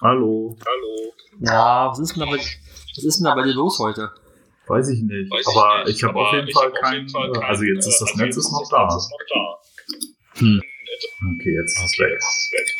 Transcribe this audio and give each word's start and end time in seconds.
Hallo. 0.00 0.56
Hallo. 0.64 1.12
Ja, 1.40 1.88
was 1.90 1.98
ist 1.98 2.14
denn 2.16 2.20
da 2.20 2.26
bei, 2.26 2.38
was 2.38 3.04
ist 3.04 3.18
denn 3.18 3.24
da 3.24 3.34
bei 3.34 3.42
dir 3.42 3.52
los 3.54 3.78
heute? 3.78 4.10
Weiß 4.66 4.88
ich 4.88 5.02
nicht. 5.02 5.30
Weiß 5.30 5.46
aber 5.48 5.84
nicht, 5.84 5.96
ich 5.96 6.04
habe 6.04 6.18
auf 6.18 6.32
jeden 6.32 6.48
ich 6.48 6.54
Fall 6.54 6.66
hab 6.66 6.72
auf 6.72 6.80
kein. 6.80 6.94
jeden 6.94 7.08
Fall 7.10 7.32
kein- 7.32 7.42
also 7.42 7.64
jetzt 7.64 7.86
ist 7.86 8.00
das 8.00 8.10
also 8.12 8.22
Netz 8.24 8.36
ist 8.36 8.52
noch 8.52 8.60
das 8.60 8.68
da. 8.70 8.84
Netz 8.84 8.94
ist 8.96 9.10
noch 9.10 9.26
da. 9.28 10.40
Hm. 10.40 10.62
Okay, 11.36 11.54
jetzt 11.54 11.76
ist 11.78 11.84
es 11.84 11.98
weg. 11.98 12.16
Ist 12.18 12.52
weg. 12.52 12.79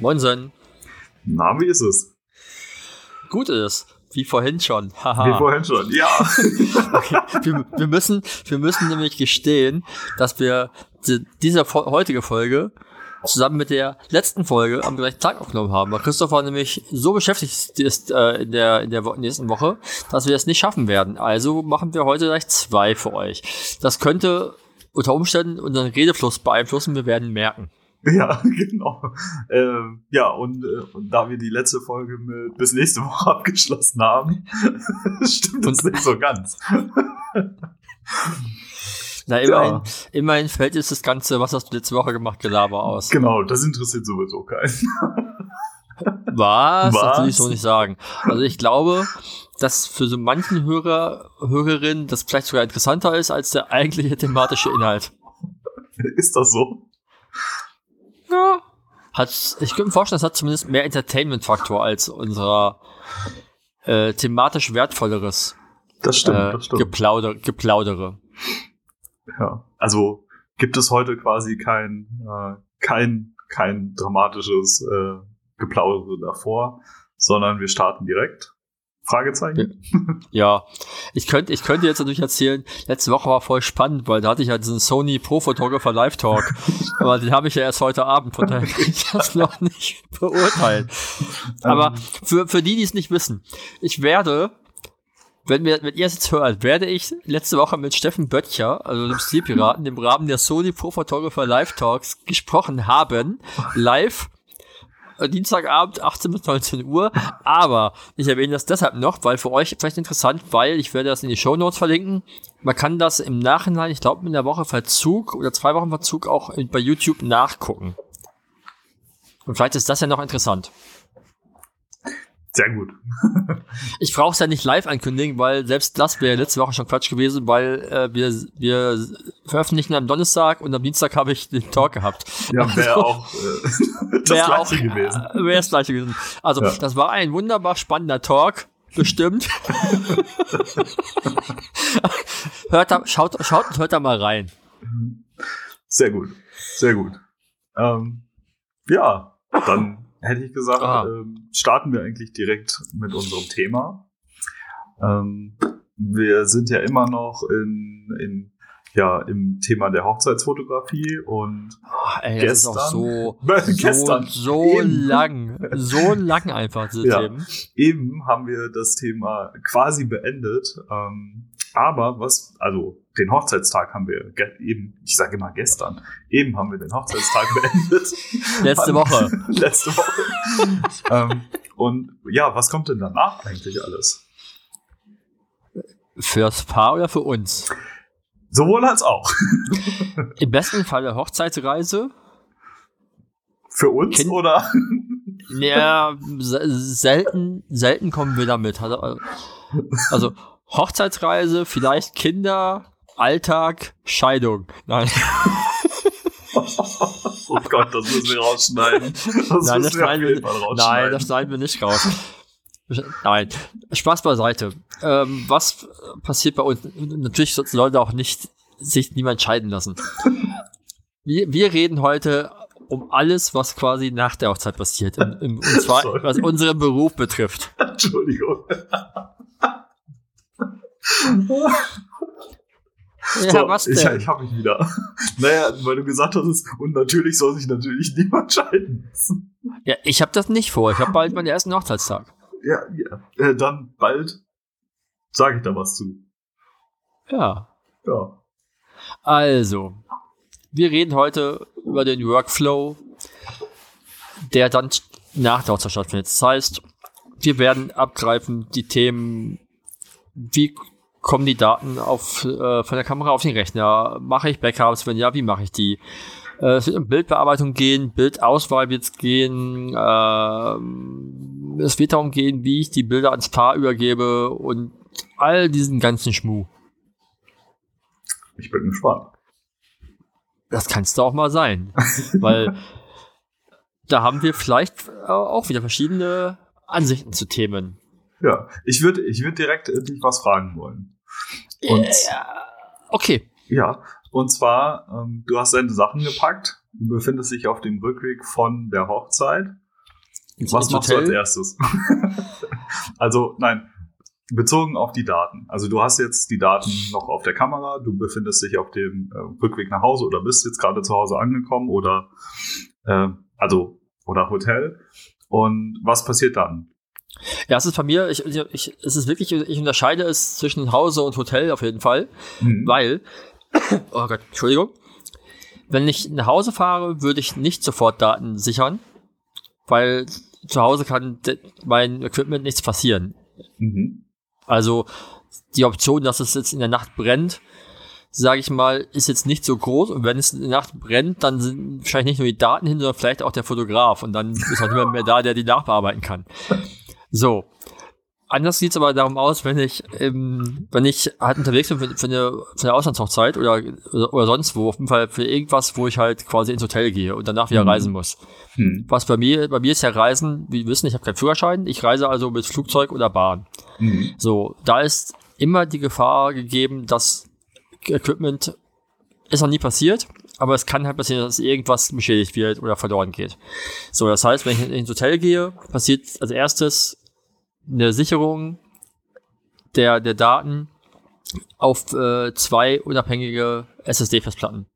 Moinsen. 0.00 0.52
Na, 1.24 1.58
wie 1.58 1.66
ist 1.66 1.80
es? 1.80 2.14
Gut 3.30 3.48
ist. 3.48 3.86
Wie 4.12 4.24
vorhin 4.24 4.60
schon. 4.60 4.92
Haha. 5.02 5.26
Wie 5.26 5.38
vorhin 5.38 5.64
schon. 5.64 5.90
Ja. 5.90 6.06
wir, 7.42 7.66
wir, 7.76 7.86
müssen, 7.86 8.22
wir 8.46 8.58
müssen 8.58 8.88
nämlich 8.88 9.16
gestehen, 9.16 9.84
dass 10.16 10.38
wir 10.38 10.70
die, 11.06 11.26
diese 11.42 11.64
heutige 11.74 12.22
Folge 12.22 12.72
zusammen 13.24 13.56
mit 13.56 13.70
der 13.70 13.98
letzten 14.10 14.44
Folge 14.44 14.84
am 14.84 14.96
gleichen 14.96 15.18
Tag 15.18 15.40
aufgenommen 15.40 15.72
haben. 15.72 15.90
Weil 15.90 16.00
Christopher 16.00 16.42
nämlich 16.42 16.84
so 16.90 17.12
beschäftigt 17.12 17.78
ist 17.80 18.10
äh, 18.10 18.42
in 18.42 18.52
der, 18.52 18.82
in 18.82 18.90
der 18.90 19.02
nächsten 19.16 19.48
Woche, 19.48 19.78
dass 20.10 20.26
wir 20.26 20.36
es 20.36 20.46
nicht 20.46 20.58
schaffen 20.58 20.88
werden. 20.88 21.18
Also 21.18 21.62
machen 21.62 21.92
wir 21.92 22.04
heute 22.04 22.26
gleich 22.26 22.46
zwei 22.48 22.94
für 22.94 23.12
euch. 23.12 23.78
Das 23.80 23.98
könnte 23.98 24.54
unter 24.92 25.14
Umständen 25.14 25.58
unseren 25.58 25.88
Redefluss 25.88 26.38
beeinflussen. 26.38 26.94
Wir 26.94 27.06
werden 27.06 27.32
merken. 27.32 27.70
Ja, 28.12 28.40
genau. 28.42 29.02
Ähm, 29.50 30.04
ja, 30.10 30.28
und, 30.30 30.64
äh, 30.64 30.82
und 30.92 31.10
da 31.10 31.28
wir 31.28 31.38
die 31.38 31.48
letzte 31.48 31.80
Folge 31.80 32.18
mit 32.18 32.56
bis 32.56 32.72
nächste 32.72 33.00
Woche 33.00 33.30
abgeschlossen 33.36 34.00
haben, 34.00 34.46
stimmt 35.24 35.66
das 35.66 35.82
nicht 35.82 36.02
so 36.02 36.16
ganz. 36.16 36.56
Na, 39.26 39.40
immerhin, 39.40 39.80
immerhin 40.12 40.48
fällt 40.48 40.76
jetzt 40.76 40.92
das 40.92 41.02
Ganze, 41.02 41.40
was 41.40 41.52
hast 41.52 41.72
du 41.72 41.76
letzte 41.76 41.96
Woche 41.96 42.12
gemacht, 42.12 42.38
Gelaber 42.38 42.84
aus. 42.84 43.10
Genau, 43.10 43.42
das 43.42 43.64
interessiert 43.64 44.06
sowieso 44.06 44.44
keinen. 44.44 44.72
Was? 46.32 46.94
Was? 46.94 47.02
Das 47.02 47.22
will 47.22 47.28
ich 47.30 47.36
so 47.36 47.48
nicht 47.48 47.62
sagen. 47.62 47.96
Also 48.22 48.42
ich 48.42 48.56
glaube, 48.58 49.04
dass 49.58 49.88
für 49.88 50.06
so 50.06 50.16
manchen 50.16 50.62
Hörer, 50.64 51.30
Hörerinnen 51.40 52.06
das 52.06 52.22
vielleicht 52.22 52.46
sogar 52.46 52.62
interessanter 52.62 53.16
ist 53.16 53.32
als 53.32 53.50
der 53.50 53.72
eigentliche 53.72 54.16
thematische 54.16 54.70
Inhalt. 54.70 55.12
Ist 56.16 56.36
das 56.36 56.52
so? 56.52 56.86
Ja. 58.30 58.60
Hat, 59.12 59.56
ich 59.60 59.70
könnte 59.70 59.84
mir 59.86 59.92
vorstellen, 59.92 60.18
es 60.18 60.22
hat 60.22 60.36
zumindest 60.36 60.68
mehr 60.68 60.84
Entertainment-Faktor 60.84 61.82
als 61.82 62.08
unser 62.08 62.80
äh, 63.84 64.12
thematisch 64.12 64.74
wertvolleres 64.74 65.56
Das 66.02 66.18
stimmt, 66.18 66.36
äh, 66.36 66.52
das 66.52 66.66
stimmt. 66.66 66.80
Geplauder, 66.80 67.34
Geplaudere. 67.34 68.18
Ja, 69.38 69.64
also 69.78 70.26
gibt 70.58 70.76
es 70.76 70.90
heute 70.90 71.16
quasi 71.16 71.56
kein, 71.56 72.08
äh, 72.22 72.56
kein, 72.80 73.34
kein 73.48 73.94
dramatisches 73.94 74.82
äh, 74.82 75.16
Geplaudere 75.56 76.18
davor, 76.20 76.80
sondern 77.16 77.60
wir 77.60 77.68
starten 77.68 78.06
direkt. 78.06 78.55
Fragezeichen? 79.08 79.80
Ja, 80.30 80.64
ich 81.14 81.26
könnte, 81.26 81.52
ich 81.52 81.62
könnte 81.62 81.86
jetzt 81.86 81.98
natürlich 81.98 82.20
erzählen, 82.20 82.64
letzte 82.86 83.10
Woche 83.10 83.30
war 83.30 83.40
voll 83.40 83.62
spannend, 83.62 84.08
weil 84.08 84.20
da 84.20 84.30
hatte 84.30 84.42
ich 84.42 84.48
ja 84.48 84.58
diesen 84.58 84.80
Sony 84.80 85.18
Pro 85.18 85.40
Photographer 85.40 85.92
Live 85.92 86.16
Talk, 86.16 86.42
aber 87.00 87.18
den 87.18 87.30
habe 87.30 87.48
ich 87.48 87.54
ja 87.54 87.62
erst 87.62 87.80
heute 87.80 88.04
Abend, 88.04 88.34
von 88.34 88.46
daher 88.46 88.66
kann 88.66 88.84
ich 88.86 89.10
das 89.12 89.34
noch 89.34 89.60
nicht 89.60 90.02
beurteilen. 90.18 90.90
Aber 91.62 91.86
Ähm, 91.86 91.94
für, 92.24 92.48
für 92.48 92.62
die, 92.62 92.76
die 92.76 92.82
es 92.82 92.94
nicht 92.94 93.10
wissen, 93.10 93.42
ich 93.80 94.02
werde, 94.02 94.50
wenn, 95.44 95.64
wir, 95.64 95.82
wenn 95.82 95.94
ihr 95.94 96.06
es 96.06 96.14
jetzt 96.14 96.32
hört, 96.32 96.62
werde 96.62 96.86
ich 96.86 97.14
letzte 97.24 97.56
Woche 97.58 97.76
mit 97.76 97.94
Steffen 97.94 98.28
Böttcher, 98.28 98.84
also 98.86 99.08
dem 99.08 99.18
Stilpiraten, 99.18 99.86
im 99.86 99.98
Rahmen 99.98 100.26
der 100.26 100.38
Sony 100.38 100.72
Pro 100.72 100.90
Photographer 100.90 101.46
Live 101.46 101.72
Talks 101.72 102.24
gesprochen 102.24 102.86
haben, 102.86 103.40
live, 103.74 104.28
Dienstagabend, 105.20 106.02
18 106.02 106.30
bis 106.30 106.44
19 106.44 106.84
Uhr. 106.84 107.12
Aber 107.44 107.92
ich 108.16 108.28
erwähne 108.28 108.52
das 108.52 108.66
deshalb 108.66 108.94
noch, 108.94 109.18
weil 109.22 109.38
für 109.38 109.52
euch 109.52 109.76
vielleicht 109.78 109.98
interessant, 109.98 110.42
weil 110.50 110.78
ich 110.78 110.94
werde 110.94 111.10
das 111.10 111.22
in 111.22 111.28
die 111.28 111.36
Show 111.36 111.56
Notes 111.56 111.78
verlinken. 111.78 112.22
Man 112.62 112.74
kann 112.76 112.98
das 112.98 113.20
im 113.20 113.38
Nachhinein, 113.38 113.90
ich 113.90 114.00
glaube, 114.00 114.26
in 114.26 114.32
der 114.32 114.44
Woche 114.44 114.64
Verzug 114.64 115.34
oder 115.34 115.52
zwei 115.52 115.74
Wochen 115.74 115.90
Verzug 115.90 116.26
auch 116.26 116.50
bei 116.70 116.78
YouTube 116.78 117.22
nachgucken. 117.22 117.96
Und 119.46 119.54
vielleicht 119.54 119.76
ist 119.76 119.88
das 119.88 120.00
ja 120.00 120.06
noch 120.06 120.20
interessant. 120.20 120.72
Sehr 122.56 122.70
gut. 122.70 122.90
Ich 124.00 124.14
brauche 124.14 124.32
es 124.32 124.38
ja 124.38 124.46
nicht 124.46 124.64
live 124.64 124.86
ankündigen, 124.86 125.36
weil 125.38 125.66
selbst 125.66 125.98
das 125.98 126.20
wäre 126.22 126.36
letzte 126.36 126.60
Woche 126.60 126.72
schon 126.72 126.88
Quatsch 126.88 127.10
gewesen, 127.10 127.46
weil 127.46 127.82
äh, 127.90 128.14
wir, 128.14 128.32
wir 128.58 129.06
veröffentlichen 129.44 129.92
am 129.94 130.06
Donnerstag 130.06 130.62
und 130.62 130.74
am 130.74 130.82
Dienstag 130.82 131.14
habe 131.16 131.32
ich 131.32 131.50
den 131.50 131.70
Talk 131.70 131.92
gehabt. 131.92 132.24
Ja, 132.52 132.74
wäre 132.74 132.96
auch 132.96 133.26
äh, 133.34 133.38
das 134.24 134.30
Wär 134.30 134.44
gleiche 134.46 134.82
gewesen. 134.82 135.22
Äh, 135.22 135.44
wäre 135.44 135.56
das 135.56 135.68
gleiche 135.68 135.92
gewesen. 135.92 136.16
Also, 136.42 136.62
Ja. 136.62 136.72
das 136.78 136.96
war 136.96 137.10
ein 137.10 137.32
wunderbar 137.32 137.76
spannender 137.76 138.22
Talk. 138.22 138.66
Bestimmt. 138.94 139.46
hört 142.70 142.90
da, 142.90 143.02
schaut, 143.04 143.36
schaut 143.44 143.66
und 143.68 143.78
hört 143.78 143.92
da 143.92 144.00
mal 144.00 144.16
rein. 144.16 144.50
Sehr 145.88 146.10
gut. 146.10 146.30
Sehr 146.76 146.94
gut. 146.94 147.12
Ähm, 147.76 148.22
ja, 148.88 149.36
dann 149.66 150.05
hätte 150.26 150.44
ich 150.44 150.52
gesagt, 150.52 150.82
Ah. 150.82 151.06
ähm, 151.06 151.48
starten 151.52 151.92
wir 151.92 152.02
eigentlich 152.02 152.32
direkt 152.32 152.78
mit 152.94 153.14
unserem 153.14 153.44
Thema. 153.48 154.06
Ähm, 155.02 155.56
wir 155.96 156.46
sind 156.46 156.70
ja 156.70 156.78
immer 156.80 157.08
noch 157.08 157.42
in, 157.50 158.08
in 158.20 158.52
ja, 158.94 159.20
im 159.28 159.60
Thema 159.60 159.90
der 159.90 160.04
Hochzeitsfotografie 160.04 161.18
und 161.26 161.68
Oh, 161.84 162.18
ey, 162.22 162.40
Gestern- 162.40 162.72
so, 162.90 163.38
Gestern. 163.76 164.22
so, 164.24 164.64
so 164.64 164.80
lang, 164.82 165.58
so 165.74 166.14
lang 166.16 166.50
einfach, 166.50 166.88
diese 166.88 167.06
Ja. 167.08 167.20
Themen. 167.20 167.46
eben 167.74 168.26
haben 168.26 168.46
wir 168.46 168.70
das 168.72 168.94
Thema 168.94 169.52
quasi 169.70 170.06
beendet. 170.06 170.66
Ähm, 170.90 171.50
aber 171.74 172.18
was, 172.18 172.54
also 172.58 172.96
den 173.18 173.30
Hochzeitstag 173.30 173.92
haben 173.94 174.06
wir 174.06 174.32
eben, 174.60 174.98
ich 175.04 175.16
sage 175.16 175.36
immer 175.36 175.52
gestern, 175.52 176.00
eben 176.30 176.56
haben 176.56 176.70
wir 176.70 176.78
den 176.78 176.92
Hochzeitstag 176.92 177.46
beendet. 177.62 178.08
Letzte 178.62 178.94
Woche. 178.94 179.30
Letzte 179.48 179.90
Woche. 179.96 180.12
ähm, 181.10 181.42
und 181.76 182.18
ja, 182.30 182.54
was 182.54 182.70
kommt 182.70 182.88
denn 182.88 182.98
danach 182.98 183.44
eigentlich 183.44 183.82
alles? 183.82 184.22
Fürs 186.18 186.64
Paar 186.64 186.94
oder 186.94 187.08
für 187.08 187.20
uns? 187.20 187.68
Sowohl 188.50 188.84
als 188.86 189.02
auch. 189.02 189.30
Im 190.38 190.50
besten 190.50 190.84
Fall 190.84 191.06
eine 191.06 191.14
Hochzeitsreise. 191.14 192.10
Für 193.68 193.90
uns 193.90 194.16
Kind- 194.16 194.30
oder? 194.30 194.70
Ja, 195.58 196.16
se- 196.38 196.66
selten, 196.70 197.64
selten 197.68 198.10
kommen 198.10 198.36
wir 198.38 198.46
damit. 198.46 198.80
Also, 198.80 199.18
also 200.10 200.32
Hochzeitsreise, 200.68 201.66
vielleicht 201.66 202.14
Kinder, 202.14 202.86
Alltag, 203.16 203.94
Scheidung. 204.04 204.66
Nein, 204.86 205.10
oh 206.54 207.60
Gott, 207.68 207.94
das 207.94 208.04
müssen 208.04 208.28
wir 208.28 208.40
rausschneiden. 208.40 209.12
Das 209.48 209.66
Nein, 209.66 209.82
das 209.82 209.92
schneiden 209.92 210.26
wir, 210.26 210.40
nein, 210.76 211.10
das 211.12 211.22
schneiden 211.24 211.50
wir 211.50 211.58
nicht 211.58 211.82
raus. 211.82 212.08
Nein, 213.24 213.48
Spaß 213.92 214.22
beiseite. 214.22 214.72
Ähm, 215.02 215.44
was 215.48 215.88
passiert 216.22 216.54
bei 216.56 216.62
uns? 216.62 216.80
Natürlich 216.94 217.54
sollten 217.54 217.76
Leute 217.76 218.00
auch 218.00 218.12
nicht 218.12 218.48
sich 218.78 219.12
niemand 219.12 219.42
scheiden 219.42 219.70
lassen. 219.70 219.96
Wir, 221.24 221.52
wir 221.52 221.72
reden 221.72 222.02
heute 222.02 222.52
um 222.88 223.10
alles, 223.10 223.54
was 223.54 223.74
quasi 223.76 224.10
nach 224.10 224.36
der 224.36 224.50
Hochzeit 224.50 224.76
passiert. 224.76 225.18
Im, 225.18 225.36
im, 225.40 225.56
und 225.58 225.64
zwar, 225.82 226.02
Sorry. 226.02 226.22
was 226.22 226.38
unseren 226.38 226.78
Beruf 226.78 227.14
betrifft. 227.16 227.70
Entschuldigung. 227.78 228.64
Ja, 233.42 233.50
so, 233.50 233.68
was 233.68 233.86
ich, 233.86 234.00
denn? 234.00 234.18
ich 234.18 234.28
habe 234.28 234.44
mich 234.44 234.56
wieder. 234.56 234.88
Naja, 235.38 235.70
weil 235.82 235.96
du 235.96 236.04
gesagt 236.04 236.34
hast, 236.34 236.66
und 236.78 236.92
natürlich 236.94 237.36
soll 237.36 237.54
sich 237.56 237.66
natürlich 237.66 238.14
niemand 238.16 238.52
scheiden 238.52 239.06
lassen. 239.10 239.56
Ja, 239.84 239.96
ich 240.04 240.22
habe 240.22 240.32
das 240.32 240.48
nicht 240.48 240.70
vor. 240.70 240.92
Ich 240.92 240.98
habe 240.98 241.12
bald 241.12 241.34
meinen 241.34 241.46
ersten 241.46 241.74
Hochzeitstag. 241.74 242.32
ja, 242.62 242.80
ja. 242.94 243.48
Äh, 243.48 243.54
dann 243.54 243.94
bald 243.98 244.40
sage 245.32 245.58
ich 245.58 245.62
da 245.62 245.74
was 245.74 245.96
zu. 245.96 246.14
Ja. 247.28 247.68
Ja. 248.06 248.42
Also, 249.22 249.94
wir 250.72 250.90
reden 250.90 251.14
heute 251.14 251.66
über 251.84 252.04
den 252.04 252.26
Workflow, 252.26 252.96
der 254.54 254.68
dann 254.68 254.90
nach 255.34 255.64
der 255.64 255.74
Hochzeit 255.74 255.92
stattfindet. 255.92 256.26
Das 256.26 256.40
heißt, 256.40 256.82
wir 257.40 257.58
werden 257.58 257.90
abgreifen 257.90 258.68
die 258.74 258.86
Themen, 258.88 259.58
wie 260.34 260.74
kommen 261.26 261.44
die 261.44 261.56
Daten 261.56 261.98
auf, 261.98 262.44
äh, 262.44 262.84
von 262.84 262.96
der 262.96 263.02
Kamera 263.02 263.30
auf 263.30 263.42
den 263.42 263.56
Rechner? 263.56 264.20
Mache 264.20 264.48
ich 264.48 264.60
Backups? 264.60 265.08
Wenn 265.08 265.16
ja, 265.16 265.34
wie 265.34 265.42
mache 265.42 265.64
ich 265.64 265.72
die? 265.72 265.98
Äh, 266.60 266.76
es 266.76 266.86
wird 266.86 266.96
um 266.96 267.08
Bildbearbeitung 267.08 267.74
gehen, 267.74 268.12
Bildauswahl 268.12 268.88
wird 268.90 269.02
es 269.02 269.12
gehen, 269.12 269.92
äh, 269.92 271.82
es 271.82 271.98
wird 271.98 272.12
darum 272.12 272.30
gehen, 272.30 272.62
wie 272.62 272.80
ich 272.80 272.90
die 272.90 273.02
Bilder 273.02 273.32
ans 273.32 273.48
Paar 273.48 273.74
übergebe 273.74 274.50
und 274.50 274.92
all 275.36 275.68
diesen 275.68 275.98
ganzen 275.98 276.32
Schmuh. 276.32 276.66
Ich 278.56 278.70
bin 278.70 278.84
gespannt. 278.88 279.32
Das 280.70 280.88
kannst 280.88 281.18
du 281.18 281.22
auch 281.22 281.32
mal 281.32 281.50
sein. 281.50 281.92
weil 282.34 282.76
da 284.06 284.22
haben 284.22 284.42
wir 284.42 284.54
vielleicht 284.54 285.10
auch 285.26 285.68
wieder 285.68 285.80
verschiedene 285.80 286.56
Ansichten 286.86 287.32
zu 287.32 287.46
Themen. 287.46 287.98
Ja, 288.40 288.68
ich 288.84 289.02
würde 289.02 289.22
ich 289.22 289.42
würd 289.42 289.58
direkt 289.58 289.88
äh, 289.88 290.04
dich 290.04 290.22
was 290.22 290.38
fragen 290.38 290.76
wollen. 290.76 291.15
Und, 291.88 292.06
Ja, 292.26 292.46
okay. 293.08 293.50
ja, 293.68 294.02
und 294.30 294.48
zwar, 294.50 295.06
ähm, 295.10 295.44
du 295.46 295.58
hast 295.58 295.74
deine 295.74 295.90
Sachen 295.90 296.22
gepackt, 296.22 296.82
du 296.92 297.08
befindest 297.08 297.52
dich 297.52 297.66
auf 297.66 297.80
dem 297.80 297.98
Rückweg 298.02 298.44
von 298.44 298.90
der 298.90 299.08
Hochzeit. 299.08 299.66
Ins- 300.56 300.72
Was 300.72 300.86
ins 300.86 300.92
machst 300.94 301.10
du 301.10 301.14
als 301.16 301.22
Hotel. 301.24 301.34
erstes? 301.34 301.76
also, 303.18 303.54
nein, 303.58 303.90
bezogen 304.52 304.96
auf 304.96 305.12
die 305.12 305.24
Daten. 305.24 305.66
Also 305.68 305.88
du 305.88 306.00
hast 306.00 306.18
jetzt 306.18 306.50
die 306.50 306.58
Daten 306.58 306.90
noch 307.12 307.28
auf 307.28 307.42
der 307.42 307.54
Kamera, 307.54 307.98
du 307.98 308.16
befindest 308.16 308.62
dich 308.62 308.78
auf 308.78 308.90
dem 308.92 309.30
äh, 309.34 309.38
Rückweg 309.62 309.90
nach 309.90 310.02
Hause 310.02 310.24
oder 310.24 310.42
bist 310.42 310.64
jetzt 310.64 310.78
gerade 310.78 311.02
zu 311.02 311.12
Hause 311.14 311.36
angekommen 311.38 311.88
oder 311.90 312.28
äh, 313.04 313.28
also 313.56 314.00
oder 314.24 314.48
Hotel. 314.50 315.00
Und 315.48 315.98
was 316.02 316.24
passiert 316.24 316.56
dann? 316.56 316.90
Ja, 317.68 317.76
es 317.76 317.86
ist 317.86 317.96
bei 317.96 318.02
mir, 318.02 318.28
ich, 318.28 318.44
ich, 318.44 318.96
es 319.02 319.16
ist 319.16 319.26
wirklich, 319.28 319.52
ich 319.52 319.78
unterscheide 319.78 320.22
es 320.24 320.56
zwischen 320.56 320.92
Hause 320.92 321.22
und 321.22 321.36
Hotel 321.36 321.70
auf 321.70 321.82
jeden 321.82 322.00
Fall, 322.00 322.28
Mhm. 322.60 322.86
weil, 322.86 323.20
oh 324.12 324.26
Gott, 324.26 324.40
Entschuldigung, 324.48 324.90
wenn 325.88 326.08
ich 326.08 326.28
nach 326.30 326.46
Hause 326.46 326.72
fahre, 326.72 327.22
würde 327.22 327.40
ich 327.40 327.56
nicht 327.56 327.84
sofort 327.84 328.20
Daten 328.20 328.58
sichern, 328.58 328.98
weil 329.86 330.26
zu 330.66 330.80
Hause 330.80 331.04
kann 331.04 331.38
mein 331.84 332.22
Equipment 332.22 332.64
nichts 332.64 332.82
passieren. 332.82 333.34
Mhm. 333.78 334.24
Also 334.66 335.06
die 335.76 335.84
Option, 335.84 336.24
dass 336.24 336.40
es 336.40 336.54
jetzt 336.54 336.72
in 336.72 336.80
der 336.80 336.88
Nacht 336.88 337.14
brennt, 337.16 337.60
sage 338.32 338.60
ich 338.60 338.68
mal, 338.68 339.06
ist 339.12 339.28
jetzt 339.28 339.46
nicht 339.46 339.64
so 339.64 339.76
groß. 339.76 340.10
Und 340.10 340.24
wenn 340.24 340.36
es 340.38 340.52
in 340.52 340.60
der 340.62 340.70
Nacht 340.70 340.98
brennt, 340.98 341.42
dann 341.44 341.60
sind 341.60 342.00
wahrscheinlich 342.00 342.32
nicht 342.32 342.38
nur 342.38 342.46
die 342.48 342.58
Daten 342.58 342.86
hin, 342.86 342.98
sondern 342.98 343.14
vielleicht 343.14 343.42
auch 343.42 343.52
der 343.52 343.62
Fotograf. 343.64 344.22
Und 344.22 344.32
dann 344.32 344.50
ist 344.52 344.82
auch 344.82 344.88
niemand 344.88 345.12
mehr 345.12 345.22
da, 345.22 345.40
der 345.40 345.54
die 345.54 345.64
nachbearbeiten 345.64 346.20
kann. 346.20 346.44
So. 347.30 347.64
Anders 348.48 348.78
sieht 348.78 348.90
es 348.90 348.96
aber 348.96 349.12
darum 349.12 349.38
aus, 349.38 349.64
wenn 349.64 349.76
ich, 349.76 350.04
ähm, 350.20 350.86
wenn 350.92 351.04
ich 351.04 351.32
halt 351.40 351.58
unterwegs 351.58 351.88
bin 351.88 351.98
für, 351.98 352.16
für, 352.16 352.26
eine, 352.26 352.52
für 352.76 352.84
eine 352.84 352.94
Auslandshochzeit 352.94 353.56
oder, 353.56 353.82
oder, 354.12 354.32
oder 354.32 354.46
sonst 354.46 354.76
wo, 354.76 354.88
auf 354.88 354.94
jeden 354.96 355.08
Fall 355.08 355.26
für 355.28 355.42
irgendwas, 355.44 355.96
wo 355.96 356.06
ich 356.06 356.16
halt 356.16 356.46
quasi 356.46 356.72
ins 356.72 356.82
Hotel 356.82 357.10
gehe 357.10 357.34
und 357.34 357.48
danach 357.48 357.70
wieder 357.70 357.82
Mhm. 357.82 357.88
reisen 357.88 358.12
muss. 358.12 358.38
Hm. 358.74 359.04
Was 359.08 359.24
bei 359.24 359.36
mir, 359.36 359.68
bei 359.68 359.80
mir 359.80 359.90
ist 359.90 360.02
ja 360.02 360.10
Reisen, 360.10 360.66
wie 360.70 360.84
wir 360.84 360.86
wissen, 360.92 361.08
ich 361.08 361.14
habe 361.14 361.24
keinen 361.24 361.34
Führerschein, 361.34 361.88
ich 361.88 362.04
reise 362.04 362.28
also 362.28 362.52
mit 362.52 362.66
Flugzeug 362.66 363.10
oder 363.10 363.30
Bahn. 363.30 363.66
Mhm. 363.98 364.34
So, 364.38 364.76
da 364.84 365.00
ist 365.00 365.34
immer 365.58 365.84
die 365.84 365.98
Gefahr 365.98 366.54
gegeben, 366.54 367.06
dass 367.06 367.50
Equipment 368.06 368.76
ist 369.50 369.60
noch 369.60 369.68
nie 369.68 369.80
passiert, 369.80 370.28
aber 370.58 370.74
es 370.74 370.86
kann 370.86 371.06
halt 371.06 371.16
passieren, 371.16 371.42
dass 371.42 371.58
irgendwas 371.58 372.14
beschädigt 372.14 372.56
wird 372.56 372.82
oder 372.82 372.96
verloren 372.96 373.32
geht. 373.32 373.58
So, 374.12 374.28
das 374.28 374.44
heißt, 374.44 374.64
wenn 374.66 374.72
ich 374.72 374.90
ins 374.90 375.08
Hotel 375.08 375.38
gehe, 375.38 375.72
passiert 375.92 376.26
als 376.40 376.50
erstes 376.50 377.18
eine 377.90 378.12
Sicherung 378.12 378.78
der, 379.94 380.20
der 380.20 380.34
Daten 380.34 380.88
auf 381.78 382.12
äh, 382.12 382.52
zwei 382.54 383.00
unabhängige 383.02 383.86
SSD-Festplatten. 384.04 384.86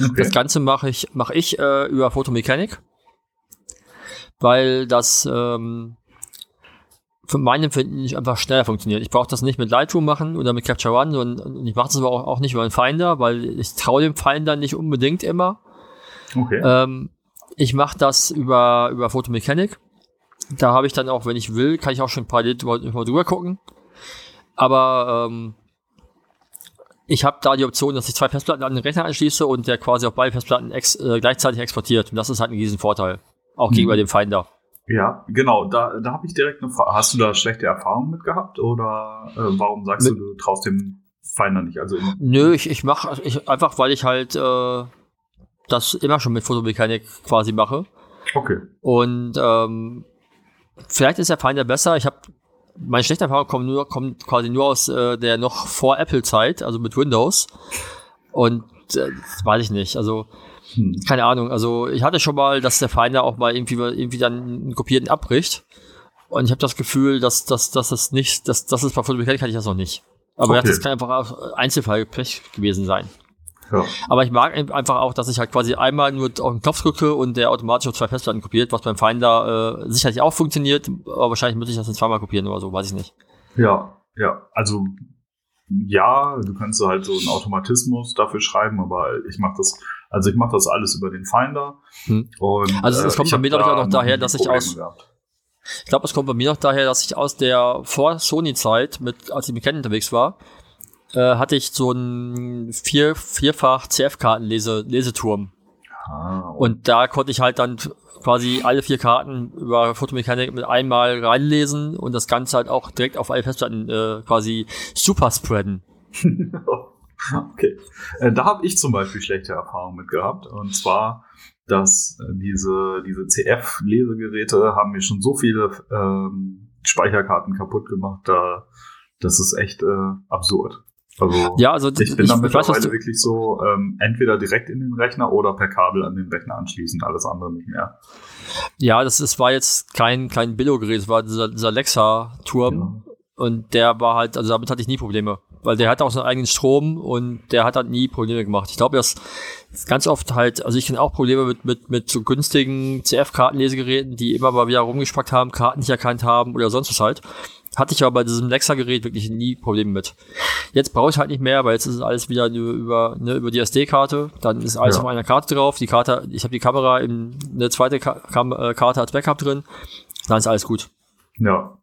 Okay. 0.00 0.12
Das 0.16 0.32
Ganze 0.32 0.60
mache 0.60 0.88
ich, 0.88 1.08
mache 1.14 1.34
ich 1.34 1.58
äh, 1.58 1.86
über 1.86 2.10
Photomechanik, 2.10 2.80
weil 4.40 4.86
das 4.86 5.28
ähm, 5.30 5.96
für 7.26 7.38
mein 7.38 7.62
Empfinden 7.62 8.02
nicht 8.02 8.16
einfach 8.16 8.36
schneller 8.36 8.64
funktioniert. 8.64 9.02
Ich 9.02 9.10
brauche 9.10 9.28
das 9.28 9.42
nicht 9.42 9.58
mit 9.58 9.70
Lightroom 9.70 10.04
machen 10.04 10.36
oder 10.36 10.52
mit 10.52 10.64
Capture 10.64 10.94
One 10.94 11.18
und, 11.18 11.40
und 11.40 11.66
ich 11.66 11.74
mache 11.74 11.88
das 11.88 11.96
aber 11.96 12.10
auch, 12.10 12.26
auch 12.26 12.40
nicht 12.40 12.52
über 12.52 12.66
den 12.66 12.70
Finder, 12.70 13.18
weil 13.18 13.58
ich 13.58 13.74
traue 13.74 14.02
dem 14.02 14.14
Finder 14.14 14.56
nicht 14.56 14.74
unbedingt 14.74 15.22
immer. 15.22 15.60
Okay. 16.36 16.60
Ähm, 16.64 17.10
ich 17.56 17.72
mache 17.74 17.96
das 17.98 18.30
über, 18.30 18.90
über 18.92 19.10
Photomechanik. 19.10 19.78
Da 20.58 20.72
habe 20.72 20.86
ich 20.86 20.92
dann 20.92 21.08
auch, 21.08 21.24
wenn 21.24 21.36
ich 21.36 21.54
will, 21.54 21.78
kann 21.78 21.92
ich 21.92 22.02
auch 22.02 22.08
schon 22.08 22.26
parallel 22.26 22.56
drüber 22.56 22.78
drüber 22.78 23.24
gucken. 23.24 23.58
Aber 24.56 25.26
ähm, 25.30 25.54
ich 27.06 27.24
habe 27.24 27.38
da 27.42 27.56
die 27.56 27.64
Option, 27.64 27.94
dass 27.94 28.08
ich 28.08 28.14
zwei 28.14 28.28
Festplatten 28.28 28.62
an 28.62 28.74
den 28.74 28.82
Rechner 28.82 29.04
anschließe 29.04 29.46
und 29.46 29.66
der 29.66 29.78
quasi 29.78 30.06
auf 30.06 30.14
beide 30.14 30.32
Festplatten 30.32 30.70
ex 30.72 30.96
äh, 30.96 31.20
gleichzeitig 31.20 31.60
exportiert. 31.60 32.10
Und 32.10 32.16
das 32.16 32.30
ist 32.30 32.40
halt 32.40 32.50
ein 32.50 32.56
riesen 32.58 32.78
Vorteil. 32.78 33.20
Auch 33.56 33.70
Mhm. 33.70 33.74
gegenüber 33.74 33.96
dem 33.96 34.08
Finder. 34.08 34.48
Ja, 34.86 35.24
genau. 35.28 35.64
Da, 35.66 35.98
da 36.00 36.12
habe 36.12 36.26
ich 36.26 36.34
direkt 36.34 36.62
eine 36.62 36.70
Frage. 36.70 36.92
Hast 36.92 37.14
du 37.14 37.18
da 37.18 37.32
schlechte 37.34 37.66
Erfahrungen 37.66 38.10
mit 38.10 38.24
gehabt? 38.24 38.58
Oder 38.58 39.32
äh, 39.34 39.58
warum 39.58 39.84
sagst 39.84 40.08
Mit- 40.10 40.18
du, 40.20 40.32
du 40.32 40.34
traust 40.34 40.66
dem 40.66 41.02
Finder 41.22 41.62
nicht? 41.62 41.78
Also 41.78 41.96
Nö, 42.18 42.52
ich, 42.52 42.68
ich 42.68 42.84
mache 42.84 43.20
ich, 43.22 43.48
einfach, 43.48 43.78
weil 43.78 43.92
ich 43.92 44.04
halt 44.04 44.36
äh, 44.36 44.84
das 45.68 45.94
immer 45.94 46.20
schon 46.20 46.34
mit 46.34 46.44
Photomechanik 46.44 47.04
quasi 47.24 47.52
mache. 47.52 47.86
okay. 48.34 48.58
Und 48.82 49.32
ähm, 49.38 50.04
vielleicht 50.88 51.18
ist 51.18 51.30
der 51.30 51.38
Finder 51.38 51.64
besser. 51.64 51.96
Ich 51.96 52.04
habe 52.04 52.16
meine 52.76 53.04
schlechte 53.04 53.24
Erfahrung 53.24 53.46
kommt 53.46 53.66
nur 53.66 53.88
kommt 53.88 54.26
quasi 54.26 54.50
nur 54.50 54.64
aus 54.64 54.88
äh, 54.88 55.16
der 55.16 55.38
noch 55.38 55.66
vor 55.66 55.98
Apple 55.98 56.22
Zeit, 56.22 56.62
also 56.62 56.78
mit 56.78 56.96
Windows. 56.96 57.46
Und 58.32 58.64
äh, 58.96 59.10
das 59.10 59.44
weiß 59.44 59.62
ich 59.62 59.70
nicht. 59.70 59.96
Also 59.96 60.26
Hm. 60.74 60.94
keine 61.06 61.24
Ahnung. 61.24 61.50
Also 61.50 61.88
ich 61.88 62.02
hatte 62.02 62.18
schon 62.20 62.34
mal, 62.34 62.60
dass 62.60 62.78
der 62.78 62.88
Finder 62.88 63.22
auch 63.22 63.36
mal 63.36 63.54
irgendwie 63.54 63.74
irgendwie 63.74 64.18
dann 64.18 64.32
einen 64.42 64.74
kopierten 64.74 65.08
abbricht. 65.10 65.64
Und 66.28 66.46
ich 66.46 66.50
habe 66.50 66.60
das 66.60 66.74
Gefühl, 66.76 67.20
dass 67.20 67.44
dass 67.44 67.70
dass 67.70 67.90
das 67.90 68.10
nicht, 68.12 68.48
dass 68.48 68.66
das 68.66 68.82
ist 68.82 68.94
bei 68.94 69.02
Photomechanik 69.02 69.40
hatte 69.42 69.50
ich 69.50 69.54
das 69.56 69.66
noch 69.66 69.74
nicht. 69.74 70.02
Aber 70.36 70.58
Okay. 70.58 70.66
das 70.66 70.80
kann 70.80 70.92
einfach 70.92 71.10
auch 71.10 71.52
Einzelfall 71.52 72.06
gewesen 72.54 72.86
sein. 72.86 73.08
Ja. 73.70 73.84
Aber 74.08 74.24
ich 74.24 74.30
mag 74.30 74.52
ein- 74.54 74.70
einfach 74.70 74.96
auch, 74.96 75.14
dass 75.14 75.28
ich 75.28 75.38
halt 75.38 75.52
quasi 75.52 75.74
einmal 75.74 76.12
nur 76.12 76.30
auf 76.40 76.52
den 76.52 76.60
Knopf 76.62 76.82
drücke 76.82 77.14
und 77.14 77.36
der 77.36 77.50
automatisch 77.50 77.88
auf 77.88 77.94
zwei 77.94 78.08
Festplatten 78.08 78.40
kopiert, 78.42 78.72
was 78.72 78.82
beim 78.82 78.96
Finder 78.96 79.78
äh, 79.86 79.90
sicherlich 79.92 80.20
auch 80.20 80.32
funktioniert, 80.32 80.88
aber 81.06 81.30
wahrscheinlich 81.30 81.56
muss 81.56 81.68
ich 81.70 81.76
das 81.76 81.88
in 81.88 81.94
zweimal 81.94 82.20
kopieren 82.20 82.46
oder 82.46 82.60
so, 82.60 82.72
weiß 82.72 82.88
ich 82.88 82.92
nicht. 82.94 83.14
Ja, 83.56 83.96
ja. 84.16 84.42
Also 84.52 84.84
ja, 85.68 86.38
du 86.44 86.54
kannst 86.54 86.78
so 86.78 86.88
halt 86.88 87.04
so 87.04 87.12
einen 87.12 87.28
Automatismus 87.28 88.14
dafür 88.14 88.40
schreiben, 88.40 88.80
aber 88.80 89.24
ich 89.28 89.38
mache 89.38 89.54
das, 89.56 89.78
also 90.10 90.30
ich 90.30 90.36
mache 90.36 90.52
das 90.52 90.66
alles 90.66 90.94
über 90.96 91.10
den 91.10 91.24
Finder. 91.24 91.78
Hm. 92.04 92.28
Und, 92.38 92.84
Also 92.84 93.06
es 93.06 93.16
kommt 93.16 93.28
ich 93.28 93.32
bei 93.32 93.38
mir, 93.38 93.48
glaub 93.50 93.60
ich, 93.62 93.66
auch 93.66 93.76
noch 93.84 93.88
daher, 93.88 94.18
dass 94.18 94.34
ich 94.34 94.48
aus- 94.48 94.74
gehabt. 94.76 95.10
Ich 95.82 95.86
glaube, 95.86 96.04
es 96.04 96.12
kommt 96.12 96.26
bei 96.26 96.34
mir 96.34 96.50
noch 96.50 96.58
daher, 96.58 96.84
dass 96.84 97.02
ich 97.04 97.16
aus 97.16 97.38
der 97.38 97.80
Vor-Sony-Zeit, 97.84 99.00
mit, 99.00 99.30
als 99.32 99.48
ich 99.48 99.54
mit 99.54 99.64
Canon 99.64 99.78
unterwegs 99.78 100.12
war, 100.12 100.36
äh, 101.14 101.36
hatte 101.36 101.56
ich 101.56 101.70
so 101.70 101.90
einen 101.92 102.70
vier, 102.72 103.14
vierfach 103.14 103.86
CF-Karten-Leseturm. 103.88 105.52
Ah, 106.06 106.50
Und 106.50 106.88
da 106.88 107.06
konnte 107.06 107.30
ich 107.30 107.40
halt 107.40 107.58
dann 107.58 107.76
quasi 108.22 108.62
alle 108.64 108.82
vier 108.82 108.98
Karten 108.98 109.52
über 109.52 109.94
Photomechanik 109.94 110.52
mit 110.52 110.64
einmal 110.64 111.24
reinlesen 111.24 111.96
und 111.96 112.12
das 112.12 112.26
Ganze 112.26 112.56
halt 112.56 112.68
auch 112.68 112.90
direkt 112.90 113.16
auf 113.16 113.30
alle 113.30 113.42
Festplatten 113.42 113.88
äh, 113.88 114.22
quasi 114.26 114.66
super 114.94 115.30
spreaden. 115.30 115.82
okay. 117.52 117.78
Äh, 118.20 118.32
da 118.32 118.44
habe 118.44 118.66
ich 118.66 118.78
zum 118.78 118.92
Beispiel 118.92 119.20
schlechte 119.20 119.52
Erfahrungen 119.52 119.96
mit 119.96 120.08
gehabt. 120.08 120.46
Und 120.46 120.74
zwar, 120.74 121.24
dass 121.66 122.18
äh, 122.20 122.32
diese, 122.34 123.02
diese 123.06 123.26
CF-Lesegeräte 123.26 124.74
haben 124.74 124.92
mir 124.92 125.02
schon 125.02 125.20
so 125.20 125.36
viele 125.36 125.70
ähm, 125.90 126.70
Speicherkarten 126.82 127.54
kaputt 127.54 127.86
gemacht, 127.88 128.22
da 128.24 128.66
das 129.20 129.40
ist 129.40 129.56
echt 129.58 129.82
äh, 129.82 130.12
absurd. 130.28 130.83
Also 131.20 131.54
Ja, 131.58 131.72
also 131.72 131.88
ich 131.90 132.16
bin 132.16 132.26
da 132.26 132.34
weiß, 132.34 132.42
was 132.42 132.68
mittlerweile 132.68 132.92
wirklich 132.92 133.20
so 133.20 133.60
ähm, 133.62 133.96
entweder 134.00 134.36
direkt 134.38 134.68
in 134.70 134.80
den 134.80 134.92
Rechner 134.94 135.32
oder 135.32 135.54
per 135.54 135.68
Kabel 135.68 136.04
an 136.04 136.14
den 136.16 136.28
Rechner 136.28 136.56
anschließen, 136.56 137.00
alles 137.02 137.24
andere 137.24 137.52
nicht 137.52 137.68
mehr. 137.68 137.98
ja, 138.78 139.04
das, 139.04 139.18
das 139.18 139.38
war 139.38 139.52
jetzt 139.52 139.94
kein, 139.94 140.28
kein 140.28 140.56
Billo-Gerät, 140.56 140.98
es 141.00 141.08
war 141.08 141.22
dieser, 141.22 141.48
dieser 141.48 141.70
Lexa-Turm 141.70 142.74
Ja. 143.06 143.12
und 143.36 143.74
der 143.74 144.00
war 144.00 144.16
halt, 144.16 144.36
also 144.36 144.48
damit 144.50 144.70
hatte 144.70 144.82
ich 144.82 144.88
nie 144.88 144.96
Probleme. 144.98 145.38
weil 145.62 145.76
der 145.78 145.88
hat 145.88 146.02
auch 146.02 146.10
seinen 146.10 146.26
eigenen 146.26 146.46
Strom 146.46 146.98
und 146.98 147.40
der 147.50 147.64
hat 147.64 147.76
halt 147.76 147.88
nie 147.88 148.06
Probleme 148.08 148.44
gemacht. 148.44 148.68
Ich 148.70 148.76
glaube, 148.76 148.96
das 148.98 149.14
ist 149.72 149.88
ganz 149.88 150.06
oft 150.06 150.34
halt, 150.34 150.62
also 150.66 150.76
ich 150.76 150.86
kenne 150.86 151.00
auch 151.00 151.12
Probleme 151.12 151.44
mit, 151.46 151.64
mit, 151.64 151.88
mit 151.90 152.10
so 152.10 152.22
günstigen 152.22 153.02
CF-Kartenlesegeräten, 153.02 154.16
die 154.16 154.34
immer 154.34 154.52
mal 154.52 154.66
wieder 154.66 154.80
rumgespackt 154.80 155.32
haben, 155.32 155.52
Karten 155.52 155.80
nicht 155.80 155.88
erkannt 155.90 156.22
haben 156.22 156.54
oder 156.54 156.68
sonst 156.70 156.90
was 156.90 157.00
halt. 157.00 157.22
Hatte 157.76 157.94
ich 157.94 158.02
aber 158.02 158.12
bei 158.12 158.24
diesem 158.24 158.48
Lexa-Gerät 158.48 159.04
wirklich 159.04 159.30
nie 159.30 159.56
Probleme 159.56 159.90
mit. 159.90 160.14
Jetzt 160.72 160.92
brauche 160.92 161.10
ich 161.10 161.18
halt 161.18 161.30
nicht 161.30 161.40
mehr, 161.40 161.64
weil 161.64 161.72
jetzt 161.74 161.86
ist 161.86 161.96
es 161.96 162.00
alles 162.00 162.28
wieder 162.28 162.46
über, 162.46 163.16
ne, 163.18 163.34
über 163.34 163.50
die 163.50 163.58
SD-Karte. 163.58 164.30
Dann 164.40 164.62
ist 164.62 164.76
alles 164.76 164.96
Ja. 164.96 165.02
auf 165.02 165.08
einer 165.08 165.24
Karte 165.24 165.54
drauf. 165.54 165.78
Die 165.78 165.86
Karte, 165.86 166.26
ich 166.30 166.44
habe 166.44 166.52
die 166.52 166.58
Kamera 166.60 167.00
in 167.00 167.36
eine 167.54 167.70
zweite 167.70 167.98
Ka 167.98 168.14
Kam 168.32 168.52
äh, 168.52 168.74
Karte 168.74 169.00
als 169.00 169.12
Backup 169.12 169.38
drin. 169.38 169.64
Dann 170.28 170.38
ist 170.38 170.46
alles 170.46 170.64
gut. 170.64 170.88
Ja. 171.38 171.76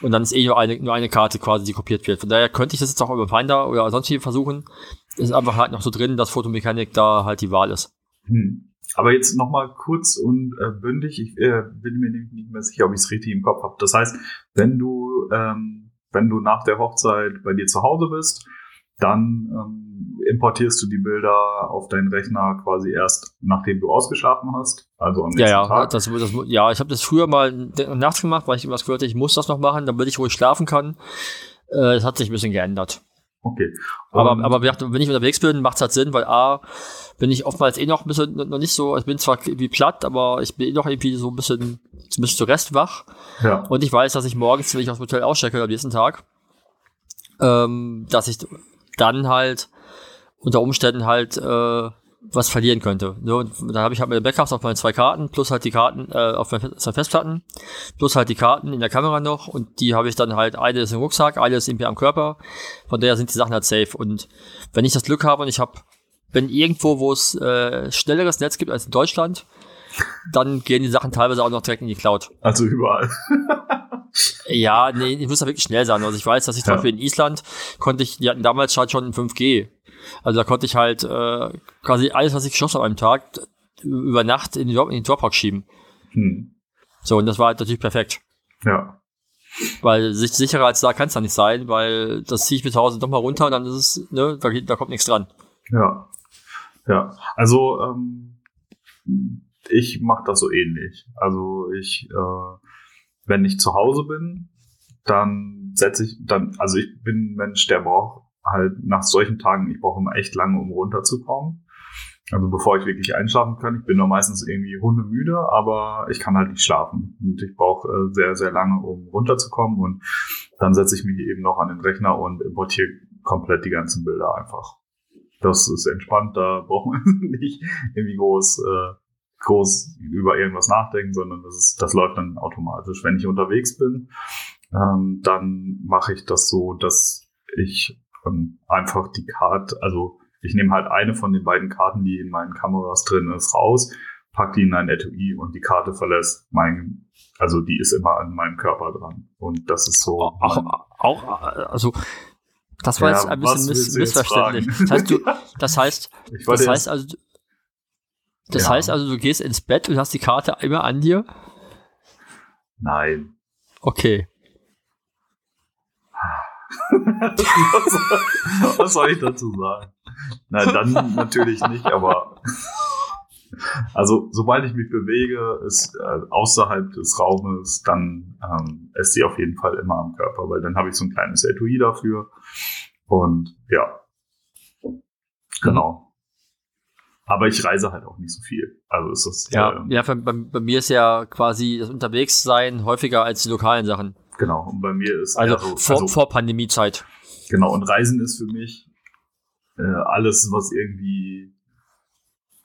Und 0.00 0.12
dann 0.12 0.22
ist 0.22 0.32
eh 0.32 0.46
nur 0.46 0.58
eine, 0.58 0.78
nur 0.78 0.94
eine 0.94 1.08
Karte 1.08 1.38
quasi, 1.38 1.64
die 1.64 1.72
kopiert 1.72 2.06
wird. 2.06 2.20
Von 2.20 2.28
daher 2.28 2.48
könnte 2.48 2.74
ich 2.74 2.80
das 2.80 2.90
jetzt 2.90 3.02
auch 3.02 3.10
über 3.10 3.26
Finder 3.28 3.68
oder 3.68 3.90
sonst 3.90 4.08
wie 4.10 4.18
versuchen. 4.18 4.64
Ist 5.16 5.32
einfach 5.32 5.56
halt 5.56 5.72
noch 5.72 5.82
so 5.82 5.90
drin, 5.90 6.16
dass 6.16 6.30
Fotomechanik 6.30 6.92
da 6.94 7.24
halt 7.24 7.40
die 7.40 7.50
Wahl 7.50 7.70
ist. 7.70 7.92
Hm. 8.26 8.69
Aber 8.96 9.12
jetzt 9.12 9.36
nochmal 9.36 9.72
kurz 9.76 10.16
und 10.16 10.52
äh, 10.60 10.70
bündig, 10.80 11.20
ich 11.20 11.36
äh, 11.38 11.62
bin 11.74 11.98
mir 12.00 12.10
nämlich 12.10 12.32
nicht 12.32 12.50
mehr 12.50 12.62
sicher, 12.62 12.86
ob 12.86 12.92
ich 12.92 13.00
es 13.00 13.10
richtig 13.10 13.32
im 13.32 13.42
Kopf 13.42 13.62
habe. 13.62 13.76
Das 13.78 13.94
heißt, 13.94 14.16
wenn 14.54 14.78
du, 14.78 15.28
ähm, 15.32 15.92
wenn 16.12 16.28
du 16.28 16.40
nach 16.40 16.64
der 16.64 16.78
Hochzeit 16.78 17.42
bei 17.44 17.52
dir 17.54 17.66
zu 17.66 17.82
Hause 17.82 18.08
bist, 18.10 18.46
dann 18.98 19.48
ähm, 19.52 20.18
importierst 20.30 20.82
du 20.82 20.88
die 20.88 20.98
Bilder 20.98 21.70
auf 21.70 21.88
deinen 21.88 22.08
Rechner 22.08 22.60
quasi 22.64 22.90
erst, 22.92 23.36
nachdem 23.40 23.80
du 23.80 23.90
ausgeschlafen 23.90 24.50
hast. 24.56 24.90
Also 24.98 25.22
am 25.24 25.30
Ja, 25.32 25.36
nächsten 25.36 25.50
ja, 25.52 25.66
Tag. 25.68 25.90
das, 25.90 26.04
das, 26.12 26.32
ja, 26.46 26.70
ich 26.70 26.80
habe 26.80 26.90
das 26.90 27.02
früher 27.02 27.26
mal 27.26 27.52
nachts 27.94 28.20
gemacht, 28.20 28.46
weil 28.46 28.56
ich 28.56 28.64
irgendwas 28.64 28.84
gehört 28.84 29.00
habe, 29.02 29.06
ich 29.06 29.14
muss 29.14 29.34
das 29.34 29.48
noch 29.48 29.58
machen, 29.58 29.86
damit 29.86 30.08
ich 30.08 30.18
ruhig 30.18 30.32
schlafen 30.32 30.66
kann. 30.66 30.96
Äh, 31.68 31.94
Das 31.94 32.04
hat 32.04 32.18
sich 32.18 32.28
ein 32.28 32.32
bisschen 32.32 32.52
geändert. 32.52 33.02
Okay. 33.42 33.72
Aber, 34.12 34.32
Und- 34.32 34.44
aber 34.44 34.60
wenn 34.62 35.00
ich 35.00 35.08
unterwegs 35.08 35.40
bin, 35.40 35.62
macht 35.62 35.76
es 35.76 35.80
halt 35.80 35.92
Sinn, 35.92 36.12
weil 36.12 36.24
A, 36.24 36.60
bin 37.18 37.30
ich 37.30 37.46
oftmals 37.46 37.78
eh 37.78 37.86
noch 37.86 38.02
ein 38.04 38.08
bisschen, 38.08 38.34
noch 38.34 38.58
nicht 38.58 38.72
so, 38.72 38.96
ich 38.98 39.04
bin 39.06 39.16
zwar 39.18 39.38
wie 39.44 39.68
platt, 39.68 40.04
aber 40.04 40.42
ich 40.42 40.56
bin 40.56 40.68
eh 40.68 40.72
noch 40.72 40.86
irgendwie 40.86 41.14
so 41.16 41.30
ein 41.30 41.36
bisschen, 41.36 41.80
zumindest 42.10 42.36
zu 42.38 42.44
Rest 42.44 42.74
wach. 42.74 43.04
ja. 43.42 43.64
Und 43.68 43.82
ich 43.82 43.92
weiß, 43.92 44.12
dass 44.12 44.24
ich 44.26 44.34
morgens, 44.34 44.74
wenn 44.74 44.82
ich 44.82 44.90
aus 44.90 44.98
dem 44.98 45.02
Hotel 45.02 45.22
auschecke 45.22 45.62
am 45.62 45.68
nächsten 45.70 45.90
Tag, 45.90 46.24
ähm, 47.40 48.06
dass 48.10 48.28
ich 48.28 48.38
dann 48.98 49.26
halt 49.28 49.68
unter 50.38 50.60
Umständen 50.60 51.06
halt 51.06 51.36
äh, 51.38 51.90
was 52.22 52.48
verlieren 52.50 52.80
könnte. 52.80 53.12
Und 53.12 53.52
dann 53.74 53.82
habe 53.82 53.94
ich 53.94 54.00
halt 54.00 54.10
meine 54.10 54.20
Backups 54.20 54.52
auf 54.52 54.62
meine 54.62 54.74
zwei 54.76 54.92
Karten, 54.92 55.30
plus 55.30 55.50
halt 55.50 55.64
die 55.64 55.70
Karten 55.70 56.08
äh, 56.12 56.32
auf 56.32 56.52
meinen 56.52 56.76
zwei 56.78 56.92
Festplatten, 56.92 57.42
plus 57.98 58.14
halt 58.14 58.28
die 58.28 58.34
Karten 58.34 58.72
in 58.72 58.80
der 58.80 58.90
Kamera 58.90 59.20
noch 59.20 59.48
und 59.48 59.80
die 59.80 59.94
habe 59.94 60.08
ich 60.08 60.16
dann 60.16 60.36
halt, 60.36 60.56
eine 60.56 60.80
ist 60.80 60.92
im 60.92 60.98
Rucksack, 61.00 61.38
eine 61.38 61.56
ist 61.56 61.66
irgendwie 61.68 61.86
am 61.86 61.94
Körper, 61.94 62.36
von 62.88 63.00
daher 63.00 63.16
sind 63.16 63.30
die 63.30 63.38
Sachen 63.38 63.52
halt 63.52 63.64
safe. 63.64 63.96
Und 63.96 64.28
wenn 64.72 64.84
ich 64.84 64.92
das 64.92 65.02
Glück 65.04 65.24
habe 65.24 65.42
und 65.42 65.48
ich 65.48 65.58
habe, 65.58 65.80
bin 66.30 66.48
irgendwo, 66.50 66.98
wo 66.98 67.12
es 67.12 67.34
äh, 67.36 67.90
schnelleres 67.90 68.38
Netz 68.40 68.58
gibt 68.58 68.70
als 68.70 68.84
in 68.84 68.90
Deutschland, 68.90 69.46
dann 70.32 70.62
gehen 70.62 70.82
die 70.82 70.88
Sachen 70.88 71.10
teilweise 71.12 71.42
auch 71.42 71.50
noch 71.50 71.62
direkt 71.62 71.82
in 71.82 71.88
die 71.88 71.94
Cloud. 71.96 72.30
Also 72.40 72.64
überall. 72.64 73.10
Ja, 74.48 74.90
nee, 74.92 75.12
ich 75.12 75.28
muss 75.28 75.38
da 75.38 75.46
wirklich 75.46 75.62
schnell 75.62 75.84
sein. 75.86 76.02
Also 76.02 76.16
ich 76.16 76.26
weiß, 76.26 76.44
dass 76.44 76.56
ich 76.56 76.64
zum 76.64 76.72
Ja. 76.72 76.76
Beispiel 76.76 76.94
in 76.94 76.98
Island 76.98 77.44
konnte 77.78 78.02
ich, 78.02 78.18
die 78.18 78.28
hatten 78.28 78.42
damals 78.42 78.76
halt 78.76 78.90
schon 78.90 79.12
5G. 79.12 79.68
Also 80.22 80.40
da 80.40 80.44
konnte 80.44 80.66
ich 80.66 80.76
halt 80.76 81.04
äh, 81.04 81.58
quasi 81.82 82.10
alles, 82.10 82.34
was 82.34 82.44
ich 82.44 82.52
geschossen 82.52 82.78
habe 82.78 82.86
am 82.86 82.96
Tag, 82.96 83.40
über 83.82 84.24
Nacht 84.24 84.56
in 84.56 84.68
die 84.68 84.74
Dropbox 84.74 85.34
schieben. 85.34 85.64
Hm. 86.10 86.54
So, 87.02 87.18
und 87.18 87.26
das 87.26 87.38
war 87.38 87.48
halt 87.48 87.60
natürlich 87.60 87.80
perfekt. 87.80 88.20
Ja. 88.64 89.00
Weil 89.82 90.12
sich 90.12 90.32
sicherer 90.32 90.66
als 90.66 90.80
da 90.80 90.92
kann 90.92 91.08
es 91.08 91.14
da 91.14 91.20
nicht 91.20 91.32
sein, 91.32 91.66
weil 91.66 92.22
das 92.22 92.46
ziehe 92.46 92.58
ich 92.58 92.64
mir 92.64 92.70
zu 92.70 92.80
Hause 92.80 92.98
nochmal 92.98 93.20
runter 93.20 93.46
und 93.46 93.52
dann 93.52 93.66
ist 93.66 93.74
es, 93.74 94.08
ne, 94.10 94.38
da, 94.40 94.50
da 94.50 94.76
kommt 94.76 94.90
nichts 94.90 95.06
dran. 95.06 95.26
Ja. 95.70 96.08
Ja. 96.86 97.16
Also, 97.36 97.80
ähm, 97.82 98.40
ich 99.68 100.00
mache 100.00 100.24
das 100.26 100.40
so 100.40 100.50
ähnlich. 100.50 101.06
Also 101.16 101.70
ich, 101.78 102.08
äh, 102.10 102.66
wenn 103.26 103.44
ich 103.44 103.58
zu 103.58 103.74
Hause 103.74 104.04
bin, 104.04 104.50
dann 105.04 105.72
setze 105.74 106.04
ich, 106.04 106.16
dann, 106.24 106.54
also 106.58 106.78
ich 106.78 107.02
bin 107.02 107.32
ein 107.32 107.34
Mensch, 107.36 107.66
der 107.66 107.80
braucht 107.80 108.29
halt 108.50 108.84
nach 108.84 109.02
solchen 109.02 109.38
Tagen, 109.38 109.70
ich 109.70 109.80
brauche 109.80 110.00
immer 110.00 110.16
echt 110.16 110.34
lange, 110.34 110.58
um 110.58 110.70
runterzukommen. 110.72 111.64
Also 112.32 112.48
bevor 112.48 112.76
ich 112.76 112.86
wirklich 112.86 113.14
einschlafen 113.14 113.58
kann, 113.58 113.80
ich 113.80 113.86
bin 113.86 113.96
nur 113.96 114.06
meistens 114.06 114.46
irgendwie 114.46 114.78
hundemüde, 114.80 115.36
aber 115.50 116.06
ich 116.10 116.20
kann 116.20 116.36
halt 116.36 116.50
nicht 116.50 116.62
schlafen. 116.62 117.16
Und 117.20 117.42
ich 117.42 117.56
brauche 117.56 117.88
äh, 117.88 118.12
sehr, 118.12 118.36
sehr 118.36 118.52
lange, 118.52 118.80
um 118.86 119.08
runterzukommen. 119.08 119.80
Und 119.80 120.02
dann 120.58 120.74
setze 120.74 120.94
ich 120.94 121.04
mich 121.04 121.18
eben 121.18 121.42
noch 121.42 121.58
an 121.58 121.68
den 121.68 121.80
Rechner 121.80 122.18
und 122.18 122.40
importiere 122.42 122.88
komplett 123.22 123.64
die 123.64 123.70
ganzen 123.70 124.04
Bilder 124.04 124.34
einfach. 124.36 124.76
Das 125.40 125.68
ist 125.68 125.86
entspannt, 125.86 126.36
da 126.36 126.64
braucht 126.66 126.86
man 126.86 127.02
nicht 127.40 127.62
irgendwie 127.94 128.16
groß, 128.16 128.64
äh, 128.64 128.94
groß 129.40 129.98
über 130.00 130.38
irgendwas 130.38 130.68
nachdenken, 130.68 131.14
sondern 131.14 131.42
das, 131.42 131.56
ist, 131.56 131.82
das 131.82 131.94
läuft 131.94 132.16
dann 132.16 132.38
automatisch. 132.38 133.02
Wenn 133.02 133.16
ich 133.16 133.26
unterwegs 133.26 133.76
bin, 133.76 134.08
ähm, 134.72 135.20
dann 135.22 135.80
mache 135.84 136.12
ich 136.12 136.26
das 136.26 136.48
so, 136.48 136.74
dass 136.74 137.28
ich 137.56 138.00
ähm, 138.26 138.58
einfach 138.68 139.08
die 139.12 139.24
Karte, 139.26 139.76
also 139.80 140.18
ich 140.42 140.54
nehme 140.54 140.72
halt 140.72 140.90
eine 140.90 141.14
von 141.14 141.32
den 141.32 141.44
beiden 141.44 141.68
Karten, 141.68 142.02
die 142.04 142.18
in 142.18 142.30
meinen 142.30 142.54
Kameras 142.54 143.04
drin 143.04 143.30
ist, 143.36 143.54
raus, 143.54 143.92
pack 144.32 144.54
die 144.54 144.62
in 144.62 144.74
ein 144.74 144.88
Etui 144.88 145.34
und 145.36 145.54
die 145.54 145.60
Karte 145.60 145.92
verlässt 145.94 146.48
mein, 146.50 147.06
also 147.38 147.60
die 147.60 147.78
ist 147.78 147.92
immer 147.92 148.18
an 148.18 148.34
meinem 148.34 148.56
Körper 148.56 148.92
dran. 148.92 149.28
Und 149.38 149.68
das 149.70 149.86
ist 149.88 150.02
so. 150.02 150.18
Auch, 150.20 150.64
auch, 150.98 151.24
also, 151.24 151.92
das 152.82 153.00
war 153.00 153.10
Ja, 153.10 153.16
jetzt 153.16 153.26
ein 153.28 153.40
bisschen 153.40 153.66
miss 153.66 153.94
missverständlich. 153.94 154.66
Das 154.66 154.90
heißt, 154.90 155.10
du, 155.10 155.18
das 155.58 155.76
heißt, 155.76 156.10
das 156.46 156.66
heißt 156.68 156.88
also, 156.88 157.16
das 158.48 158.62
Ja. 158.64 158.70
heißt 158.70 158.90
also, 158.90 159.10
du 159.10 159.18
gehst 159.18 159.40
ins 159.42 159.60
Bett 159.60 159.88
und 159.88 159.96
hast 159.98 160.14
die 160.14 160.18
Karte 160.18 160.56
immer 160.60 160.84
an 160.84 161.00
dir? 161.00 161.24
nein. 162.78 163.34
Okay. 163.82 164.26
Was, 166.90 167.92
soll, 167.92 168.78
was 168.78 168.92
soll 168.92 169.10
ich 169.10 169.18
dazu 169.18 169.52
sagen? 169.52 169.92
Nein, 170.48 170.68
dann 170.72 171.14
natürlich 171.14 171.60
nicht, 171.68 171.86
aber 171.86 172.40
also 173.94 174.28
sobald 174.32 174.64
ich 174.64 174.74
mich 174.74 174.90
bewege, 174.90 175.60
ist 175.66 175.94
äh, 175.96 176.20
außerhalb 176.30 176.92
des 176.92 177.18
Raumes, 177.18 177.82
dann 177.82 178.38
ähm, 178.42 178.92
ist 178.94 179.12
sie 179.12 179.24
auf 179.24 179.38
jeden 179.38 179.56
Fall 179.56 179.78
immer 179.78 179.96
am 179.96 180.14
Körper, 180.14 180.48
weil 180.48 180.60
dann 180.60 180.76
habe 180.76 180.88
ich 180.88 180.94
so 180.94 181.04
ein 181.04 181.10
kleines 181.10 181.44
Etui 181.44 181.78
dafür 181.78 182.30
und 183.06 183.56
ja, 183.68 184.00
genau. 185.62 186.09
Aber 187.30 187.46
ich 187.46 187.64
reise 187.64 187.92
halt 187.92 188.04
auch 188.04 188.18
nicht 188.18 188.34
so 188.34 188.42
viel. 188.42 188.82
Also 188.88 189.12
ist 189.12 189.24
das 189.24 189.48
Ja, 189.52 189.76
ähm, 189.76 189.90
ja 189.90 190.02
bei, 190.02 190.16
bei, 190.16 190.32
bei 190.32 190.60
mir 190.60 190.80
ist 190.80 190.88
ja 190.88 191.26
quasi 191.26 191.78
das 191.78 191.88
Unterwegssein 191.88 192.84
häufiger 192.84 193.22
als 193.24 193.44
die 193.44 193.48
lokalen 193.50 193.86
Sachen. 193.86 194.16
genau. 194.36 194.68
Und 194.68 194.80
bei 194.80 194.92
mir 194.92 195.20
ist 195.22 195.36
Also, 195.36 195.56
so, 195.58 195.76
vor, 195.76 195.96
also 196.02 196.08
vor 196.08 196.28
Pandemiezeit. 196.28 197.04
Genau, 197.48 197.72
und 197.72 197.84
Reisen 197.84 198.20
ist 198.20 198.38
für 198.38 198.52
mich 198.52 198.88
äh, 199.78 199.82
alles, 199.82 200.48
was 200.50 200.72
irgendwie, 200.72 201.54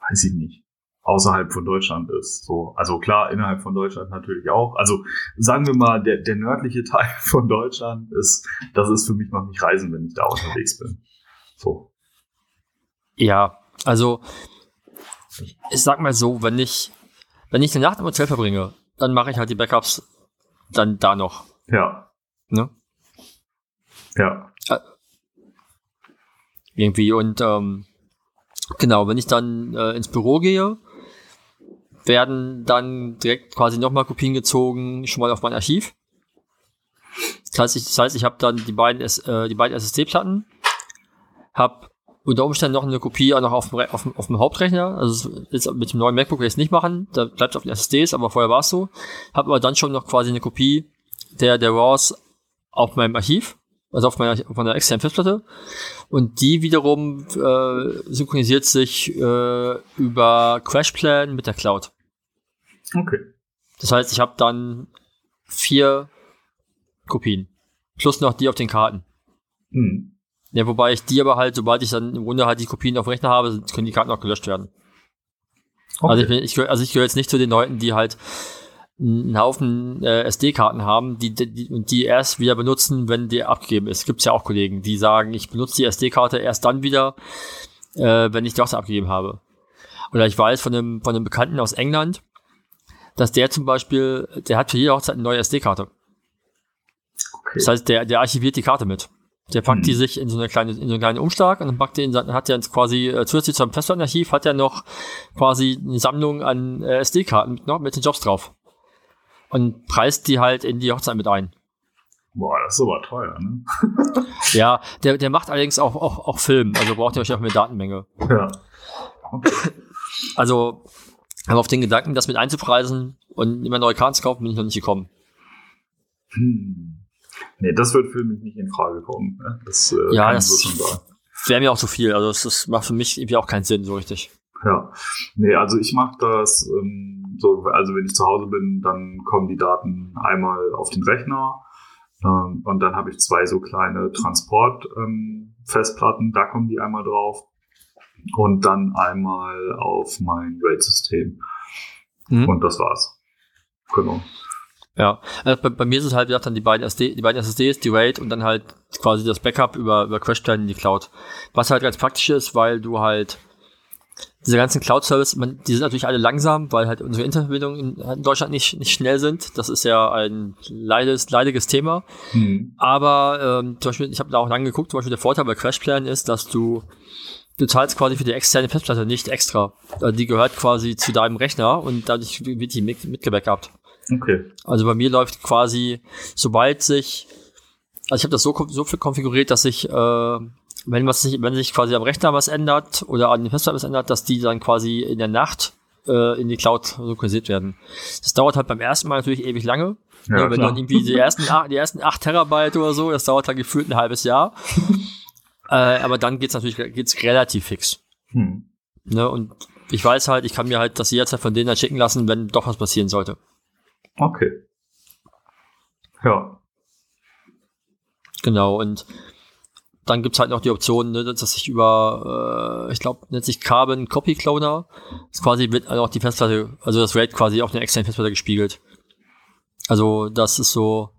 weiß 0.09 0.23
ich 0.25 0.33
nicht, 0.33 0.63
außerhalb 1.03 1.53
von 1.53 1.63
Deutschland 1.63 2.09
ist. 2.19 2.45
So, 2.45 2.73
also 2.75 2.97
klar, 2.97 3.31
innerhalb 3.31 3.61
von 3.61 3.75
Deutschland 3.75 4.09
natürlich 4.09 4.49
auch. 4.49 4.75
Also 4.77 5.03
sagen 5.37 5.67
wir 5.67 5.75
mal, 5.75 6.01
der, 6.01 6.23
der 6.23 6.35
nördliche 6.37 6.83
Teil 6.91 7.07
von 7.19 7.47
Deutschland 7.47 8.11
ist, 8.13 8.47
das 8.73 8.89
ist 8.89 9.05
für 9.05 9.13
mich 9.13 9.29
noch 9.31 9.45
nicht 9.47 9.61
Reisen, 9.61 9.93
wenn 9.93 10.05
ich 10.05 10.15
da 10.15 10.25
unterwegs 10.25 10.79
bin. 10.79 11.03
So. 11.55 11.91
Ja, 13.15 13.59
also 13.85 14.21
ich 15.41 15.83
sag 15.83 15.99
mal 15.99 16.13
so, 16.13 16.41
wenn 16.41 16.59
ich 16.59 16.91
wenn 17.49 17.61
ich 17.61 17.75
eine 17.75 17.85
Nacht 17.85 17.99
im 17.99 18.05
Hotel 18.05 18.27
verbringe, 18.27 18.73
dann 18.97 19.13
mache 19.13 19.31
ich 19.31 19.37
halt 19.37 19.49
die 19.49 19.55
Backups 19.55 20.01
dann 20.71 20.97
da 20.97 21.15
noch. 21.15 21.45
Ja. 21.67 22.11
Ne? 22.49 22.69
Ja. 24.15 24.51
Irgendwie 26.73 27.11
und 27.13 27.39
ähm, 27.39 27.85
genau, 28.79 29.07
wenn 29.07 29.17
ich 29.17 29.27
dann 29.27 29.73
äh, 29.73 29.91
ins 29.91 30.09
Büro 30.09 30.39
gehe, 30.39 30.77
werden 32.03 32.65
dann 32.65 33.17
direkt 33.19 33.55
quasi 33.55 33.77
nochmal 33.77 34.05
Kopien 34.05 34.33
gezogen, 34.33 35.07
schon 35.07 35.21
mal 35.21 35.31
auf 35.31 35.41
mein 35.41 35.53
Archiv. 35.53 35.95
Das 37.51 37.59
heißt, 37.59 37.75
ich, 37.77 37.85
das 37.85 37.97
heißt, 37.97 38.15
ich 38.15 38.25
habe 38.25 38.35
dann 38.37 38.57
die 38.57 38.73
beiden, 38.73 39.01
äh, 39.01 39.47
die 39.47 39.55
beiden 39.55 39.77
SSD-Platten, 39.77 40.45
habe 41.53 41.89
unter 42.25 42.43
Umständen 42.43 42.73
noch 42.73 42.83
eine 42.83 42.99
Kopie 42.99 43.33
auch 43.33 43.41
noch 43.41 43.51
auf 43.51 43.69
dem, 43.69 43.79
auf 43.79 44.03
dem, 44.03 44.15
auf 44.17 44.27
dem 44.27 44.39
Hauptrechner. 44.39 44.97
Also 44.97 45.29
ist 45.51 45.71
mit 45.73 45.93
dem 45.93 45.99
neuen 45.99 46.15
MacBook 46.15 46.39
werde 46.39 46.47
ich 46.47 46.53
es 46.53 46.57
nicht 46.57 46.71
machen, 46.71 47.07
da 47.13 47.25
bleibt 47.25 47.53
es 47.53 47.57
auf 47.57 47.63
den 47.63 47.71
SSDs, 47.71 48.13
aber 48.13 48.29
vorher 48.31 48.49
war 48.49 48.59
es 48.59 48.69
so. 48.69 48.89
Habe 49.33 49.49
aber 49.49 49.59
dann 49.59 49.75
schon 49.75 49.91
noch 49.91 50.07
quasi 50.07 50.31
eine 50.31 50.39
Kopie 50.39 50.91
der, 51.39 51.57
der 51.57 51.71
RAWs 51.71 52.21
auf 52.71 52.95
meinem 52.95 53.15
Archiv, 53.15 53.57
also 53.91 54.07
auf 54.07 54.17
meiner, 54.17 54.41
auf 54.49 54.55
meiner 54.57 54.75
externen 54.75 55.01
Festplatte. 55.01 55.43
Und 56.09 56.41
die 56.41 56.63
wiederum 56.63 57.27
äh, 57.27 58.11
synchronisiert 58.11 58.65
sich 58.65 59.15
äh, 59.15 59.75
über 59.97 60.61
CrashPlan 60.65 61.35
mit 61.35 61.45
der 61.45 61.53
Cloud. 61.53 61.91
Okay. 62.93 63.19
Das 63.79 63.91
heißt, 63.91 64.11
ich 64.11 64.19
habe 64.19 64.33
dann 64.37 64.87
vier 65.43 66.09
Kopien. 67.07 67.49
Plus 67.97 68.19
noch 68.19 68.33
die 68.33 68.49
auf 68.49 68.55
den 68.55 68.67
Karten. 68.67 69.03
Hm. 69.71 70.14
Ja, 70.55 70.65
wobei 70.65 70.93
ich 70.93 71.03
die 71.03 71.19
aber 71.19 71.35
halt, 71.35 71.53
sobald 71.53 71.83
ich 71.83 71.89
dann 71.89 72.15
im 72.15 72.23
Grunde 72.23 72.45
halt 72.45 72.61
die 72.61 72.65
Kopien 72.65 72.97
auf 72.97 73.05
dem 73.05 73.09
Rechner 73.09 73.27
habe, 73.27 73.61
können 73.73 73.85
die 73.85 73.91
Karten 73.91 74.09
auch 74.09 74.21
gelöscht 74.21 74.47
werden. 74.47 74.69
Okay. 75.99 76.07
Also 76.07 76.23
ich, 76.23 76.29
bin, 76.29 76.41
ich, 76.41 76.69
also 76.69 76.81
ich 76.81 76.93
gehöre 76.93 77.03
jetzt 77.03 77.17
nicht 77.17 77.29
zu 77.29 77.37
den 77.37 77.49
Leuten, 77.49 77.77
die 77.77 77.91
halt 77.91 78.15
einen 78.97 79.37
Haufen 79.37 80.01
äh, 80.01 80.23
SD-Karten 80.23 80.83
haben, 80.83 81.19
die, 81.19 81.35
die, 81.35 81.67
die 81.83 82.05
erst 82.05 82.39
wieder 82.39 82.55
benutzen, 82.55 83.09
wenn 83.09 83.27
die 83.27 83.43
abgegeben 83.43 83.87
ist. 83.87 84.05
Gibt's 84.05 84.23
ja 84.23 84.31
auch 84.31 84.45
Kollegen, 84.45 84.81
die 84.81 84.97
sagen, 84.97 85.33
ich 85.33 85.49
benutze 85.49 85.75
die 85.75 85.83
SD-Karte 85.83 86.37
erst 86.37 86.63
dann 86.63 86.83
wieder, 86.83 87.17
äh, 87.95 88.29
wenn 88.31 88.45
ich 88.45 88.53
die 88.53 88.61
Hochzeit 88.61 88.79
abgegeben 88.79 89.09
habe. 89.09 89.41
Oder 90.13 90.25
ich 90.25 90.37
weiß 90.37 90.61
von 90.61 90.73
einem, 90.73 91.01
von 91.01 91.17
einem 91.17 91.25
Bekannten 91.25 91.59
aus 91.59 91.73
England, 91.73 92.21
dass 93.17 93.33
der 93.33 93.49
zum 93.49 93.65
Beispiel, 93.65 94.29
der 94.47 94.57
hat 94.57 94.71
für 94.71 94.77
jede 94.77 94.93
Hochzeit 94.93 95.15
eine 95.15 95.23
neue 95.23 95.39
SD-Karte. 95.39 95.89
Okay. 97.33 97.59
Das 97.59 97.67
heißt, 97.67 97.89
der, 97.89 98.05
der 98.05 98.21
archiviert 98.21 98.55
die 98.55 98.61
Karte 98.61 98.85
mit. 98.85 99.09
Der 99.53 99.61
packt 99.61 99.79
hm. 99.79 99.83
die 99.83 99.93
sich 99.93 100.19
in 100.19 100.27
so 100.27 100.37
eine 100.37 100.49
kleine, 100.49 100.71
in 100.71 100.77
so 100.77 100.83
einen 100.83 100.99
kleinen 100.99 101.19
Umschlag 101.19 101.61
und 101.61 101.67
dann 101.67 101.77
packt 101.77 101.97
den, 101.97 102.15
hat 102.15 102.49
er 102.49 102.59
quasi 102.61 103.09
äh, 103.09 103.25
zusätzlich 103.25 103.55
zum 103.55 103.71
Festplattenarchiv 103.71 104.31
hat 104.31 104.45
er 104.45 104.53
noch 104.53 104.83
quasi 105.37 105.79
eine 105.83 105.99
Sammlung 105.99 106.41
an 106.41 106.81
äh, 106.81 106.97
SD-Karten 106.97 107.61
noch 107.65 107.79
mit 107.79 107.95
den 107.95 108.01
Jobs 108.01 108.19
drauf. 108.21 108.53
Und 109.49 109.85
preist 109.87 110.27
die 110.27 110.39
halt 110.39 110.63
in 110.63 110.79
die 110.79 110.91
Hochzeit 110.91 111.15
mit 111.15 111.27
ein. 111.27 111.55
Boah, 112.33 112.57
das 112.65 112.75
ist 112.75 112.81
aber 112.81 113.01
teuer, 113.03 113.39
ne? 113.39 113.63
ja, 114.51 114.81
der, 115.03 115.17
der 115.17 115.29
macht 115.29 115.49
allerdings 115.49 115.79
auch, 115.79 115.95
auch, 115.95 116.27
auch 116.27 116.39
Film, 116.39 116.73
also 116.77 116.95
braucht 116.95 117.15
ihr 117.15 117.21
euch 117.21 117.31
auch 117.31 117.39
eine 117.39 117.49
Datenmenge. 117.49 118.05
Ja. 118.29 118.51
Okay. 119.31 119.51
Also, 120.35 120.83
aber 121.47 121.59
auf 121.59 121.67
den 121.67 121.81
Gedanken, 121.81 122.13
das 122.13 122.27
mit 122.27 122.35
einzupreisen 122.35 123.17
und 123.29 123.65
immer 123.65 123.79
neue 123.79 123.93
Karten 123.93 124.15
zu 124.15 124.23
kaufen, 124.23 124.43
bin 124.43 124.51
ich 124.51 124.57
noch 124.57 124.65
nicht 124.65 124.75
gekommen. 124.75 125.09
Hm. 126.31 126.94
Nee, 127.59 127.73
das 127.73 127.93
wird 127.93 128.11
für 128.11 128.23
mich 128.23 128.41
nicht 128.41 128.57
in 128.57 128.69
Frage 128.69 129.01
kommen. 129.01 129.37
Ne? 129.41 129.59
Das, 129.65 129.93
äh, 129.93 130.15
ja, 130.15 130.33
das 130.33 130.65
wäre 131.47 131.61
mir 131.61 131.71
auch 131.71 131.77
zu 131.77 131.87
viel. 131.87 132.13
Also, 132.13 132.47
das 132.47 132.67
macht 132.67 132.85
für 132.85 132.93
mich 132.93 133.19
irgendwie 133.19 133.37
auch 133.37 133.47
keinen 133.47 133.63
Sinn, 133.63 133.83
so 133.83 133.95
richtig. 133.95 134.31
Ja, 134.63 134.91
nee, 135.35 135.53
also 135.53 135.77
ich 135.77 135.93
mache 135.93 136.15
das 136.19 136.67
ähm, 136.67 137.35
so, 137.37 137.65
also 137.65 137.93
wenn 137.93 138.05
ich 138.05 138.13
zu 138.13 138.25
Hause 138.25 138.47
bin, 138.47 138.81
dann 138.81 139.19
kommen 139.25 139.47
die 139.47 139.57
Daten 139.57 140.15
einmal 140.23 140.73
auf 140.73 140.89
den 140.89 141.03
Rechner 141.03 141.61
ähm, 142.23 142.61
und 142.63 142.79
dann 142.79 142.95
habe 142.95 143.11
ich 143.11 143.19
zwei 143.19 143.45
so 143.45 143.59
kleine 143.59 144.11
Transport-Festplatten, 144.11 146.25
ähm, 146.27 146.31
da 146.33 146.45
kommen 146.45 146.67
die 146.67 146.79
einmal 146.79 147.03
drauf 147.03 147.43
und 148.37 148.65
dann 148.65 148.93
einmal 148.95 149.77
auf 149.77 150.19
mein 150.19 150.59
RAID-System. 150.63 151.39
Mhm. 152.29 152.49
Und 152.49 152.63
das 152.63 152.79
war's. 152.79 153.21
Genau. 153.93 154.19
Ja, 154.97 155.19
also 155.43 155.61
bei, 155.61 155.69
bei, 155.69 155.85
mir 155.85 155.99
ist 155.99 156.05
es 156.05 156.13
halt, 156.13 156.29
wie 156.29 156.31
gesagt, 156.31 156.45
dann 156.45 156.55
die 156.55 156.61
beiden, 156.61 156.85
SD, 156.85 157.15
die 157.15 157.21
beiden 157.21 157.39
SSDs, 157.41 157.79
die 157.79 157.89
RAID 157.89 158.19
und 158.19 158.29
dann 158.29 158.43
halt 158.43 158.63
quasi 159.01 159.25
das 159.25 159.39
Backup 159.39 159.75
über, 159.75 160.05
über 160.05 160.19
Crashplan 160.19 160.61
in 160.61 160.67
die 160.67 160.73
Cloud. 160.73 161.09
Was 161.53 161.69
halt 161.69 161.81
ganz 161.81 161.97
praktisch 161.97 162.29
ist, 162.29 162.55
weil 162.55 162.79
du 162.79 162.99
halt 162.99 163.37
diese 164.45 164.57
ganzen 164.57 164.79
Cloud-Service, 164.79 165.37
die 165.67 165.73
sind 165.73 165.81
natürlich 165.81 166.07
alle 166.07 166.17
langsam, 166.17 166.71
weil 166.71 166.87
halt 166.87 167.01
unsere 167.01 167.25
Internetverbindungen 167.25 167.97
in, 167.97 168.23
Deutschland 168.23 168.51
nicht, 168.51 168.77
nicht 168.77 168.91
schnell 168.91 169.19
sind. 169.19 169.57
Das 169.57 169.69
ist 169.69 169.83
ja 169.83 170.11
ein 170.11 170.55
leides, 170.69 171.29
leidiges 171.29 171.67
Thema. 171.67 172.03
Mhm. 172.31 172.73
Aber 172.77 173.61
ähm, 173.63 173.77
zum 173.81 173.89
Beispiel, 173.89 174.11
ich 174.11 174.19
habe 174.19 174.29
da 174.29 174.37
auch 174.37 174.47
lange 174.47 174.65
geguckt, 174.65 174.91
zum 174.91 174.99
Beispiel 174.99 175.09
der 175.09 175.17
Vorteil 175.17 175.45
bei 175.45 175.55
Crashplan 175.55 176.05
ist, 176.05 176.29
dass 176.29 176.47
du 176.47 176.83
du 177.57 177.65
zahlst 177.65 177.97
quasi 177.97 178.15
für 178.17 178.23
die 178.23 178.33
externe 178.33 178.69
Festplatte 178.69 179.05
nicht 179.05 179.27
extra. 179.27 179.73
Also 179.93 180.11
die 180.11 180.25
gehört 180.25 180.55
quasi 180.55 180.95
zu 180.95 181.11
deinem 181.11 181.37
Rechner 181.37 181.81
und 181.81 182.07
dadurch 182.07 182.45
wird 182.45 182.73
die 182.73 182.81
mit, 182.81 183.03
mitgebackupt. 183.05 183.71
Okay. 184.11 184.45
Also 184.65 184.85
bei 184.85 184.93
mir 184.93 185.09
läuft 185.09 185.41
quasi, 185.41 186.01
sobald 186.35 186.81
sich, 186.81 187.27
also 188.09 188.15
ich 188.15 188.23
habe 188.23 188.31
das 188.31 188.43
so, 188.43 188.55
so 188.69 188.83
viel 188.83 188.99
konfiguriert, 188.99 189.51
dass 189.51 189.65
ich, 189.65 189.89
äh, 189.89 190.39
wenn 190.87 191.07
was 191.07 191.21
sich, 191.21 191.41
wenn 191.41 191.55
sich 191.55 191.73
quasi 191.73 191.95
am 191.95 192.03
Rechner 192.03 192.33
was 192.33 192.47
ändert 192.47 193.03
oder 193.07 193.29
an 193.31 193.43
den 193.43 193.49
Festplatten 193.49 193.75
was 193.75 193.83
ändert, 193.83 194.09
dass 194.09 194.23
die 194.23 194.39
dann 194.39 194.59
quasi 194.59 194.99
in 194.99 195.17
der 195.17 195.27
Nacht 195.27 195.73
äh, 196.07 196.39
in 196.39 196.47
die 196.47 196.57
Cloud 196.57 196.85
synchronisiert 196.85 197.49
werden. 197.49 197.75
Das 198.21 198.33
dauert 198.33 198.55
halt 198.55 198.67
beim 198.67 198.79
ersten 198.79 199.07
Mal 199.07 199.17
natürlich 199.17 199.45
ewig 199.45 199.63
lange. 199.63 199.97
Ja, 200.27 200.37
ja, 200.37 200.43
wenn 200.49 200.57
klar. 200.57 200.69
dann 200.69 200.77
irgendwie 200.77 201.03
die 201.03 201.15
ersten, 201.15 201.43
die 201.69 201.75
ersten 201.75 202.01
acht 202.01 202.21
Terabyte 202.21 202.77
oder 202.77 202.93
so, 202.93 203.11
das 203.11 203.25
dauert 203.25 203.47
halt 203.47 203.57
gefühlt 203.57 203.89
ein 203.89 203.95
halbes 203.95 204.23
Jahr. 204.23 204.53
Äh, 205.67 205.97
aber 206.03 206.19
dann 206.19 206.37
geht's 206.37 206.53
natürlich 206.53 206.75
geht's 206.75 207.23
relativ 207.23 207.65
fix. 207.65 207.99
Hm. 208.27 208.69
Ne, 209.03 209.27
und 209.27 209.51
ich 209.89 210.05
weiß 210.05 210.27
halt, 210.27 210.45
ich 210.45 210.53
kann 210.53 210.67
mir 210.67 210.77
halt 210.77 210.99
das 210.99 211.09
jederzeit 211.09 211.39
von 211.39 211.55
denen 211.55 211.65
dann 211.65 211.75
schicken 211.75 211.97
lassen, 211.97 212.27
wenn 212.27 212.49
doch 212.49 212.67
was 212.67 212.77
passieren 212.77 213.09
sollte. 213.09 213.37
Okay. 214.17 214.63
Ja. 216.23 216.59
Genau, 218.43 218.79
und 218.79 219.05
dann 220.05 220.21
gibt's 220.21 220.39
halt 220.39 220.51
noch 220.51 220.61
die 220.61 220.69
Option, 220.69 221.11
ne, 221.11 221.23
dass 221.23 221.57
ich 221.57 221.67
über, 221.67 222.87
äh, 222.87 222.93
ich 222.93 222.99
glaube, 222.99 223.25
nennt 223.29 223.43
sich 223.43 223.59
Carbon 223.59 224.07
Copy 224.07 224.35
Cloner, 224.35 224.87
das 225.31 225.41
quasi 225.41 225.71
wird 225.71 225.87
auch 225.89 226.09
die 226.09 226.19
Festplatte, 226.19 226.77
also 226.81 226.99
das 226.99 227.15
RAID 227.15 227.33
quasi 227.33 227.61
auf 227.61 227.71
eine 227.71 227.81
externe 227.81 228.05
Festplatte 228.05 228.29
gespiegelt. 228.29 228.79
Also 229.87 230.29
das 230.29 230.59
ist 230.59 230.71
so, 230.71 231.09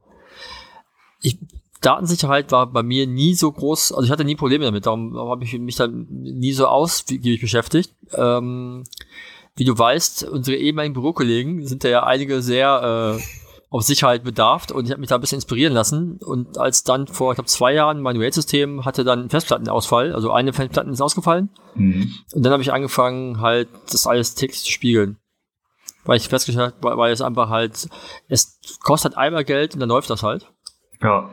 ich, 1.21 1.39
Datensicherheit 1.81 2.53
war 2.53 2.67
bei 2.67 2.83
mir 2.83 3.07
nie 3.07 3.35
so 3.35 3.51
groß, 3.51 3.93
also 3.93 4.05
ich 4.05 4.11
hatte 4.11 4.25
nie 4.25 4.37
Probleme 4.37 4.65
damit, 4.65 4.87
darum 4.87 5.17
habe 5.17 5.45
ich 5.45 5.59
mich 5.59 5.77
dann 5.77 6.07
nie 6.09 6.53
so 6.53 6.67
ausgiebig 6.69 7.41
beschäftigt. 7.41 7.93
Ähm, 8.13 8.85
wie 9.57 9.65
du 9.65 9.77
weißt, 9.77 10.25
unsere 10.25 10.57
ehemaligen 10.57 10.95
Bürokollegen 10.95 11.67
sind 11.67 11.83
ja 11.85 12.05
einige 12.05 12.43
sehr 12.43 13.19
äh, 13.19 13.23
auf 13.71 13.83
Sicherheit 13.83 14.23
bedarft 14.23 14.71
und 14.71 14.85
ich 14.85 14.91
habe 14.91 15.01
mich 15.01 15.09
da 15.09 15.17
ein 15.17 15.21
bisschen 15.21 15.37
inspirieren 15.37 15.73
lassen. 15.73 16.19
Und 16.19 16.59
als 16.59 16.85
dann 16.85 17.07
vor, 17.07 17.33
ich 17.33 17.37
glaube, 17.37 17.49
zwei 17.49 17.73
Jahren 17.73 18.01
mein 18.01 18.21
Raid-System 18.21 18.85
hatte 18.85 19.03
dann 19.03 19.29
Festplattenausfall, 19.31 20.15
also 20.15 20.31
eine 20.31 20.53
Festplatte 20.53 20.91
ist 20.91 21.01
ausgefallen. 21.01 21.51
Mhm. 21.75 22.13
Und 22.33 22.43
dann 22.43 22.53
habe 22.53 22.63
ich 22.63 22.73
angefangen, 22.73 23.41
halt 23.41 23.69
das 23.91 24.07
alles 24.07 24.35
täglich 24.35 24.63
zu 24.63 24.71
spiegeln. 24.71 25.19
Weil 26.05 26.19
ich 26.19 26.29
festgestellt 26.29 26.75
habe, 26.81 26.97
weil 26.97 27.13
es 27.13 27.21
einfach 27.21 27.49
halt, 27.49 27.89
es 28.29 28.61
kostet 28.81 29.17
einmal 29.17 29.45
Geld 29.45 29.75
und 29.75 29.81
dann 29.81 29.89
läuft 29.89 30.09
das 30.11 30.23
halt. 30.23 30.47
Ja. 31.03 31.31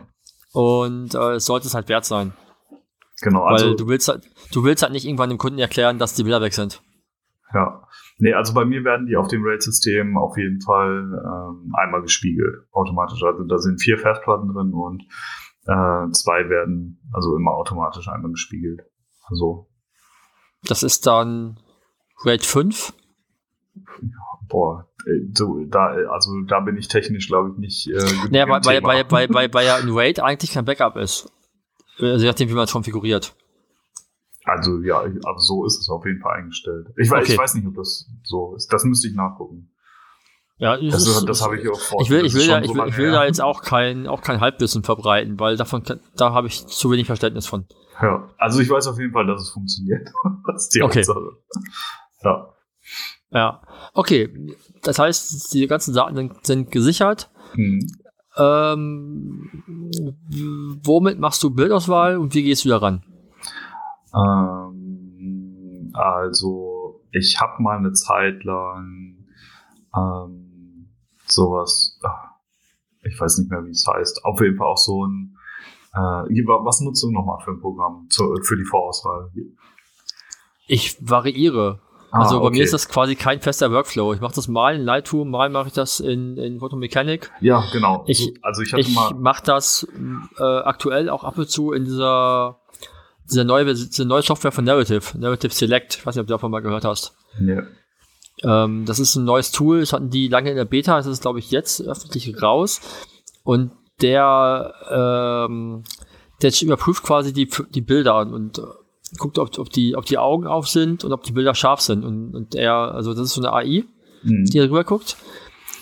Und 0.53 1.13
äh, 1.13 1.33
es 1.33 1.45
sollte 1.45 1.67
es 1.67 1.75
halt 1.75 1.89
wert 1.89 2.05
sein. 2.05 2.33
Genau, 3.21 3.43
also. 3.43 3.67
Weil 3.67 3.75
du 3.75 3.87
willst 3.87 4.07
halt, 4.07 4.23
du 4.51 4.63
willst 4.63 4.81
halt 4.81 4.91
nicht 4.91 5.05
irgendwann 5.05 5.29
dem 5.29 5.37
Kunden 5.37 5.59
erklären, 5.59 5.99
dass 5.99 6.15
die 6.15 6.23
Bilder 6.23 6.41
weg 6.41 6.53
sind. 6.53 6.81
Ja. 7.53 7.87
Nee, 8.17 8.33
also 8.33 8.53
bei 8.53 8.65
mir 8.65 8.83
werden 8.83 9.07
die 9.07 9.15
auf 9.15 9.27
dem 9.27 9.43
RAID-System 9.43 10.17
auf 10.17 10.37
jeden 10.37 10.61
Fall 10.61 11.11
ähm, 11.13 11.73
einmal 11.75 12.01
gespiegelt, 12.01 12.67
automatisch. 12.71 13.23
Also 13.23 13.43
da 13.43 13.57
sind 13.57 13.81
vier 13.81 13.97
Festplatten 13.97 14.53
drin 14.53 14.73
und 14.73 15.03
äh, 15.65 16.11
zwei 16.11 16.49
werden 16.49 17.01
also 17.11 17.35
immer 17.35 17.51
automatisch 17.51 18.07
einmal 18.07 18.31
gespiegelt. 18.31 18.81
Also. 19.29 19.67
Das 20.63 20.83
ist 20.83 21.07
dann 21.07 21.59
RAID 22.23 22.45
5? 22.45 22.93
Boah, 24.47 24.87
äh, 25.05 25.31
so, 25.33 25.65
da, 25.65 25.87
also 26.11 26.41
da 26.47 26.59
bin 26.59 26.77
ich 26.77 26.87
technisch, 26.87 27.27
glaube 27.27 27.51
ich, 27.51 27.57
nicht. 27.57 27.87
Äh, 27.87 28.29
naja, 28.29 28.47
weil, 28.47 28.63
weil, 28.63 28.83
weil, 28.83 29.11
weil, 29.11 29.33
weil, 29.33 29.49
weil 29.53 29.65
ja 29.65 29.77
ein 29.77 29.89
RAID 29.89 30.19
eigentlich 30.19 30.51
kein 30.51 30.65
Backup 30.65 30.95
ist. 30.97 31.31
Also 31.99 32.23
je 32.23 32.29
nachdem, 32.29 32.49
wie 32.49 32.53
man 32.53 32.65
es 32.65 32.71
konfiguriert. 32.71 33.35
Also 34.45 34.81
ja, 34.81 34.99
also 34.99 35.37
so 35.37 35.65
ist 35.65 35.79
es 35.79 35.89
auf 35.89 36.05
jeden 36.05 36.19
Fall 36.19 36.39
eingestellt. 36.39 36.87
Ich 36.97 37.09
weiß, 37.09 37.23
okay. 37.23 37.33
ich 37.33 37.37
weiß 37.37 37.55
nicht, 37.55 37.67
ob 37.67 37.75
das 37.75 38.09
so 38.23 38.55
ist. 38.55 38.71
Das 38.73 38.83
müsste 38.83 39.07
ich 39.07 39.15
nachgucken. 39.15 39.69
Ja, 40.57 40.77
das, 40.77 41.07
ist, 41.07 41.27
das 41.27 41.41
habe 41.41 41.59
ich 41.59 41.67
auch 41.69 41.79
vor. 41.79 42.01
Ich 42.01 42.09
will, 42.09 42.25
ich 42.25 42.33
will, 42.33 42.47
da, 42.47 42.61
ich 42.61 42.73
will, 42.73 42.87
ich 42.87 42.97
will 42.97 43.11
da 43.11 43.25
jetzt 43.25 43.41
auch 43.41 43.61
kein, 43.61 44.07
auch 44.07 44.21
kein 44.21 44.39
Halbwissen 44.39 44.83
verbreiten, 44.83 45.39
weil 45.39 45.57
davon, 45.57 45.83
da 46.15 46.31
habe 46.31 46.47
ich 46.47 46.65
zu 46.67 46.91
wenig 46.91 47.07
Verständnis 47.07 47.47
von. 47.47 47.65
Ja, 48.01 48.29
also 48.37 48.59
ich 48.59 48.69
weiß 48.69 48.87
auf 48.87 48.99
jeden 48.99 49.11
Fall, 49.11 49.25
dass 49.25 49.41
es 49.41 49.49
funktioniert. 49.49 50.09
das 50.47 50.63
ist 50.63 50.75
die 50.75 50.81
okay. 50.81 50.99
Hauptsache. 50.99 51.19
Ja. 52.23 52.53
Ja, 53.31 53.61
okay. 53.93 54.55
Das 54.83 54.99
heißt, 54.99 55.53
die 55.53 55.65
ganzen 55.67 55.93
Daten 55.93 56.15
sind, 56.15 56.45
sind 56.45 56.71
gesichert. 56.71 57.31
Mhm. 57.55 57.87
Ähm, 58.37 59.49
womit 60.83 61.19
machst 61.19 61.41
du 61.43 61.49
Bildauswahl 61.49 62.17
und 62.17 62.33
wie 62.35 62.43
gehst 62.43 62.65
du 62.65 62.69
daran? 62.69 63.03
Ähm, 64.15 65.91
also, 65.93 67.01
ich 67.11 67.39
habe 67.39 67.61
mal 67.61 67.77
eine 67.77 67.93
Zeit 67.93 68.43
lang 68.43 69.27
ähm, 69.95 70.89
sowas, 71.25 71.99
ich 73.03 73.19
weiß 73.19 73.39
nicht 73.39 73.51
mehr, 73.51 73.63
wie 73.65 73.71
es 73.71 73.85
heißt, 73.87 74.25
auf 74.25 74.39
jeden 74.41 74.57
Fall 74.57 74.67
auch 74.67 74.77
so 74.77 75.05
ein, 75.05 75.37
äh, 75.93 75.97
was 75.97 76.81
nutzt 76.81 77.03
du 77.03 77.11
nochmal 77.11 77.39
für 77.43 77.51
ein 77.51 77.59
Programm 77.59 78.07
zu, 78.09 78.35
für 78.43 78.57
die 78.57 78.65
Vorauswahl? 78.65 79.31
Ich 80.67 80.97
variiere. 80.99 81.79
Ah, 82.11 82.21
also 82.21 82.39
bei 82.39 82.47
okay. 82.47 82.57
mir 82.57 82.63
ist 82.63 82.73
das 82.73 82.87
quasi 82.87 83.15
kein 83.15 83.41
fester 83.41 83.71
Workflow. 83.71 84.13
Ich 84.13 84.21
mache 84.21 84.35
das 84.35 84.47
mal 84.47 84.75
in 84.75 84.81
Lightroom, 84.81 85.31
mal 85.31 85.49
mache 85.49 85.67
ich 85.67 85.73
das 85.73 85.99
in, 85.99 86.37
in 86.37 86.59
Photomechanik. 86.59 87.31
Ja, 87.41 87.63
genau. 87.71 88.03
Ich, 88.07 88.33
also 88.43 88.61
ich, 88.61 88.73
ich 88.73 88.95
mache 89.15 89.43
das 89.43 89.87
äh, 90.37 90.43
aktuell 90.43 91.09
auch 91.09 91.23
ab 91.23 91.37
und 91.37 91.49
zu 91.49 91.71
in 91.71 91.85
dieser, 91.85 92.59
dieser, 93.29 93.43
neue, 93.43 93.65
diese 93.65 94.05
neue 94.05 94.21
Software 94.21 94.51
von 94.51 94.65
Narrative, 94.65 95.17
Narrative 95.17 95.53
Select. 95.53 95.95
Ich 95.95 96.05
weiß 96.05 96.15
nicht, 96.15 96.21
ob 96.21 96.27
du 96.27 96.33
davon 96.33 96.51
mal 96.51 96.61
gehört 96.61 96.85
hast. 96.85 97.15
Ja. 97.39 97.63
Ähm, 98.43 98.85
das 98.85 98.99
ist 98.99 99.15
ein 99.15 99.25
neues 99.25 99.51
Tool, 99.51 99.81
das 99.81 99.93
hatten 99.93 100.09
die 100.09 100.27
lange 100.27 100.49
in 100.49 100.55
der 100.55 100.65
Beta, 100.65 100.97
das 100.97 101.05
ist 101.05 101.21
glaube 101.21 101.39
ich 101.39 101.51
jetzt 101.51 101.81
öffentlich 101.81 102.41
raus. 102.41 102.81
Und 103.43 103.71
der, 104.01 104.73
ähm, 104.89 105.83
der 106.41 106.51
überprüft 106.61 107.03
quasi 107.03 107.33
die, 107.33 107.49
die 107.69 107.81
Bilder 107.81 108.19
und, 108.19 108.33
und 108.33 108.57
äh, 108.59 108.61
guckt, 109.17 109.37
ob, 109.37 109.57
ob, 109.59 109.69
die, 109.69 109.95
ob 109.95 110.05
die 110.05 110.17
Augen 110.17 110.47
auf 110.47 110.67
sind 110.67 111.03
und 111.03 111.13
ob 111.13 111.23
die 111.23 111.31
Bilder 111.31 111.53
scharf 111.53 111.81
sind. 111.81 112.03
Und, 112.03 112.33
und 112.35 112.55
er, 112.55 112.73
also 112.73 113.13
das 113.13 113.23
ist 113.23 113.33
so 113.33 113.41
eine 113.41 113.53
AI, 113.53 113.85
Mhm. 114.23 114.45
die 114.45 114.59
rüber 114.59 114.83
guckt 114.83 115.17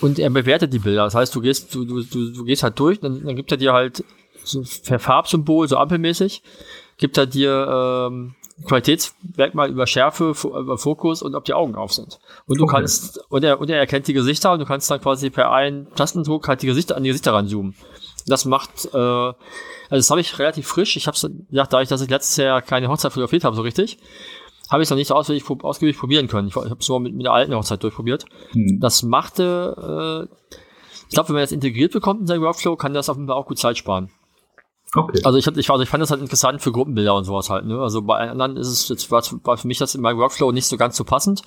und 0.02 0.20
er 0.20 0.30
bewertet 0.30 0.74
die 0.74 0.80
Bilder. 0.80 1.04
Das 1.04 1.16
heißt, 1.16 1.36
du 1.36 1.42
gehst, 1.42 1.74
du, 1.76 1.86
du, 1.86 2.02
du, 2.02 2.32
du 2.32 2.44
gehst 2.44 2.64
halt 2.64 2.80
durch, 2.80 3.00
dann, 3.00 3.24
dann 3.24 3.36
gibt 3.36 3.52
er 3.52 3.58
dir 3.58 3.74
halt 3.74 4.04
so 4.44 4.62
ein 4.62 5.00
Farbsymbol, 5.00 5.68
so 5.68 5.78
ampelmäßig, 5.78 6.42
gibt 7.02 7.18
er 7.18 7.26
dir 7.26 8.08
ähm, 8.10 8.36
Qualitätsmerkmal 8.66 9.70
über 9.70 9.88
Schärfe, 9.88 10.34
über 10.44 10.78
Fokus 10.78 11.22
und 11.22 11.36
ob 11.36 11.44
die 11.46 11.54
Augen 11.54 11.76
auf 11.76 11.92
sind. 11.94 12.20
Und 12.46 12.60
du 12.60 12.64
Okay. 12.64 12.76
kannst, 12.78 13.20
und 13.30 13.44
er, 13.44 13.60
und 13.60 13.70
er 13.70 13.80
erkennt 13.80 14.08
die 14.08 14.14
Gesichter 14.14 14.54
und 14.54 14.60
du 14.60 14.66
kannst 14.66 14.90
dann 14.90 15.02
quasi 15.02 15.30
per 15.30 15.52
einen 15.52 15.94
Tastendruck 15.96 16.48
halt 16.48 16.62
die 16.62 16.68
Gesichter 16.68 16.96
an 16.96 17.04
die 17.04 17.10
Gesichter 17.10 17.34
ranzoomen. 17.34 17.76
Das 18.28 18.46
macht, 18.46 18.86
äh, 18.94 18.98
also 18.98 19.34
das 19.90 20.10
habe 20.12 20.22
ich 20.22 20.38
relativ 20.38 20.68
frisch. 20.68 20.96
Ich 20.96 21.08
habe 21.08 21.16
es 21.16 21.22
gesagt, 21.50 21.74
dadurch, 21.74 21.90
dass 21.90 22.02
ich 22.02 22.10
letztes 22.10 22.38
Jahr 22.38 22.62
keine 22.62 22.88
Hochzeit 22.88 23.12
fotografiert 23.12 23.44
habe, 23.44 23.56
so 23.56 23.64
richtig, 23.64 23.98
habe 24.70 24.84
ich 24.84 24.88
es 24.88 24.90
noch 24.92 24.98
nicht 24.98 25.08
so 25.08 25.16
ausführlich, 25.16 25.44
prob- 25.44 25.64
ausgiebig 25.64 25.98
probieren 25.98 26.28
können. 26.28 26.48
Ich, 26.48 26.56
ich 26.56 26.62
habe 26.70 26.80
es 26.80 26.88
nur 26.88 27.00
mit, 27.00 27.14
mit 27.16 27.26
der 27.26 27.34
alten 27.34 27.54
Hochzeit 27.56 27.82
durchprobiert. 27.84 28.26
Mhm. 28.54 28.80
Das 28.80 29.02
machte, 29.04 30.28
äh, 30.30 30.58
ich 31.10 31.16
glaube, 31.16 31.30
wenn 31.30 31.36
man 31.36 31.44
das 31.44 31.52
integriert 31.52 31.92
bekommt 31.94 32.22
in 32.22 32.28
seinen 32.28 32.42
Workflow, 32.44 32.76
kann 32.76 32.94
das 32.94 33.10
auf 33.10 33.18
jeden 33.18 33.28
Fall 33.28 33.36
auch 33.36 33.48
gut 33.48 33.58
Zeit 33.58 33.78
sparen. 33.78 34.12
Okay. 34.94 35.22
Also 35.24 35.38
ich, 35.38 35.48
ich, 35.48 35.70
also 35.70 35.84
ich 35.84 35.90
fand 35.90 36.02
das 36.02 36.12
halt 36.12 36.22
interessant 36.22 36.62
für 36.62 36.72
Gruppenbilder 36.72 37.16
und 37.16 37.24
sowas 37.24 37.50
halt. 37.50 37.66
Ne? 37.66 37.80
Also 37.80 38.02
bei 38.02 38.30
anderen 38.30 38.58
ist 38.58 38.68
es 38.68 38.90
jetzt 38.90 39.10
war, 39.10 39.24
war 39.44 39.58
für 39.58 39.68
mich 39.68 39.78
das 39.78 39.96
in 39.96 40.02
meinem 40.02 40.18
Workflow 40.18 40.52
nicht 40.52 40.68
so 40.68 40.78
ganz 40.78 40.98
so 40.98 41.04
passend. 41.04 41.42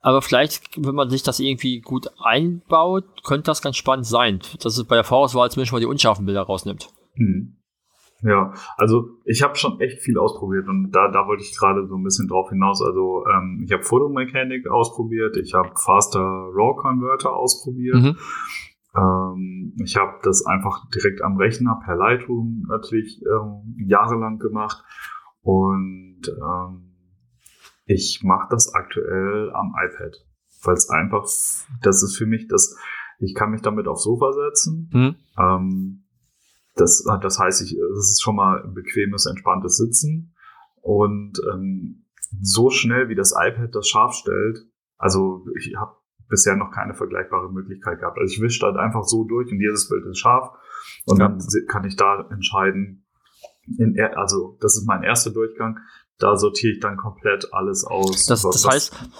Aber 0.00 0.22
vielleicht, 0.22 0.62
wenn 0.76 0.94
man 0.94 1.10
sich 1.10 1.22
das 1.22 1.40
irgendwie 1.40 1.80
gut 1.80 2.08
einbaut, 2.22 3.04
könnte 3.24 3.44
das 3.44 3.62
ganz 3.62 3.76
spannend 3.76 4.06
sein. 4.06 4.40
Dass 4.60 4.78
es 4.78 4.84
bei 4.84 4.94
der 4.96 5.04
Vorauswahl 5.04 5.50
zumindest 5.50 5.72
mal 5.72 5.80
die 5.80 5.86
unscharfen 5.86 6.26
Bilder 6.26 6.42
rausnimmt. 6.42 6.88
Mhm. 7.14 7.56
Ja, 8.22 8.54
also 8.76 9.10
ich 9.24 9.42
habe 9.42 9.56
schon 9.56 9.78
echt 9.80 10.00
viel 10.00 10.18
ausprobiert 10.18 10.66
und 10.68 10.90
da, 10.90 11.08
da 11.08 11.26
wollte 11.26 11.42
ich 11.42 11.56
gerade 11.56 11.86
so 11.86 11.96
ein 11.96 12.02
bisschen 12.02 12.28
drauf 12.28 12.48
hinaus. 12.48 12.80
Also 12.82 13.24
ähm, 13.26 13.62
ich 13.64 13.72
habe 13.72 13.82
Photomechanik 13.82 14.68
ausprobiert, 14.68 15.36
ich 15.36 15.52
habe 15.54 15.70
Faster 15.76 16.20
RAW 16.20 16.76
Converter 16.76 17.34
ausprobiert. 17.34 17.96
Mhm. 17.96 18.16
Ähm, 18.96 19.74
ich 19.82 19.96
habe 19.96 20.18
das 20.22 20.44
einfach 20.46 20.88
direkt 20.90 21.22
am 21.22 21.36
Rechner 21.36 21.80
per 21.84 21.96
Lightroom 21.96 22.64
natürlich 22.68 23.22
ähm, 23.22 23.76
jahrelang 23.86 24.38
gemacht 24.38 24.84
und 25.42 26.22
ähm, 26.28 26.94
ich 27.84 28.22
mache 28.24 28.48
das 28.50 28.74
aktuell 28.74 29.52
am 29.52 29.74
iPad, 29.76 30.16
weil 30.62 30.74
es 30.74 30.90
einfach, 30.90 31.24
das 31.82 32.02
ist 32.02 32.16
für 32.16 32.26
mich 32.26 32.48
das, 32.48 32.76
ich 33.18 33.34
kann 33.34 33.50
mich 33.50 33.62
damit 33.62 33.86
aufs 33.86 34.04
Sofa 34.04 34.32
setzen. 34.32 34.90
Mhm. 34.92 35.14
Ähm, 35.38 36.02
das, 36.74 37.04
das 37.22 37.38
heißt, 37.38 37.62
ich, 37.62 37.76
das 37.94 38.10
ist 38.10 38.22
schon 38.22 38.36
mal 38.36 38.62
ein 38.62 38.74
bequemes, 38.74 39.26
entspanntes 39.26 39.76
Sitzen 39.76 40.34
und 40.82 41.40
ähm, 41.52 42.06
so 42.40 42.70
schnell 42.70 43.08
wie 43.08 43.14
das 43.14 43.32
iPad 43.32 43.74
das 43.74 43.88
scharf 43.88 44.14
stellt, 44.14 44.66
also 44.98 45.46
ich 45.56 45.74
habe 45.76 45.96
bisher 46.28 46.56
noch 46.56 46.70
keine 46.72 46.94
vergleichbare 46.94 47.50
Möglichkeit 47.52 48.00
gehabt. 48.00 48.18
Also 48.18 48.32
ich 48.34 48.40
wische 48.40 48.64
halt 48.66 48.76
einfach 48.76 49.04
so 49.04 49.24
durch 49.24 49.50
und 49.50 49.60
jedes 49.60 49.88
Bild 49.88 50.04
ist 50.06 50.18
scharf 50.18 50.50
und 51.06 51.18
Ja. 51.18 51.28
dann 51.28 51.38
kann 51.68 51.84
ich 51.84 51.96
da 51.96 52.26
entscheiden, 52.30 53.04
in, 53.78 53.98
also 54.14 54.56
das 54.60 54.76
ist 54.76 54.86
mein 54.86 55.02
erster 55.02 55.30
Durchgang, 55.30 55.78
da 56.18 56.36
sortiere 56.36 56.72
ich 56.74 56.80
dann 56.80 56.96
komplett 56.96 57.52
alles 57.52 57.84
aus. 57.84 58.24
Das, 58.26 58.44
was- 58.44 58.54
das 58.54 58.64
was- 58.64 58.72
heißt, 58.74 59.10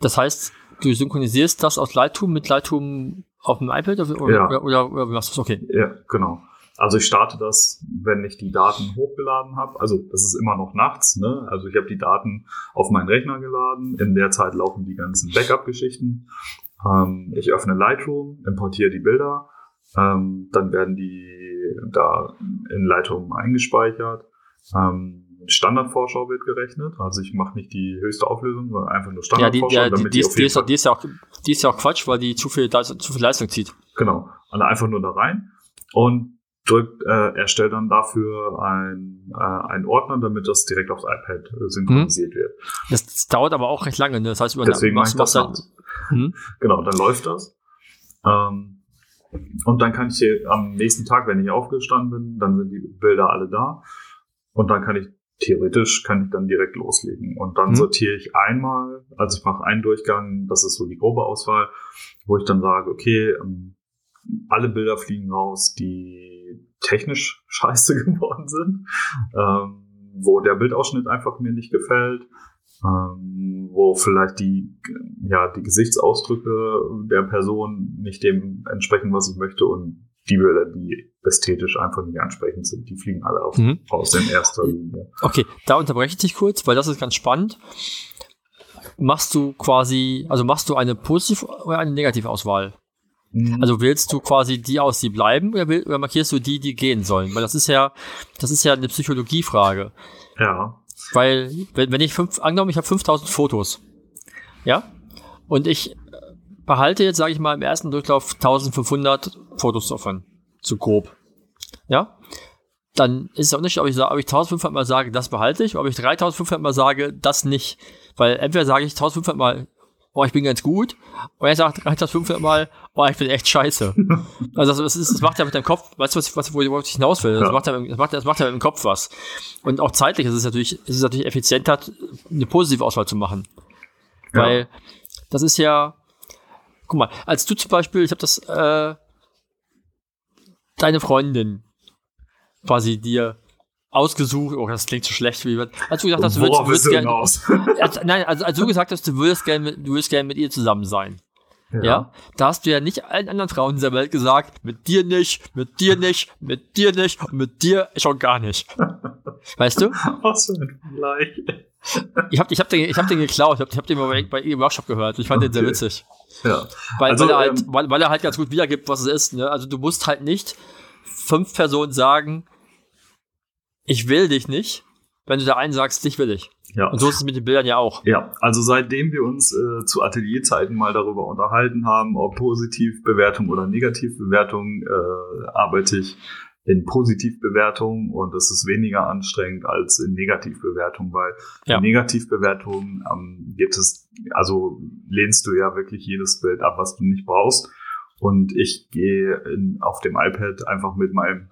das 0.00 0.16
heißt, 0.18 0.52
du 0.82 0.92
synchronisierst 0.92 1.62
das 1.62 1.78
aus 1.78 1.94
Lightroom 1.94 2.32
mit 2.32 2.48
Lightroom 2.48 3.24
auf 3.40 3.58
dem 3.58 3.70
iPad 3.70 4.00
oder, 4.00 4.30
Ja. 4.32 4.46
oder, 4.46 4.62
oder, 4.64 4.92
oder 4.92 5.08
wie 5.08 5.12
machst 5.12 5.30
du 5.30 5.32
das? 5.32 5.38
Okay. 5.38 5.66
Ja, 5.70 5.94
genau. 6.08 6.40
Also 6.76 6.98
ich 6.98 7.06
starte 7.06 7.38
das, 7.38 7.84
wenn 8.02 8.24
ich 8.24 8.36
die 8.36 8.50
Daten 8.50 8.96
hochgeladen 8.96 9.56
habe. 9.56 9.80
Also 9.80 9.96
das 10.10 10.24
ist 10.24 10.34
immer 10.40 10.56
noch 10.56 10.74
nachts. 10.74 11.16
Ne? 11.16 11.46
Also 11.48 11.68
ich 11.68 11.76
habe 11.76 11.86
die 11.86 11.98
Daten 11.98 12.46
auf 12.74 12.90
meinen 12.90 13.08
Rechner 13.08 13.38
geladen. 13.38 13.96
In 14.00 14.14
der 14.14 14.30
Zeit 14.30 14.54
laufen 14.54 14.84
die 14.84 14.96
ganzen 14.96 15.32
Backup-Geschichten. 15.32 16.26
Ähm, 16.84 17.32
ich 17.36 17.52
öffne 17.52 17.74
Lightroom, 17.74 18.42
importiere 18.46 18.90
die 18.90 18.98
Bilder. 18.98 19.48
Ähm, 19.96 20.48
dann 20.52 20.72
werden 20.72 20.96
die 20.96 21.24
da 21.92 22.34
in 22.40 22.84
Lightroom 22.86 23.32
eingespeichert. 23.32 24.24
Ähm, 24.76 25.20
Standardvorschau 25.46 26.28
wird 26.28 26.44
gerechnet. 26.44 26.94
Also 26.98 27.20
ich 27.20 27.34
mache 27.34 27.56
nicht 27.56 27.72
die 27.72 27.98
höchste 28.00 28.26
Auflösung, 28.26 28.70
sondern 28.70 28.88
einfach 28.88 29.12
nur 29.12 29.22
Standardvorschau. 29.22 29.76
ja, 29.76 29.90
die, 29.90 30.10
die, 30.10 30.20
ist, 30.20 30.36
die, 30.36 30.44
ist, 30.74 30.84
ja 30.84 30.92
auch, 30.92 31.04
die 31.46 31.52
ist 31.52 31.62
ja 31.62 31.70
auch 31.70 31.76
Quatsch, 31.76 32.08
weil 32.08 32.18
die 32.18 32.34
zu 32.34 32.48
viel, 32.48 32.68
Leistung- 32.68 32.98
zu 32.98 33.12
viel 33.12 33.22
Leistung 33.22 33.48
zieht. 33.48 33.72
Genau. 33.96 34.28
Und 34.50 34.62
einfach 34.62 34.88
nur 34.88 35.00
da 35.00 35.10
rein 35.10 35.52
und 35.92 36.38
drückt, 36.66 37.02
äh, 37.04 37.36
erstellt 37.38 37.72
dann 37.72 37.88
dafür 37.88 38.58
ein, 38.62 39.30
äh, 39.38 39.42
einen 39.72 39.84
Ordner, 39.86 40.18
damit 40.18 40.48
das 40.48 40.64
direkt 40.64 40.90
aufs 40.90 41.04
iPad 41.04 41.46
äh, 41.52 41.68
synchronisiert 41.68 42.34
wird. 42.34 42.52
Das, 42.90 43.04
das 43.04 43.26
dauert 43.26 43.52
aber 43.52 43.68
auch 43.68 43.86
recht 43.86 43.98
lange. 43.98 44.20
Ne? 44.20 44.28
Das 44.30 44.40
heißt, 44.40 44.54
über 44.54 44.64
Deswegen 44.64 44.94
mache 44.94 45.08
ich 45.08 45.14
das 45.16 45.32
dann, 45.32 45.46
nachts. 45.48 45.72
hm? 46.08 46.34
Genau, 46.60 46.82
dann 46.82 46.96
läuft 46.96 47.26
das. 47.26 47.56
Ähm, 48.24 48.82
und 49.64 49.82
dann 49.82 49.92
kann 49.92 50.08
ich 50.08 50.16
hier 50.18 50.40
am 50.48 50.74
nächsten 50.76 51.04
Tag, 51.04 51.26
wenn 51.26 51.40
ich 51.42 51.50
aufgestanden 51.50 52.10
bin, 52.10 52.38
dann 52.38 52.56
sind 52.56 52.70
die 52.70 52.80
Bilder 53.00 53.30
alle 53.30 53.48
da. 53.48 53.82
Und 54.52 54.70
dann 54.70 54.82
kann 54.84 54.96
ich 54.96 55.08
theoretisch 55.40 56.04
kann 56.04 56.24
ich 56.24 56.30
dann 56.30 56.46
direkt 56.46 56.76
loslegen. 56.76 57.36
Und 57.38 57.58
dann 57.58 57.70
Mhm. 57.70 57.74
sortiere 57.74 58.14
ich 58.14 58.30
einmal, 58.36 59.04
also 59.18 59.36
ich 59.38 59.44
mache 59.44 59.64
einen 59.64 59.82
Durchgang, 59.82 60.46
das 60.48 60.64
ist 60.64 60.76
so 60.78 60.86
die 60.86 60.96
grobe 60.96 61.22
Auswahl, 61.24 61.68
wo 62.26 62.36
ich 62.38 62.44
dann 62.44 62.60
sage, 62.60 62.88
okay, 62.90 63.34
ähm, 63.42 63.76
alle 64.48 64.68
Bilder 64.68 64.96
fliegen 64.96 65.30
raus, 65.32 65.74
die 65.74 66.66
technisch 66.80 67.42
scheiße 67.48 68.04
geworden 68.04 68.48
sind, 68.48 68.86
ähm, 69.38 69.86
wo 70.16 70.40
der 70.40 70.54
Bildausschnitt 70.54 71.06
einfach 71.08 71.40
mir 71.40 71.52
nicht 71.52 71.72
gefällt, 71.72 72.22
ähm, 72.84 73.68
wo 73.72 73.94
vielleicht 73.94 74.38
die, 74.40 74.76
ja, 75.28 75.50
die 75.52 75.62
Gesichtsausdrücke 75.62 76.80
der 77.10 77.22
Person 77.22 77.96
nicht 78.00 78.22
dem 78.22 78.64
entsprechen, 78.70 79.12
was 79.12 79.30
ich 79.30 79.36
möchte 79.36 79.64
und 79.66 80.08
die 80.28 80.36
Bilder, 80.38 80.64
die 80.66 81.12
ästhetisch 81.22 81.78
einfach 81.78 82.04
nicht 82.06 82.18
ansprechend 82.20 82.66
sind, 82.66 82.88
die 82.88 82.96
fliegen 82.96 83.22
alle 83.24 83.42
auf, 83.42 83.58
Mhm. 83.58 83.80
raus 83.92 84.14
in 84.14 84.28
erster 84.30 84.66
Linie. 84.66 85.10
Okay, 85.20 85.44
da 85.66 85.74
unterbreche 85.76 86.12
ich 86.12 86.16
dich 86.18 86.34
kurz, 86.34 86.66
weil 86.66 86.74
das 86.76 86.86
ist 86.86 86.98
ganz 87.00 87.14
spannend. 87.14 87.58
Machst 88.98 89.34
du 89.34 89.52
quasi, 89.54 90.26
also 90.28 90.44
machst 90.44 90.68
du 90.68 90.76
eine 90.76 90.94
Positiv- 90.94 91.42
oder 91.42 91.78
eine 91.78 91.90
Negativauswahl? 91.92 92.74
Also 93.60 93.80
wählst 93.80 94.12
du 94.12 94.20
quasi 94.20 94.62
die 94.62 94.78
aus, 94.78 95.00
die 95.00 95.08
bleiben, 95.08 95.52
oder, 95.54 95.68
wähl- 95.68 95.84
oder 95.84 95.98
markierst 95.98 96.30
du 96.32 96.38
die, 96.38 96.60
die 96.60 96.74
gehen 96.74 97.02
sollen? 97.02 97.34
Weil 97.34 97.42
das 97.42 97.54
ist 97.54 97.66
ja, 97.66 97.92
das 98.40 98.50
ist 98.50 98.62
ja 98.64 98.74
eine 98.74 98.88
Psychologiefrage. 98.88 99.92
ja, 100.38 100.80
Weil, 101.12 101.50
wenn, 101.74 101.90
wenn 101.90 102.00
ich 102.00 102.14
fünf, 102.14 102.38
angenommen, 102.38 102.70
ich 102.70 102.76
habe 102.76 102.86
5000 102.86 103.28
Fotos, 103.28 103.80
ja, 104.64 104.84
und 105.48 105.66
ich 105.66 105.96
behalte 106.64 107.02
jetzt, 107.04 107.16
sage 107.16 107.32
ich 107.32 107.40
mal, 107.40 107.54
im 107.54 107.62
ersten 107.62 107.90
Durchlauf 107.90 108.34
1500 108.34 109.38
Fotos 109.56 109.88
davon, 109.88 110.24
zu 110.62 110.76
grob, 110.76 111.14
ja, 111.88 112.16
dann 112.94 113.30
ist 113.34 113.50
der 113.50 113.58
Unterschied, 113.58 113.82
ob 113.82 113.88
ich, 113.88 113.98
ob 113.98 114.18
ich 114.18 114.26
1500 114.26 114.72
mal 114.72 114.84
sage, 114.84 115.10
das 115.10 115.28
behalte 115.28 115.64
ich, 115.64 115.74
oder 115.74 115.82
ob 115.82 115.88
ich 115.88 115.96
3500 115.96 116.62
mal 116.62 116.72
sage, 116.72 117.12
das 117.12 117.44
nicht. 117.44 117.78
Weil 118.16 118.36
entweder 118.36 118.64
sage 118.64 118.84
ich 118.84 118.92
1500 118.92 119.36
mal, 119.36 119.66
oh, 120.14 120.24
ich 120.24 120.32
bin 120.32 120.44
ganz 120.44 120.62
gut, 120.62 120.96
oder 121.40 121.50
er 121.50 121.56
sagt 121.56 121.84
3500 121.84 122.40
mal, 122.40 122.70
oh, 122.94 123.04
ich 123.04 123.16
bin 123.16 123.28
echt 123.28 123.48
scheiße. 123.48 123.94
also 124.54 124.82
das, 124.82 124.96
ist, 124.96 125.12
das 125.12 125.20
macht 125.20 125.38
ja 125.38 125.44
mit 125.44 125.54
deinem 125.54 125.64
Kopf, 125.64 125.90
weißt 125.98 126.14
du, 126.14 126.18
was, 126.18 126.36
was, 126.36 126.54
wo 126.54 126.62
ich 126.62 126.92
hinaus 126.92 127.24
will? 127.24 127.34
Das, 127.34 127.42
Ja. 127.42 127.52
macht 127.52 127.66
ja, 127.66 127.78
das, 127.78 127.98
macht, 127.98 128.12
das 128.12 128.24
macht 128.24 128.40
ja 128.40 128.46
mit 128.46 128.54
dem 128.54 128.60
Kopf 128.60 128.84
was. 128.84 129.10
Und 129.62 129.80
auch 129.80 129.90
zeitlich 129.90 130.26
ist 130.26 130.34
es 130.34 130.44
natürlich, 130.44 130.72
ist 130.88 130.96
es 130.96 131.02
natürlich 131.02 131.26
effizienter, 131.26 131.80
eine 132.30 132.46
positive 132.46 132.84
Auswahl 132.84 133.06
zu 133.06 133.16
machen. 133.16 133.46
Ja. 134.32 134.42
Weil 134.42 134.68
das 135.30 135.42
ist 135.42 135.56
ja, 135.58 135.96
guck 136.86 136.98
mal, 136.98 137.10
als 137.26 137.44
du 137.44 137.54
zum 137.56 137.68
Beispiel, 137.70 138.04
ich 138.04 138.12
habe 138.12 138.20
das, 138.20 138.38
äh, 138.38 138.94
deine 140.76 141.00
Freundin 141.00 141.64
quasi 142.66 143.00
dir 143.00 143.36
ausgesucht, 143.94 144.56
oh, 144.56 144.68
das 144.68 144.86
klingt 144.86 145.04
so 145.04 145.12
schlecht, 145.12 145.44
wie 145.44 145.58
als 145.90 146.02
du 146.02 146.08
gesagt 146.08 146.24
hast, 146.24 146.36
du 146.36 146.40
würdest, 146.40 146.60
du 146.60 146.66
würdest 146.66 146.90
gerne, 146.90 147.10
als, 147.80 148.00
nein, 148.04 148.24
also 148.24 148.44
als 148.44 148.58
du 148.58 148.66
gesagt 148.66 148.90
hast, 148.90 149.06
du 149.06 149.16
würdest 149.16 149.44
gerne 149.44 149.70
mit, 149.70 149.86
du 149.86 149.92
würdest 149.92 150.10
gerne 150.10 150.26
mit 150.26 150.36
ihr 150.36 150.50
zusammen 150.50 150.84
sein. 150.84 151.20
Ja. 151.82 152.12
Da 152.36 152.48
hast 152.48 152.66
du 152.66 152.70
ja 152.70 152.78
nicht 152.80 153.04
allen 153.04 153.28
anderen 153.28 153.48
Frauen 153.48 153.74
dieser 153.74 153.92
Welt 153.92 154.12
gesagt, 154.12 154.64
mit 154.64 154.86
dir 154.86 155.02
nicht, 155.04 155.56
mit 155.56 155.80
dir 155.80 155.96
nicht, 155.96 156.32
mit 156.40 156.76
dir 156.76 156.92
nicht 156.92 157.20
und 157.20 157.32
mit 157.32 157.62
dir 157.62 157.88
schon 157.96 158.18
gar 158.18 158.38
nicht. 158.38 158.68
Weißt 159.56 159.80
du? 159.80 159.90
Was 160.22 160.46
für 160.46 160.52
ein 160.52 160.78
Vergleich. 160.80 161.42
Ich 162.30 162.40
hab, 162.40 162.50
ich 162.50 162.60
hab 162.60 162.68
den, 162.68 162.88
ich 162.88 162.96
hab 162.96 163.08
den 163.08 163.18
geklaut, 163.18 163.56
ich 163.56 163.60
hab, 163.60 163.72
ich 163.72 163.76
hab 163.76 163.86
den 163.86 163.98
bei, 163.98 164.22
bei 164.22 164.40
ihr 164.40 164.54
im 164.54 164.60
Workshop 164.60 164.86
gehört. 164.86 165.18
Ich 165.18 165.26
fand 165.26 165.42
den 165.42 165.52
sehr 165.52 165.62
Okay. 165.62 165.70
witzig. 165.70 166.04
Ja. 166.44 166.66
Weil, 166.98 167.10
Also, 167.12 167.24
weil, 167.24 167.30
er 167.32 167.38
halt, 167.38 167.60
ähm, 167.60 167.64
weil, 167.68 167.90
weil 167.90 168.02
er 168.02 168.08
halt 168.08 168.22
ganz 168.22 168.36
gut 168.36 168.50
wiedergibt, 168.50 168.88
was 168.88 169.00
es 169.00 169.06
ist. 169.06 169.32
Ne? 169.34 169.50
Also 169.50 169.66
du 169.66 169.78
musst 169.78 170.06
halt 170.06 170.22
nicht 170.22 170.56
fünf 171.02 171.54
Personen 171.54 171.92
sagen, 171.92 172.44
ich 173.84 174.08
will 174.08 174.28
dich 174.28 174.48
nicht, 174.48 174.84
wenn 175.26 175.38
du 175.38 175.44
der 175.44 175.56
einen 175.56 175.72
sagst, 175.72 176.04
dich 176.04 176.18
will 176.18 176.30
ich. 176.30 176.50
ja. 176.74 176.90
Und 176.90 176.98
so 176.98 177.08
ist 177.08 177.16
es 177.16 177.24
mit 177.24 177.36
den 177.36 177.44
Bildern 177.44 177.66
ja 177.66 177.76
auch. 177.78 178.04
Ja, 178.04 178.32
also 178.40 178.60
seitdem 178.62 179.10
wir 179.12 179.22
uns 179.22 179.52
äh, 179.54 179.84
zu 179.86 180.02
Atelierzeiten 180.02 180.76
mal 180.76 180.92
darüber 180.92 181.26
unterhalten 181.26 181.86
haben, 181.86 182.16
ob 182.16 182.36
Positivbewertung 182.36 183.48
oder 183.48 183.66
Negativbewertung, 183.66 184.82
äh, 184.82 185.46
arbeite 185.54 185.98
ich 185.98 186.16
in 186.66 186.84
Positivbewertungen 186.86 188.10
und 188.10 188.34
es 188.34 188.50
ist 188.50 188.66
weniger 188.66 189.06
anstrengend 189.06 189.66
als 189.66 189.98
in 189.98 190.14
Negativbewertungen, 190.14 191.12
weil 191.12 191.32
Ja. 191.66 191.76
in 191.76 191.82
Negativbewertungen 191.82 193.04
ähm, 193.12 193.54
gibt 193.56 193.76
es, 193.76 194.08
also 194.30 194.80
lehnst 195.08 195.46
du 195.46 195.52
ja 195.54 195.74
wirklich 195.76 196.06
jedes 196.06 196.40
Bild 196.40 196.62
ab, 196.62 196.74
was 196.78 196.96
du 196.96 197.04
nicht 197.04 197.26
brauchst. 197.26 197.68
Und 198.18 198.52
ich 198.56 198.88
gehe 198.90 199.42
in, 199.52 199.78
auf 199.80 200.00
dem 200.00 200.12
iPad 200.16 200.66
einfach 200.66 200.96
mit 200.96 201.12
meinem 201.12 201.50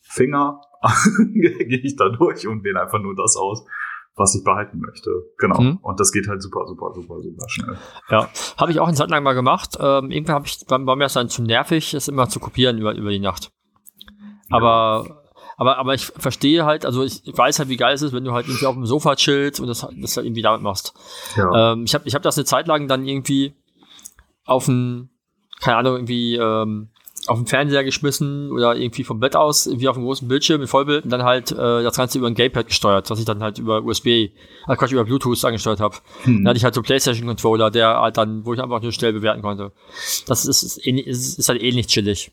Finger, 0.00 0.60
gehe 1.32 1.80
ich 1.80 1.96
da 1.96 2.08
durch 2.08 2.46
und 2.46 2.64
wähle 2.64 2.80
einfach 2.80 3.00
nur 3.00 3.14
das 3.14 3.36
aus, 3.36 3.64
was 4.16 4.34
ich 4.34 4.44
behalten 4.44 4.78
möchte. 4.78 5.10
Genau. 5.38 5.60
Mhm. 5.60 5.78
Und 5.82 6.00
das 6.00 6.12
geht 6.12 6.28
halt 6.28 6.42
super, 6.42 6.66
super, 6.66 6.92
super, 6.94 7.20
super 7.20 7.48
schnell. 7.48 7.76
Ja, 8.10 8.28
habe 8.56 8.70
ich 8.70 8.80
auch 8.80 8.86
eine 8.86 8.96
Zeit 8.96 9.10
lang 9.10 9.22
mal 9.22 9.34
gemacht. 9.34 9.76
Ähm, 9.80 10.10
irgendwann 10.10 10.36
habe 10.36 10.46
ich, 10.46 10.60
war, 10.68 10.84
war 10.86 10.96
mir 10.96 11.04
das 11.04 11.14
dann 11.14 11.28
zu 11.28 11.42
nervig, 11.42 11.94
es 11.94 12.08
immer 12.08 12.28
zu 12.28 12.40
kopieren 12.40 12.78
über, 12.78 12.94
über 12.94 13.10
die 13.10 13.18
Nacht. 13.18 13.50
Aber, 14.50 15.22
aber, 15.56 15.78
aber 15.78 15.94
ich 15.94 16.06
verstehe 16.06 16.64
halt, 16.64 16.86
also 16.86 17.02
ich, 17.02 17.22
weiß 17.24 17.58
halt, 17.58 17.68
wie 17.68 17.76
geil 17.76 17.94
es 17.94 18.02
ist, 18.02 18.12
wenn 18.12 18.24
du 18.24 18.32
halt 18.32 18.46
irgendwie 18.46 18.66
auf 18.66 18.74
dem 18.74 18.86
Sofa 18.86 19.16
chillst 19.16 19.60
und 19.60 19.66
das, 19.66 19.80
das 19.80 20.16
halt 20.16 20.26
irgendwie 20.26 20.42
damit 20.42 20.62
machst. 20.62 20.94
Ja. 21.36 21.72
Ähm, 21.72 21.84
ich 21.84 21.94
habe 21.94 22.06
ich 22.06 22.14
hab 22.14 22.22
das 22.22 22.36
eine 22.36 22.44
Zeit 22.44 22.66
lang 22.66 22.86
dann 22.88 23.06
irgendwie 23.06 23.54
auf 24.44 24.66
den, 24.66 25.10
keine 25.60 25.78
Ahnung, 25.78 25.94
irgendwie 25.94 26.36
ähm, 26.36 26.90
auf 27.26 27.38
den 27.38 27.46
Fernseher 27.46 27.84
geschmissen 27.84 28.50
oder 28.50 28.76
irgendwie 28.76 29.04
vom 29.04 29.20
Bett 29.20 29.36
aus, 29.36 29.66
irgendwie 29.66 29.88
auf 29.88 29.96
einem 29.96 30.04
großen 30.04 30.28
Bildschirm 30.28 30.60
mit 30.60 30.68
Vollbild 30.68 31.04
und 31.04 31.10
dann 31.10 31.22
halt 31.22 31.52
äh, 31.52 31.82
das 31.82 31.96
Ganze 31.96 32.18
über 32.18 32.26
ein 32.26 32.34
Gamepad 32.34 32.66
gesteuert, 32.66 33.08
was 33.10 33.18
ich 33.18 33.24
dann 33.24 33.42
halt 33.42 33.58
über 33.58 33.82
USB, 33.82 34.06
äh 34.06 34.30
Quatsch, 34.66 34.92
über 34.92 35.04
Bluetooth 35.04 35.42
angesteuert 35.44 35.80
habe. 35.80 35.96
Hm. 36.24 36.44
Dann 36.44 36.48
hatte 36.48 36.58
ich 36.58 36.64
halt 36.64 36.74
so 36.74 36.82
PlayStation-Controller, 36.82 37.70
der 37.70 38.00
halt 38.00 38.16
dann, 38.16 38.44
wo 38.44 38.52
ich 38.52 38.60
einfach 38.60 38.82
nur 38.82 38.92
schnell 38.92 39.12
bewerten 39.12 39.42
konnte. 39.42 39.72
Das 40.26 40.44
ist, 40.44 40.62
ist, 40.62 40.78
ist, 40.78 41.38
ist 41.38 41.48
halt 41.48 41.62
ähnlich 41.62 41.86
chillig. 41.86 42.32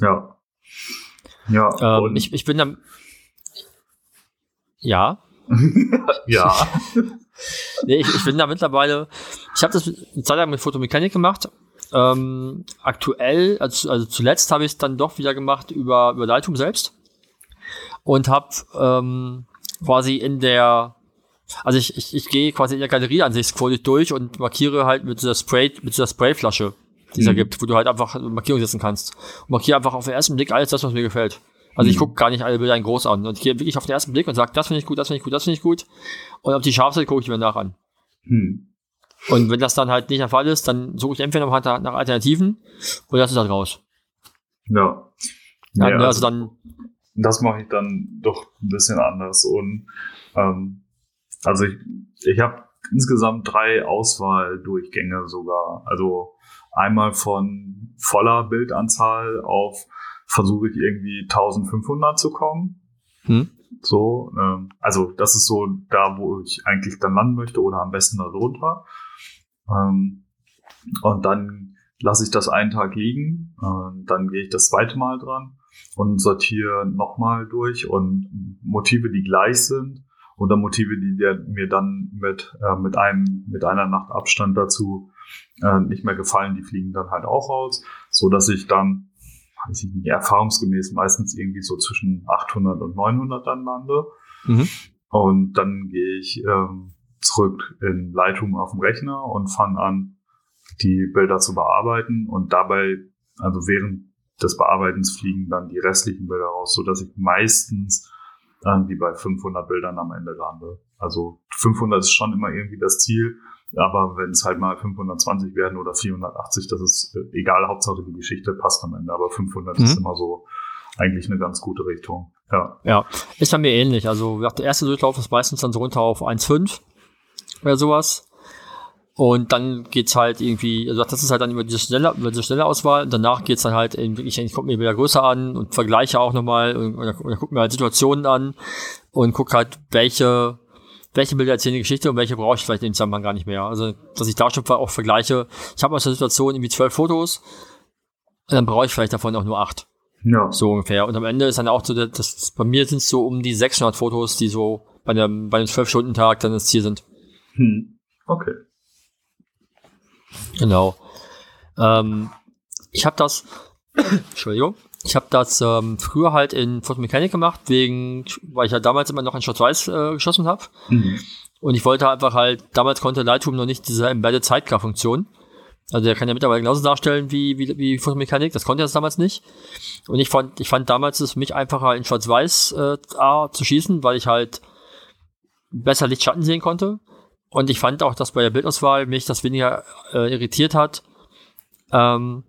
Ja. 0.00 0.36
Ja. 1.48 1.98
Ähm, 1.98 2.14
ich, 2.14 2.32
ich 2.32 2.44
bin 2.44 2.58
dann. 2.58 2.78
Ja. 4.80 5.22
ja. 6.26 6.68
Nee, 7.84 8.00
ich, 8.00 8.14
ich 8.14 8.24
bin 8.24 8.36
da 8.36 8.46
mittlerweile. 8.46 9.08
Ich 9.54 9.62
habe 9.62 9.72
das 9.72 9.86
eine 9.86 10.22
Zeit 10.24 10.36
lang 10.36 10.50
mit 10.50 10.60
Fotomechanik 10.60 11.12
gemacht. 11.12 11.48
Ähm, 11.92 12.64
aktuell, 12.82 13.58
also, 13.60 13.90
also 13.90 14.04
zuletzt 14.06 14.50
habe 14.52 14.64
ich 14.64 14.72
es 14.72 14.78
dann 14.78 14.98
doch 14.98 15.18
wieder 15.18 15.34
gemacht 15.34 15.70
über, 15.70 16.12
über 16.14 16.26
Lightroom 16.26 16.56
selbst. 16.56 16.92
Und 18.04 18.28
habe 18.28 18.48
ähm, 18.78 19.46
quasi 19.84 20.16
in 20.16 20.40
der. 20.40 20.94
Also 21.64 21.78
ich, 21.78 21.96
ich, 21.96 22.14
ich 22.14 22.28
gehe 22.28 22.52
quasi 22.52 22.74
in 22.74 22.80
der 22.80 22.88
Galerieansicht 22.88 23.48
scroll 23.48 23.72
ich 23.72 23.82
durch 23.82 24.12
und 24.12 24.38
markiere 24.38 24.84
halt 24.84 25.04
mit 25.04 25.20
dieser 25.20 25.34
Spray, 25.34 25.72
mit 25.82 25.94
dieser 25.94 26.06
Sprayflasche, 26.06 26.74
die 27.16 27.20
es 27.20 27.26
da 27.26 27.32
Mhm. 27.32 27.36
gibt, 27.36 27.62
wo 27.62 27.66
du 27.66 27.74
halt 27.74 27.86
einfach 27.86 28.20
Markierung 28.20 28.60
setzen 28.60 28.78
kannst. 28.80 29.14
Und 29.42 29.50
markiere 29.50 29.76
einfach 29.78 29.94
auf 29.94 30.04
den 30.04 30.12
ersten 30.14 30.36
Blick 30.36 30.52
alles 30.52 30.68
das, 30.70 30.82
was 30.82 30.92
mir 30.92 31.02
gefällt. 31.02 31.40
Also 31.74 31.88
ich 31.90 31.96
Mhm. 31.96 32.00
gucke 32.00 32.14
gar 32.14 32.28
nicht 32.30 32.42
alle 32.42 32.58
Bilder 32.58 32.76
in 32.76 32.82
groß 32.82 33.06
an. 33.06 33.26
Und 33.26 33.38
ich 33.38 33.44
gehe 33.44 33.58
wirklich 33.58 33.78
auf 33.78 33.86
den 33.86 33.92
ersten 33.92 34.12
Blick 34.12 34.28
und 34.28 34.34
sage, 34.34 34.52
das 34.54 34.66
finde 34.66 34.80
ich 34.80 34.86
gut, 34.86 34.98
das 34.98 35.08
finde 35.08 35.18
ich 35.18 35.24
gut, 35.24 35.32
das 35.32 35.44
finde 35.44 35.54
ich 35.56 35.62
gut. 35.62 35.86
Und 36.42 36.52
ob 36.54 36.62
die 36.62 36.72
scharf 36.72 36.94
sind, 36.94 37.06
gucke 37.06 37.22
ich 37.22 37.28
mir 37.28 37.38
nach 37.38 37.56
an. 37.56 37.74
Hm. 38.24 38.67
Und 39.28 39.50
wenn 39.50 39.60
das 39.60 39.74
dann 39.74 39.90
halt 39.90 40.08
nicht 40.10 40.20
der 40.20 40.28
Fall 40.28 40.46
ist, 40.46 40.68
dann 40.68 40.96
suche 40.96 41.14
ich 41.14 41.20
entweder 41.20 41.46
noch 41.46 41.52
nach, 41.52 41.80
nach 41.80 41.94
Alternativen 41.94 42.58
oder 43.08 43.22
das 43.22 43.32
ist 43.32 43.36
halt 43.36 43.50
raus. 43.50 43.80
Ja. 44.66 45.10
Ja, 45.74 45.90
Ja, 45.90 45.98
ne, 45.98 46.06
also 46.06 46.20
dann, 46.20 46.50
das 47.14 47.42
mache 47.42 47.62
ich 47.62 47.68
dann 47.68 48.20
doch 48.22 48.46
ein 48.62 48.68
bisschen 48.68 48.98
anders. 48.98 49.44
Und 49.44 49.86
ähm, 50.34 50.84
also 51.44 51.64
ich, 51.64 51.76
ich 52.24 52.40
habe 52.40 52.64
insgesamt 52.92 53.52
drei 53.52 53.84
Auswahldurchgänge 53.84 55.26
sogar. 55.26 55.82
Also 55.86 56.34
einmal 56.72 57.12
von 57.12 57.94
voller 57.98 58.44
Bildanzahl 58.44 59.40
auf 59.42 59.84
versuche 60.26 60.68
ich 60.68 60.76
irgendwie 60.76 61.22
1500 61.22 62.18
zu 62.18 62.30
kommen. 62.30 62.80
hm? 63.22 63.50
So, 63.82 64.32
ähm, 64.38 64.70
also 64.80 65.12
das 65.12 65.34
ist 65.34 65.46
so 65.46 65.66
da, 65.90 66.16
wo 66.18 66.40
ich 66.40 66.62
eigentlich 66.64 66.98
dann 67.00 67.14
landen 67.14 67.34
möchte 67.34 67.62
oder 67.62 67.82
am 67.82 67.90
besten 67.90 68.18
darunter. 68.18 68.84
Ähm, 69.70 70.24
und 71.02 71.24
dann 71.24 71.76
lasse 72.00 72.24
ich 72.24 72.30
das 72.30 72.48
einen 72.48 72.70
Tag 72.70 72.94
liegen, 72.94 73.54
äh, 73.60 74.04
dann 74.06 74.28
gehe 74.28 74.44
ich 74.44 74.50
das 74.50 74.68
zweite 74.68 74.98
Mal 74.98 75.18
dran 75.18 75.58
und 75.96 76.20
sortiere 76.20 76.86
nochmal 76.86 77.46
durch 77.46 77.88
und 77.88 78.58
Motive, 78.62 79.10
die 79.10 79.22
gleich 79.22 79.66
sind 79.66 80.04
oder 80.36 80.56
Motive, 80.56 80.96
die 80.96 81.16
mir 81.50 81.68
dann 81.68 82.10
mit, 82.14 82.56
äh, 82.62 82.76
mit 82.80 82.96
einem, 82.96 83.44
mit 83.48 83.64
einer 83.64 83.86
Nacht 83.86 84.10
Abstand 84.12 84.56
dazu 84.56 85.10
äh, 85.62 85.80
nicht 85.80 86.04
mehr 86.04 86.14
gefallen, 86.14 86.54
die 86.54 86.62
fliegen 86.62 86.92
dann 86.92 87.10
halt 87.10 87.24
auch 87.24 87.50
raus, 87.50 87.84
so 88.10 88.28
dass 88.28 88.48
ich 88.48 88.66
dann, 88.66 89.07
weiß 89.66 89.84
ich 89.84 89.94
nicht, 89.94 90.06
erfahrungsgemäß 90.06 90.92
meistens 90.92 91.36
irgendwie 91.36 91.62
so 91.62 91.76
zwischen 91.76 92.24
800 92.26 92.80
und 92.80 92.96
900 92.96 93.46
dann 93.46 93.64
lande. 93.64 94.04
Mhm. 94.44 94.68
Und 95.10 95.52
dann 95.54 95.88
gehe 95.88 96.18
ich 96.18 96.42
ähm, 96.46 96.92
zurück 97.20 97.76
in 97.80 98.12
Lightroom 98.12 98.56
auf 98.56 98.72
dem 98.72 98.80
Rechner 98.80 99.24
und 99.24 99.48
fange 99.48 99.78
an, 99.80 100.16
die 100.82 101.10
Bilder 101.12 101.38
zu 101.38 101.54
bearbeiten. 101.54 102.26
Und 102.28 102.52
dabei, 102.52 102.96
also 103.38 103.60
während 103.66 104.08
des 104.42 104.56
Bearbeitens 104.56 105.18
fliegen 105.18 105.48
dann 105.48 105.68
die 105.68 105.78
restlichen 105.78 106.28
Bilder 106.28 106.46
raus, 106.46 106.74
so 106.74 106.82
dass 106.84 107.02
ich 107.02 107.10
meistens 107.16 108.12
irgendwie 108.64 108.96
bei 108.96 109.14
500 109.14 109.68
Bildern 109.68 109.98
am 109.98 110.12
Ende 110.12 110.32
lande. 110.32 110.80
Also 110.98 111.40
500 111.56 112.00
ist 112.00 112.12
schon 112.12 112.32
immer 112.32 112.50
irgendwie 112.50 112.78
das 112.78 112.98
Ziel, 112.98 113.36
aber 113.76 114.16
wenn 114.16 114.30
es 114.30 114.44
halt 114.44 114.58
mal 114.58 114.76
520 114.76 115.54
werden 115.54 115.78
oder 115.78 115.94
480, 115.94 116.68
das 116.68 116.80
ist 116.80 117.16
äh, 117.16 117.38
egal, 117.38 117.68
Hauptsache 117.68 118.02
die 118.06 118.12
Geschichte 118.12 118.52
passt 118.54 118.82
am 118.84 118.94
Ende, 118.94 119.12
aber 119.12 119.30
500 119.30 119.78
ist 119.78 119.92
Mhm. 119.96 120.04
immer 120.04 120.16
so 120.16 120.46
eigentlich 120.96 121.26
eine 121.30 121.38
ganz 121.38 121.60
gute 121.60 121.84
Richtung. 121.84 122.32
Ja. 122.50 122.80
Ja, 122.82 123.04
ist 123.38 123.52
bei 123.52 123.58
mir 123.58 123.70
ähnlich. 123.72 124.08
Also 124.08 124.40
der 124.40 124.64
erste 124.64 124.86
Durchlauf 124.86 125.18
ist 125.18 125.30
meistens 125.30 125.60
dann 125.60 125.72
so 125.72 125.78
runter 125.80 126.00
auf 126.00 126.22
1,5 126.22 126.80
oder 127.62 127.76
sowas. 127.76 128.24
Und 129.14 129.52
dann 129.52 129.84
geht's 129.90 130.14
halt 130.14 130.40
irgendwie, 130.40 130.88
also 130.88 131.02
das 131.02 131.24
ist 131.24 131.30
halt 131.32 131.40
dann 131.40 131.50
über 131.50 131.64
diese 131.64 131.80
schnelle, 131.80 132.14
über 132.16 132.30
diese 132.30 132.44
schnelle 132.44 132.64
Auswahl. 132.64 133.02
Und 133.02 133.12
danach 133.12 133.42
geht's 133.42 133.62
dann 133.62 133.74
halt 133.74 133.96
in 133.96 134.16
wirklich, 134.16 134.38
ich 134.38 134.52
gucke 134.52 134.66
mir 134.68 134.78
wieder 134.78 134.94
größer 134.94 135.22
an 135.22 135.56
und 135.56 135.74
vergleiche 135.74 136.20
auch 136.20 136.32
nochmal 136.32 136.76
und, 136.76 136.94
oder, 136.96 137.14
oder 137.24 137.36
gucke 137.36 137.52
mir 137.52 137.60
halt 137.60 137.72
Situationen 137.72 138.26
an 138.26 138.54
und 139.10 139.32
gucke 139.32 139.56
halt, 139.56 139.78
welche, 139.90 140.58
welche 141.14 141.36
Bilder 141.36 141.52
erzählen 141.52 141.74
die 141.74 141.80
Geschichte 141.80 142.10
und 142.10 142.16
welche 142.16 142.36
brauche 142.36 142.56
ich 142.56 142.64
vielleicht 142.64 142.82
in 142.82 142.90
dem 142.90 142.94
Zusammenhang 142.94 143.22
gar 143.22 143.32
nicht 143.32 143.46
mehr. 143.46 143.62
Also, 143.62 143.92
dass 144.14 144.28
ich 144.28 144.34
da 144.34 144.50
schon 144.50 144.66
auch 144.66 144.90
vergleiche. 144.90 145.46
Ich 145.76 145.82
habe 145.82 145.94
aus 145.94 146.04
der 146.04 146.12
Situation 146.12 146.54
irgendwie 146.54 146.68
zwölf 146.68 146.92
Fotos 146.92 147.42
und 148.48 148.54
dann 148.54 148.66
brauche 148.66 148.86
ich 148.86 148.92
vielleicht 148.92 149.12
davon 149.12 149.34
auch 149.36 149.44
nur 149.44 149.58
acht. 149.58 149.86
Ja. 150.24 150.50
So 150.50 150.72
ungefähr. 150.72 151.06
Und 151.06 151.16
am 151.16 151.24
Ende 151.24 151.46
ist 151.46 151.58
dann 151.58 151.68
auch 151.68 151.84
so, 151.84 151.94
das 151.94 152.52
bei 152.56 152.64
mir 152.64 152.86
sind 152.86 152.98
es 152.98 153.08
so 153.08 153.26
um 153.26 153.42
die 153.42 153.54
600 153.54 153.96
Fotos, 153.96 154.36
die 154.36 154.48
so 154.48 154.86
bei 155.04 155.12
einem, 155.12 155.48
bei 155.48 155.58
einem 155.58 155.66
12-Stunden-Tag 155.66 156.40
dann 156.40 156.52
das 156.52 156.66
Ziel 156.66 156.82
sind. 156.82 157.04
Hm. 157.54 157.98
Okay. 158.26 158.52
Genau. 160.58 160.96
Ähm, 161.78 162.30
ich 162.90 163.06
habe 163.06 163.16
das, 163.16 163.44
Entschuldigung, 163.94 164.74
ich 165.04 165.14
habe 165.16 165.26
das 165.30 165.60
ähm, 165.60 165.98
früher 165.98 166.32
halt 166.32 166.52
in 166.52 166.82
Fotomechanik 166.82 167.30
gemacht, 167.30 167.60
wegen, 167.66 168.24
weil 168.42 168.66
ich 168.66 168.72
ja 168.72 168.80
damals 168.80 169.10
immer 169.10 169.22
noch 169.22 169.34
in 169.34 169.42
Schwarz-Weiß 169.42 169.88
äh, 169.88 170.12
geschossen 170.12 170.46
habe. 170.46 170.64
Mhm. 170.88 171.20
Und 171.60 171.74
ich 171.74 171.84
wollte 171.84 172.08
einfach 172.08 172.34
halt, 172.34 172.64
damals 172.72 173.00
konnte 173.00 173.22
Lightroom 173.22 173.56
noch 173.56 173.66
nicht 173.66 173.88
diese 173.88 174.08
Embedded 174.08 174.44
Sidecar-Funktion. 174.44 175.26
Also 175.90 176.04
der 176.04 176.14
kann 176.14 176.28
ja 176.28 176.34
mittlerweile 176.34 176.60
genauso 176.60 176.82
darstellen 176.82 177.30
wie, 177.30 177.58
wie, 177.58 177.78
wie 177.78 177.98
Fotomechanik, 177.98 178.52
das 178.52 178.64
konnte 178.64 178.82
er 178.82 178.84
das 178.84 178.92
damals 178.92 179.18
nicht. 179.18 179.42
Und 180.06 180.18
ich 180.18 180.28
fand, 180.28 180.60
ich 180.60 180.68
fand 180.68 180.90
damals 180.90 181.20
es 181.20 181.32
für 181.32 181.38
mich 181.38 181.54
einfacher 181.54 181.96
in 181.96 182.04
Schwarz-Weiß 182.04 182.72
äh, 182.72 182.96
A 183.16 183.48
zu 183.50 183.64
schießen, 183.64 184.02
weil 184.02 184.16
ich 184.16 184.26
halt 184.26 184.60
besser 185.70 186.06
Lichtschatten 186.06 186.42
sehen 186.42 186.60
konnte. 186.60 186.98
Und 187.50 187.70
ich 187.70 187.80
fand 187.80 188.02
auch, 188.02 188.14
dass 188.14 188.32
bei 188.32 188.42
der 188.42 188.50
Bildauswahl 188.50 189.06
mich 189.06 189.24
das 189.24 189.44
weniger 189.44 189.84
äh, 190.12 190.30
irritiert 190.30 190.74
hat, 190.74 191.02
ähm, 191.92 192.44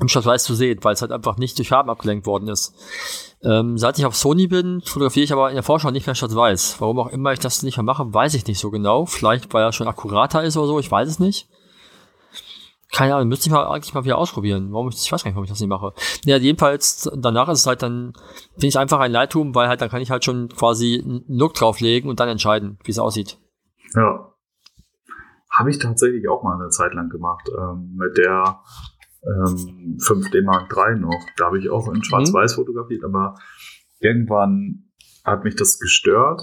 im 0.00 0.08
Schwarz-Weiß 0.08 0.44
zu 0.44 0.54
sehen, 0.54 0.78
weil 0.82 0.94
es 0.94 1.02
halt 1.02 1.12
einfach 1.12 1.36
nicht 1.36 1.58
durch 1.58 1.68
Farben 1.68 1.90
abgelenkt 1.90 2.26
worden 2.26 2.48
ist. 2.48 2.74
Ähm, 3.42 3.78
seit 3.78 3.98
ich 3.98 4.06
auf 4.06 4.16
Sony 4.16 4.46
bin, 4.46 4.82
fotografiere 4.84 5.24
ich 5.24 5.32
aber 5.32 5.48
in 5.50 5.54
der 5.54 5.62
Vorschau 5.62 5.90
nicht 5.90 6.06
mehr 6.06 6.14
Schwarz-Weiß. 6.14 6.76
Warum 6.80 6.98
auch 6.98 7.08
immer 7.08 7.32
ich 7.32 7.38
das 7.38 7.62
nicht 7.62 7.76
mehr 7.76 7.84
mache, 7.84 8.12
weiß 8.12 8.34
ich 8.34 8.46
nicht 8.46 8.58
so 8.58 8.70
genau. 8.70 9.06
Vielleicht, 9.06 9.52
weil 9.52 9.62
er 9.62 9.72
schon 9.72 9.88
akkurater 9.88 10.42
ist 10.42 10.56
oder 10.56 10.66
so, 10.66 10.78
ich 10.78 10.90
weiß 10.90 11.08
es 11.08 11.18
nicht. 11.18 11.48
Keine 12.92 13.14
Ahnung, 13.14 13.28
müsste 13.28 13.48
ich 13.48 13.52
mal 13.52 13.66
eigentlich 13.66 13.94
mal 13.94 14.04
wieder 14.04 14.18
ausprobieren. 14.18 14.72
Warum 14.72 14.88
ich, 14.88 14.96
ich 14.96 15.12
weiß 15.12 15.22
gar 15.22 15.28
nicht, 15.28 15.36
warum 15.36 15.44
ich 15.44 15.50
das 15.50 15.60
nicht 15.60 15.68
mache. 15.68 15.92
Ja, 16.24 16.38
jedenfalls, 16.38 17.08
danach 17.14 17.48
ist 17.48 17.60
es 17.60 17.66
halt 17.66 17.82
dann, 17.82 18.14
finde 18.54 18.66
ich 18.66 18.78
einfach 18.78 18.98
ein 18.98 19.12
Lightroom, 19.12 19.54
weil 19.54 19.68
halt, 19.68 19.80
dann 19.80 19.90
kann 19.90 20.02
ich 20.02 20.10
halt 20.10 20.24
schon 20.24 20.48
quasi 20.48 21.00
einen 21.02 21.24
Look 21.28 21.54
drauflegen 21.54 22.10
und 22.10 22.18
dann 22.18 22.28
entscheiden, 22.28 22.78
wie 22.84 22.90
es 22.90 22.98
aussieht. 22.98 23.38
Ja. 23.94 24.32
Habe 25.50 25.70
ich 25.70 25.78
tatsächlich 25.78 26.28
auch 26.28 26.42
mal 26.42 26.60
eine 26.60 26.68
Zeit 26.70 26.92
lang 26.94 27.08
gemacht. 27.10 27.48
Ähm, 27.56 27.94
mit 27.96 28.18
der 28.18 28.60
ähm, 29.22 29.98
5D 29.98 30.42
Mark 30.44 30.74
III 30.74 31.00
noch. 31.00 31.26
Da 31.36 31.46
habe 31.46 31.58
ich 31.58 31.70
auch 31.70 31.92
in 31.92 32.02
Schwarz-Weiß 32.02 32.54
fotografiert, 32.54 33.04
aber 33.04 33.34
irgendwann 33.98 34.90
hat 35.24 35.44
mich 35.44 35.56
das 35.56 35.78
gestört. 35.78 36.42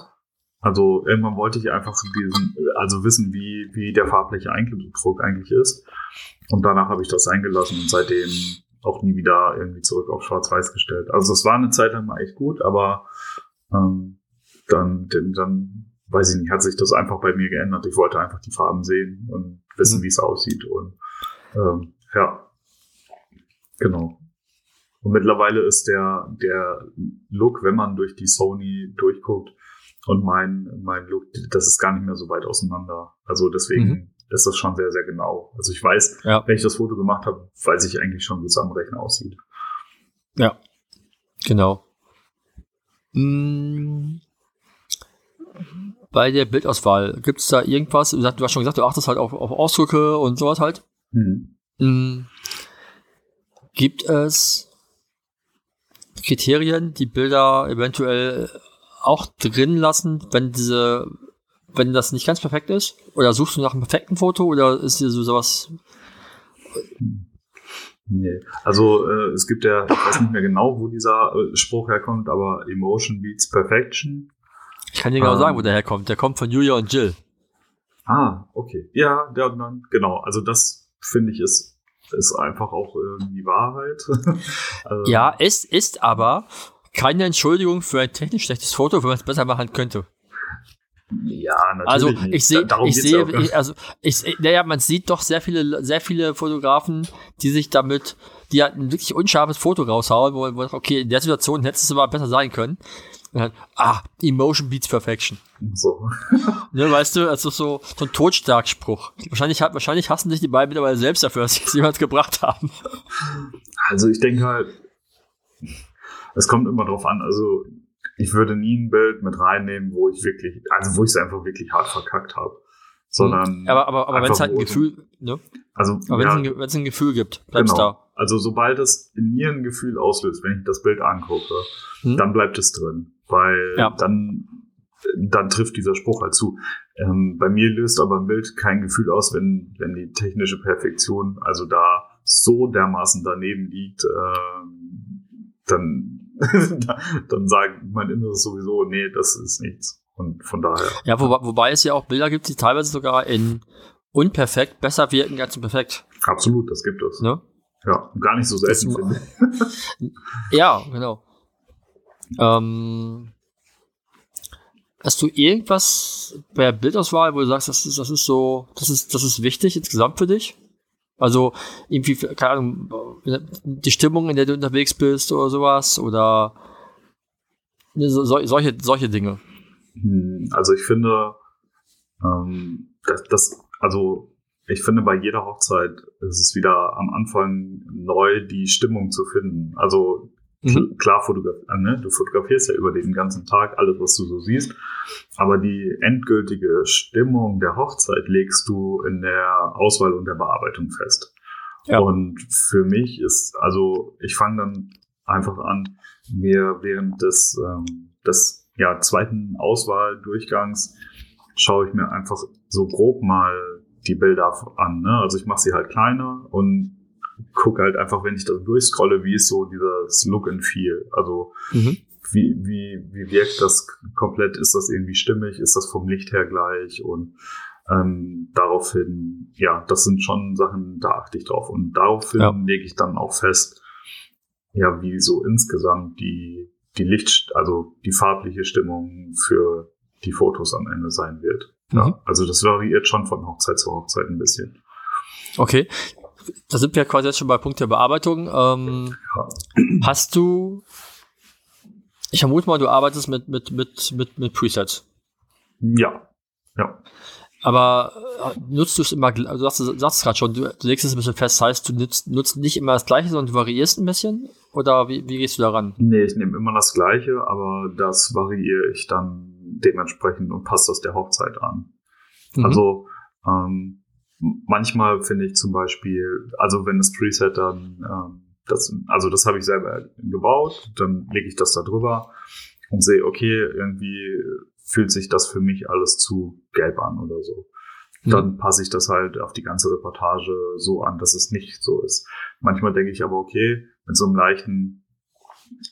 Also 0.59 1.05
irgendwann 1.07 1.35
wollte 1.35 1.59
ich 1.59 1.71
einfach 1.71 1.95
diesen, 2.15 2.55
also 2.75 3.03
wissen, 3.03 3.31
wie, 3.31 3.69
wie 3.73 3.93
der 3.93 4.07
farbliche 4.07 4.51
Eindruck 4.51 5.23
eigentlich 5.23 5.51
ist. 5.51 5.85
Und 6.49 6.63
danach 6.65 6.89
habe 6.89 7.01
ich 7.01 7.07
das 7.07 7.27
eingelassen 7.27 7.79
und 7.79 7.89
seitdem 7.89 8.29
auch 8.83 9.03
nie 9.03 9.15
wieder 9.15 9.55
irgendwie 9.57 9.81
zurück 9.81 10.09
auf 10.09 10.23
Schwarz-Weiß 10.23 10.73
gestellt. 10.73 11.09
Also 11.11 11.33
es 11.33 11.43
war 11.45 11.55
eine 11.55 11.69
Zeit 11.69 11.93
lang 11.93 12.05
mal 12.05 12.21
echt 12.21 12.35
gut, 12.35 12.61
aber 12.61 13.05
ähm, 13.73 14.19
dann, 14.67 15.07
dann, 15.35 15.93
weiß 16.09 16.35
ich 16.35 16.41
nicht, 16.41 16.51
hat 16.51 16.61
sich 16.61 16.75
das 16.77 16.93
einfach 16.93 17.19
bei 17.19 17.33
mir 17.35 17.49
geändert. 17.49 17.85
Ich 17.85 17.95
wollte 17.95 18.19
einfach 18.19 18.39
die 18.39 18.51
Farben 18.51 18.83
sehen 18.83 19.27
und 19.31 19.63
wissen, 19.77 19.99
mhm. 19.99 20.03
wie 20.03 20.07
es 20.07 20.19
aussieht. 20.19 20.63
Und 20.65 20.97
ähm, 21.53 21.93
ja, 22.13 22.46
genau. 23.77 24.19
Und 25.01 25.11
mittlerweile 25.11 25.61
ist 25.61 25.87
der, 25.87 26.35
der 26.41 26.85
Look, 27.29 27.63
wenn 27.63 27.75
man 27.75 27.95
durch 27.95 28.15
die 28.15 28.27
Sony 28.27 28.93
durchguckt 28.97 29.49
und 30.07 30.23
mein, 30.23 30.69
mein 30.81 31.05
Look, 31.07 31.23
das 31.49 31.67
ist 31.67 31.79
gar 31.79 31.93
nicht 31.93 32.05
mehr 32.05 32.15
so 32.15 32.27
weit 32.29 32.45
auseinander. 32.45 33.13
Also 33.23 33.49
deswegen 33.49 33.87
mhm. 33.87 34.13
ist 34.29 34.45
das 34.45 34.57
schon 34.57 34.75
sehr, 34.75 34.91
sehr 34.91 35.03
genau. 35.03 35.53
Also 35.57 35.71
ich 35.71 35.83
weiß, 35.83 36.23
ja. 36.23 36.43
wenn 36.45 36.55
ich 36.55 36.63
das 36.63 36.75
Foto 36.75 36.95
gemacht 36.95 37.25
habe, 37.25 37.49
weiß 37.63 37.85
ich 37.85 38.01
eigentlich 38.01 38.25
schon, 38.25 38.41
wie 38.41 38.47
es 38.47 38.57
am 38.57 38.71
Rechner 38.71 38.99
aussieht. 38.99 39.37
Ja, 40.35 40.59
genau. 41.45 41.85
Hm. 43.13 44.21
Bei 46.11 46.31
der 46.31 46.45
Bildauswahl, 46.45 47.19
gibt 47.21 47.39
es 47.39 47.47
da 47.47 47.61
irgendwas? 47.63 48.11
Du 48.11 48.23
hast 48.23 48.51
schon 48.51 48.61
gesagt, 48.61 48.77
du 48.77 48.83
achtest 48.83 49.07
halt 49.07 49.17
auf, 49.17 49.33
auf 49.33 49.51
Ausdrücke 49.51 50.17
und 50.17 50.37
sowas 50.37 50.59
halt. 50.59 50.83
Mhm. 51.11 51.57
Hm. 51.79 52.27
Gibt 53.77 54.09
es 54.09 54.71
Kriterien, 56.25 56.95
die 56.95 57.05
Bilder 57.05 57.67
eventuell 57.69 58.49
auch 59.03 59.27
drin 59.39 59.77
lassen, 59.77 60.25
wenn 60.31 60.51
diese, 60.51 61.05
wenn 61.67 61.93
das 61.93 62.11
nicht 62.11 62.25
ganz 62.25 62.41
perfekt 62.41 62.71
ist? 62.71 62.97
Oder 63.13 63.33
suchst 63.33 63.55
du 63.55 63.61
nach 63.61 63.73
einem 63.73 63.83
perfekten 63.83 64.17
Foto 64.17 64.45
oder 64.45 64.81
ist 64.81 64.99
dir 64.99 65.11
so 65.11 65.21
sowas? 65.21 65.71
Nee. 68.07 68.39
Also 68.63 69.07
äh, 69.07 69.33
es 69.33 69.45
gibt 69.45 69.63
ja, 69.63 69.85
ich 69.85 69.91
weiß 69.91 70.21
nicht 70.21 70.31
mehr 70.31 70.41
genau, 70.41 70.79
wo 70.79 70.87
dieser 70.87 71.31
äh, 71.35 71.55
Spruch 71.55 71.87
herkommt, 71.87 72.29
aber 72.29 72.65
Emotion 72.67 73.21
beats 73.21 73.47
Perfection. 73.47 74.31
Ich 74.91 75.01
kann 75.01 75.13
dir 75.13 75.19
genau 75.19 75.33
ähm, 75.33 75.39
sagen, 75.39 75.55
wo 75.55 75.61
der 75.61 75.73
herkommt. 75.73 76.09
Der 76.09 76.15
kommt 76.15 76.39
von 76.39 76.49
Julia 76.49 76.73
und 76.73 76.91
Jill. 76.91 77.13
Ah, 78.05 78.45
okay. 78.53 78.89
Ja, 78.93 79.31
der, 79.35 79.49
dann, 79.51 79.83
genau. 79.91 80.17
Also 80.17 80.41
das 80.41 80.89
finde 80.99 81.31
ich 81.31 81.41
ist 81.41 81.76
ist 82.13 82.35
einfach 82.35 82.71
auch 82.71 82.95
irgendwie 82.95 83.45
Wahrheit. 83.45 84.01
also, 84.85 85.11
ja, 85.11 85.35
es 85.39 85.63
ist 85.65 86.03
aber 86.03 86.47
keine 86.93 87.25
Entschuldigung 87.25 87.81
für 87.81 88.01
ein 88.01 88.11
technisch 88.11 88.45
schlechtes 88.45 88.73
Foto, 88.73 89.03
wenn 89.03 89.09
man 89.09 89.17
es 89.17 89.23
besser 89.23 89.45
machen 89.45 89.71
könnte. 89.71 90.05
Ja, 91.25 91.55
natürlich. 91.77 91.87
Also 91.87 92.09
ich 92.31 92.45
sehe, 92.45 92.67
ich 92.85 93.01
sehe, 93.01 93.41
ich, 93.41 93.55
also 93.55 93.73
ich, 94.01 94.37
naja, 94.39 94.63
man 94.63 94.79
sieht 94.79 95.09
doch 95.09 95.21
sehr 95.21 95.39
viele, 95.39 95.83
sehr 95.83 96.01
viele 96.01 96.35
Fotografen, 96.35 97.07
die 97.41 97.49
sich 97.49 97.69
damit, 97.69 98.17
die 98.51 98.61
halt 98.61 98.75
ein 98.75 98.91
wirklich 98.91 99.15
unscharfes 99.15 99.55
Foto 99.57 99.83
raushauen, 99.83 100.33
wo, 100.33 100.53
wo 100.53 100.75
okay, 100.75 101.01
in 101.01 101.09
der 101.09 101.21
Situation 101.21 101.63
hättest 101.63 101.89
du 101.89 101.93
es 101.93 101.97
aber 101.97 102.09
besser 102.09 102.27
sein 102.27 102.51
können. 102.51 102.77
Dann, 103.33 103.51
ah, 103.75 104.01
Emotion 104.21 104.69
beats 104.69 104.87
Perfection. 104.87 105.37
So. 105.73 106.09
ne, 106.71 106.89
weißt 106.89 107.15
du, 107.15 107.29
also 107.29 107.49
so, 107.49 107.81
so 107.83 108.05
ein 108.05 108.11
Totstarkspruch. 108.11 109.13
Wahrscheinlich, 109.29 109.61
wahrscheinlich 109.61 110.09
hassen 110.09 110.29
sich 110.29 110.39
die 110.39 110.47
beiden 110.47 110.69
mittlerweile 110.69 110.97
selbst 110.97 111.23
dafür, 111.23 111.43
dass 111.43 111.55
sie 111.55 111.63
es 111.65 111.73
jemals 111.73 111.99
gebracht 111.99 112.41
haben. 112.41 112.71
Also 113.89 114.09
ich 114.09 114.19
denke 114.19 114.43
halt, 114.43 114.67
es 116.35 116.47
kommt 116.47 116.67
immer 116.67 116.85
drauf 116.85 117.05
an. 117.05 117.21
Also 117.21 117.65
ich 118.17 118.33
würde 118.33 118.55
nie 118.55 118.77
ein 118.77 118.89
Bild 118.89 119.23
mit 119.23 119.39
reinnehmen, 119.39 119.93
wo 119.93 120.09
ich 120.09 120.23
wirklich, 120.23 120.61
also 120.71 120.97
wo 120.97 121.03
ich 121.03 121.09
es 121.09 121.15
einfach 121.15 121.43
wirklich 121.45 121.71
hart 121.71 121.87
verkackt 121.87 122.35
habe. 122.35 122.55
Sondern. 123.09 123.61
Mhm. 123.61 123.67
Aber, 123.69 123.87
aber, 123.87 124.09
aber 124.09 124.21
wenn 124.21 124.31
es 124.31 124.39
halt 124.39 124.51
ein 124.51 124.59
Gefühl, 124.59 125.07
ne? 125.19 125.39
Also, 125.73 125.93
aber 126.09 126.19
wenn 126.19 126.27
ja, 126.27 126.63
es 126.63 126.75
ein, 126.75 126.81
ein, 126.81 126.85
Gefühl 126.85 127.13
gibt, 127.13 127.45
bleibst 127.47 127.75
genau. 127.75 127.91
da. 127.91 128.03
Also 128.15 128.39
sobald 128.39 128.79
es 128.79 129.13
in 129.15 129.33
mir 129.33 129.49
ein 129.49 129.63
Gefühl 129.63 129.97
auslöst, 129.97 130.43
wenn 130.43 130.59
ich 130.59 130.65
das 130.65 130.81
Bild 130.81 131.01
angucke, 131.01 131.53
hm. 132.01 132.17
dann 132.17 132.33
bleibt 132.33 132.57
es 132.57 132.71
drin. 132.71 133.13
Weil 133.27 133.75
ja. 133.77 133.93
dann, 133.97 134.47
dann 135.17 135.49
trifft 135.49 135.77
dieser 135.77 135.95
Spruch 135.95 136.21
halt 136.21 136.33
zu. 136.33 136.57
Ähm, 136.95 137.37
bei 137.39 137.49
mir 137.49 137.69
löst 137.69 137.99
aber 137.99 138.19
ein 138.19 138.27
Bild 138.27 138.55
kein 138.57 138.81
Gefühl 138.81 139.09
aus, 139.11 139.33
wenn, 139.33 139.75
wenn 139.79 139.93
die 139.93 140.11
technische 140.11 140.61
Perfektion 140.61 141.37
also 141.41 141.65
da 141.65 142.03
so 142.23 142.67
dermaßen 142.67 143.23
daneben 143.23 143.69
liegt, 143.69 144.03
äh, 144.03 145.47
dann 145.67 146.17
dann 147.29 147.47
sagt 147.47 147.83
mein 147.91 148.09
Inneres 148.09 148.43
sowieso, 148.43 148.83
nee, 148.83 149.09
das 149.15 149.35
ist 149.35 149.61
nichts. 149.61 150.03
Und 150.13 150.43
von 150.43 150.61
daher. 150.61 150.87
Ja, 151.03 151.19
wo, 151.19 151.29
wobei 151.29 151.71
es 151.71 151.83
ja 151.83 151.93
auch 151.93 152.05
Bilder 152.05 152.29
gibt, 152.29 152.47
die 152.47 152.55
teilweise 152.55 152.91
sogar 152.91 153.27
in 153.27 153.61
unperfekt 154.11 154.81
besser 154.81 155.11
wirken 155.11 155.39
als 155.39 155.55
in 155.55 155.61
perfekt. 155.61 156.05
Absolut, 156.25 156.69
das 156.71 156.83
gibt 156.83 157.01
es. 157.03 157.21
Ne? 157.21 157.41
Ja, 157.85 158.11
gar 158.19 158.35
nicht 158.35 158.47
so 158.47 158.57
selten, 158.57 158.93
finde 158.93 159.21
ich. 159.99 160.11
ja, 160.57 160.81
genau. 160.91 161.23
Ähm, 162.39 163.31
hast 165.03 165.21
du 165.21 165.27
irgendwas 165.33 166.39
bei 166.53 166.71
Bildauswahl, 166.71 167.33
wo 167.33 167.39
du 167.39 167.45
sagst, 167.45 167.67
das 167.67 167.85
ist, 167.85 167.97
das 167.97 168.09
ist 168.09 168.25
so, 168.25 168.67
das 168.75 168.89
ist, 168.89 169.13
das 169.13 169.23
ist 169.23 169.43
wichtig 169.43 169.77
insgesamt 169.77 170.17
für 170.17 170.27
dich? 170.27 170.55
Also 171.17 171.53
irgendwie, 171.89 172.15
keine 172.15 172.51
Ahnung, 172.51 173.21
die 173.63 173.91
Stimmung, 173.91 174.29
in 174.29 174.35
der 174.35 174.45
du 174.45 174.53
unterwegs 174.53 174.93
bist 174.93 175.31
oder 175.31 175.49
sowas 175.49 175.97
oder 175.97 176.53
so, 177.95 178.23
solche, 178.23 178.77
solche 178.79 179.09
Dinge. 179.09 179.39
Hm, 179.93 180.49
also 180.51 180.73
ich 180.73 180.83
finde, 180.83 181.33
ähm, 182.23 182.95
das, 183.03 183.23
das, 183.23 183.61
also 183.79 184.35
ich 184.67 184.83
finde, 184.83 185.01
bei 185.01 185.15
jeder 185.15 185.45
Hochzeit 185.45 185.91
ist 186.21 186.39
es 186.39 186.53
wieder 186.55 186.93
am 186.97 187.09
Anfang 187.09 187.81
neu, 187.93 188.45
die 188.45 188.67
Stimmung 188.67 189.09
zu 189.09 189.23
finden. 189.25 189.73
Also 189.77 190.29
Mhm. 190.61 190.95
Klar, 190.97 191.21
fotograf 191.21 191.55
äh, 191.69 191.77
ne? 191.77 191.99
du 192.01 192.09
fotografierst 192.09 192.69
ja 192.69 192.75
über 192.75 192.91
den 192.91 193.13
ganzen 193.13 193.45
Tag 193.45 193.77
alles, 193.77 193.99
was 193.99 194.15
du 194.17 194.25
so 194.25 194.39
siehst, 194.39 194.75
aber 195.37 195.59
die 195.59 195.95
endgültige 196.01 196.81
Stimmung 196.85 197.59
der 197.59 197.75
Hochzeit 197.75 198.27
legst 198.27 198.67
du 198.67 199.03
in 199.03 199.21
der 199.21 199.75
Auswahl 199.75 200.13
und 200.13 200.25
der 200.25 200.33
Bearbeitung 200.33 200.89
fest. 200.89 201.33
Ja. 201.85 201.99
Und 201.99 202.39
für 202.69 202.83
mich 202.83 203.21
ist, 203.21 203.55
also 203.59 204.17
ich 204.19 204.35
fange 204.35 204.57
dann 204.57 204.89
einfach 205.25 205.57
an, 205.59 205.97
mir 206.33 206.79
während 206.81 207.21
des, 207.21 207.57
ähm, 207.63 208.15
des 208.25 208.67
ja, 208.77 208.99
zweiten 208.99 209.55
Auswahldurchgangs 209.59 210.95
schaue 211.55 211.87
ich 211.87 211.93
mir 211.93 212.11
einfach 212.11 212.37
so 212.67 212.87
grob 212.87 213.21
mal 213.23 213.53
die 214.07 214.15
Bilder 214.15 214.51
an. 214.77 215.01
Ne? 215.01 215.19
Also 215.21 215.37
ich 215.37 215.45
mache 215.45 215.59
sie 215.59 215.73
halt 215.73 215.89
kleiner 215.89 216.45
und 216.49 216.96
gucke 217.53 217.83
halt 217.83 217.95
einfach, 217.95 218.23
wenn 218.23 218.35
ich 218.35 218.45
da 218.45 218.53
durchscrolle, 218.53 219.23
wie 219.23 219.35
ist 219.35 219.47
so 219.47 219.65
dieses 219.65 220.25
Look 220.25 220.47
and 220.47 220.63
Feel. 220.63 221.07
Also 221.11 221.53
mhm. 221.71 221.97
wie, 222.31 222.55
wie, 222.59 223.03
wie 223.11 223.31
wirkt 223.31 223.61
das 223.61 223.87
komplett? 224.15 224.57
Ist 224.57 224.73
das 224.73 224.89
irgendwie 224.89 225.15
stimmig? 225.15 225.59
Ist 225.59 225.75
das 225.75 225.89
vom 225.91 226.07
Licht 226.07 226.31
her 226.31 226.45
gleich? 226.45 227.03
Und 227.03 227.35
ähm, 227.89 228.49
daraufhin, 228.53 229.51
ja, 229.55 229.85
das 229.87 230.03
sind 230.03 230.21
schon 230.21 230.55
Sachen, 230.55 230.99
da 230.99 231.09
achte 231.09 231.37
ich 231.37 231.45
drauf. 231.45 231.69
Und 231.69 231.93
daraufhin 231.93 232.41
ja. 232.41 232.49
lege 232.65 232.83
ich 232.83 232.95
dann 232.95 233.17
auch 233.17 233.33
fest, 233.33 233.81
ja, 234.73 235.01
wie 235.01 235.19
so 235.19 235.43
insgesamt 235.45 236.19
die, 236.19 236.71
die 236.97 237.03
Licht, 237.03 237.55
also 237.55 237.95
die 238.05 238.11
farbliche 238.11 238.65
Stimmung 238.65 239.33
für 239.47 239.91
die 240.25 240.31
Fotos 240.31 240.73
am 240.73 240.87
Ende 240.91 241.11
sein 241.11 241.41
wird. 241.41 241.73
Ja, 241.93 242.07
mhm. 242.07 242.15
also 242.25 242.45
das 242.45 242.63
variiert 242.63 243.07
schon 243.07 243.25
von 243.25 243.45
Hochzeit 243.45 243.79
zu 243.79 243.91
Hochzeit 243.91 244.27
ein 244.27 244.37
bisschen. 244.37 244.81
Okay 245.57 245.87
da 246.69 246.77
sind 246.77 246.95
wir 246.95 247.05
quasi 247.05 247.27
jetzt 247.27 247.37
schon 247.37 247.47
bei 247.47 247.57
Punkt 247.57 247.79
der 247.79 247.87
Bearbeitung. 247.87 248.49
Ähm, 248.51 249.15
ja. 249.35 249.49
Hast 250.03 250.35
du, 250.35 250.83
ich 252.31 252.39
vermute 252.39 252.67
mal, 252.67 252.77
du 252.77 252.87
arbeitest 252.87 253.27
mit, 253.27 253.47
mit, 253.47 253.71
mit, 253.71 254.11
mit, 254.15 254.39
mit 254.39 254.53
Presets. 254.53 255.05
Ja. 255.79 256.27
Ja. 256.77 257.01
Aber 257.63 258.13
äh, 258.55 258.59
nutzt 258.69 258.97
du 258.97 259.01
es 259.01 259.11
immer, 259.11 259.27
also 259.27 259.51
du 259.51 259.57
sagst, 259.57 259.99
sagst 259.99 260.17
es 260.17 260.23
gerade 260.23 260.37
schon, 260.37 260.53
du, 260.53 260.69
legst 260.83 261.05
es 261.05 261.13
ein 261.13 261.17
bisschen 261.17 261.33
fest, 261.33 261.59
heißt, 261.59 261.89
du 261.89 261.93
nutzt, 261.93 262.29
nutzt 262.29 262.57
nicht 262.57 262.77
immer 262.77 262.93
das 262.93 263.05
Gleiche, 263.05 263.29
sondern 263.29 263.47
du 263.47 263.53
variierst 263.53 263.99
ein 263.99 264.05
bisschen? 264.05 264.49
Oder 264.73 265.07
wie, 265.07 265.27
wie 265.27 265.37
gehst 265.37 265.57
du 265.57 265.63
daran? 265.63 265.93
Nee, 265.97 266.23
ich 266.23 266.35
nehme 266.35 266.55
immer 266.55 266.73
das 266.73 266.93
Gleiche, 266.93 267.41
aber 267.47 267.89
das 267.97 268.31
variiere 268.35 268.91
ich 268.93 269.07
dann 269.07 269.55
dementsprechend 269.83 270.51
und 270.51 270.63
passe 270.63 270.91
das 270.91 271.01
der 271.01 271.15
Hochzeit 271.15 271.61
an. 271.61 271.93
Mhm. 272.55 272.65
Also, 272.65 273.07
ähm, 273.45 274.03
manchmal 274.39 275.21
finde 275.21 275.45
ich 275.45 275.55
zum 275.55 275.71
Beispiel, 275.71 276.51
also 276.57 276.85
wenn 276.85 276.97
das 276.97 277.11
Preset 277.11 277.57
dann, 277.57 277.99
ähm, 278.03 278.55
das, 278.67 278.93
also 279.07 279.29
das 279.29 279.45
habe 279.45 279.57
ich 279.57 279.65
selber 279.65 280.09
gebaut, 280.17 280.91
dann 280.97 281.27
lege 281.31 281.47
ich 281.47 281.55
das 281.55 281.73
da 281.73 281.83
drüber 281.83 282.31
und 282.89 283.03
sehe, 283.03 283.23
okay, 283.25 283.69
irgendwie 283.73 284.41
fühlt 284.83 285.11
sich 285.11 285.29
das 285.29 285.47
für 285.47 285.59
mich 285.59 285.89
alles 285.89 286.17
zu 286.17 286.61
gelb 286.73 286.99
an 286.99 287.19
oder 287.19 287.41
so. 287.41 287.67
Mhm. 288.23 288.31
Dann 288.31 288.57
passe 288.57 288.81
ich 288.81 288.89
das 288.89 289.09
halt 289.09 289.39
auf 289.39 289.53
die 289.53 289.63
ganze 289.63 289.89
Reportage 289.91 290.53
so 290.77 291.01
an, 291.03 291.17
dass 291.17 291.33
es 291.33 291.51
nicht 291.51 291.81
so 291.81 292.01
ist. 292.03 292.27
Manchmal 292.59 292.93
denke 292.93 293.11
ich 293.11 293.23
aber, 293.23 293.37
okay, 293.37 293.85
mit 294.05 294.17
so 294.17 294.25
einem 294.25 294.35
leichten 294.35 295.05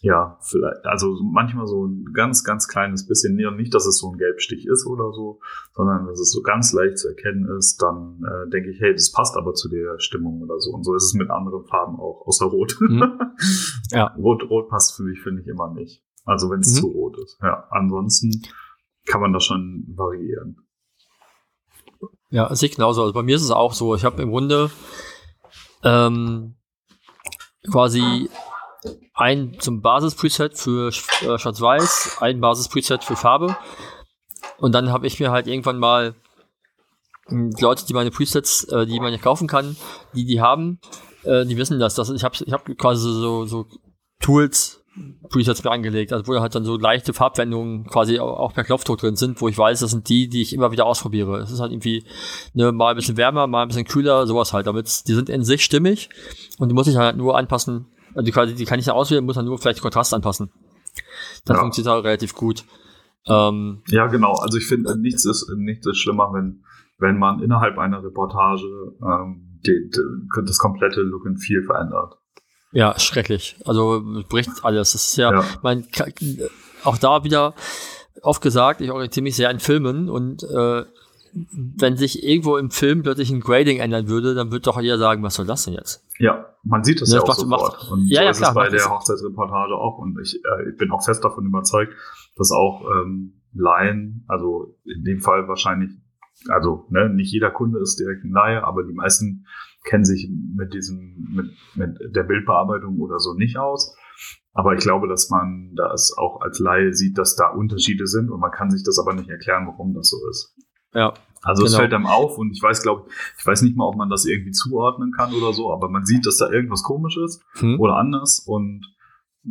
ja, 0.02 0.38
vielleicht, 0.42 0.86
also 0.86 1.16
manchmal 1.24 1.68
so 1.68 1.86
ein 1.86 2.06
ganz, 2.14 2.44
ganz 2.44 2.68
kleines 2.68 3.08
bisschen 3.08 3.36
näher, 3.36 3.52
nicht, 3.52 3.74
dass 3.74 3.86
es 3.86 3.98
so 4.00 4.12
ein 4.12 4.18
Gelbstich 4.18 4.66
ist 4.68 4.86
oder 4.86 5.12
so, 5.14 5.40
sondern 5.74 6.06
dass 6.08 6.20
es 6.20 6.32
so 6.32 6.42
ganz 6.42 6.74
leicht 6.74 6.98
zu 6.98 7.08
erkennen 7.10 7.48
ist, 7.58 7.82
dann 7.82 8.22
äh, 8.24 8.50
denke 8.50 8.72
ich, 8.72 8.80
hey, 8.82 8.94
das 8.94 9.12
passt 9.12 9.36
aber 9.38 9.54
zu 9.54 9.70
der 9.70 10.00
Stimmung 10.00 10.42
oder 10.42 10.60
so. 10.60 10.72
Und 10.72 10.84
so 10.84 10.96
ist 10.96 11.04
es 11.06 11.14
mit 11.14 11.30
anderen 11.30 11.66
Farben 11.66 12.00
auch, 12.00 12.26
außer 12.26 12.46
Rot. 12.46 12.78
Mhm. 12.80 13.20
Ja. 13.92 14.08
Rot, 14.18 14.44
Rot 14.50 14.70
passt 14.70 14.96
für 14.96 15.04
mich, 15.04 15.22
finde 15.22 15.42
ich, 15.44 15.48
immer 15.48 15.72
nicht. 15.74 16.04
Also 16.26 16.50
wenn 16.50 16.62
es 16.62 16.74
Mhm. 16.76 16.80
zu 16.82 16.88
rot 16.88 17.18
ist. 17.24 17.38
Ja, 17.42 17.68
ansonsten 17.70 18.42
kann 19.06 19.22
man 19.22 19.32
das 19.32 19.44
schon 19.44 19.86
variieren. 19.96 20.58
Ja, 22.32 22.54
sehe 22.56 22.70
ich 22.70 22.76
genauso. 22.76 23.02
Also 23.02 23.14
bei 23.14 23.22
mir 23.22 23.36
ist 23.36 23.44
es 23.44 23.52
auch 23.52 23.74
so. 23.74 23.94
Ich 23.96 24.04
habe 24.04 24.22
im 24.24 24.30
Grunde 24.32 24.72
ähm, 25.84 26.56
quasi 27.72 28.30
ein 29.14 29.56
zum 29.60 29.82
Basis-Preset 29.82 30.58
für 30.58 30.88
äh, 30.90 30.92
Schwarz-Weiß, 31.38 32.18
ein 32.22 32.42
Basis-Preset 32.42 33.04
für 33.04 33.16
Farbe. 33.16 33.56
Und 34.58 34.74
dann 34.74 34.92
habe 34.92 35.08
ich 35.08 35.20
mir 35.20 35.32
halt 35.32 35.48
irgendwann 35.48 35.80
mal 35.80 36.16
die 37.30 37.62
Leute, 37.62 37.86
die 37.86 37.94
meine 37.94 38.12
Presets, 38.12 38.66
äh, 38.66 38.86
die 38.86 39.00
man 39.00 39.12
ja 39.12 39.18
kaufen 39.18 39.48
kann, 39.48 39.76
die 40.14 40.26
die 40.26 40.42
haben, 40.42 40.80
äh, 41.24 41.46
die 41.46 41.58
wissen 41.58 41.80
das. 41.80 41.96
das 41.96 42.10
ich 42.12 42.24
habe 42.24 42.36
ich 42.46 42.54
hab 42.54 42.66
quasi 42.78 43.02
so, 43.12 43.46
so 43.46 43.66
Tools, 44.22 44.84
Presets 45.30 45.64
mir 45.64 45.72
angelegt, 45.72 46.14
also 46.14 46.26
wo 46.28 46.40
halt 46.40 46.56
dann 46.56 46.64
so 46.64 46.78
leichte 46.78 47.14
Farbwendungen 47.14 47.86
quasi 47.88 48.20
au- 48.20 48.30
auch 48.38 48.54
per 48.54 48.64
Knopfdruck 48.64 49.00
drin 49.00 49.18
sind, 49.18 49.42
wo 49.42 49.50
ich 49.50 49.58
weiß, 49.58 49.82
das 49.82 49.92
sind 49.92 50.08
die, 50.08 50.30
die 50.30 50.42
ich 50.42 50.54
immer 50.54 50.72
wieder 50.72 50.86
ausprobiere. 50.86 51.40
Es 51.40 51.52
ist 51.52 51.60
halt 51.60 51.72
irgendwie 51.74 52.06
ne, 52.54 52.72
mal 52.72 52.92
ein 52.92 52.96
bisschen 52.96 53.18
wärmer, 53.18 53.46
mal 53.48 53.64
ein 53.64 53.68
bisschen 53.68 53.86
kühler, 53.86 54.26
sowas 54.26 54.54
halt. 54.54 54.68
Damit 54.68 55.08
die 55.08 55.14
sind 55.14 55.28
in 55.28 55.44
sich 55.44 55.66
stimmig 55.66 56.10
und 56.60 56.70
die 56.70 56.76
muss 56.76 56.88
ich 56.88 56.96
halt 56.96 57.18
nur 57.18 57.38
anpassen. 57.38 57.88
Also 58.16 58.26
die, 58.26 58.32
quasi- 58.32 58.56
die 58.56 58.66
kann 58.66 58.80
ich 58.80 58.86
ja 58.88 58.94
auswählen, 58.94 59.24
muss 59.26 59.36
dann 59.36 59.46
nur 59.46 59.58
vielleicht 59.60 59.82
Kontrast 59.82 60.14
anpassen. 60.14 60.50
Das 61.46 61.56
Ja. 61.56 61.62
funktioniert 61.62 61.94
halt 61.94 62.06
relativ 62.06 62.34
gut. 62.34 62.64
Ähm, 63.28 63.82
Ja, 63.88 64.08
genau. 64.08 64.34
Also 64.34 64.58
ich 64.58 64.66
finde, 64.68 64.98
nichts 65.00 65.26
ist, 65.26 65.50
nichts 65.58 65.86
ist 65.86 65.98
schlimmer, 65.98 66.32
wenn, 66.34 66.64
wenn 67.00 67.18
man 67.18 67.42
innerhalb 67.42 67.78
einer 67.78 68.04
Reportage 68.04 68.64
ähm, 69.02 69.60
die, 69.66 69.90
die, 69.94 70.46
das 70.46 70.58
komplette 70.58 71.02
Look 71.02 71.26
and 71.26 71.40
Feel 71.42 71.64
verändert. 71.64 72.16
ja, 72.72 72.98
schrecklich. 73.00 73.56
Also 73.66 74.02
bricht 74.30 74.50
alles. 74.64 74.92
Das 74.94 75.08
ist 75.10 75.18
ja, 75.18 75.32
Ja. 75.34 75.44
mein, 75.64 75.88
auch 76.84 76.98
da 76.98 77.24
wieder 77.24 77.54
oft 78.22 78.42
gesagt, 78.42 78.82
ich 78.82 78.92
orientiere 78.92 79.24
mich 79.24 79.36
sehr 79.36 79.50
an 79.50 79.60
Filmen 79.60 80.10
und 80.10 80.44
äh, 80.44 80.84
wenn 81.52 81.98
sich 81.98 82.24
irgendwo 82.24 82.56
im 82.58 82.72
Film 82.72 83.04
plötzlich 83.04 83.30
ein 83.30 83.42
Grading 83.42 83.80
ändern 83.80 84.08
würde, 84.08 84.36
dann 84.36 84.52
würde 84.52 84.62
doch 84.62 84.80
jeder 84.80 84.98
sagen, 84.98 85.22
was 85.24 85.34
soll 85.36 85.46
das 85.46 85.66
denn 85.66 85.74
jetzt? 85.74 86.05
Ja, 86.20 86.46
man 86.64 86.84
sieht 86.84 87.02
es 87.02 87.12
Ja, 87.12 87.20
ja, 87.20 87.26
das 87.26 87.40
auch 87.40 87.46
macht- 87.46 87.60
sofort. 87.80 87.92
und 87.92 88.08
ja, 88.08 88.20
so 88.20 88.24
ja, 88.24 88.30
ist 88.32 88.38
klar, 88.38 88.50
es 88.52 88.56
bei 88.56 88.70
der. 88.70 88.90
Hochzeitsreportage 88.90 89.76
auch. 89.76 89.98
Und 90.00 90.18
ich, 90.22 90.36
äh, 90.44 90.70
ich 90.70 90.78
bin 90.78 90.92
auch 90.92 91.04
fest 91.04 91.24
davon 91.24 91.46
überzeugt, 91.46 91.94
dass 92.38 92.52
auch 92.52 92.84
ähm, 92.90 93.42
Laien, 93.54 94.26
also 94.28 94.78
in 94.86 95.04
dem 95.04 95.20
Fall 95.20 95.48
wahrscheinlich, 95.48 95.92
also 96.50 96.86
ne, 96.90 97.10
nicht 97.10 97.32
jeder 97.32 97.52
Kunde 97.52 97.80
ist 97.80 98.00
direkt 98.00 98.24
ein 98.24 98.32
Laie, 98.32 98.64
aber 98.64 98.84
die 98.84 98.94
meisten 98.94 99.46
kennen 99.84 100.04
sich 100.06 100.30
mit 100.56 100.74
diesem, 100.74 101.28
mit, 101.34 101.46
mit 101.76 102.16
der 102.16 102.24
Bildbearbeitung 102.24 103.00
oder 103.00 103.20
so 103.20 103.34
nicht 103.34 103.58
aus. 103.58 103.96
Aber 104.54 104.74
ich 104.74 104.80
glaube, 104.80 105.08
dass 105.10 105.30
man 105.30 105.74
das 105.76 106.14
auch 106.18 106.40
als 106.42 106.60
Laie 106.60 106.94
sieht, 106.94 107.18
dass 107.18 107.36
da 107.36 107.50
Unterschiede 107.50 108.08
sind 108.08 108.30
und 108.32 108.40
man 108.40 108.52
kann 108.52 108.72
sich 108.72 108.84
das 108.84 108.98
aber 109.00 109.14
nicht 109.14 109.30
erklären, 109.30 109.68
warum 109.68 109.94
das 109.94 110.10
so 110.10 110.18
ist. 110.30 110.56
Ja, 110.94 111.14
Also 111.46 111.64
es 111.64 111.72
Genau. 111.72 111.82
fällt 111.82 111.94
einem 111.94 112.08
auf 112.08 112.38
und 112.38 112.52
ich 112.52 112.62
weiß, 112.62 112.82
glaube 112.82 113.06
ich, 113.38 113.46
weiß 113.46 113.62
nicht 113.62 113.78
mal, 113.78 113.86
ob 113.88 113.96
man 113.96 114.10
das 114.10 114.26
irgendwie 114.26 114.52
zuordnen 114.52 115.12
kann 115.12 115.34
oder 115.34 115.54
so, 115.54 115.72
aber 115.72 115.90
man 115.90 116.04
sieht, 116.06 116.26
dass 116.26 116.38
da 116.38 116.50
irgendwas 116.50 116.82
komisch 116.84 117.18
ist 117.18 117.42
hm. 117.60 117.80
oder 117.80 117.96
anders 117.98 118.40
und 118.40 118.82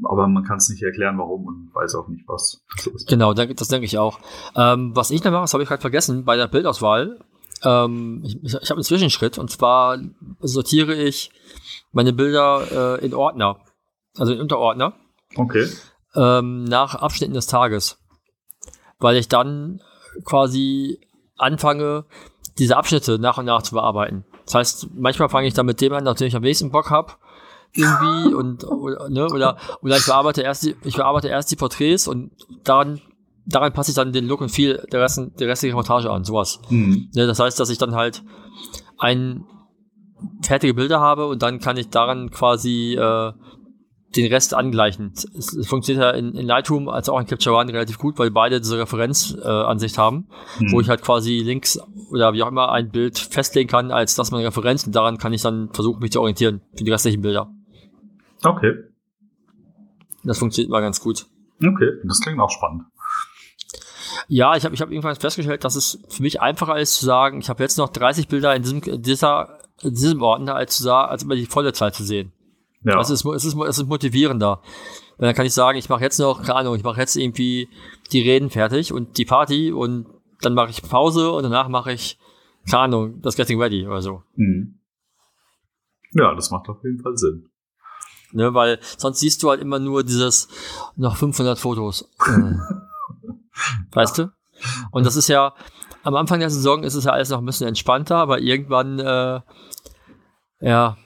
aber 0.03 0.26
man 0.26 0.42
kann 0.42 0.57
es 0.57 0.68
nicht 0.68 0.82
erklären, 0.82 1.16
warum 1.18 1.47
und 1.47 1.70
weiß 1.72 1.95
auch 1.95 2.09
nicht, 2.09 2.24
was. 2.26 2.64
Genau, 3.07 3.32
das 3.32 3.68
denke 3.68 3.84
ich 3.86 3.97
auch. 3.97 4.18
Ähm, 4.57 4.90
was 4.97 5.12
ich 5.12 5.22
noch 5.22 5.30
mache, 5.30 5.42
das 5.42 5.53
habe 5.55 5.62
ich 5.62 5.68
gerade 5.68 5.80
vergessen, 5.80 6.24
bei 6.24 6.36
der 6.36 6.49
Bildauswahl. 6.49 7.20
Ähm, 7.62 8.20
ich 8.24 8.42
ich, 8.42 8.55
ich 8.55 8.70
habe 8.70 8.78
einen 8.78 8.82
Zwischenschritt 8.82 9.38
und 9.38 9.51
zwar 9.53 9.99
sortiere 10.40 10.95
ich 10.97 11.30
meine 11.92 12.12
Bilder 12.12 12.99
äh, 13.01 13.05
in 13.07 13.14
Ordner, 13.14 13.61
also 14.18 14.32
in 14.32 14.40
Unterordner, 14.40 14.95
Okay. 15.36 15.68
ähm, 16.16 16.64
nach 16.64 16.97
Abschnitten 16.97 17.34
des 17.34 17.47
Tages. 17.47 17.99
Weil 18.99 19.16
ich 19.16 19.28
dann 19.28 19.80
quasi 20.24 20.99
anfange, 21.37 22.05
diese 22.59 22.76
Abschnitte 22.76 23.18
nach 23.18 23.39
und 23.39 23.47
nach 23.47 23.62
zu 23.62 23.74
bearbeiten. 23.74 24.24
Das 24.45 24.55
heißt, 24.55 24.89
manchmal 24.95 25.28
fange 25.28 25.47
ich 25.47 25.55
dann 25.55 25.66
mit 25.66 25.80
dem 25.80 25.93
an, 25.93 26.05
den 26.05 26.26
ich 26.26 26.37
am 26.37 26.43
wenigsten 26.43 26.70
Bock 26.70 26.91
habe. 26.91 27.12
Irgendwie 27.72 28.35
und 28.35 28.64
oder, 28.64 29.09
ne, 29.09 29.26
oder, 29.26 29.57
oder 29.82 29.97
ich 29.97 30.07
bearbeite 30.07 30.43
erst 30.43 30.64
die, 30.64 30.76
ich 30.85 30.97
bearbeite 30.97 31.28
erst 31.28 31.51
die 31.51 31.57
Porträts 31.57 32.07
und 32.07 32.30
daran, 32.62 33.01
daran 33.47 33.72
passe 33.72 33.91
ich 33.91 33.97
dann 33.97 34.12
den 34.12 34.26
Look 34.26 34.41
und 34.41 34.51
Feel 34.51 34.87
der, 34.93 35.01
Rest, 35.01 35.20
der 35.41 35.49
restlichen 35.49 35.74
Reportage 35.74 36.11
an, 36.11 36.24
sowas. 36.24 36.61
Mhm. 36.68 37.11
Ne, 37.14 37.26
das 37.26 37.41
heißt, 37.41 37.59
dass 37.59 37.70
ich 37.70 37.78
dann 37.78 37.95
halt 37.95 38.22
ein 38.99 39.45
fertige 40.43 40.74
Bilder 40.74 41.01
habe 41.01 41.26
und 41.26 41.43
dann 41.43 41.59
kann 41.59 41.76
ich 41.76 41.89
daran 41.91 42.30
quasi 42.30 42.95
äh, 42.95 43.32
den 44.17 44.33
Rest 44.33 44.55
angleichen. 44.55 45.12
Es, 45.15 45.53
es 45.53 45.67
funktioniert 45.67 46.05
ja 46.05 46.11
in, 46.11 46.35
in 46.35 46.47
Lightroom 46.47 46.89
als 46.89 47.09
auch 47.09 47.19
in 47.21 47.27
Capture 47.27 47.57
One 47.57 47.73
relativ 47.73 47.99
gut, 47.99 48.19
weil 48.19 48.31
beide 48.31 48.61
diese 48.61 48.79
Referenzansicht 48.79 49.97
äh, 49.97 50.01
haben, 50.01 50.29
Mhm. 50.59 50.73
wo 50.73 50.81
ich 50.81 50.89
halt 50.89 51.03
quasi 51.03 51.39
links 51.39 51.79
oder 52.11 52.33
wie 52.33 52.43
auch 52.43 52.49
immer 52.49 52.71
ein 52.73 52.91
Bild 52.91 53.19
festlegen 53.19 53.69
kann, 53.69 53.91
als 53.91 54.15
das 54.15 54.31
meine 54.31 54.47
Referenz 54.47 54.85
und 54.87 54.95
daran 54.95 55.19
kann 55.19 55.33
ich 55.33 55.43
dann 55.43 55.71
versuchen, 55.73 56.01
mich 56.01 56.12
zu 56.12 56.21
orientieren 56.21 56.61
für 56.77 56.85
die 56.85 56.91
restlichen 56.91 57.23
Bilder. 57.23 57.51
Okay. 58.43 58.75
Das 60.23 60.39
funktioniert 60.39 60.69
immer 60.71 60.81
ganz 60.81 61.01
gut. 61.01 61.27
Okay. 61.59 61.91
Das 62.05 62.21
klingt 62.21 62.41
auch 62.41 62.51
spannend. 62.51 62.85
Ja, 64.29 64.57
ich 64.57 64.65
habe 64.65 64.75
ich 64.75 64.81
hab 64.81 64.91
irgendwann 64.91 65.17
festgestellt, 65.17 65.65
dass 65.65 65.77
es 65.77 65.99
für 66.09 66.23
mich 66.23 66.41
einfacher 66.41 66.79
ist 66.79 66.97
zu 66.97 67.05
sagen, 67.05 67.41
ich 67.41 67.49
habe 67.49 67.62
jetzt 67.62 67.79
noch 67.79 67.89
30 67.91 68.29
Bilder 68.29 68.55
in 68.55 68.62
diesem, 68.62 69.03
dieser, 69.03 69.59
in 69.83 69.91
diesem 69.91 70.23
Ordner, 70.23 70.55
als, 70.55 70.77
zu 70.77 70.83
sagen, 70.85 71.11
als 71.11 71.25
immer 71.25 71.35
die 71.35 71.47
volle 71.47 71.73
Zeit 71.73 71.95
zu 71.95 72.05
sehen. 72.05 72.33
Ja. 72.85 73.01
Es, 73.01 73.11
ist, 73.11 73.24
es, 73.24 73.45
ist, 73.45 73.57
es 73.57 73.78
ist 73.78 73.89
motivierender. 73.89 74.61
Weil 75.16 75.28
dann 75.28 75.35
kann 75.35 75.47
ich 75.47 75.55
sagen, 75.55 75.78
ich 75.78 75.89
mache 75.89 76.03
jetzt 76.03 76.18
noch, 76.18 76.43
keine 76.43 76.57
Ahnung, 76.57 76.76
ich 76.76 76.82
mache 76.82 77.01
jetzt 77.01 77.16
irgendwie 77.16 77.68
die 78.12 78.20
Reden 78.20 78.51
fertig 78.51 78.93
und 78.93 79.16
die 79.16 79.24
Party 79.24 79.72
und 79.72 80.07
dann 80.43 80.55
mache 80.55 80.70
ich 80.70 80.82
Pause 80.82 81.32
und 81.32 81.45
danach 81.45 81.68
mache 81.68 81.93
ich, 81.93 82.18
keine 82.70 82.85
Ahnung, 82.85 83.20
das 83.22 83.37
Getting 83.37 83.61
Ready 83.61 83.87
oder 83.87 84.03
so. 84.03 84.22
Mhm. 84.37 84.80
Ja, 86.12 86.35
das 86.35 86.51
macht 86.51 86.68
auf 86.68 86.82
jeden 86.85 87.01
Fall 87.01 87.16
Sinn. 87.16 87.49
Ne, 88.32 88.53
weil 88.53 88.80
sonst 88.97 89.20
siehst 89.20 89.43
du 89.43 89.51
halt 89.51 89.61
immer 89.61 89.78
nur 89.78 90.03
dieses 90.03 90.49
noch 90.97 91.16
500 91.16 91.59
Fotos. 91.59 92.11
Äh. 92.26 92.55
weißt 93.93 94.18
du? 94.18 94.32
Und 94.91 95.07
das 95.07 95.16
ist 95.16 95.28
ja, 95.28 95.55
am 96.03 96.16
Anfang 96.16 96.41
der 96.41 96.51
Saison 96.51 96.82
ist 96.82 96.95
es 96.95 97.05
ja 97.05 97.12
alles 97.12 97.30
noch 97.30 97.39
ein 97.39 97.47
bisschen 97.47 97.68
entspannter, 97.68 98.16
aber 98.16 98.41
irgendwann, 98.41 98.99
äh, 98.99 99.41
ja, 100.61 100.97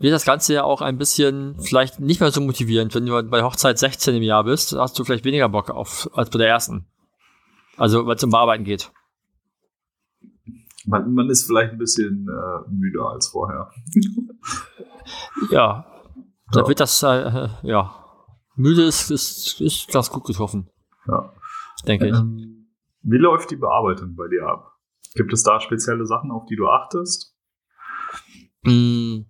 wird 0.00 0.12
das 0.12 0.24
Ganze 0.24 0.54
ja 0.54 0.64
auch 0.64 0.80
ein 0.80 0.98
bisschen 0.98 1.56
vielleicht 1.60 2.00
nicht 2.00 2.20
mehr 2.20 2.30
so 2.32 2.40
motivierend. 2.40 2.94
Wenn 2.94 3.06
du 3.06 3.22
bei 3.24 3.42
Hochzeit 3.42 3.78
16 3.78 4.16
im 4.16 4.22
Jahr 4.22 4.44
bist, 4.44 4.72
hast 4.72 4.98
du 4.98 5.04
vielleicht 5.04 5.24
weniger 5.24 5.48
Bock 5.48 5.70
auf 5.70 6.08
als 6.14 6.30
bei 6.30 6.38
der 6.38 6.48
ersten. 6.48 6.86
Also, 7.76 8.06
weil 8.06 8.16
es 8.16 8.24
um 8.24 8.30
Bearbeiten 8.30 8.64
geht. 8.64 8.90
Man, 10.86 11.12
man 11.14 11.28
ist 11.28 11.44
vielleicht 11.46 11.72
ein 11.72 11.78
bisschen 11.78 12.26
äh, 12.28 12.70
müder 12.70 13.10
als 13.10 13.28
vorher. 13.28 13.70
Ja, 15.50 15.86
da 16.52 16.60
Ja. 16.60 16.68
wird 16.68 16.78
das, 16.80 17.02
äh, 17.02 17.48
ja, 17.62 17.94
müde 18.54 18.84
ist, 18.84 19.10
ist, 19.10 19.60
ist 19.60 19.88
ganz 19.92 20.10
gut 20.10 20.24
getroffen, 20.24 20.68
Ja. 21.08 21.32
denke 21.86 22.06
ich. 22.08 22.14
Ähm, 22.14 22.68
wie 23.02 23.16
läuft 23.16 23.50
die 23.50 23.56
Bearbeitung 23.56 24.14
bei 24.14 24.28
dir 24.28 24.46
ab? 24.46 24.72
Gibt 25.14 25.32
es 25.32 25.42
da 25.42 25.58
spezielle 25.60 26.06
Sachen, 26.06 26.30
auf 26.30 26.44
die 26.46 26.54
du 26.56 26.68
achtest? 26.68 27.34
Mm. 28.62 29.22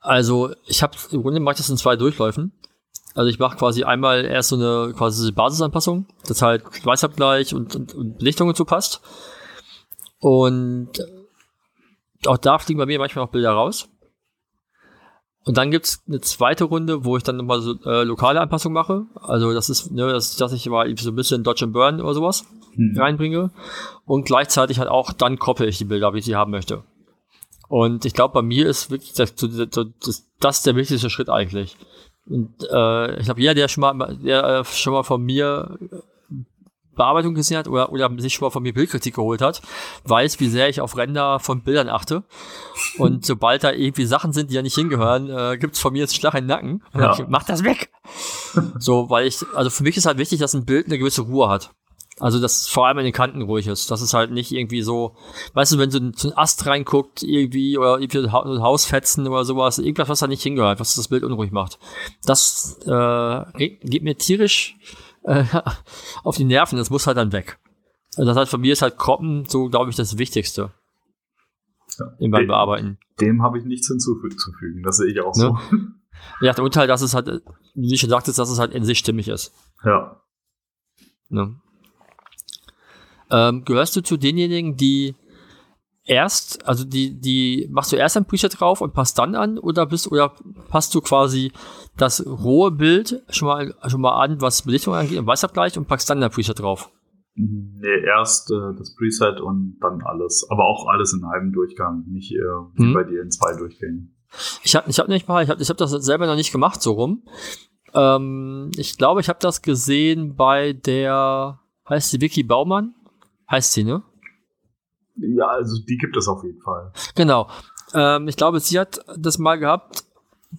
Also, 0.00 0.54
ich 0.66 0.82
habe 0.82 0.96
im 1.10 1.22
Grunde 1.22 1.40
mache 1.40 1.54
ich 1.54 1.58
das 1.58 1.70
in 1.70 1.76
zwei 1.76 1.96
Durchläufen. 1.96 2.52
Also 3.14 3.30
ich 3.30 3.38
mache 3.38 3.56
quasi 3.56 3.82
einmal 3.82 4.26
erst 4.26 4.50
so 4.50 4.56
eine 4.56 4.92
quasi 4.94 5.32
Basisanpassung, 5.32 6.06
dass 6.28 6.42
halt 6.42 6.62
Weißabgleich 6.84 7.54
und, 7.54 7.74
und, 7.74 7.94
und 7.94 8.18
Belichtung 8.18 8.48
und 8.48 8.56
so 8.58 8.66
passt. 8.66 9.00
Und 10.18 10.90
auch 12.26 12.36
da 12.36 12.58
fliegen 12.58 12.78
bei 12.78 12.86
mir 12.86 12.98
manchmal 12.98 13.24
noch 13.24 13.32
Bilder 13.32 13.52
raus. 13.52 13.88
Und 15.44 15.56
dann 15.56 15.70
gibt's 15.70 16.02
eine 16.06 16.20
zweite 16.20 16.64
Runde, 16.64 17.04
wo 17.04 17.16
ich 17.16 17.22
dann 17.22 17.36
nochmal 17.36 17.60
so 17.62 17.74
äh, 17.84 18.02
lokale 18.02 18.40
Anpassungen 18.40 18.74
mache. 18.74 19.06
Also 19.14 19.54
das 19.54 19.70
ist, 19.70 19.92
ne, 19.92 20.12
das, 20.12 20.36
dass 20.36 20.52
ich 20.52 20.68
mal 20.68 20.94
so 20.98 21.10
ein 21.10 21.16
bisschen 21.16 21.42
Dodge 21.42 21.64
and 21.64 21.72
Burn 21.72 22.00
oder 22.00 22.14
sowas 22.14 22.44
Hm. 22.74 22.94
reinbringe. 22.98 23.50
Und 24.04 24.26
gleichzeitig 24.26 24.78
halt 24.78 24.90
auch 24.90 25.12
dann 25.12 25.38
koppel 25.38 25.68
ich 25.68 25.78
die 25.78 25.84
Bilder, 25.84 26.12
wie 26.12 26.18
ich 26.18 26.24
sie 26.24 26.36
haben 26.36 26.50
möchte. 26.50 26.82
Und 27.68 28.04
ich 28.04 28.14
glaube, 28.14 28.34
bei 28.34 28.42
mir 28.42 28.66
ist 28.66 28.90
wirklich 28.90 29.12
das, 29.12 29.34
das, 29.34 30.24
das, 30.40 30.62
der 30.62 30.76
wichtigste 30.76 31.10
Schritt 31.10 31.28
eigentlich. 31.28 31.76
Und 32.28 32.54
äh, 32.70 33.18
ich 33.18 33.24
glaube, 33.24 33.40
jeder, 33.40 33.54
der 33.54 33.68
schon 33.68 33.82
mal, 33.82 34.16
der 34.16 34.44
äh, 34.44 34.64
schon 34.64 34.92
mal 34.92 35.02
von 35.02 35.22
mir 35.22 35.78
Bearbeitung 36.96 37.34
gesehen 37.34 37.58
hat 37.58 37.68
oder, 37.68 37.92
oder 37.92 38.10
sich 38.18 38.34
schon 38.34 38.46
mal 38.46 38.50
von 38.50 38.62
mir 38.62 38.72
Bildkritik 38.72 39.14
geholt 39.14 39.40
hat, 39.40 39.62
weiß, 40.04 40.40
wie 40.40 40.48
sehr 40.48 40.68
ich 40.68 40.80
auf 40.80 40.96
Ränder 40.96 41.38
von 41.38 41.62
Bildern 41.62 41.88
achte. 41.88 42.24
Und 42.98 43.24
sobald 43.24 43.62
da 43.62 43.70
irgendwie 43.70 44.06
Sachen 44.06 44.32
sind, 44.32 44.50
die 44.50 44.54
ja 44.54 44.62
nicht 44.62 44.74
hingehören, 44.74 45.30
äh, 45.30 45.58
gibt's 45.58 45.78
von 45.78 45.92
mir 45.92 46.00
jetzt 46.00 46.16
Schlag 46.16 46.34
in 46.34 46.44
den 46.44 46.48
Nacken. 46.48 46.82
Ja. 46.94 47.12
ich, 47.12 47.24
mach 47.28 47.44
das 47.44 47.62
weg! 47.62 47.90
so, 48.78 49.08
weil 49.10 49.26
ich, 49.26 49.44
also 49.54 49.70
für 49.70 49.84
mich 49.84 49.96
ist 49.96 50.06
halt 50.06 50.18
wichtig, 50.18 50.40
dass 50.40 50.54
ein 50.54 50.64
Bild 50.64 50.86
eine 50.86 50.98
gewisse 50.98 51.22
Ruhe 51.22 51.48
hat. 51.48 51.70
Also, 52.18 52.40
dass 52.40 52.62
es 52.62 52.68
vor 52.68 52.86
allem 52.86 52.96
in 52.98 53.04
den 53.04 53.12
Kanten 53.12 53.42
ruhig 53.42 53.66
ist. 53.66 53.90
Das 53.90 54.00
ist 54.00 54.14
halt 54.14 54.30
nicht 54.30 54.50
irgendwie 54.50 54.80
so, 54.80 55.14
weißt 55.52 55.72
du, 55.72 55.78
wenn 55.78 55.90
so 55.90 55.98
ein, 55.98 56.14
so 56.14 56.30
ein 56.30 56.36
Ast 56.38 56.64
reinguckt, 56.64 57.22
irgendwie, 57.22 57.76
oder 57.76 57.98
irgendwie 58.00 58.20
ein 58.20 58.32
Hausfetzen 58.62 59.26
oder 59.28 59.44
sowas, 59.44 59.78
irgendwas, 59.78 60.08
was 60.08 60.20
da 60.20 60.26
nicht 60.26 60.42
hingehört, 60.42 60.80
was 60.80 60.94
das 60.94 61.08
Bild 61.08 61.24
unruhig 61.24 61.50
macht. 61.52 61.78
Das 62.24 62.78
äh, 62.86 63.44
geht 63.54 64.02
mir 64.02 64.16
tierisch 64.16 64.76
äh, 65.24 65.44
auf 66.24 66.36
die 66.36 66.44
Nerven, 66.44 66.78
das 66.78 66.88
muss 66.88 67.06
halt 67.06 67.18
dann 67.18 67.32
weg. 67.32 67.58
Also 68.16 68.28
das 68.30 68.36
heißt, 68.38 68.50
von 68.50 68.62
mir 68.62 68.72
ist 68.72 68.80
halt 68.80 68.96
Kroppen 68.96 69.44
so, 69.46 69.68
glaube 69.68 69.90
ich, 69.90 69.96
das 69.96 70.16
Wichtigste 70.16 70.72
Ja. 71.98 72.06
im 72.18 72.30
beim 72.30 72.42
Dem- 72.44 72.48
Bearbeiten. 72.48 72.98
Dem 73.20 73.42
habe 73.42 73.58
ich 73.58 73.66
nichts 73.66 73.88
hinzuzufügen. 73.88 74.82
Das 74.82 74.96
sehe 74.96 75.12
ich 75.12 75.20
auch 75.20 75.34
Ne? 75.36 75.54
so. 75.58 75.58
Ja, 76.40 76.58
und 76.58 76.76
halt, 76.76 76.88
dass 76.88 77.02
es 77.02 77.12
halt, 77.12 77.42
wie 77.74 77.90
du 77.90 77.96
schon 77.98 78.08
sagtest, 78.08 78.38
dass 78.38 78.48
es 78.48 78.58
halt 78.58 78.72
in 78.72 78.84
sich 78.86 78.98
stimmig 78.98 79.28
ist. 79.28 79.52
Ja. 79.84 80.22
Ne? 81.28 81.56
Ähm, 83.30 83.64
gehörst 83.64 83.96
du 83.96 84.02
zu 84.02 84.16
denjenigen, 84.16 84.76
die 84.76 85.14
erst, 86.04 86.66
also 86.66 86.84
die, 86.84 87.20
die, 87.20 87.68
machst 87.70 87.92
du 87.92 87.96
erst 87.96 88.16
ein 88.16 88.26
Preset 88.26 88.60
drauf 88.60 88.80
und 88.80 88.94
passt 88.94 89.18
dann 89.18 89.34
an 89.34 89.58
oder 89.58 89.86
bist, 89.86 90.10
oder 90.10 90.32
passt 90.68 90.94
du 90.94 91.00
quasi 91.00 91.52
das 91.96 92.24
rohe 92.24 92.70
Bild 92.70 93.22
schon 93.30 93.48
mal, 93.48 93.74
schon 93.88 94.00
mal 94.00 94.22
an, 94.22 94.40
was 94.40 94.62
Belichtung 94.62 94.94
angeht 94.94 95.18
und 95.18 95.26
Weißabgleich 95.26 95.76
und 95.76 95.88
packst 95.88 96.08
dann 96.08 96.22
ein 96.22 96.30
Preset 96.30 96.60
drauf? 96.60 96.90
Nee, 97.34 98.00
erst 98.06 98.50
äh, 98.50 98.74
das 98.78 98.94
Preset 98.94 99.40
und 99.40 99.78
dann 99.80 100.00
alles. 100.02 100.46
Aber 100.48 100.64
auch 100.64 100.86
alles 100.88 101.12
in 101.12 101.22
einem 101.24 101.52
Durchgang, 101.52 102.04
nicht 102.08 102.32
äh, 102.32 102.38
wie 102.74 102.84
Hm. 102.84 102.94
bei 102.94 103.04
dir 103.04 103.20
in 103.22 103.30
zwei 103.30 103.54
Durchgängen. 103.56 104.16
Ich 104.62 104.74
habe 104.74 104.88
ich 104.88 104.98
hab 104.98 105.08
nicht 105.08 105.28
mal, 105.28 105.42
ich 105.44 105.50
habe 105.50 105.60
ich 105.60 105.68
hab 105.68 105.76
das 105.76 105.90
selber 105.90 106.26
noch 106.26 106.34
nicht 106.36 106.52
gemacht, 106.52 106.80
so 106.80 106.92
rum. 106.92 107.22
Ähm, 107.94 108.70
ich 108.76 108.96
glaube, 108.96 109.20
ich 109.20 109.28
habe 109.28 109.38
das 109.40 109.60
gesehen 109.60 110.34
bei 110.36 110.72
der, 110.72 111.60
heißt 111.88 112.10
sie 112.10 112.20
Vicky 112.20 112.42
Baumann? 112.42 112.94
Heißt 113.50 113.72
sie, 113.72 113.84
ne? 113.84 114.02
Ja, 115.16 115.46
also 115.46 115.82
die 115.82 115.96
gibt 115.96 116.16
es 116.16 116.28
auf 116.28 116.42
jeden 116.44 116.60
Fall. 116.60 116.92
Genau. 117.14 117.48
Ähm, 117.94 118.28
ich 118.28 118.36
glaube, 118.36 118.60
sie 118.60 118.78
hat 118.78 119.00
das 119.16 119.38
mal 119.38 119.56
gehabt, 119.56 120.04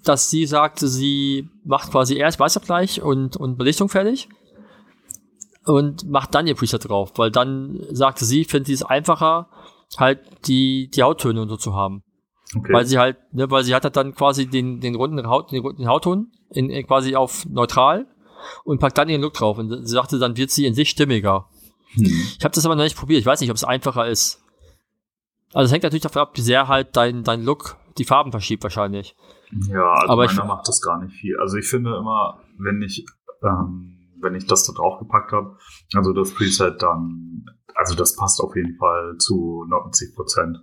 dass 0.03 0.29
sie 0.29 0.45
sagte, 0.45 0.87
sie 0.87 1.49
macht 1.63 1.91
quasi 1.91 2.15
erst 2.15 2.39
Weißabgleich 2.39 3.01
und, 3.01 3.35
und 3.37 3.57
Belichtung 3.57 3.89
fertig 3.89 4.29
und 5.65 6.09
macht 6.09 6.33
dann 6.33 6.47
ihr 6.47 6.55
Preset 6.55 6.87
drauf, 6.87 7.11
weil 7.17 7.31
dann 7.31 7.79
sagte 7.91 8.25
sie, 8.25 8.45
findet 8.45 8.67
sie 8.67 8.73
es 8.73 8.83
einfacher, 8.83 9.49
halt 9.97 10.19
die, 10.47 10.89
die 10.89 11.03
Hauttöne 11.03 11.41
und 11.41 11.49
so 11.49 11.57
zu 11.57 11.75
haben. 11.75 12.03
Okay. 12.55 12.73
Weil 12.73 12.85
sie 12.85 12.97
halt, 12.97 13.17
ne, 13.33 13.51
weil 13.51 13.63
sie 13.63 13.75
hat 13.75 13.83
halt 13.83 13.97
dann 13.97 14.15
quasi 14.15 14.47
den, 14.47 14.79
den 14.79 14.95
runden 14.95 15.27
Haut, 15.27 15.51
den, 15.51 15.61
runden 15.61 15.87
Hautton 15.87 16.31
in, 16.49 16.69
in 16.69 16.87
quasi 16.87 17.15
auf 17.15 17.45
neutral 17.45 18.07
und 18.63 18.79
packt 18.79 18.97
dann 18.97 19.09
ihren 19.09 19.21
Look 19.21 19.33
drauf. 19.33 19.57
Und 19.57 19.85
sie 19.85 19.93
sagte, 19.93 20.17
dann 20.17 20.37
wird 20.37 20.51
sie 20.51 20.65
in 20.65 20.73
sich 20.73 20.89
stimmiger. 20.89 21.49
Hm. 21.93 22.03
Ich 22.05 22.43
habe 22.43 22.53
das 22.53 22.65
aber 22.65 22.75
noch 22.75 22.83
nicht 22.83 22.97
probiert. 22.97 23.19
Ich 23.21 23.25
weiß 23.25 23.41
nicht, 23.41 23.49
ob 23.49 23.55
es 23.55 23.63
einfacher 23.63 24.07
ist. 24.07 24.41
Also 25.53 25.65
es 25.67 25.71
hängt 25.71 25.83
natürlich 25.83 26.03
davon 26.03 26.21
ab, 26.23 26.31
wie 26.35 26.41
sehr 26.41 26.67
halt 26.67 26.95
dein, 26.97 27.23
dein 27.23 27.43
Look 27.43 27.77
die 27.97 28.03
Farben 28.05 28.31
verschiebt 28.31 28.63
wahrscheinlich. 28.63 29.15
Ja, 29.69 29.91
also 29.93 30.13
Aber 30.13 30.25
ich- 30.25 30.33
meiner 30.35 30.47
macht 30.47 30.67
das 30.67 30.81
gar 30.81 31.01
nicht 31.01 31.15
viel. 31.15 31.37
Also 31.39 31.57
ich 31.57 31.67
finde 31.67 31.95
immer, 31.95 32.41
wenn 32.59 32.81
ich, 32.81 33.05
ähm, 33.43 34.11
wenn 34.19 34.35
ich 34.35 34.45
das 34.45 34.65
da 34.67 34.73
drauf 34.73 34.99
gepackt 34.99 35.31
habe, 35.31 35.57
also 35.95 36.13
das 36.13 36.33
Preset 36.33 36.81
dann, 36.81 37.45
also 37.75 37.95
das 37.95 38.15
passt 38.15 38.41
auf 38.41 38.55
jeden 38.55 38.75
Fall 38.77 39.15
zu 39.17 39.65
90 39.69 40.15
Prozent. 40.15 40.57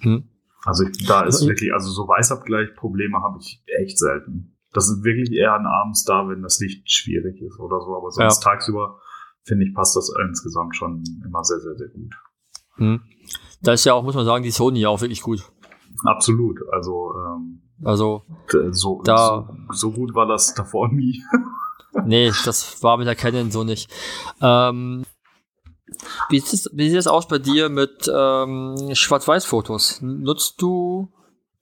Hm. 0.00 0.28
Also 0.64 0.84
ich, 0.84 1.06
da 1.06 1.22
ist 1.22 1.36
Also- 1.36 1.48
wirklich, 1.48 1.72
also 1.72 1.90
so 1.90 2.06
Weißabgleich-Probleme 2.06 3.22
habe 3.22 3.38
ich 3.40 3.62
echt 3.82 3.98
selten. 3.98 4.56
Das 4.72 4.88
ist 4.90 5.02
wirklich 5.04 5.32
eher 5.32 5.54
an 5.54 5.64
abends 5.66 6.04
da, 6.04 6.28
wenn 6.28 6.42
das 6.42 6.58
Licht 6.60 6.90
schwierig 6.90 7.40
ist 7.40 7.58
oder 7.58 7.80
so. 7.80 7.96
Aber 7.96 8.10
sonst 8.10 8.40
tagsüber, 8.40 8.98
finde 9.46 9.64
ich, 9.64 9.74
passt 9.74 9.96
das 9.96 10.12
insgesamt 10.28 10.76
schon 10.76 11.02
immer 11.24 11.42
sehr, 11.44 11.60
sehr, 11.60 11.76
sehr 11.76 11.88
gut. 11.88 12.14
Hm. 12.76 13.00
Da 13.62 13.72
ist 13.72 13.84
ja 13.84 13.94
auch, 13.94 14.02
muss 14.02 14.14
man 14.14 14.26
sagen, 14.26 14.42
die 14.44 14.50
Sony 14.50 14.80
ja 14.80 14.88
auch 14.90 15.00
wirklich 15.00 15.22
gut. 15.22 15.40
Absolut. 16.04 16.58
Also 16.72 17.14
ähm, 17.16 17.62
Also, 17.84 18.22
so, 18.70 19.00
Da- 19.04 19.48
so, 19.70 19.90
so 19.90 19.92
gut 19.92 20.14
war 20.14 20.26
das 20.26 20.54
davor 20.54 20.92
nie. 20.92 21.22
nee, 22.04 22.30
das 22.44 22.82
war 22.82 22.96
mit 22.98 23.06
der 23.06 23.14
Canon 23.16 23.50
so 23.50 23.64
nicht. 23.64 23.90
Ähm, 24.42 25.04
wie, 26.28 26.36
es, 26.38 26.68
wie 26.74 26.88
sieht 26.90 26.98
es 26.98 27.06
aus 27.06 27.28
bei 27.28 27.38
dir 27.38 27.68
mit 27.68 28.10
ähm, 28.14 28.74
Schwarz-Weiß-Fotos? 28.92 30.02
Nutzt 30.02 30.60
du 30.60 31.12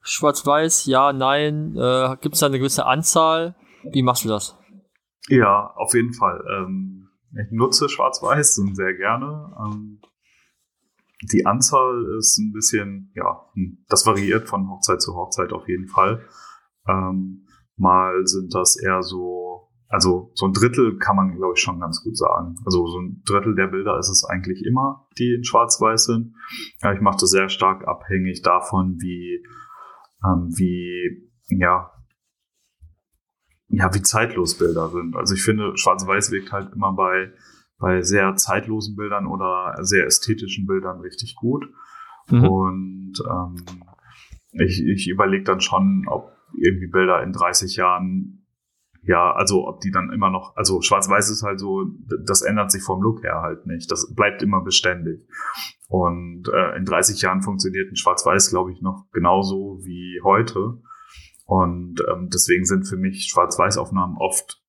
Schwarz-Weiß? 0.00 0.86
Ja, 0.86 1.12
nein? 1.12 1.76
Äh, 1.76 2.16
Gibt 2.20 2.34
es 2.34 2.40
da 2.40 2.46
eine 2.46 2.58
gewisse 2.58 2.86
Anzahl? 2.86 3.54
Wie 3.92 4.02
machst 4.02 4.24
du 4.24 4.28
das? 4.28 4.56
Ja, 5.28 5.72
auf 5.76 5.94
jeden 5.94 6.12
Fall. 6.14 6.42
Ähm, 6.50 7.03
ich 7.40 7.50
nutze 7.50 7.88
Schwarz-Weiß 7.88 8.58
und 8.58 8.74
sehr 8.74 8.94
gerne. 8.94 9.52
Ähm, 9.58 10.00
die 11.32 11.46
Anzahl 11.46 12.04
ist 12.18 12.38
ein 12.38 12.52
bisschen, 12.52 13.12
ja, 13.14 13.40
das 13.88 14.06
variiert 14.06 14.48
von 14.48 14.68
Hochzeit 14.68 15.00
zu 15.00 15.14
Hochzeit 15.14 15.52
auf 15.52 15.68
jeden 15.68 15.88
Fall. 15.88 16.26
Ähm, 16.86 17.46
mal 17.76 18.26
sind 18.26 18.54
das 18.54 18.76
eher 18.76 19.02
so, 19.02 19.70
also 19.88 20.30
so 20.34 20.46
ein 20.46 20.52
Drittel 20.52 20.98
kann 20.98 21.16
man, 21.16 21.34
glaube 21.34 21.54
ich, 21.56 21.62
schon 21.62 21.80
ganz 21.80 22.02
gut 22.02 22.16
sagen. 22.16 22.56
Also 22.64 22.86
so 22.86 22.98
ein 22.98 23.22
Drittel 23.26 23.54
der 23.54 23.68
Bilder 23.68 23.98
ist 23.98 24.10
es 24.10 24.24
eigentlich 24.24 24.64
immer, 24.64 25.08
die 25.18 25.34
in 25.34 25.44
Schwarz-Weiß 25.44 26.04
sind. 26.04 26.34
Ja, 26.82 26.92
ich 26.92 27.00
mache 27.00 27.18
das 27.20 27.30
sehr 27.30 27.48
stark 27.48 27.86
abhängig 27.86 28.42
davon, 28.42 28.98
wie, 29.00 29.44
ähm, 30.24 30.50
wie, 30.56 31.30
ja, 31.48 31.90
ja, 33.68 33.92
wie 33.94 34.02
zeitlos 34.02 34.58
Bilder 34.58 34.88
sind. 34.90 35.16
Also 35.16 35.34
ich 35.34 35.42
finde, 35.42 35.76
Schwarz-Weiß 35.76 36.30
wirkt 36.30 36.52
halt 36.52 36.72
immer 36.74 36.92
bei, 36.92 37.32
bei 37.78 38.02
sehr 38.02 38.34
zeitlosen 38.36 38.96
Bildern 38.96 39.26
oder 39.26 39.74
sehr 39.82 40.06
ästhetischen 40.06 40.66
Bildern 40.66 41.00
richtig 41.00 41.36
gut. 41.36 41.64
Mhm. 42.30 42.48
Und 42.48 43.12
ähm, 43.28 43.56
ich, 44.52 44.82
ich 44.84 45.08
überlege 45.08 45.44
dann 45.44 45.60
schon, 45.60 46.04
ob 46.06 46.32
irgendwie 46.56 46.86
Bilder 46.86 47.22
in 47.22 47.32
30 47.32 47.76
Jahren, 47.76 48.46
ja, 49.02 49.32
also 49.32 49.66
ob 49.66 49.80
die 49.80 49.90
dann 49.90 50.12
immer 50.12 50.30
noch, 50.30 50.56
also 50.56 50.80
Schwarz-Weiß 50.80 51.30
ist 51.30 51.42
halt 51.42 51.60
so, 51.60 51.84
das 52.24 52.42
ändert 52.42 52.70
sich 52.70 52.82
vom 52.82 53.02
Look 53.02 53.22
her 53.22 53.42
halt 53.42 53.66
nicht. 53.66 53.90
Das 53.90 54.14
bleibt 54.14 54.42
immer 54.42 54.62
beständig. 54.62 55.26
Und 55.88 56.48
äh, 56.48 56.76
in 56.76 56.84
30 56.84 57.20
Jahren 57.20 57.42
funktioniert 57.42 57.90
ein 57.90 57.96
Schwarz-Weiß, 57.96 58.50
glaube 58.50 58.72
ich, 58.72 58.80
noch 58.80 59.06
genauso 59.12 59.80
wie 59.82 60.20
heute. 60.22 60.80
Und 61.44 62.02
ähm, 62.10 62.30
deswegen 62.32 62.64
sind 62.64 62.88
für 62.88 62.96
mich 62.96 63.26
Schwarz-Weiß-Aufnahmen 63.26 64.16
oft 64.18 64.62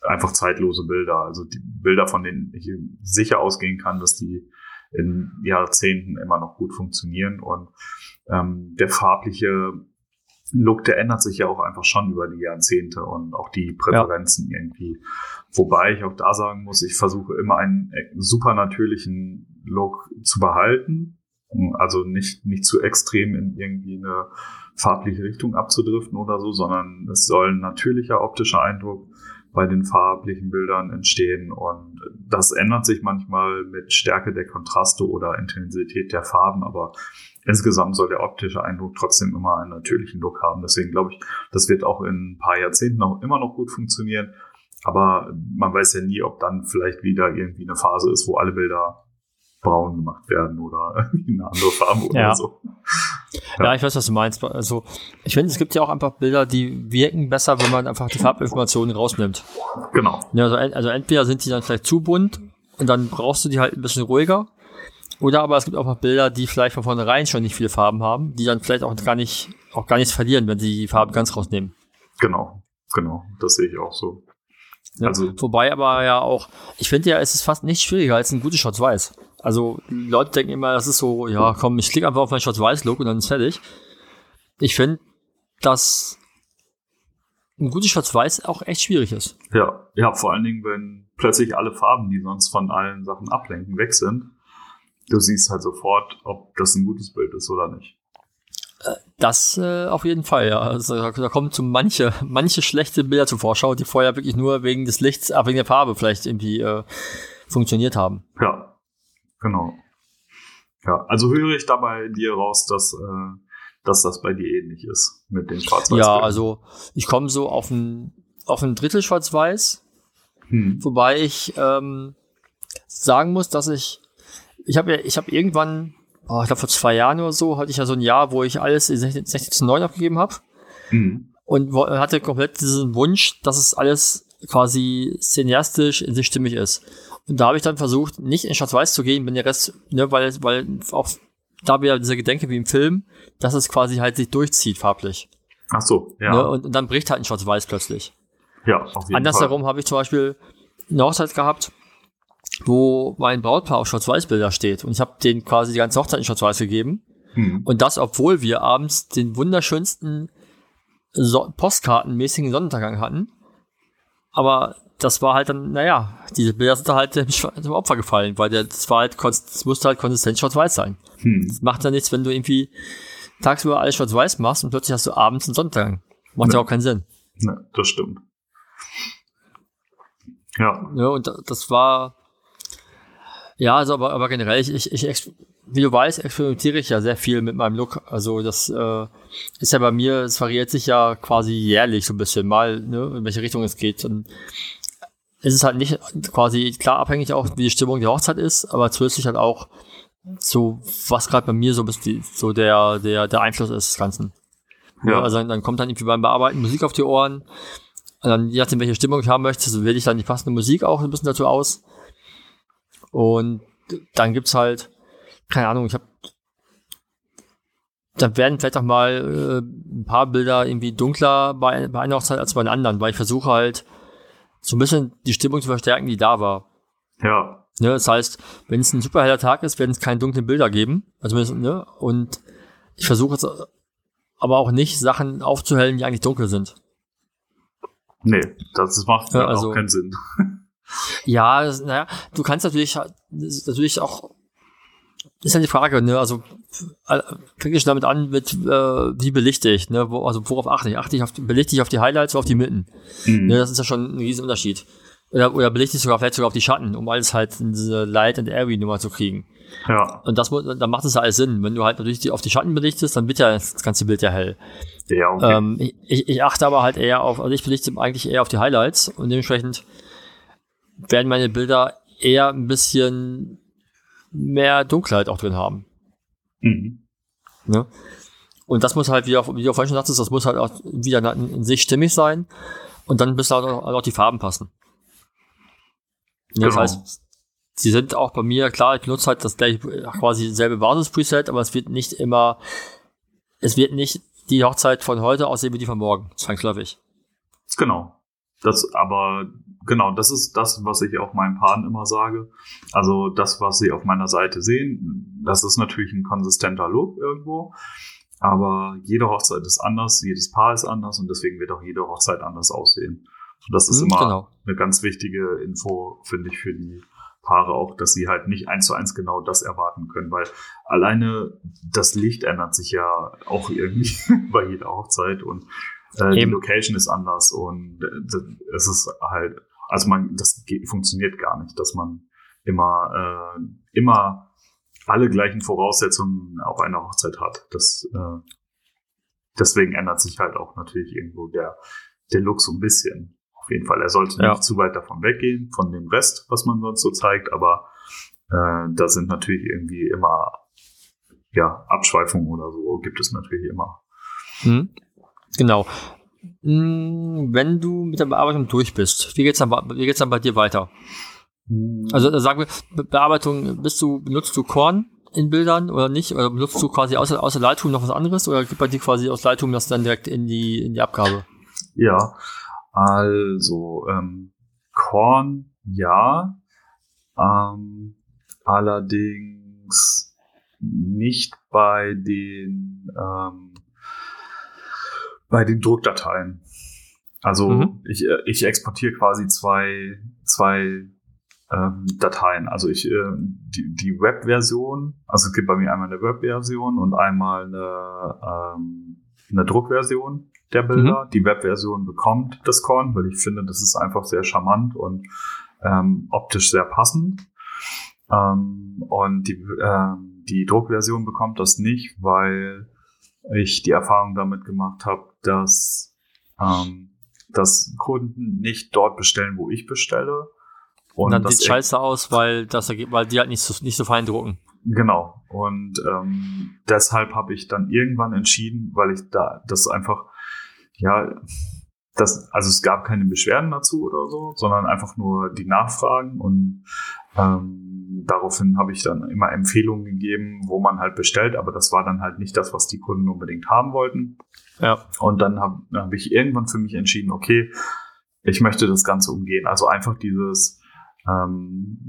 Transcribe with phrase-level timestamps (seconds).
[0.00, 1.24] einfach zeitlose Bilder.
[1.24, 2.68] Also die Bilder, von denen ich
[3.02, 4.48] sicher ausgehen kann, dass die
[4.92, 7.40] in Jahrzehnten immer noch gut funktionieren.
[7.40, 7.68] Und
[8.28, 9.72] ähm, der farbliche
[10.52, 14.50] Look, der ändert sich ja auch einfach schon über die Jahrzehnte und auch die Präferenzen
[14.50, 15.02] irgendwie.
[15.54, 20.40] Wobei ich auch da sagen muss, ich versuche immer einen äh, super natürlichen Look zu
[20.40, 21.18] behalten.
[21.74, 24.26] Also nicht, nicht zu extrem in irgendwie eine
[24.76, 29.06] farbliche Richtung abzudriften oder so, sondern es soll ein natürlicher optischer Eindruck
[29.52, 35.38] bei den farblichen Bildern entstehen und das ändert sich manchmal mit Stärke der Kontraste oder
[35.38, 36.92] Intensität der Farben, aber
[37.44, 40.62] insgesamt soll der optische Eindruck trotzdem immer einen natürlichen Look haben.
[40.62, 44.32] Deswegen glaube ich, das wird auch in ein paar Jahrzehnten auch immer noch gut funktionieren,
[44.84, 48.52] aber man weiß ja nie, ob dann vielleicht wieder irgendwie eine Phase ist, wo alle
[48.52, 49.01] Bilder
[49.62, 52.34] braun gemacht werden oder eine andere Farbe oder Ja.
[52.34, 52.60] so.
[53.58, 53.74] Ja.
[53.74, 54.42] ich weiß, was du meinst.
[54.44, 54.84] Also,
[55.24, 58.18] ich finde, es gibt ja auch einfach Bilder, die wirken besser, wenn man einfach die
[58.18, 59.44] Farbinformationen rausnimmt.
[59.94, 60.20] Genau.
[60.32, 62.40] Ja, also, also entweder sind die dann vielleicht zu bunt
[62.78, 64.48] und dann brauchst du die halt ein bisschen ruhiger.
[65.20, 68.02] Oder aber es gibt auch noch Bilder, die vielleicht von vornherein schon nicht viele Farben
[68.02, 71.12] haben, die dann vielleicht auch gar nicht, auch gar nichts verlieren, wenn sie die Farbe
[71.12, 71.76] ganz rausnehmen.
[72.18, 74.24] Genau, genau, das sehe ich auch so.
[74.96, 76.48] Ja, Also- wobei aber ja auch,
[76.78, 79.14] ich finde ja, es ist fast nicht schwieriger als ein gutes Schwarz-Weiß.
[79.42, 82.40] Also die Leute denken immer, das ist so, ja komm, ich klicke einfach auf meinen
[82.40, 83.60] Schwarz-Weiß-Look und dann ist fertig.
[84.60, 85.00] Ich finde,
[85.60, 86.18] dass
[87.58, 89.36] ein gutes Schwarz-Weiß auch echt schwierig ist.
[89.52, 93.76] Ja, ja, vor allen Dingen, wenn plötzlich alle Farben, die sonst von allen Sachen ablenken,
[93.76, 94.30] weg sind.
[95.08, 97.96] Du siehst halt sofort, ob das ein gutes Bild ist oder nicht.
[99.18, 100.60] Das äh, auf jeden Fall, ja.
[100.60, 104.62] Also, da, da kommen so manche, manche schlechte Bilder zur Vorschau, die vorher wirklich nur
[104.62, 106.82] wegen des Lichts, aber wegen der Farbe vielleicht irgendwie äh,
[107.46, 108.24] funktioniert haben.
[108.40, 108.71] Ja,
[109.42, 109.74] genau.
[110.84, 113.38] Ja, also höre ich dabei dir raus, dass, äh,
[113.84, 116.60] dass das bei dir ähnlich ist mit den schwarz weiß Ja, also
[116.94, 118.12] ich komme so auf ein,
[118.46, 119.84] auf ein Drittel Schwarz-Weiß,
[120.48, 120.84] Hm.
[120.84, 122.14] wobei ich ähm,
[122.86, 124.00] sagen muss, dass ich,
[124.66, 125.94] ich habe ja, ich habe irgendwann,
[126.28, 128.42] oh, ich glaube vor zwei Jahren oder so, hatte ich ja so ein Jahr, wo
[128.42, 130.34] ich alles in 16, 16 zu 9 abgegeben habe.
[130.88, 131.32] Hm.
[131.44, 136.82] und hatte komplett diesen Wunsch, dass es alles quasi cineastisch in sich stimmig ist.
[137.28, 140.10] Und da habe ich dann versucht, nicht in Schwarz-Weiß zu gehen, wenn der Rest, ne,
[140.10, 141.08] weil, weil auch
[141.64, 143.04] da wieder dieser Gedanke wie im Film,
[143.38, 145.28] dass es quasi halt sich durchzieht farblich.
[145.70, 146.32] Ach so, ja.
[146.32, 148.12] Ne, und, und dann bricht halt ein Schwarz-Weiß plötzlich.
[148.66, 150.36] ja, auf jeden Andersherum habe ich zum Beispiel
[150.90, 151.70] eine Hochzeit gehabt,
[152.64, 154.84] wo mein Brautpaar auf Schwarz-Weiß-Bilder steht.
[154.84, 157.04] Und ich habe denen quasi die ganze Hochzeit in Schwarz-Weiß gegeben.
[157.34, 157.62] Hm.
[157.64, 160.30] Und das, obwohl wir abends den wunderschönsten
[161.12, 163.28] so Postkartenmäßigen Sonnenuntergang hatten.
[164.32, 167.26] Aber das war halt dann, naja, diese Bilder sind da halt dem
[167.62, 170.96] dem Opfer gefallen, weil der, das war halt, das musste halt konsistent schwarz-weiß sein.
[171.18, 171.46] Hm.
[171.48, 172.70] Das macht ja nichts, wenn du irgendwie
[173.42, 176.02] tagsüber alles schwarz-weiß machst und plötzlich hast du abends einen Sonnenuntergang.
[176.34, 176.64] Macht ja, Ja.
[176.64, 177.04] auch keinen Sinn.
[177.40, 178.18] Ne, das stimmt.
[180.58, 182.16] Ja, Ja, und da- das war,
[183.56, 185.32] ja, also aber, aber generell, ich, ich, ich,
[185.66, 188.02] wie du weißt, experimentiere ich ja sehr viel mit meinem Look.
[188.06, 189.06] Also das äh,
[189.60, 193.14] ist ja bei mir, es variiert sich ja quasi jährlich so ein bisschen mal, ne,
[193.16, 194.04] in welche Richtung es geht.
[194.04, 194.26] Und
[195.42, 195.98] es ist halt nicht
[196.32, 199.68] quasi klar abhängig auch, wie die Stimmung der Hochzeit ist, aber zusätzlich halt auch
[200.38, 203.98] so, was gerade bei mir so, bis die, so der, der, der Einfluss ist des
[203.98, 204.32] Ganzen.
[205.04, 205.20] Ja.
[205.20, 207.42] Also dann, dann kommt dann irgendwie beim Bearbeiten Musik auf die Ohren.
[208.22, 210.52] Und dann, je nachdem, welche Stimmung ich haben möchte, so wähle ich dann die passende
[210.52, 211.82] Musik auch ein bisschen dazu aus.
[213.10, 213.62] Und
[214.14, 214.90] dann gibt's halt,
[215.48, 216.04] keine Ahnung, ich habe
[218.16, 222.38] dann werden vielleicht auch mal äh, ein paar Bilder irgendwie dunkler bei, bei einer Hochzeit
[222.38, 223.84] als bei einer anderen, weil ich versuche halt
[224.62, 226.70] so ein bisschen die Stimmung zu verstärken, die da war.
[227.22, 228.38] ja, Ne, das heißt,
[228.68, 231.06] wenn es ein super heller Tag ist, werden es keine dunklen Bilder geben.
[231.20, 232.40] Also, ne, und
[232.96, 233.46] ich versuche jetzt
[234.38, 236.74] aber auch nicht, Sachen aufzuhellen, die eigentlich dunkel sind.
[238.22, 238.40] nee,
[238.74, 240.12] das macht Ja, also- auch keinen Sinn.
[241.24, 242.98] Ja, naja, du kannst natürlich,
[243.30, 244.34] natürlich auch,
[245.42, 246.42] ist ja die Frage, ne, also,
[247.08, 247.20] äh,
[247.58, 250.98] fängt ich damit an mit, äh, wie belichte ich, ne, wo, also worauf achte ich?
[250.98, 252.86] Achte ich auf, belichte ich auf die Highlights oder auf die Mitten?
[253.24, 253.46] Hm.
[253.46, 254.84] Ne, das ist ja schon ein riesen Unterschied.
[255.30, 258.04] Oder, oder belichte ich sogar vielleicht sogar auf die Schatten, um alles halt in diese
[258.04, 259.46] Light and Airy Nummer zu kriegen.
[259.88, 261.62] Ja, Und das, mu- dann macht es ja alles Sinn.
[261.62, 264.20] Wenn du halt natürlich die, auf die Schatten belichtest, dann wird ja das ganze Bild
[264.20, 264.56] ja hell.
[265.08, 265.54] ja, okay.
[265.56, 265.76] Ähm,
[266.06, 269.08] ich, ich achte aber halt eher auf, also ich belichte eigentlich eher auf die Highlights
[269.08, 269.84] und dementsprechend
[271.08, 273.58] werden meine Bilder eher ein bisschen
[274.32, 275.84] mehr Dunkelheit auch drin haben.
[276.60, 277.06] Mhm.
[277.66, 277.86] Ne?
[278.66, 280.70] Und das muss halt, wie, auch, wie du vorhin schon sagtest, das muss halt auch
[280.84, 282.46] wieder in, sich stimmig sein
[283.06, 284.70] und dann müssen halt auch, auch die Farben passen.
[286.54, 286.80] Ja, Das Genau.
[286.82, 287.22] heißt,
[287.74, 291.60] sie sind auch bei mir, klar, ich benutze halt das gleiche, quasi selbe Basis-Preset, aber
[291.60, 292.58] es wird nicht immer,
[293.58, 294.20] es wird nicht
[294.50, 296.98] die Hochzeit von heute aussehen wie die von morgen, zwangsläufig.
[297.76, 298.14] Genau.
[298.62, 299.46] Das, aber
[299.86, 302.50] genau, das ist das, was ich auch meinen Paaren immer sage.
[302.92, 307.72] Also das, was sie auf meiner Seite sehen, das ist natürlich ein konsistenter Look irgendwo.
[308.40, 312.40] Aber jede Hochzeit ist anders, jedes Paar ist anders und deswegen wird auch jede Hochzeit
[312.40, 313.28] anders aussehen.
[313.68, 314.48] Und das ist Hm, immer genau.
[314.66, 317.02] eine ganz wichtige Info, finde ich, für die
[317.42, 320.44] Paare auch, dass sie halt nicht eins zu eins genau das erwarten können, weil
[320.84, 321.52] alleine
[321.92, 324.16] das Licht ändert sich ja auch irgendwie
[324.52, 325.64] bei jeder Hochzeit und
[326.16, 326.50] äh, die.
[326.50, 329.60] Location ist anders und äh, es ist halt,
[329.92, 332.22] also man, das geht, funktioniert gar nicht, dass man
[332.64, 334.50] immer, äh, immer
[335.06, 337.66] alle gleichen Voraussetzungen auf einer Hochzeit hat.
[337.70, 338.52] Das, äh,
[339.58, 341.76] deswegen ändert sich halt auch natürlich irgendwo der,
[342.32, 343.38] der Look so ein bisschen.
[343.54, 344.00] Auf jeden Fall.
[344.00, 344.50] Er sollte Ja.
[344.50, 347.86] nicht zu weit davon weggehen, von dem Rest, was man sonst so zeigt, aber
[348.50, 350.52] äh, da sind natürlich irgendwie immer
[351.52, 354.02] ja, Abschweifungen oder so gibt es natürlich immer.
[354.62, 354.88] Hm?
[355.58, 355.86] Genau.
[356.62, 360.38] Hm, Wenn du mit der Bearbeitung durch bist, wie geht's dann, wie geht's dann bei
[360.38, 360.90] dir weiter?
[362.12, 366.32] Also äh, sagen wir, Be- Bearbeitung, bist du, benutzt du Korn in Bildern oder nicht?
[366.32, 368.48] Oder benutzt du quasi außer, außer Lightroom noch was anderes?
[368.48, 371.44] Oder gibt bei dir quasi aus Lightroom das dann direkt in die, in die Abgabe?
[371.94, 372.34] Ja,
[372.92, 374.52] also ähm,
[374.92, 376.56] Korn, ja.
[377.38, 378.16] Ähm,
[378.64, 380.36] allerdings
[380.80, 383.71] nicht bei den ähm,
[385.52, 386.62] bei den Druckdateien.
[387.42, 388.00] Also Mhm.
[388.08, 391.06] ich, äh, ich exportiere quasi zwei, zwei
[391.70, 392.68] ähm, Dateien.
[392.68, 397.14] Also ich äh, die, die Web-Version, also es gibt bei mir einmal eine Web-Version und
[397.14, 401.28] einmal eine, ähm, eine Druckversion der Bilder.
[401.32, 405.26] Die Web-Version bekommt das Korn, weil ich finde, das ist einfach sehr charmant und
[405.82, 407.42] ähm, optisch sehr passend.
[408.30, 412.88] Ähm, und die, ähm, die Druckversion bekommt das nicht, weil
[413.54, 416.14] ich die Erfahrung damit gemacht habe, dass,
[416.60, 417.16] ähm,
[417.48, 420.48] dass Kunden nicht dort bestellen, wo ich bestelle.
[421.14, 424.04] Und dann das sieht scheiße aus, weil das weil die halt nicht so, nicht so
[424.04, 424.58] fein drucken.
[424.84, 425.42] Genau.
[425.48, 430.26] Und ähm, deshalb habe ich dann irgendwann entschieden, weil ich da das einfach,
[430.96, 431.28] ja,
[432.14, 436.84] das, also es gab keine Beschwerden dazu oder so, sondern einfach nur die Nachfragen und
[437.36, 442.04] ähm, daraufhin habe ich dann immer Empfehlungen gegeben, wo man halt bestellt, aber das war
[442.04, 444.36] dann halt nicht das, was die Kunden unbedingt haben wollten.
[444.82, 445.06] Ja.
[445.20, 447.70] Und dann habe hab ich irgendwann für mich entschieden, okay,
[448.42, 449.66] ich möchte das Ganze umgehen.
[449.66, 450.80] Also einfach dieses,
[451.28, 452.04] ähm,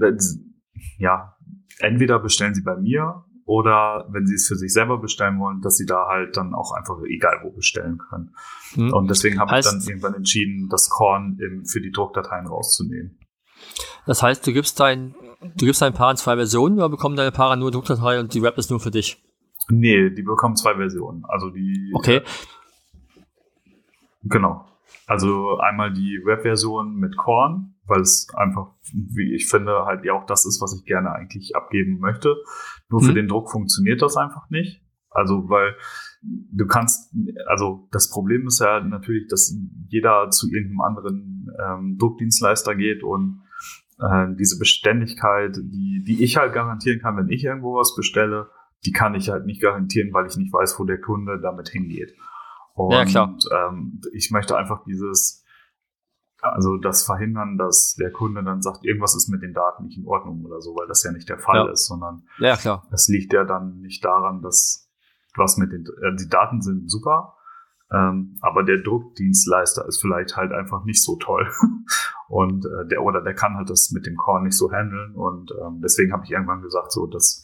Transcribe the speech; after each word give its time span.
ja, 0.98 1.36
entweder 1.78 2.18
bestellen 2.18 2.54
sie 2.54 2.62
bei 2.62 2.76
mir 2.76 3.24
oder 3.46 4.08
wenn 4.10 4.26
sie 4.26 4.34
es 4.34 4.48
für 4.48 4.56
sich 4.56 4.72
selber 4.72 4.98
bestellen 4.98 5.38
wollen, 5.38 5.60
dass 5.60 5.76
sie 5.76 5.86
da 5.86 6.06
halt 6.08 6.36
dann 6.36 6.54
auch 6.54 6.72
einfach 6.72 6.96
egal 7.08 7.40
wo 7.44 7.52
bestellen 7.52 7.98
können. 7.98 8.34
Hm. 8.72 8.92
Und 8.92 9.08
deswegen 9.08 9.38
habe 9.38 9.58
ich 9.58 9.64
dann 9.64 9.80
irgendwann 9.80 10.14
entschieden, 10.14 10.68
das 10.68 10.88
Korn 10.90 11.38
im, 11.40 11.64
für 11.64 11.80
die 11.80 11.92
Druckdateien 11.92 12.46
rauszunehmen. 12.46 13.18
Das 14.06 14.22
heißt, 14.22 14.46
du 14.46 14.52
gibst 14.52 14.80
dein, 14.80 15.14
du 15.56 15.66
gibst 15.66 15.80
dein 15.80 15.94
Paar 15.94 16.10
in 16.10 16.16
zwei 16.16 16.36
Versionen 16.36 16.76
oder 16.78 16.88
bekommen 16.88 17.16
deine 17.16 17.32
Paare 17.32 17.56
nur 17.56 17.70
Druckdatei 17.70 18.18
und 18.18 18.34
die 18.34 18.42
Web 18.42 18.58
ist 18.58 18.70
nur 18.70 18.80
für 18.80 18.90
dich? 18.90 19.22
Nee, 19.68 20.10
die 20.10 20.22
bekommen 20.22 20.56
zwei 20.56 20.74
Versionen. 20.74 21.24
Also 21.26 21.50
die 21.50 21.90
Okay. 21.94 22.22
Genau. 24.24 24.66
Also 25.06 25.58
einmal 25.58 25.92
die 25.92 26.20
Web-Version 26.24 26.96
mit 26.96 27.16
Korn, 27.16 27.74
weil 27.86 28.00
es 28.00 28.26
einfach, 28.36 28.68
wie 28.92 29.34
ich 29.34 29.48
finde, 29.48 29.84
halt 29.84 30.04
ja 30.04 30.12
auch 30.14 30.26
das 30.26 30.46
ist, 30.46 30.60
was 30.62 30.74
ich 30.78 30.84
gerne 30.86 31.12
eigentlich 31.12 31.54
abgeben 31.56 31.98
möchte. 31.98 32.36
Nur 32.88 33.00
für 33.02 33.10
Mhm. 33.10 33.14
den 33.16 33.28
Druck 33.28 33.50
funktioniert 33.50 34.02
das 34.02 34.16
einfach 34.16 34.48
nicht. 34.50 34.82
Also, 35.10 35.48
weil 35.48 35.76
du 36.22 36.66
kannst, 36.66 37.14
also 37.46 37.88
das 37.92 38.10
Problem 38.10 38.46
ist 38.46 38.60
ja 38.60 38.80
natürlich, 38.80 39.28
dass 39.28 39.54
jeder 39.88 40.30
zu 40.30 40.48
irgendeinem 40.50 40.80
anderen 40.80 41.48
ähm, 41.62 41.96
Druckdienstleister 41.98 42.74
geht 42.74 43.04
und 43.04 43.42
äh, 44.00 44.26
diese 44.38 44.58
Beständigkeit, 44.58 45.56
die, 45.56 46.02
die 46.04 46.24
ich 46.24 46.36
halt 46.36 46.52
garantieren 46.52 47.00
kann, 47.00 47.16
wenn 47.16 47.28
ich 47.28 47.44
irgendwo 47.44 47.76
was 47.76 47.94
bestelle, 47.94 48.48
die 48.86 48.92
kann 48.92 49.14
ich 49.14 49.30
halt 49.30 49.46
nicht 49.46 49.62
garantieren, 49.62 50.12
weil 50.12 50.26
ich 50.26 50.36
nicht 50.36 50.52
weiß, 50.52 50.78
wo 50.80 50.84
der 50.84 51.00
Kunde 51.00 51.40
damit 51.40 51.68
hingeht. 51.68 52.12
Und 52.74 52.92
Ja, 52.92 53.04
klar. 53.04 53.36
Ähm, 53.52 54.00
ich 54.12 54.30
möchte 54.30 54.56
einfach 54.56 54.84
dieses, 54.84 55.44
also 56.40 56.76
das 56.76 57.04
verhindern, 57.04 57.56
dass 57.56 57.94
der 57.98 58.10
Kunde 58.12 58.42
dann 58.44 58.62
sagt, 58.62 58.84
irgendwas 58.84 59.14
ist 59.14 59.28
mit 59.28 59.42
den 59.42 59.54
Daten 59.54 59.84
nicht 59.84 59.96
in 59.98 60.06
Ordnung 60.06 60.44
oder 60.44 60.60
so, 60.60 60.74
weil 60.76 60.86
das 60.88 61.02
ja 61.04 61.12
nicht 61.12 61.28
der 61.28 61.38
Fall 61.38 61.66
Ja. 61.66 61.72
ist, 61.72 61.86
sondern 61.86 62.26
Ja, 62.38 62.56
klar. 62.56 62.86
es 62.92 63.08
liegt 63.08 63.32
ja 63.32 63.44
dann 63.44 63.80
nicht 63.80 64.04
daran, 64.04 64.42
dass 64.42 64.90
was 65.36 65.56
mit 65.56 65.72
den, 65.72 65.84
äh, 66.02 66.14
die 66.16 66.28
Daten 66.28 66.60
sind 66.62 66.90
super, 66.90 67.36
ähm, 67.92 68.38
aber 68.40 68.62
der 68.64 68.78
Druckdienstleister 68.82 69.86
ist 69.86 70.00
vielleicht 70.00 70.36
halt 70.36 70.52
einfach 70.52 70.84
nicht 70.84 71.02
so 71.02 71.16
toll. 71.16 71.48
Und 72.28 72.64
äh, 72.64 72.88
der 72.88 73.02
oder 73.02 73.20
der 73.20 73.34
kann 73.34 73.54
halt 73.56 73.68
das 73.70 73.90
mit 73.92 74.06
dem 74.06 74.16
Korn 74.16 74.44
nicht 74.44 74.56
so 74.56 74.72
handeln. 74.72 75.14
Und 75.14 75.52
ähm, 75.62 75.80
deswegen 75.82 76.12
habe 76.12 76.24
ich 76.24 76.30
irgendwann 76.30 76.62
gesagt, 76.62 76.90
so, 76.90 77.06
das, 77.06 77.42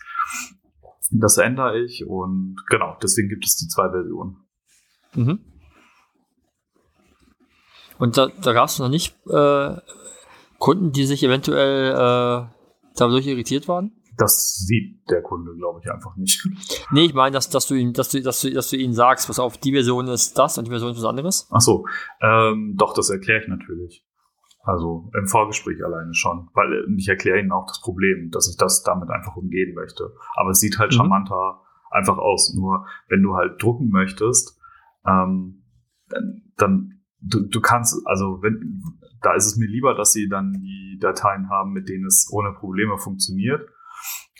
das 1.11 1.37
ändere 1.39 1.79
ich. 1.81 2.05
Und 2.07 2.57
genau, 2.69 2.97
deswegen 3.03 3.29
gibt 3.29 3.45
es 3.45 3.57
die 3.57 3.69
zwei 3.69 3.91
Versionen. 3.91 4.39
Mhm. 5.15 5.41
Und 7.99 8.17
da, 8.17 8.29
da 8.29 8.53
gab 8.53 8.69
es 8.69 8.79
noch 8.79 8.89
nicht 8.89 9.15
äh, 9.29 9.77
Kunden, 10.59 10.93
die 10.93 11.05
sich 11.05 11.23
eventuell 11.23 11.93
äh, 11.93 12.47
dadurch 12.97 13.27
irritiert 13.27 13.69
waren? 13.69 13.93
Das 14.17 14.57
sieht 14.57 15.09
der 15.11 15.23
Kunde, 15.23 15.55
glaube 15.57 15.81
ich, 15.83 15.91
einfach 15.91 16.15
nicht. 16.17 16.47
Nee, 16.91 17.07
ich 17.07 17.15
meine, 17.15 17.33
dass, 17.33 17.49
dass 17.49 17.67
du 17.67 17.75
ihn, 17.75 17.93
dass 17.95 18.11
du, 18.11 18.21
dass 18.23 18.41
du, 18.43 18.51
dass 18.53 18.69
du 18.69 18.77
ihnen 18.77 18.93
sagst, 18.93 19.27
pass 19.27 19.39
auf, 19.39 19.57
die 19.57 19.73
Version 19.73 20.09
ist 20.09 20.39
das 20.39 20.59
und 20.59 20.67
die 20.67 20.71
Version 20.71 20.91
ist 20.93 20.99
was 20.99 21.05
anderes. 21.05 21.49
Ach 21.51 21.61
so, 21.61 21.87
ähm, 22.21 22.75
doch, 22.77 22.93
das 22.93 23.09
erkläre 23.11 23.41
ich 23.41 23.49
natürlich. 23.49 24.05
Also 24.63 25.11
im 25.17 25.27
Vorgespräch 25.27 25.83
alleine 25.83 26.13
schon, 26.13 26.51
weil 26.53 26.71
äh, 26.73 26.95
ich 26.99 27.09
erkläre 27.09 27.41
ihnen 27.41 27.53
auch 27.53 27.67
das 27.67 27.81
Problem, 27.81 28.31
dass 28.31 28.49
ich 28.51 28.59
das 28.59 28.83
damit 28.83 29.09
einfach 29.09 29.37
umgehen 29.37 29.75
möchte. 29.75 30.13
Aber 30.35 30.51
es 30.51 30.61
sieht 30.61 30.79
halt 30.79 30.93
Mhm. 30.93 30.97
charmanter 30.97 31.63
einfach 31.91 32.19
aus. 32.19 32.53
Nur 32.55 32.87
wenn 33.09 33.23
du 33.23 33.35
halt 33.37 33.63
drucken 33.63 33.89
möchtest, 33.89 34.59
ähm, 35.07 35.65
dann, 36.57 37.01
du, 37.21 37.47
du 37.49 37.61
kannst, 37.61 38.01
also 38.07 38.43
wenn, 38.43 38.83
da 39.23 39.35
ist 39.35 39.47
es 39.47 39.57
mir 39.57 39.67
lieber, 39.69 39.95
dass 39.95 40.13
sie 40.13 40.29
dann 40.29 40.53
die 40.53 40.99
Dateien 41.01 41.49
haben, 41.51 41.73
mit 41.73 41.89
denen 41.89 42.07
es 42.07 42.29
ohne 42.33 42.53
Probleme 42.53 42.99
funktioniert, 42.99 43.69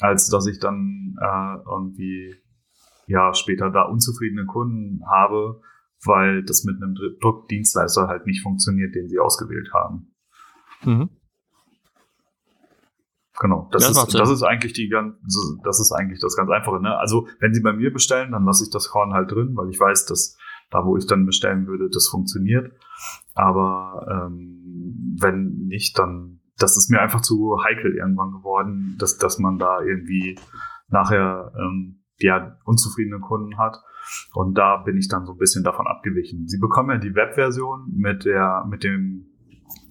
als 0.01 0.29
dass 0.29 0.47
ich 0.47 0.59
dann 0.59 1.17
äh, 1.21 1.57
irgendwie 1.69 2.35
ja 3.07 3.35
später 3.35 3.71
da 3.71 3.83
unzufriedene 3.83 4.47
Kunden 4.47 5.03
habe, 5.11 5.61
weil 6.05 6.43
das 6.45 6.65
mit 6.65 6.77
einem 6.77 6.95
Dr- 6.95 7.19
Druckdienstleister 7.21 8.09
halt 8.09 8.27
nicht 8.27 8.43
funktioniert, 8.43 8.95
den 8.95 9.09
sie 9.09 9.19
ausgewählt 9.19 9.71
haben. 9.75 10.15
Mhm. 10.85 11.11
Genau, 13.39 13.69
das, 13.73 13.83
Ja, 13.85 13.91
ist, 13.91 14.15
das 14.15 14.31
ist 14.31 14.43
eigentlich 14.43 14.75
die 14.75 14.89
ganz, 14.89 15.15
das 15.65 15.81
ist 15.81 15.93
eigentlich 15.93 16.21
das 16.21 16.37
ganz 16.37 16.51
einfache. 16.51 16.81
Ne? 16.81 16.97
Also 16.99 17.27
wenn 17.39 17.55
sie 17.55 17.63
bei 17.63 17.73
mir 17.73 17.93
bestellen, 17.93 18.33
dann 18.33 18.45
lasse 18.45 18.65
ich 18.65 18.71
das 18.71 18.91
Korn 18.91 19.15
halt 19.15 19.31
drin, 19.31 19.57
weil 19.57 19.71
ich 19.71 19.81
weiß, 19.81 20.05
dass 20.07 20.37
da, 20.71 20.85
wo 20.85 20.97
ich 20.97 21.07
dann 21.07 21.27
bestellen 21.27 21.67
würde, 21.67 21.89
das 21.91 22.09
funktioniert. 22.09 22.73
Aber 23.35 24.07
ähm, 24.11 25.17
wenn 25.21 25.67
nicht, 25.67 25.99
dann 25.99 26.41
das 26.59 26.77
ist 26.77 26.91
mir 26.91 27.01
einfach 27.01 27.23
zu 27.23 27.59
heikel 27.65 27.97
irgendwann 27.97 28.33
geworden, 28.33 28.97
dass 28.99 29.19
dass 29.19 29.39
man 29.39 29.59
da 29.59 29.81
irgendwie 29.81 30.39
nachher 30.89 31.53
ähm, 31.59 32.03
ja 32.19 32.57
unzufriedene 32.65 33.21
Kunden 33.21 33.59
hat. 33.59 33.83
Und 34.35 34.59
da 34.59 34.79
bin 34.79 34.97
ich 34.97 35.09
dann 35.09 35.25
so 35.25 35.33
ein 35.33 35.39
bisschen 35.39 35.65
davon 35.65 35.87
abgewichen. 35.87 36.49
Sie 36.49 36.59
bekommen 36.59 36.91
ja 36.91 36.99
die 36.99 37.15
Webversion 37.15 37.93
mit 37.95 38.25
der 38.25 38.65
mit 38.69 38.85
dem 38.85 39.27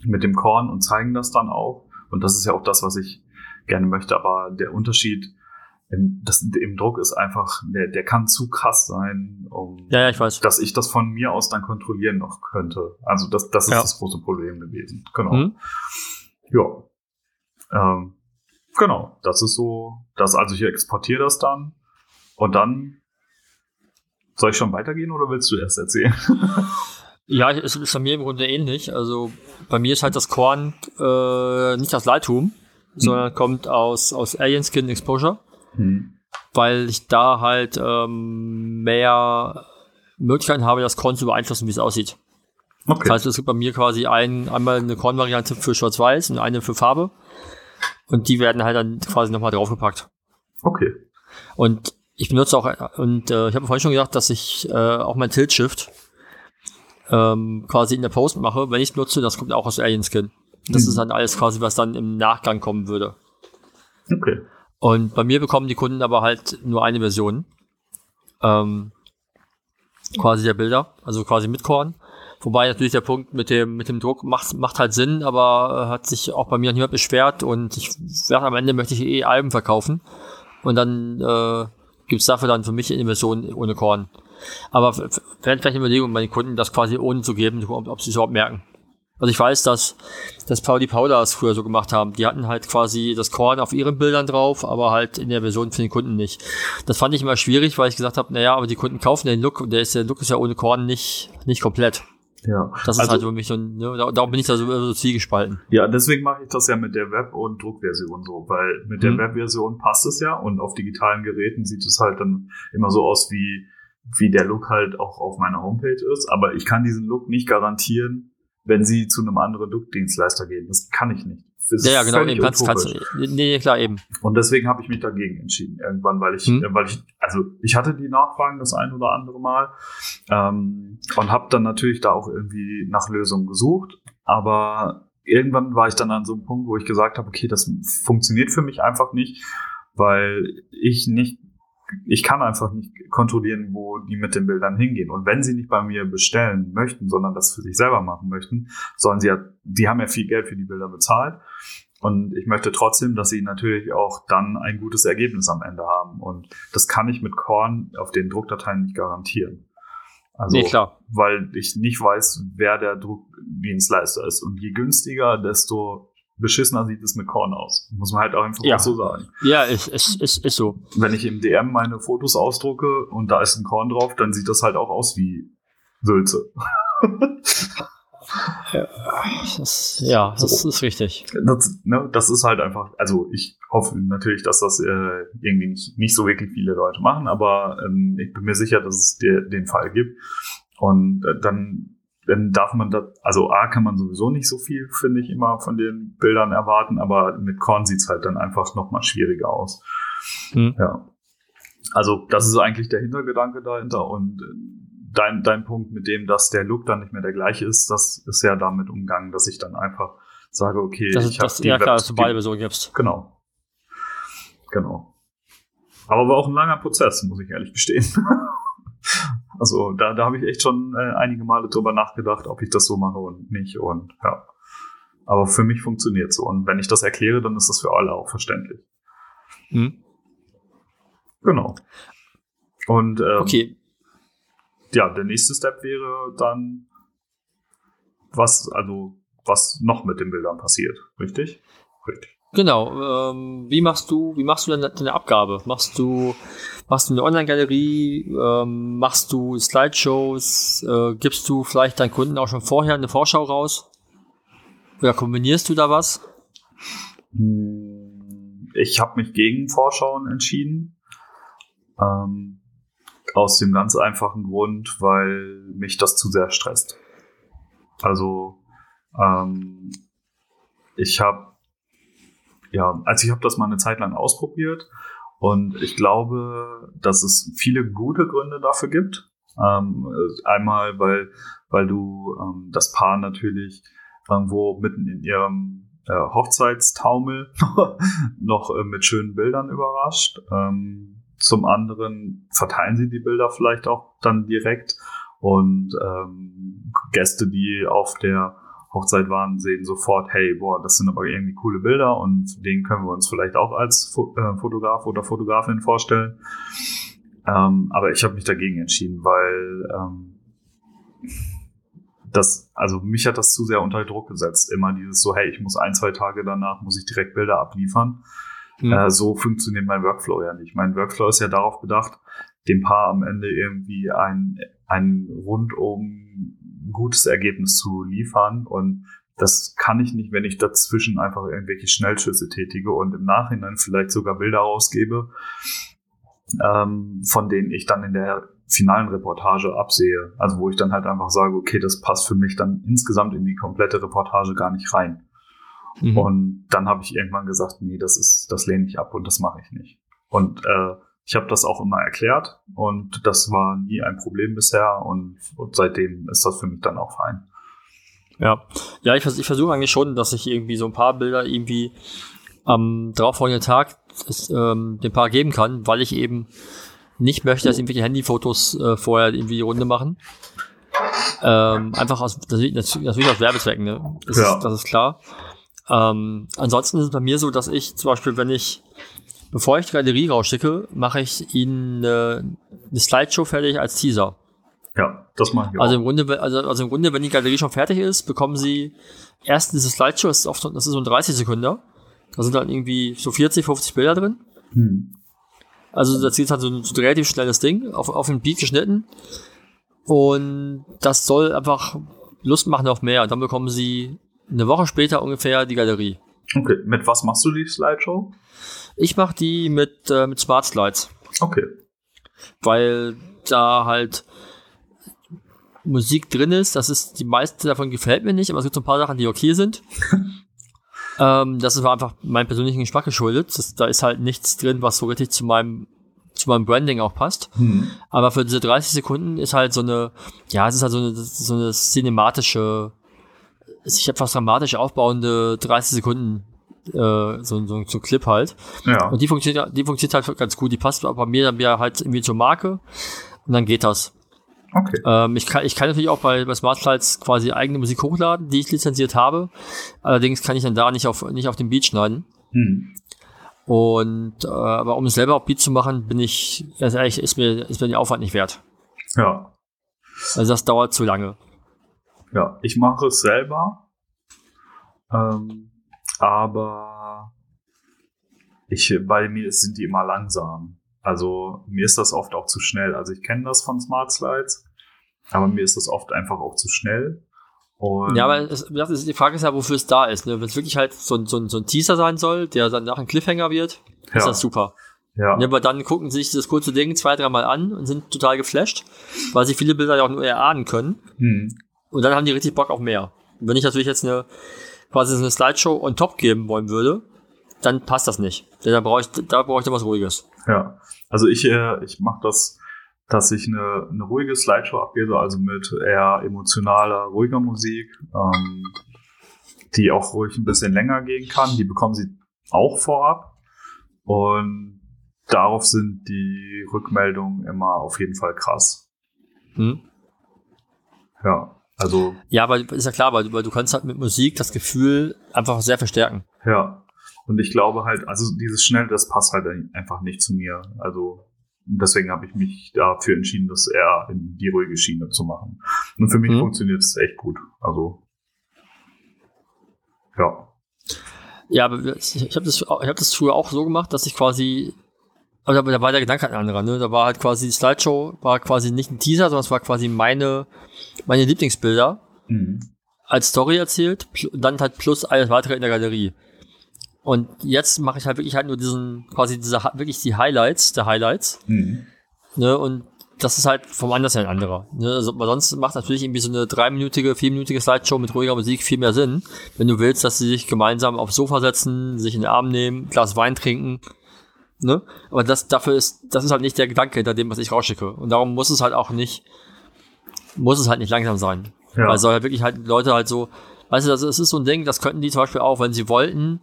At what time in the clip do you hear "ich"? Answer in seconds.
2.98-3.24, 10.10-10.20, 10.60-10.74, 20.56-20.62, 24.52-24.58, 36.90-37.08, 52.16-52.30, 53.50-53.56, 54.30-54.68, 58.82-58.90, 77.76-77.90, 78.94-79.02, 89.32-89.40, 97.14-97.22, 97.90-97.98, 104.40-104.46, 106.44-106.50, 116.56-116.64, 121.12-121.26, 124.82-124.90, 126.36-126.48, 126.86-127.04, 127.62-127.76, 135.88-135.96, 136.78-136.86, 140.72-141.08, 142.06-142.24, 152.38-152.48, 157.10-157.22, 161.54-161.76, 171.14-171.26, 183.34-183.58, 188.20-188.32, 195.22-195.30, 209.48-209.58, 211.26-211.32, 217.40-217.50, 220.38-220.44, 222.62-222.70, 226.80-226.88, 258.74-259.00, 270.96-271.22, 273.26-273.32, 275.82-275.96, 308.12-308.24, 315.50-315.60, 316.98-317.06, 330.00-330.14, 330.44-330.58, 337.72-337.86, 340.70-340.76, 347.04-347.16, 348.86-349.00, 349.62-349.72, 351.26-351.36, 359.16-359.26, 359.26-359.46, 360.34-360.48, 366.02-366.16, 377.68-377.96, 378.50-378.84, 379.80-379.88, 381.22-381.54, 385.72-385.80, 408.96-409.18, 445.36-445.46, 445.66-445.76, 448.60-448.72, 450.56-450.64, 456.20-456.66, 462.62-462.78, 468.68-468.94, 473.14-473.24, 493.56-493.64, 499.02-499.08, 499.60-499.66, 501.28-501.46, 501.84-502.00, 503.32-503.48, 527.38-527.52, 532.26-532.34, 541.96-542.16, 542.16-542.36, 542.62-542.68, 544.08-544.16, 557.98-558.06, 577.38-577.52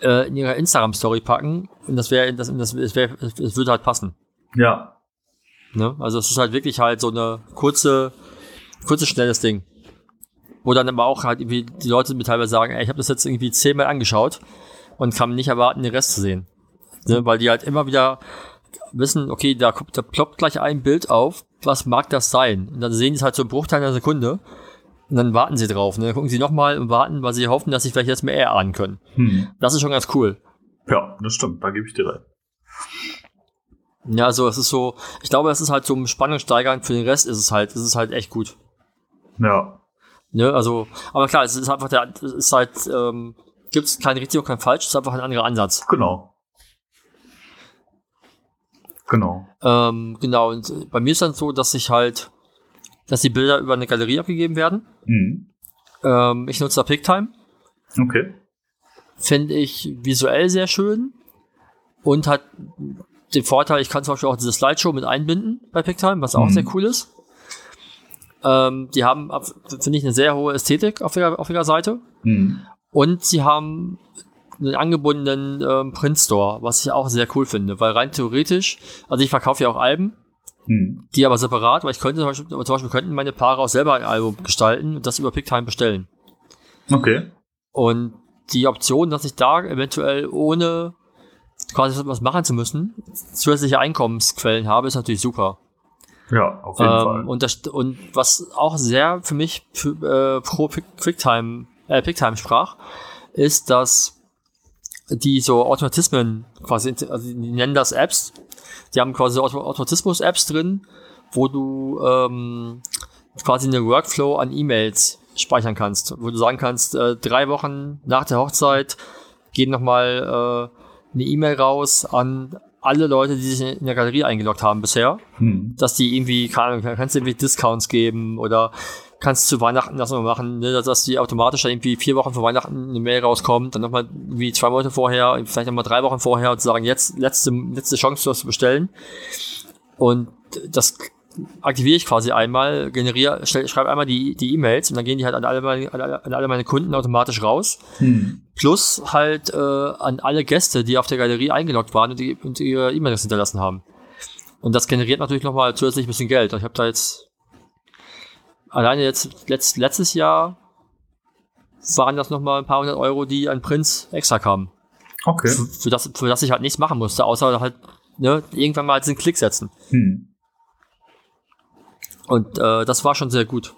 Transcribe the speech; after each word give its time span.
äh, 0.00 0.28
in 0.28 0.36
ihrer 0.36 0.56
Instagram-Story 0.56 1.20
packen 1.20 1.68
und 1.86 1.96
das 1.96 2.10
wäre, 2.10 2.32
das, 2.34 2.54
das, 2.56 2.74
wär, 2.74 3.08
das 3.18 3.56
würde 3.56 3.70
halt 3.70 3.82
passen. 3.82 4.14
ja. 4.54 4.92
Ne? 5.74 5.94
Also 5.98 6.18
es 6.18 6.30
ist 6.30 6.38
halt 6.38 6.52
wirklich 6.52 6.80
halt 6.80 7.00
so 7.02 7.10
eine 7.10 7.40
kurze, 7.54 8.12
kurzes, 8.86 9.08
schnelles 9.08 9.40
Ding. 9.40 9.62
Wo 10.64 10.72
dann 10.72 10.88
aber 10.88 11.04
auch 11.04 11.22
halt 11.22 11.40
irgendwie 11.40 11.64
die 11.64 11.88
Leute 11.88 12.14
mir 12.14 12.24
teilweise 12.24 12.50
sagen, 12.50 12.72
ey, 12.72 12.82
ich 12.82 12.88
habe 12.88 12.96
das 12.96 13.08
jetzt 13.08 13.26
irgendwie 13.26 13.50
zehnmal 13.50 13.86
angeschaut 13.86 14.40
und 14.96 15.14
kann 15.14 15.34
nicht 15.34 15.48
erwarten, 15.48 15.82
den 15.82 15.92
Rest 15.92 16.14
zu 16.14 16.22
sehen. 16.22 16.46
Ne? 17.08 17.24
Weil 17.24 17.38
die 17.38 17.50
halt 17.50 17.62
immer 17.64 17.86
wieder 17.86 18.18
wissen, 18.92 19.30
okay, 19.30 19.54
da, 19.54 19.72
kommt- 19.72 19.96
da 19.96 20.02
ploppt 20.02 20.38
gleich 20.38 20.60
ein 20.60 20.82
Bild 20.82 21.10
auf, 21.10 21.44
was 21.62 21.86
mag 21.86 22.08
das 22.10 22.30
sein? 22.30 22.68
Und 22.72 22.80
dann 22.80 22.92
sehen 22.92 23.12
die 23.12 23.16
es 23.16 23.22
halt 23.22 23.34
so 23.34 23.42
einen 23.42 23.48
Bruchteil 23.48 23.82
einer 23.82 23.92
Sekunde 23.92 24.38
und 25.08 25.16
dann 25.16 25.34
warten 25.34 25.56
sie 25.56 25.66
drauf. 25.68 25.98
Ne? 25.98 26.06
Dann 26.06 26.14
gucken 26.14 26.28
sie 26.30 26.38
nochmal 26.38 26.78
und 26.78 26.88
warten, 26.88 27.22
weil 27.22 27.32
sie 27.32 27.48
hoffen, 27.48 27.70
dass 27.70 27.82
sie 27.82 27.90
vielleicht 27.90 28.08
jetzt 28.08 28.22
mehr 28.22 28.38
erahnen 28.38 28.72
können. 28.72 28.98
Hm. 29.14 29.48
Das 29.60 29.74
ist 29.74 29.80
schon 29.80 29.90
ganz 29.90 30.08
cool. 30.14 30.40
Ja, 30.88 31.16
das 31.20 31.32
stimmt, 31.34 31.62
da 31.64 31.70
gebe 31.70 31.86
ich 31.86 31.94
dir 31.94 32.06
recht. 32.06 32.24
Ja, 34.08 34.26
also 34.26 34.46
es 34.46 34.56
ist 34.56 34.68
so, 34.68 34.94
ich 35.22 35.30
glaube, 35.30 35.50
es 35.50 35.60
ist 35.60 35.70
halt 35.70 35.84
so 35.84 35.94
ein 35.94 36.06
Spannungssteigern 36.06 36.82
für 36.82 36.92
den 36.92 37.04
Rest 37.08 37.26
ist 37.26 37.38
es 37.38 37.50
halt, 37.50 37.70
ist 37.70 37.82
es 37.82 37.96
halt 37.96 38.12
echt 38.12 38.30
gut. 38.30 38.56
Ja. 39.38 39.80
Ne, 40.30 40.52
also, 40.52 40.86
aber 41.12 41.26
klar, 41.26 41.42
es 41.44 41.56
ist 41.56 41.68
einfach 41.68 41.88
der, 41.88 42.12
es 42.14 42.22
ist 42.22 42.52
halt, 42.52 42.70
ähm, 42.86 43.34
gibt 43.72 43.86
es 43.86 43.98
kein 43.98 44.16
richtig 44.16 44.38
und 44.38 44.46
kein 44.46 44.60
falsch, 44.60 44.84
es 44.84 44.90
ist 44.90 44.96
einfach 44.96 45.12
ein 45.12 45.20
anderer 45.20 45.44
Ansatz. 45.44 45.86
Genau. 45.88 46.35
Genau. 49.08 49.46
Ähm, 49.62 50.16
genau, 50.20 50.50
und 50.50 50.90
bei 50.90 51.00
mir 51.00 51.12
ist 51.12 51.22
dann 51.22 51.32
so, 51.34 51.52
dass 51.52 51.74
ich 51.74 51.90
halt, 51.90 52.30
dass 53.06 53.20
die 53.20 53.30
Bilder 53.30 53.58
über 53.58 53.74
eine 53.74 53.86
Galerie 53.86 54.18
abgegeben 54.18 54.56
werden. 54.56 54.86
Mhm. 55.04 55.50
Ähm, 56.02 56.48
ich 56.48 56.60
nutze 56.60 56.76
da 56.80 56.82
Picktime, 56.82 57.28
Okay. 58.00 58.34
finde 59.16 59.54
ich 59.54 59.94
visuell 60.02 60.48
sehr 60.50 60.66
schön 60.66 61.12
und 62.02 62.26
hat 62.26 62.42
den 63.34 63.44
Vorteil, 63.44 63.80
ich 63.80 63.88
kann 63.88 64.04
zum 64.04 64.14
Beispiel 64.14 64.28
auch 64.28 64.36
diese 64.36 64.52
Slideshow 64.52 64.92
mit 64.92 65.04
einbinden 65.04 65.60
bei 65.72 65.82
Picktime, 65.82 66.20
was 66.20 66.34
auch 66.34 66.46
Mhm. 66.46 66.50
sehr 66.50 66.64
cool 66.74 66.84
ist. 66.84 67.12
Ähm, 68.44 68.90
die 68.94 69.04
haben, 69.04 69.30
finde 69.80 69.98
ich, 69.98 70.04
eine 70.04 70.12
sehr 70.12 70.36
hohe 70.36 70.52
Ästhetik 70.54 71.02
auf 71.02 71.16
ihrer, 71.16 71.38
auf 71.40 71.50
ihrer 71.50 71.64
Seite. 71.64 71.98
Hm. 72.22 72.60
Und 72.90 73.24
sie 73.24 73.42
haben 73.42 73.98
einen 74.58 74.74
angebundenen 74.74 75.62
ähm, 75.62 75.92
Print-Store, 75.92 76.62
was 76.62 76.84
ich 76.84 76.92
auch 76.92 77.08
sehr 77.08 77.26
cool 77.34 77.46
finde, 77.46 77.80
weil 77.80 77.92
rein 77.92 78.12
theoretisch, 78.12 78.78
also 79.08 79.22
ich 79.22 79.30
verkaufe 79.30 79.62
ja 79.62 79.68
auch 79.68 79.76
Alben, 79.76 80.16
Hm. 80.68 81.08
die 81.14 81.24
aber 81.24 81.38
separat, 81.38 81.84
weil 81.84 81.92
ich 81.92 82.00
könnte 82.00 82.20
zum 82.20 82.26
Beispiel, 82.28 82.48
zum 82.48 82.64
Beispiel 82.74 82.90
könnten 82.90 83.14
meine 83.14 83.32
Paare 83.32 83.62
auch 83.62 83.68
selber 83.68 83.94
ein 83.94 84.02
Album 84.02 84.36
gestalten 84.42 84.96
und 84.96 85.06
das 85.06 85.20
über 85.20 85.30
Picktime 85.30 85.62
bestellen. 85.62 86.08
Okay. 86.90 87.30
Und 87.70 88.14
die 88.52 88.66
Option, 88.66 89.10
dass 89.10 89.24
ich 89.24 89.36
da 89.36 89.62
eventuell 89.62 90.28
ohne 90.28 90.94
quasi 91.72 92.04
was 92.04 92.20
machen 92.20 92.44
zu 92.44 92.52
müssen, 92.52 92.94
zusätzliche 93.32 93.78
Einkommensquellen 93.78 94.66
habe, 94.66 94.88
ist 94.88 94.96
natürlich 94.96 95.20
super. 95.20 95.58
Ja, 96.30 96.60
auf 96.64 96.80
jeden 96.80 96.90
Fall. 96.90 97.20
Ähm, 97.20 97.28
und, 97.28 97.42
das, 97.44 97.56
und 97.68 97.98
was 98.12 98.50
auch 98.56 98.76
sehr 98.76 99.20
für 99.22 99.34
mich 99.34 99.68
für, 99.72 99.90
äh, 99.90 100.40
pro 100.40 100.66
Quick- 100.66 100.96
Quicktime, 100.98 101.66
äh, 101.86 102.02
Quicktime 102.02 102.36
sprach, 102.36 102.76
ist, 103.34 103.70
dass 103.70 104.15
die 105.10 105.40
so 105.40 105.64
Automatismen 105.64 106.44
quasi, 106.62 106.94
also 107.08 107.28
die 107.28 107.34
nennen 107.34 107.74
das 107.74 107.92
Apps, 107.92 108.32
die 108.94 109.00
haben 109.00 109.12
quasi 109.12 109.38
Auto 109.38 109.60
Automatismus-Apps 109.60 110.46
drin, 110.46 110.86
wo 111.32 111.48
du 111.48 112.00
ähm, 112.04 112.82
quasi 113.44 113.68
eine 113.68 113.84
Workflow 113.84 114.36
an 114.36 114.52
E-Mails 114.52 115.18
speichern 115.36 115.74
kannst, 115.74 116.14
wo 116.18 116.30
du 116.30 116.36
sagen 116.36 116.58
kannst, 116.58 116.94
äh, 116.94 117.16
drei 117.16 117.48
Wochen 117.48 118.00
nach 118.04 118.24
der 118.24 118.38
Hochzeit 118.38 118.96
geht 119.52 119.68
nochmal 119.68 120.70
äh, 120.72 121.14
eine 121.14 121.24
E-Mail 121.24 121.54
raus 121.54 122.04
an 122.04 122.58
alle 122.80 123.06
Leute, 123.08 123.36
die 123.36 123.42
sich 123.42 123.78
in 123.80 123.86
der 123.86 123.94
Galerie 123.94 124.24
eingeloggt 124.24 124.62
haben 124.62 124.80
bisher. 124.80 125.18
Hm. 125.38 125.74
dass 125.76 125.94
die 125.94 126.16
irgendwie, 126.16 126.48
keine 126.48 126.74
Ahnung, 126.74 126.96
kannst 126.96 127.14
du 127.14 127.18
irgendwie 127.18 127.34
Discounts 127.34 127.88
geben 127.88 128.38
oder 128.38 128.70
kannst 129.20 129.48
zu 129.48 129.60
Weihnachten 129.60 129.96
das 129.96 130.10
mal 130.10 130.22
machen, 130.22 130.58
ne, 130.58 130.82
dass 130.82 131.04
die 131.04 131.18
automatisch 131.18 131.62
dann 131.62 131.72
irgendwie 131.72 131.96
vier 131.96 132.16
Wochen 132.16 132.34
vor 132.34 132.42
Weihnachten 132.42 132.90
eine 132.90 133.00
Mail 133.00 133.22
rauskommt, 133.22 133.74
dann 133.74 133.82
nochmal 133.82 134.08
wie 134.12 134.52
zwei 134.52 134.70
Monate 134.70 134.90
vorher, 134.90 135.40
vielleicht 135.44 135.66
nochmal 135.66 135.84
drei 135.84 136.02
Wochen 136.02 136.18
vorher 136.18 136.50
und 136.50 136.60
zu 136.60 136.68
sagen, 136.68 136.84
jetzt 136.84 137.18
letzte, 137.18 137.50
letzte 137.50 137.96
Chance, 137.96 138.28
das 138.28 138.40
zu 138.40 138.46
bestellen. 138.46 138.90
Und 139.96 140.28
das 140.68 140.98
aktiviere 141.60 141.96
ich 141.96 142.06
quasi 142.06 142.30
einmal, 142.32 142.90
generiere, 142.90 143.40
stell- 143.44 143.68
schreibe 143.68 143.90
einmal 143.90 144.06
die 144.06 144.34
die 144.36 144.54
E-Mails 144.54 144.90
und 144.90 144.96
dann 144.96 145.04
gehen 145.04 145.18
die 145.18 145.24
halt 145.24 145.34
an 145.34 145.44
alle, 145.44 145.60
meine, 145.60 145.92
an 145.92 146.00
alle, 146.00 146.24
an 146.24 146.34
alle 146.34 146.48
meine 146.48 146.64
Kunden 146.64 146.94
automatisch 146.94 147.42
raus. 147.42 147.78
Hm. 147.98 148.42
Plus 148.54 149.02
halt 149.12 149.52
äh, 149.52 149.56
an 149.56 150.20
alle 150.20 150.44
Gäste, 150.44 150.84
die 150.84 150.98
auf 150.98 151.06
der 151.06 151.18
Galerie 151.18 151.50
eingeloggt 151.50 151.94
waren 151.94 152.10
und, 152.10 152.20
die, 152.20 152.36
und 152.42 152.60
ihre 152.60 152.92
E-Mails 152.92 153.22
hinterlassen 153.22 153.60
haben. 153.60 153.82
Und 154.60 154.74
das 154.74 154.88
generiert 154.88 155.20
natürlich 155.20 155.42
nochmal 155.42 155.74
zusätzlich 155.76 156.06
ein 156.06 156.08
bisschen 156.08 156.28
Geld. 156.28 156.52
Ich 156.52 156.62
habe 156.62 156.74
da 156.74 156.86
jetzt 156.86 157.28
alleine 158.76 159.02
jetzt 159.02 159.48
letzt, 159.48 159.76
letztes 159.76 160.14
Jahr 160.14 160.56
waren 161.96 162.16
das 162.16 162.30
nochmal 162.30 162.60
ein 162.60 162.66
paar 162.66 162.80
hundert 162.80 162.96
Euro, 162.96 163.24
die 163.24 163.48
an 163.48 163.62
Prinz 163.62 164.08
extra 164.12 164.38
kamen. 164.38 164.70
Okay. 165.24 165.48
Für, 165.48 165.66
für, 165.66 165.90
das, 165.90 166.10
für 166.14 166.28
das 166.28 166.42
ich 166.42 166.50
halt 166.50 166.60
nichts 166.60 166.78
machen 166.78 166.98
musste, 166.98 167.24
außer 167.24 167.58
halt 167.58 167.74
ne, 168.18 168.42
irgendwann 168.52 168.86
mal 168.86 169.00
diesen 169.00 169.16
Klick 169.16 169.38
setzen. 169.38 169.70
Hm. 169.88 170.28
Und 172.28 172.58
äh, 172.58 172.84
das 172.84 173.04
war 173.04 173.14
schon 173.14 173.30
sehr 173.30 173.44
gut. 173.44 173.74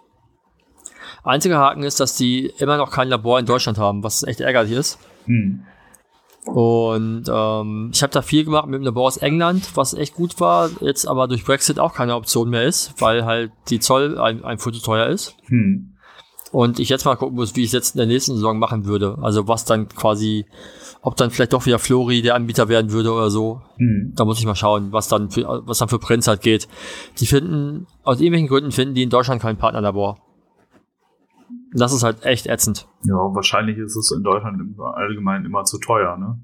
Einziger 1.23 1.59
Haken 1.59 1.83
ist, 1.83 2.01
dass 2.01 2.17
die 2.17 2.47
immer 2.59 2.77
noch 2.77 2.91
kein 2.91 3.09
Labor 3.09 3.39
in 3.39 3.47
Deutschland 3.47 3.79
haben, 3.79 4.03
was 4.03 4.23
echt 4.23 4.41
ärgerlich 4.41 4.73
ist. 4.73 4.99
Hm. 5.27 5.67
Und 6.55 7.25
ähm, 7.31 7.91
ich 7.93 8.03
habe 8.03 8.13
da 8.13 8.23
viel 8.23 8.45
gemacht 8.45 8.67
mit 8.67 8.81
dem 8.81 8.85
Labor 8.85 9.07
aus 9.07 9.19
England, 9.19 9.77
was 9.77 9.95
echt 9.95 10.15
gut 10.15 10.41
war, 10.41 10.71
jetzt 10.81 11.07
aber 11.07 11.29
durch 11.29 11.45
Brexit 11.45 11.79
auch 11.79 11.95
keine 11.95 12.15
Option 12.15 12.49
mehr 12.49 12.65
ist, 12.65 12.95
weil 12.99 13.25
halt 13.25 13.53
die 13.69 13.81
Zoll 13.81 14.19
ein, 14.19 14.45
ein 14.45 14.59
zu 14.59 14.71
teuer 14.71 15.07
ist. 15.07 15.37
Hm. 15.47 15.95
Und 16.51 16.79
ich 16.79 16.89
jetzt 16.89 17.05
mal 17.05 17.17
gucken 17.17 17.37
muss, 17.37 17.55
wie 17.57 17.61
ich 17.61 17.67
es 17.67 17.73
jetzt 17.73 17.95
in 17.95 17.99
der 17.99 18.07
nächsten 18.07 18.35
Saison 18.35 18.59
machen 18.59 18.87
würde. 18.87 19.19
Also 19.21 19.47
was 19.49 19.67
dann 19.67 19.89
quasi, 19.89 20.47
ob 21.03 21.17
dann 21.17 21.31
vielleicht 21.31 21.53
doch 21.53 21.67
wieder 21.67 21.79
Flori 21.79 22.23
der 22.23 22.35
Anbieter 22.35 22.71
werden 22.71 22.91
würde 22.91 23.13
oder 23.13 23.31
so. 23.31 23.61
Hm. 23.77 24.15
Da 24.17 24.25
muss 24.25 24.39
ich 24.39 24.47
mal 24.47 24.55
schauen, 24.55 24.91
was 24.91 25.09
dann 25.09 25.31
für, 25.31 25.63
was 25.67 25.79
dann 25.79 25.89
für 25.89 25.99
Prints 25.99 26.27
halt 26.27 26.41
geht. 26.41 26.67
Die 27.19 27.27
finden, 27.27 27.87
aus 28.03 28.21
irgendwelchen 28.21 28.49
Gründen 28.49 28.73
finden 28.73 28.95
die 28.95 29.03
in 29.03 29.11
Deutschland 29.11 29.43
kein 29.43 29.59
Partnerlabor. 29.59 30.19
Das 31.73 31.93
ist 31.93 32.03
halt 32.03 32.25
echt 32.25 32.47
ätzend. 32.47 32.89
Ja, 33.05 33.15
wahrscheinlich 33.15 33.79
ist 33.79 33.97
es 33.97 34.11
in 34.11 34.23
Deutschland 34.23 34.61
im 34.61 34.81
allgemein 34.81 35.45
immer 35.45 35.65
zu 35.65 35.79
teuer, 35.79 36.17
ne? 36.17 36.39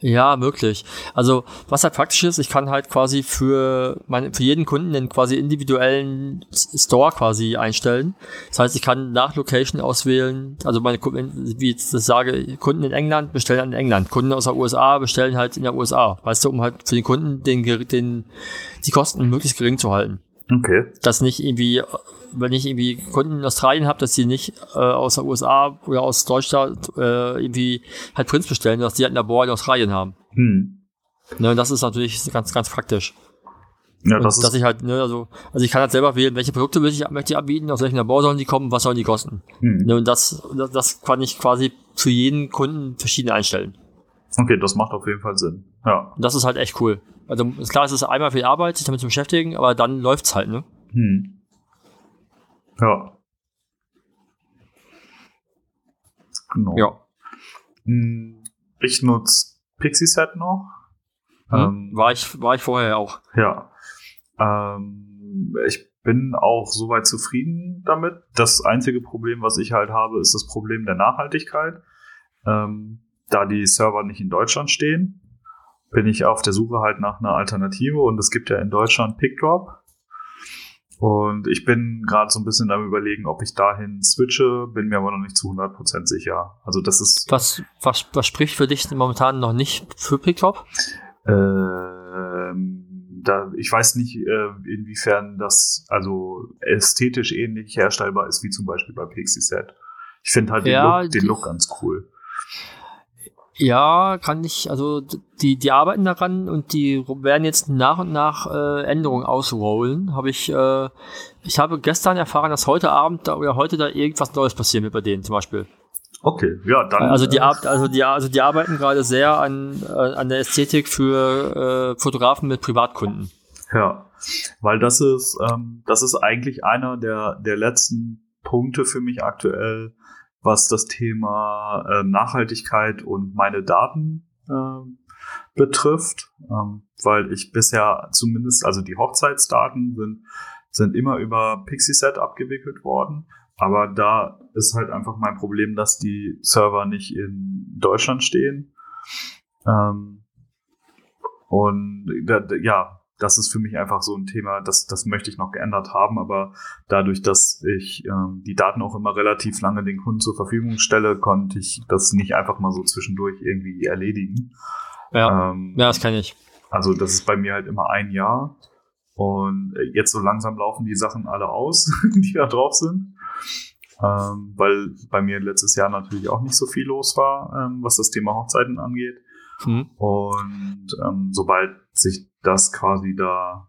Ja, 0.00 0.36
möglich. 0.36 0.84
Also, 1.14 1.44
was 1.68 1.82
halt 1.82 1.94
praktisch 1.94 2.22
ist, 2.22 2.38
ich 2.38 2.48
kann 2.48 2.70
halt 2.70 2.88
quasi 2.88 3.24
für 3.24 4.00
meine, 4.06 4.32
für 4.32 4.44
jeden 4.44 4.64
Kunden 4.64 4.94
einen 4.94 5.08
quasi 5.08 5.34
individuellen 5.36 6.44
Store 6.52 7.10
quasi 7.10 7.56
einstellen. 7.56 8.14
Das 8.50 8.60
heißt, 8.60 8.76
ich 8.76 8.82
kann 8.82 9.12
nach 9.12 9.34
Location 9.34 9.80
auswählen, 9.80 10.56
also 10.64 10.80
meine 10.80 10.98
Kunden, 10.98 11.54
wie 11.58 11.70
ich 11.70 11.90
das 11.90 12.06
sage, 12.06 12.56
Kunden 12.58 12.84
in 12.84 12.92
England 12.92 13.32
bestellen 13.32 13.72
in 13.72 13.78
England, 13.78 14.10
Kunden 14.10 14.32
aus 14.32 14.44
der 14.44 14.56
USA 14.56 14.98
bestellen 14.98 15.36
halt 15.36 15.56
in 15.56 15.64
der 15.64 15.74
USA. 15.74 16.18
Weißt 16.22 16.44
du, 16.44 16.50
um 16.50 16.62
halt 16.62 16.88
für 16.88 16.94
den 16.94 17.04
Kunden 17.04 17.42
den, 17.42 17.64
den, 17.88 18.24
die 18.86 18.90
Kosten 18.92 19.28
möglichst 19.28 19.58
gering 19.58 19.78
zu 19.78 19.92
halten. 19.92 20.20
Okay. 20.50 20.86
Dass 21.02 21.20
nicht 21.20 21.42
irgendwie, 21.42 21.82
wenn 22.32 22.52
ich 22.52 22.66
irgendwie 22.66 22.96
Kunden 22.96 23.38
in 23.38 23.44
Australien 23.44 23.86
habe, 23.86 23.98
dass 23.98 24.12
die 24.12 24.24
nicht 24.24 24.54
äh, 24.74 24.78
aus 24.78 25.16
der 25.16 25.24
USA 25.24 25.78
oder 25.86 26.02
aus 26.02 26.24
Deutschland 26.24 26.88
äh, 26.96 27.40
irgendwie 27.42 27.82
halt 28.14 28.28
Prints 28.28 28.46
bestellen, 28.46 28.80
dass 28.80 28.94
die 28.94 29.04
halt 29.04 29.12
ein 29.12 29.16
Labor 29.16 29.44
in 29.44 29.50
Australien 29.50 29.90
haben. 29.90 30.14
Hm. 30.30 30.78
Ne, 31.38 31.50
und 31.50 31.56
das 31.56 31.70
ist 31.70 31.82
natürlich 31.82 32.32
ganz, 32.32 32.54
ganz 32.54 32.70
praktisch. 32.70 33.14
Ja, 34.04 34.16
Und 34.16 34.24
das 34.24 34.38
dass 34.38 34.50
ist, 34.50 34.54
ich 34.54 34.62
halt, 34.62 34.82
ne, 34.82 35.02
also, 35.02 35.28
also 35.52 35.64
ich 35.64 35.70
kann 35.70 35.82
halt 35.82 35.90
selber 35.90 36.14
wählen, 36.14 36.34
welche 36.34 36.52
Produkte 36.52 36.80
möchte 36.80 37.02
ich, 37.02 37.10
möchte 37.10 37.32
ich 37.32 37.36
anbieten, 37.36 37.70
aus 37.70 37.80
welchem 37.80 37.96
Labor 37.96 38.22
sollen 38.22 38.38
die 38.38 38.44
kommen, 38.44 38.70
was 38.70 38.84
sollen 38.84 38.96
die 38.96 39.02
kosten. 39.02 39.42
hm. 39.60 39.78
Ne, 39.84 39.96
und 39.96 40.08
das, 40.08 40.42
das, 40.56 40.70
das 40.70 41.00
kann 41.02 41.20
ich 41.20 41.38
quasi 41.38 41.72
für 41.94 42.10
jeden 42.10 42.50
Kunden 42.50 42.96
verschieden 42.96 43.30
einstellen. 43.30 43.76
Okay, 44.40 44.56
das 44.58 44.74
macht 44.76 44.92
auf 44.92 45.06
jeden 45.06 45.20
Fall 45.20 45.36
Sinn. 45.36 45.64
Ja. 45.84 46.12
Und 46.14 46.24
das 46.24 46.34
ist 46.34 46.44
halt 46.44 46.56
echt 46.56 46.80
cool. 46.80 47.00
Also 47.26 47.44
ist 47.58 47.70
klar, 47.70 47.84
es 47.84 47.92
ist 47.92 48.04
einmal 48.04 48.30
viel 48.30 48.44
Arbeit, 48.44 48.76
sich 48.76 48.86
damit 48.86 49.00
zu 49.00 49.06
beschäftigen, 49.06 49.56
aber 49.56 49.74
dann 49.74 50.00
läuft's 50.00 50.34
halt, 50.34 50.48
ne? 50.48 50.64
Hm. 50.92 51.42
Ja. 52.80 53.12
Genau. 56.54 56.76
Ja. 56.76 57.00
Hm, 57.84 58.42
Ich 58.80 59.02
nutze 59.02 59.56
Pixieset 59.78 60.36
noch. 60.36 60.70
Ähm, 61.52 61.90
war 61.94 62.12
ich, 62.12 62.40
war 62.40 62.54
ich 62.54 62.62
vorher 62.62 62.96
auch. 62.98 63.20
Ja. 63.34 63.70
Ähm, 64.38 65.54
ich 65.66 65.86
bin 66.02 66.34
auch 66.34 66.66
soweit 66.70 67.06
zufrieden 67.06 67.82
damit. 67.86 68.14
Das 68.34 68.64
einzige 68.64 69.00
Problem, 69.00 69.42
was 69.42 69.58
ich 69.58 69.72
halt 69.72 69.90
habe, 69.90 70.20
ist 70.20 70.34
das 70.34 70.46
Problem 70.46 70.84
der 70.84 70.94
Nachhaltigkeit. 70.94 71.82
Ähm, 72.46 73.00
da 73.28 73.44
die 73.44 73.66
Server 73.66 74.02
nicht 74.02 74.20
in 74.20 74.30
Deutschland 74.30 74.70
stehen, 74.70 75.20
bin 75.90 76.06
ich 76.06 76.24
auf 76.24 76.42
der 76.42 76.52
Suche 76.52 76.80
halt 76.80 77.00
nach 77.00 77.20
einer 77.20 77.34
Alternative 77.34 78.00
und 78.00 78.18
es 78.18 78.30
gibt 78.30 78.50
ja 78.50 78.58
in 78.58 78.70
Deutschland 78.70 79.18
PickDrop. 79.18 79.78
Und 80.98 81.46
ich 81.46 81.64
bin 81.64 82.02
gerade 82.08 82.28
so 82.30 82.40
ein 82.40 82.44
bisschen 82.44 82.70
am 82.72 82.84
überlegen, 82.84 83.26
ob 83.26 83.40
ich 83.40 83.54
dahin 83.54 84.02
switche, 84.02 84.66
bin 84.66 84.88
mir 84.88 84.98
aber 84.98 85.12
noch 85.12 85.18
nicht 85.18 85.36
zu 85.36 85.48
100% 85.52 86.06
sicher. 86.06 86.56
Also 86.64 86.80
das 86.82 87.00
ist 87.00 87.26
Was, 87.30 87.62
was, 87.80 88.06
was 88.14 88.26
spricht 88.26 88.56
für 88.56 88.66
dich 88.66 88.90
momentan 88.90 89.38
noch 89.38 89.52
nicht 89.52 89.86
für 89.96 90.18
Picktop? 90.18 90.66
Ähm, 91.24 92.88
da, 93.22 93.52
ich 93.56 93.70
weiß 93.70 93.94
nicht, 93.94 94.16
äh, 94.16 94.48
inwiefern 94.64 95.38
das 95.38 95.86
also 95.88 96.48
ästhetisch 96.60 97.32
ähnlich 97.32 97.76
herstellbar 97.76 98.26
ist 98.26 98.42
wie 98.42 98.50
zum 98.50 98.66
Beispiel 98.66 98.94
bei 98.94 99.06
Pixieset. 99.06 99.74
Ich 100.24 100.32
finde 100.32 100.52
halt 100.52 100.66
Ja, 100.66 101.02
den, 101.02 101.04
Look, 101.04 101.12
den 101.12 101.26
Look 101.26 101.44
ganz 101.44 101.68
cool. 101.80 102.08
Ja, 103.58 104.18
kann 104.18 104.44
ich, 104.44 104.70
also 104.70 105.00
die, 105.42 105.56
die 105.56 105.72
arbeiten 105.72 106.04
daran 106.04 106.48
und 106.48 106.72
die 106.72 107.04
werden 107.08 107.44
jetzt 107.44 107.68
nach 107.68 107.98
und 107.98 108.12
nach 108.12 108.46
äh, 108.46 108.84
Änderungen 108.84 109.26
ausrollen. 109.26 110.14
Habe 110.14 110.30
ich, 110.30 110.50
äh, 110.52 110.88
ich 111.42 111.58
habe 111.58 111.80
gestern 111.80 112.16
erfahren, 112.16 112.50
dass 112.50 112.68
heute 112.68 112.92
Abend 112.92 113.26
da, 113.26 113.34
oder 113.34 113.56
heute 113.56 113.76
da 113.76 113.88
irgendwas 113.88 114.32
Neues 114.36 114.54
passieren 114.54 114.84
wird 114.84 114.92
bei 114.92 115.00
denen 115.00 115.24
zum 115.24 115.34
Beispiel. 115.34 115.66
Okay, 116.22 116.60
ja, 116.66 116.84
dann. 116.84 117.02
Also 117.02 117.26
die, 117.26 117.38
äh, 117.38 117.40
also 117.40 117.88
die, 117.88 118.04
also 118.04 118.28
die 118.28 118.40
arbeiten 118.40 118.78
gerade 118.78 119.02
sehr 119.02 119.38
an, 119.38 119.82
äh, 119.82 119.92
an 119.92 120.28
der 120.28 120.38
Ästhetik 120.38 120.88
für 120.88 121.96
äh, 121.96 122.00
Fotografen 122.00 122.48
mit 122.48 122.60
Privatkunden. 122.60 123.30
Ja, 123.72 124.06
weil 124.60 124.78
das 124.78 125.00
ist, 125.00 125.36
ähm, 125.50 125.82
das 125.86 126.02
ist 126.02 126.14
eigentlich 126.14 126.64
einer 126.64 126.96
der, 126.96 127.40
der 127.44 127.56
letzten 127.56 128.24
Punkte 128.42 128.84
für 128.84 129.00
mich 129.00 129.22
aktuell, 129.22 129.94
was 130.42 130.68
das 130.68 130.86
Thema 130.86 131.84
äh, 131.88 132.02
Nachhaltigkeit 132.04 133.02
und 133.02 133.34
meine 133.34 133.62
Daten 133.62 134.28
ähm, 134.48 134.98
betrifft, 135.54 136.32
ähm, 136.50 136.82
weil 137.02 137.32
ich 137.32 137.52
bisher 137.52 138.08
zumindest, 138.12 138.64
also 138.64 138.82
die 138.82 138.96
Hochzeitsdaten 138.96 139.94
sind, 139.96 140.24
sind 140.70 140.94
immer 140.94 141.16
über 141.16 141.64
Pixieset 141.66 142.18
abgewickelt 142.18 142.84
worden. 142.84 143.26
Aber 143.56 143.88
da 143.88 144.38
ist 144.54 144.74
halt 144.74 144.90
einfach 144.90 145.16
mein 145.18 145.36
Problem, 145.36 145.74
dass 145.74 145.98
die 145.98 146.38
Server 146.42 146.86
nicht 146.86 147.16
in 147.16 147.66
Deutschland 147.76 148.22
stehen. 148.22 148.72
Ähm, 149.66 150.24
und 151.48 152.06
ja, 152.62 152.97
das 153.18 153.36
ist 153.38 153.50
für 153.50 153.58
mich 153.58 153.76
einfach 153.76 154.02
so 154.02 154.16
ein 154.16 154.26
Thema, 154.26 154.60
das, 154.60 154.86
das 154.86 155.04
möchte 155.04 155.30
ich 155.30 155.38
noch 155.38 155.50
geändert 155.50 155.92
haben, 155.92 156.18
aber 156.18 156.54
dadurch, 156.88 157.22
dass 157.22 157.62
ich 157.76 158.04
ähm, 158.06 158.42
die 158.46 158.54
Daten 158.54 158.80
auch 158.80 158.94
immer 158.94 159.16
relativ 159.16 159.60
lange 159.60 159.82
den 159.82 159.98
Kunden 159.98 160.20
zur 160.20 160.36
Verfügung 160.36 160.78
stelle, 160.78 161.18
konnte 161.18 161.58
ich 161.58 161.82
das 161.88 162.12
nicht 162.12 162.34
einfach 162.34 162.60
mal 162.60 162.70
so 162.70 162.82
zwischendurch 162.84 163.40
irgendwie 163.42 163.84
erledigen. 163.84 164.52
Ja, 165.12 165.50
ähm, 165.50 165.74
ja 165.76 165.88
das 165.88 166.00
kann 166.00 166.14
ich. 166.14 166.36
Also 166.70 166.94
das 166.94 167.12
ist 167.14 167.26
bei 167.26 167.36
mir 167.36 167.54
halt 167.54 167.66
immer 167.66 167.90
ein 167.90 168.10
Jahr 168.10 168.56
und 169.14 169.74
jetzt 169.94 170.12
so 170.12 170.20
langsam 170.20 170.56
laufen 170.56 170.86
die 170.86 170.94
Sachen 170.94 171.26
alle 171.26 171.48
aus, 171.48 171.90
die 172.14 172.32
da 172.34 172.46
drauf 172.46 172.74
sind. 172.74 173.14
Ähm, 174.00 174.54
weil 174.56 174.94
bei 175.10 175.20
mir 175.20 175.40
letztes 175.40 175.74
Jahr 175.74 175.88
natürlich 175.88 176.28
auch 176.28 176.40
nicht 176.40 176.54
so 176.54 176.66
viel 176.66 176.86
los 176.86 177.16
war, 177.16 177.66
ähm, 177.66 177.82
was 177.82 177.96
das 177.96 178.10
Thema 178.10 178.32
Hochzeiten 178.32 178.78
angeht. 178.78 179.16
Mhm. 179.66 179.90
Und 179.96 180.86
ähm, 181.04 181.30
sobald 181.32 181.70
sich 181.98 182.30
das 182.42 182.72
quasi 182.72 183.14
da 183.16 183.68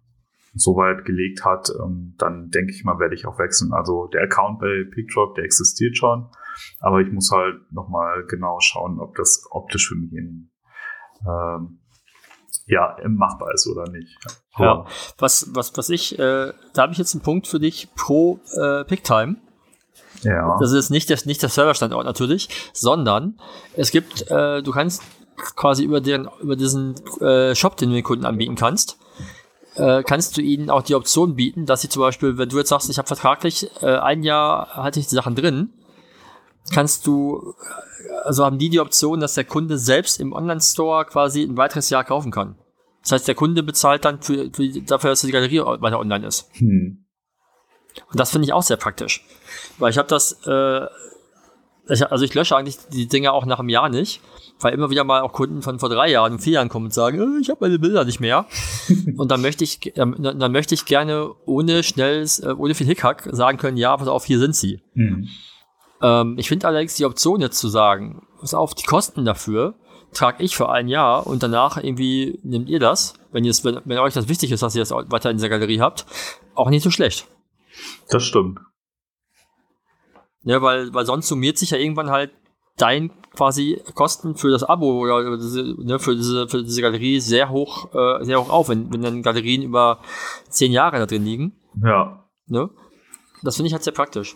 soweit 0.53 1.05
gelegt 1.05 1.45
hat, 1.45 1.69
ähm, 1.83 2.15
dann 2.17 2.49
denke 2.49 2.71
ich 2.71 2.83
mal, 2.83 2.99
werde 2.99 3.15
ich 3.15 3.25
auch 3.25 3.37
wechseln. 3.39 3.71
Also 3.73 4.07
der 4.07 4.23
Account 4.23 4.59
bei 4.59 4.83
PickDrop, 4.91 5.35
der 5.35 5.43
existiert 5.43 5.97
schon, 5.97 6.29
aber 6.79 7.01
ich 7.01 7.11
muss 7.11 7.31
halt 7.31 7.71
nochmal 7.71 8.25
genau 8.27 8.59
schauen, 8.59 8.99
ob 8.99 9.15
das 9.15 9.43
optisch 9.51 9.89
für 9.89 9.95
mich 9.95 10.11
in, 10.13 10.51
ähm, 11.25 11.79
ja, 12.65 12.95
machbar 13.07 13.53
ist 13.53 13.67
oder 13.67 13.89
nicht. 13.91 14.15
Ja, 14.57 14.65
ja. 14.65 14.85
was, 15.17 15.49
was, 15.53 15.75
was 15.75 15.89
ich, 15.89 16.17
äh, 16.19 16.53
da 16.73 16.81
habe 16.81 16.91
ich 16.91 16.99
jetzt 16.99 17.15
einen 17.15 17.23
Punkt 17.23 17.47
für 17.47 17.59
dich 17.59 17.89
pro 17.95 18.39
äh, 18.53 18.83
Picktime. 18.85 19.37
Ja. 20.21 20.57
Das 20.59 20.71
ist 20.73 20.89
nicht, 20.89 21.09
das, 21.09 21.25
nicht 21.25 21.41
der 21.41 21.49
Serverstandort 21.49 22.05
natürlich, 22.05 22.49
sondern 22.73 23.39
es 23.75 23.91
gibt, 23.91 24.29
äh, 24.29 24.61
du 24.61 24.71
kannst 24.71 25.01
quasi 25.55 25.83
über, 25.83 26.01
den, 26.01 26.27
über 26.41 26.55
diesen 26.55 26.95
äh, 27.21 27.55
Shop, 27.55 27.77
den 27.77 27.89
du 27.89 27.95
den 27.95 28.03
Kunden 28.03 28.25
anbieten 28.25 28.55
kannst, 28.55 28.97
äh, 29.75 30.03
kannst 30.03 30.37
du 30.37 30.41
ihnen 30.41 30.69
auch 30.69 30.81
die 30.81 30.95
Option 30.95 31.35
bieten, 31.35 31.65
dass 31.65 31.81
sie 31.81 31.89
zum 31.89 32.01
Beispiel, 32.01 32.37
wenn 32.37 32.49
du 32.49 32.57
jetzt 32.57 32.69
sagst, 32.69 32.89
ich 32.89 32.97
habe 32.97 33.07
vertraglich 33.07 33.69
äh, 33.81 33.97
ein 33.97 34.23
Jahr 34.23 34.75
hatte 34.75 34.99
ich 34.99 35.07
die 35.07 35.15
Sachen 35.15 35.35
drin, 35.35 35.73
kannst 36.73 37.07
du, 37.07 37.53
also 38.23 38.45
haben 38.45 38.59
die 38.59 38.69
die 38.69 38.79
Option, 38.79 39.19
dass 39.19 39.33
der 39.33 39.45
Kunde 39.45 39.77
selbst 39.77 40.19
im 40.19 40.33
Online-Store 40.33 41.05
quasi 41.05 41.43
ein 41.43 41.57
weiteres 41.57 41.89
Jahr 41.89 42.03
kaufen 42.03 42.31
kann. 42.31 42.55
Das 43.01 43.13
heißt, 43.13 43.27
der 43.27 43.35
Kunde 43.35 43.63
bezahlt 43.63 44.05
dann 44.05 44.21
für, 44.21 44.49
für 44.51 44.67
dafür, 44.81 45.11
dass 45.11 45.21
die 45.21 45.31
Galerie 45.31 45.61
weiter 45.61 45.99
online 45.99 46.27
ist. 46.27 46.49
Hm. 46.53 47.05
Und 48.09 48.19
das 48.19 48.31
finde 48.31 48.45
ich 48.45 48.53
auch 48.53 48.63
sehr 48.63 48.77
praktisch. 48.77 49.25
Weil 49.77 49.91
ich 49.91 49.97
habe 49.97 50.07
das, 50.07 50.45
äh, 50.45 50.85
ich, 51.89 52.05
also 52.11 52.23
ich 52.23 52.33
lösche 52.33 52.55
eigentlich 52.55 52.77
die 52.91 53.07
Dinge 53.07 53.31
auch 53.31 53.45
nach 53.45 53.59
einem 53.59 53.69
Jahr 53.69 53.89
nicht, 53.89 54.21
weil 54.59 54.73
immer 54.73 54.89
wieder 54.89 55.03
mal 55.03 55.21
auch 55.21 55.33
Kunden 55.33 55.61
von 55.61 55.79
vor 55.79 55.89
drei 55.89 56.11
Jahren, 56.11 56.39
vier 56.39 56.53
Jahren 56.53 56.69
kommen 56.69 56.85
und 56.85 56.93
sagen, 56.93 57.19
äh, 57.19 57.41
ich 57.41 57.49
habe 57.49 57.59
meine 57.61 57.79
Bilder 57.79 58.05
nicht 58.05 58.19
mehr. 58.19 58.45
und 59.17 59.31
dann 59.31 59.41
möchte 59.41 59.63
ich, 59.63 59.97
ähm, 59.97 60.15
dann 60.19 60.51
möchte 60.51 60.75
ich 60.75 60.85
gerne 60.85 61.31
ohne 61.45 61.83
schnelles, 61.83 62.39
äh, 62.39 62.53
ohne 62.57 62.75
viel 62.75 62.87
Hickhack 62.87 63.29
sagen 63.31 63.57
können, 63.57 63.77
ja, 63.77 63.95
pass 63.95 64.07
auf, 64.07 64.25
hier 64.25 64.39
sind 64.39 64.55
sie. 64.55 64.81
Mhm. 64.93 65.29
Ähm, 66.01 66.35
ich 66.37 66.47
finde 66.47 66.67
allerdings 66.67 66.95
die 66.95 67.05
Option 67.05 67.41
jetzt 67.41 67.59
zu 67.59 67.69
sagen, 67.69 68.27
pass 68.39 68.53
auf, 68.53 68.73
die 68.75 68.85
Kosten 68.85 69.25
dafür 69.25 69.75
trage 70.13 70.43
ich 70.43 70.55
für 70.55 70.69
ein 70.69 70.87
Jahr 70.87 71.27
und 71.27 71.43
danach 71.43 71.77
irgendwie 71.77 72.39
nehmt 72.43 72.67
ihr 72.67 72.79
das, 72.79 73.13
wenn, 73.31 73.43
ihr 73.43 73.53
wenn, 73.63 73.79
wenn 73.85 73.99
euch 73.99 74.13
das 74.13 74.27
wichtig 74.27 74.51
ist, 74.51 74.63
dass 74.63 74.75
ihr 74.75 74.81
das 74.81 74.91
weiter 74.91 75.29
in 75.29 75.37
dieser 75.37 75.49
Galerie 75.49 75.81
habt, 75.81 76.05
auch 76.55 76.69
nicht 76.69 76.83
so 76.83 76.89
schlecht. 76.89 77.27
Das 78.09 78.23
stimmt. 78.23 78.59
Ja, 80.43 80.61
weil, 80.61 80.93
weil 80.93 81.05
sonst 81.05 81.27
summiert 81.27 81.57
sich 81.57 81.71
ja 81.71 81.77
irgendwann 81.77 82.09
halt 82.09 82.31
dein 82.77 83.11
quasi 83.35 83.81
Kosten 83.93 84.35
für 84.35 84.51
das 84.51 84.63
Abo 84.63 84.99
oder 84.99 85.37
diese, 85.37 85.63
ne, 85.63 85.99
für, 85.99 86.15
diese, 86.15 86.47
für 86.47 86.63
diese 86.63 86.81
Galerie 86.81 87.19
sehr 87.19 87.49
hoch, 87.49 87.93
äh, 87.93 88.23
sehr 88.23 88.41
hoch 88.41 88.49
auf, 88.49 88.69
wenn, 88.69 88.91
wenn 88.91 89.01
dann 89.01 89.23
Galerien 89.23 89.61
über 89.61 89.99
zehn 90.49 90.71
Jahre 90.71 90.99
da 90.99 91.05
drin 91.05 91.25
liegen. 91.25 91.53
Ja. 91.83 92.25
Ne? 92.47 92.69
Das 93.43 93.55
finde 93.55 93.67
ich 93.67 93.73
halt 93.73 93.83
sehr 93.83 93.93
praktisch. 93.93 94.35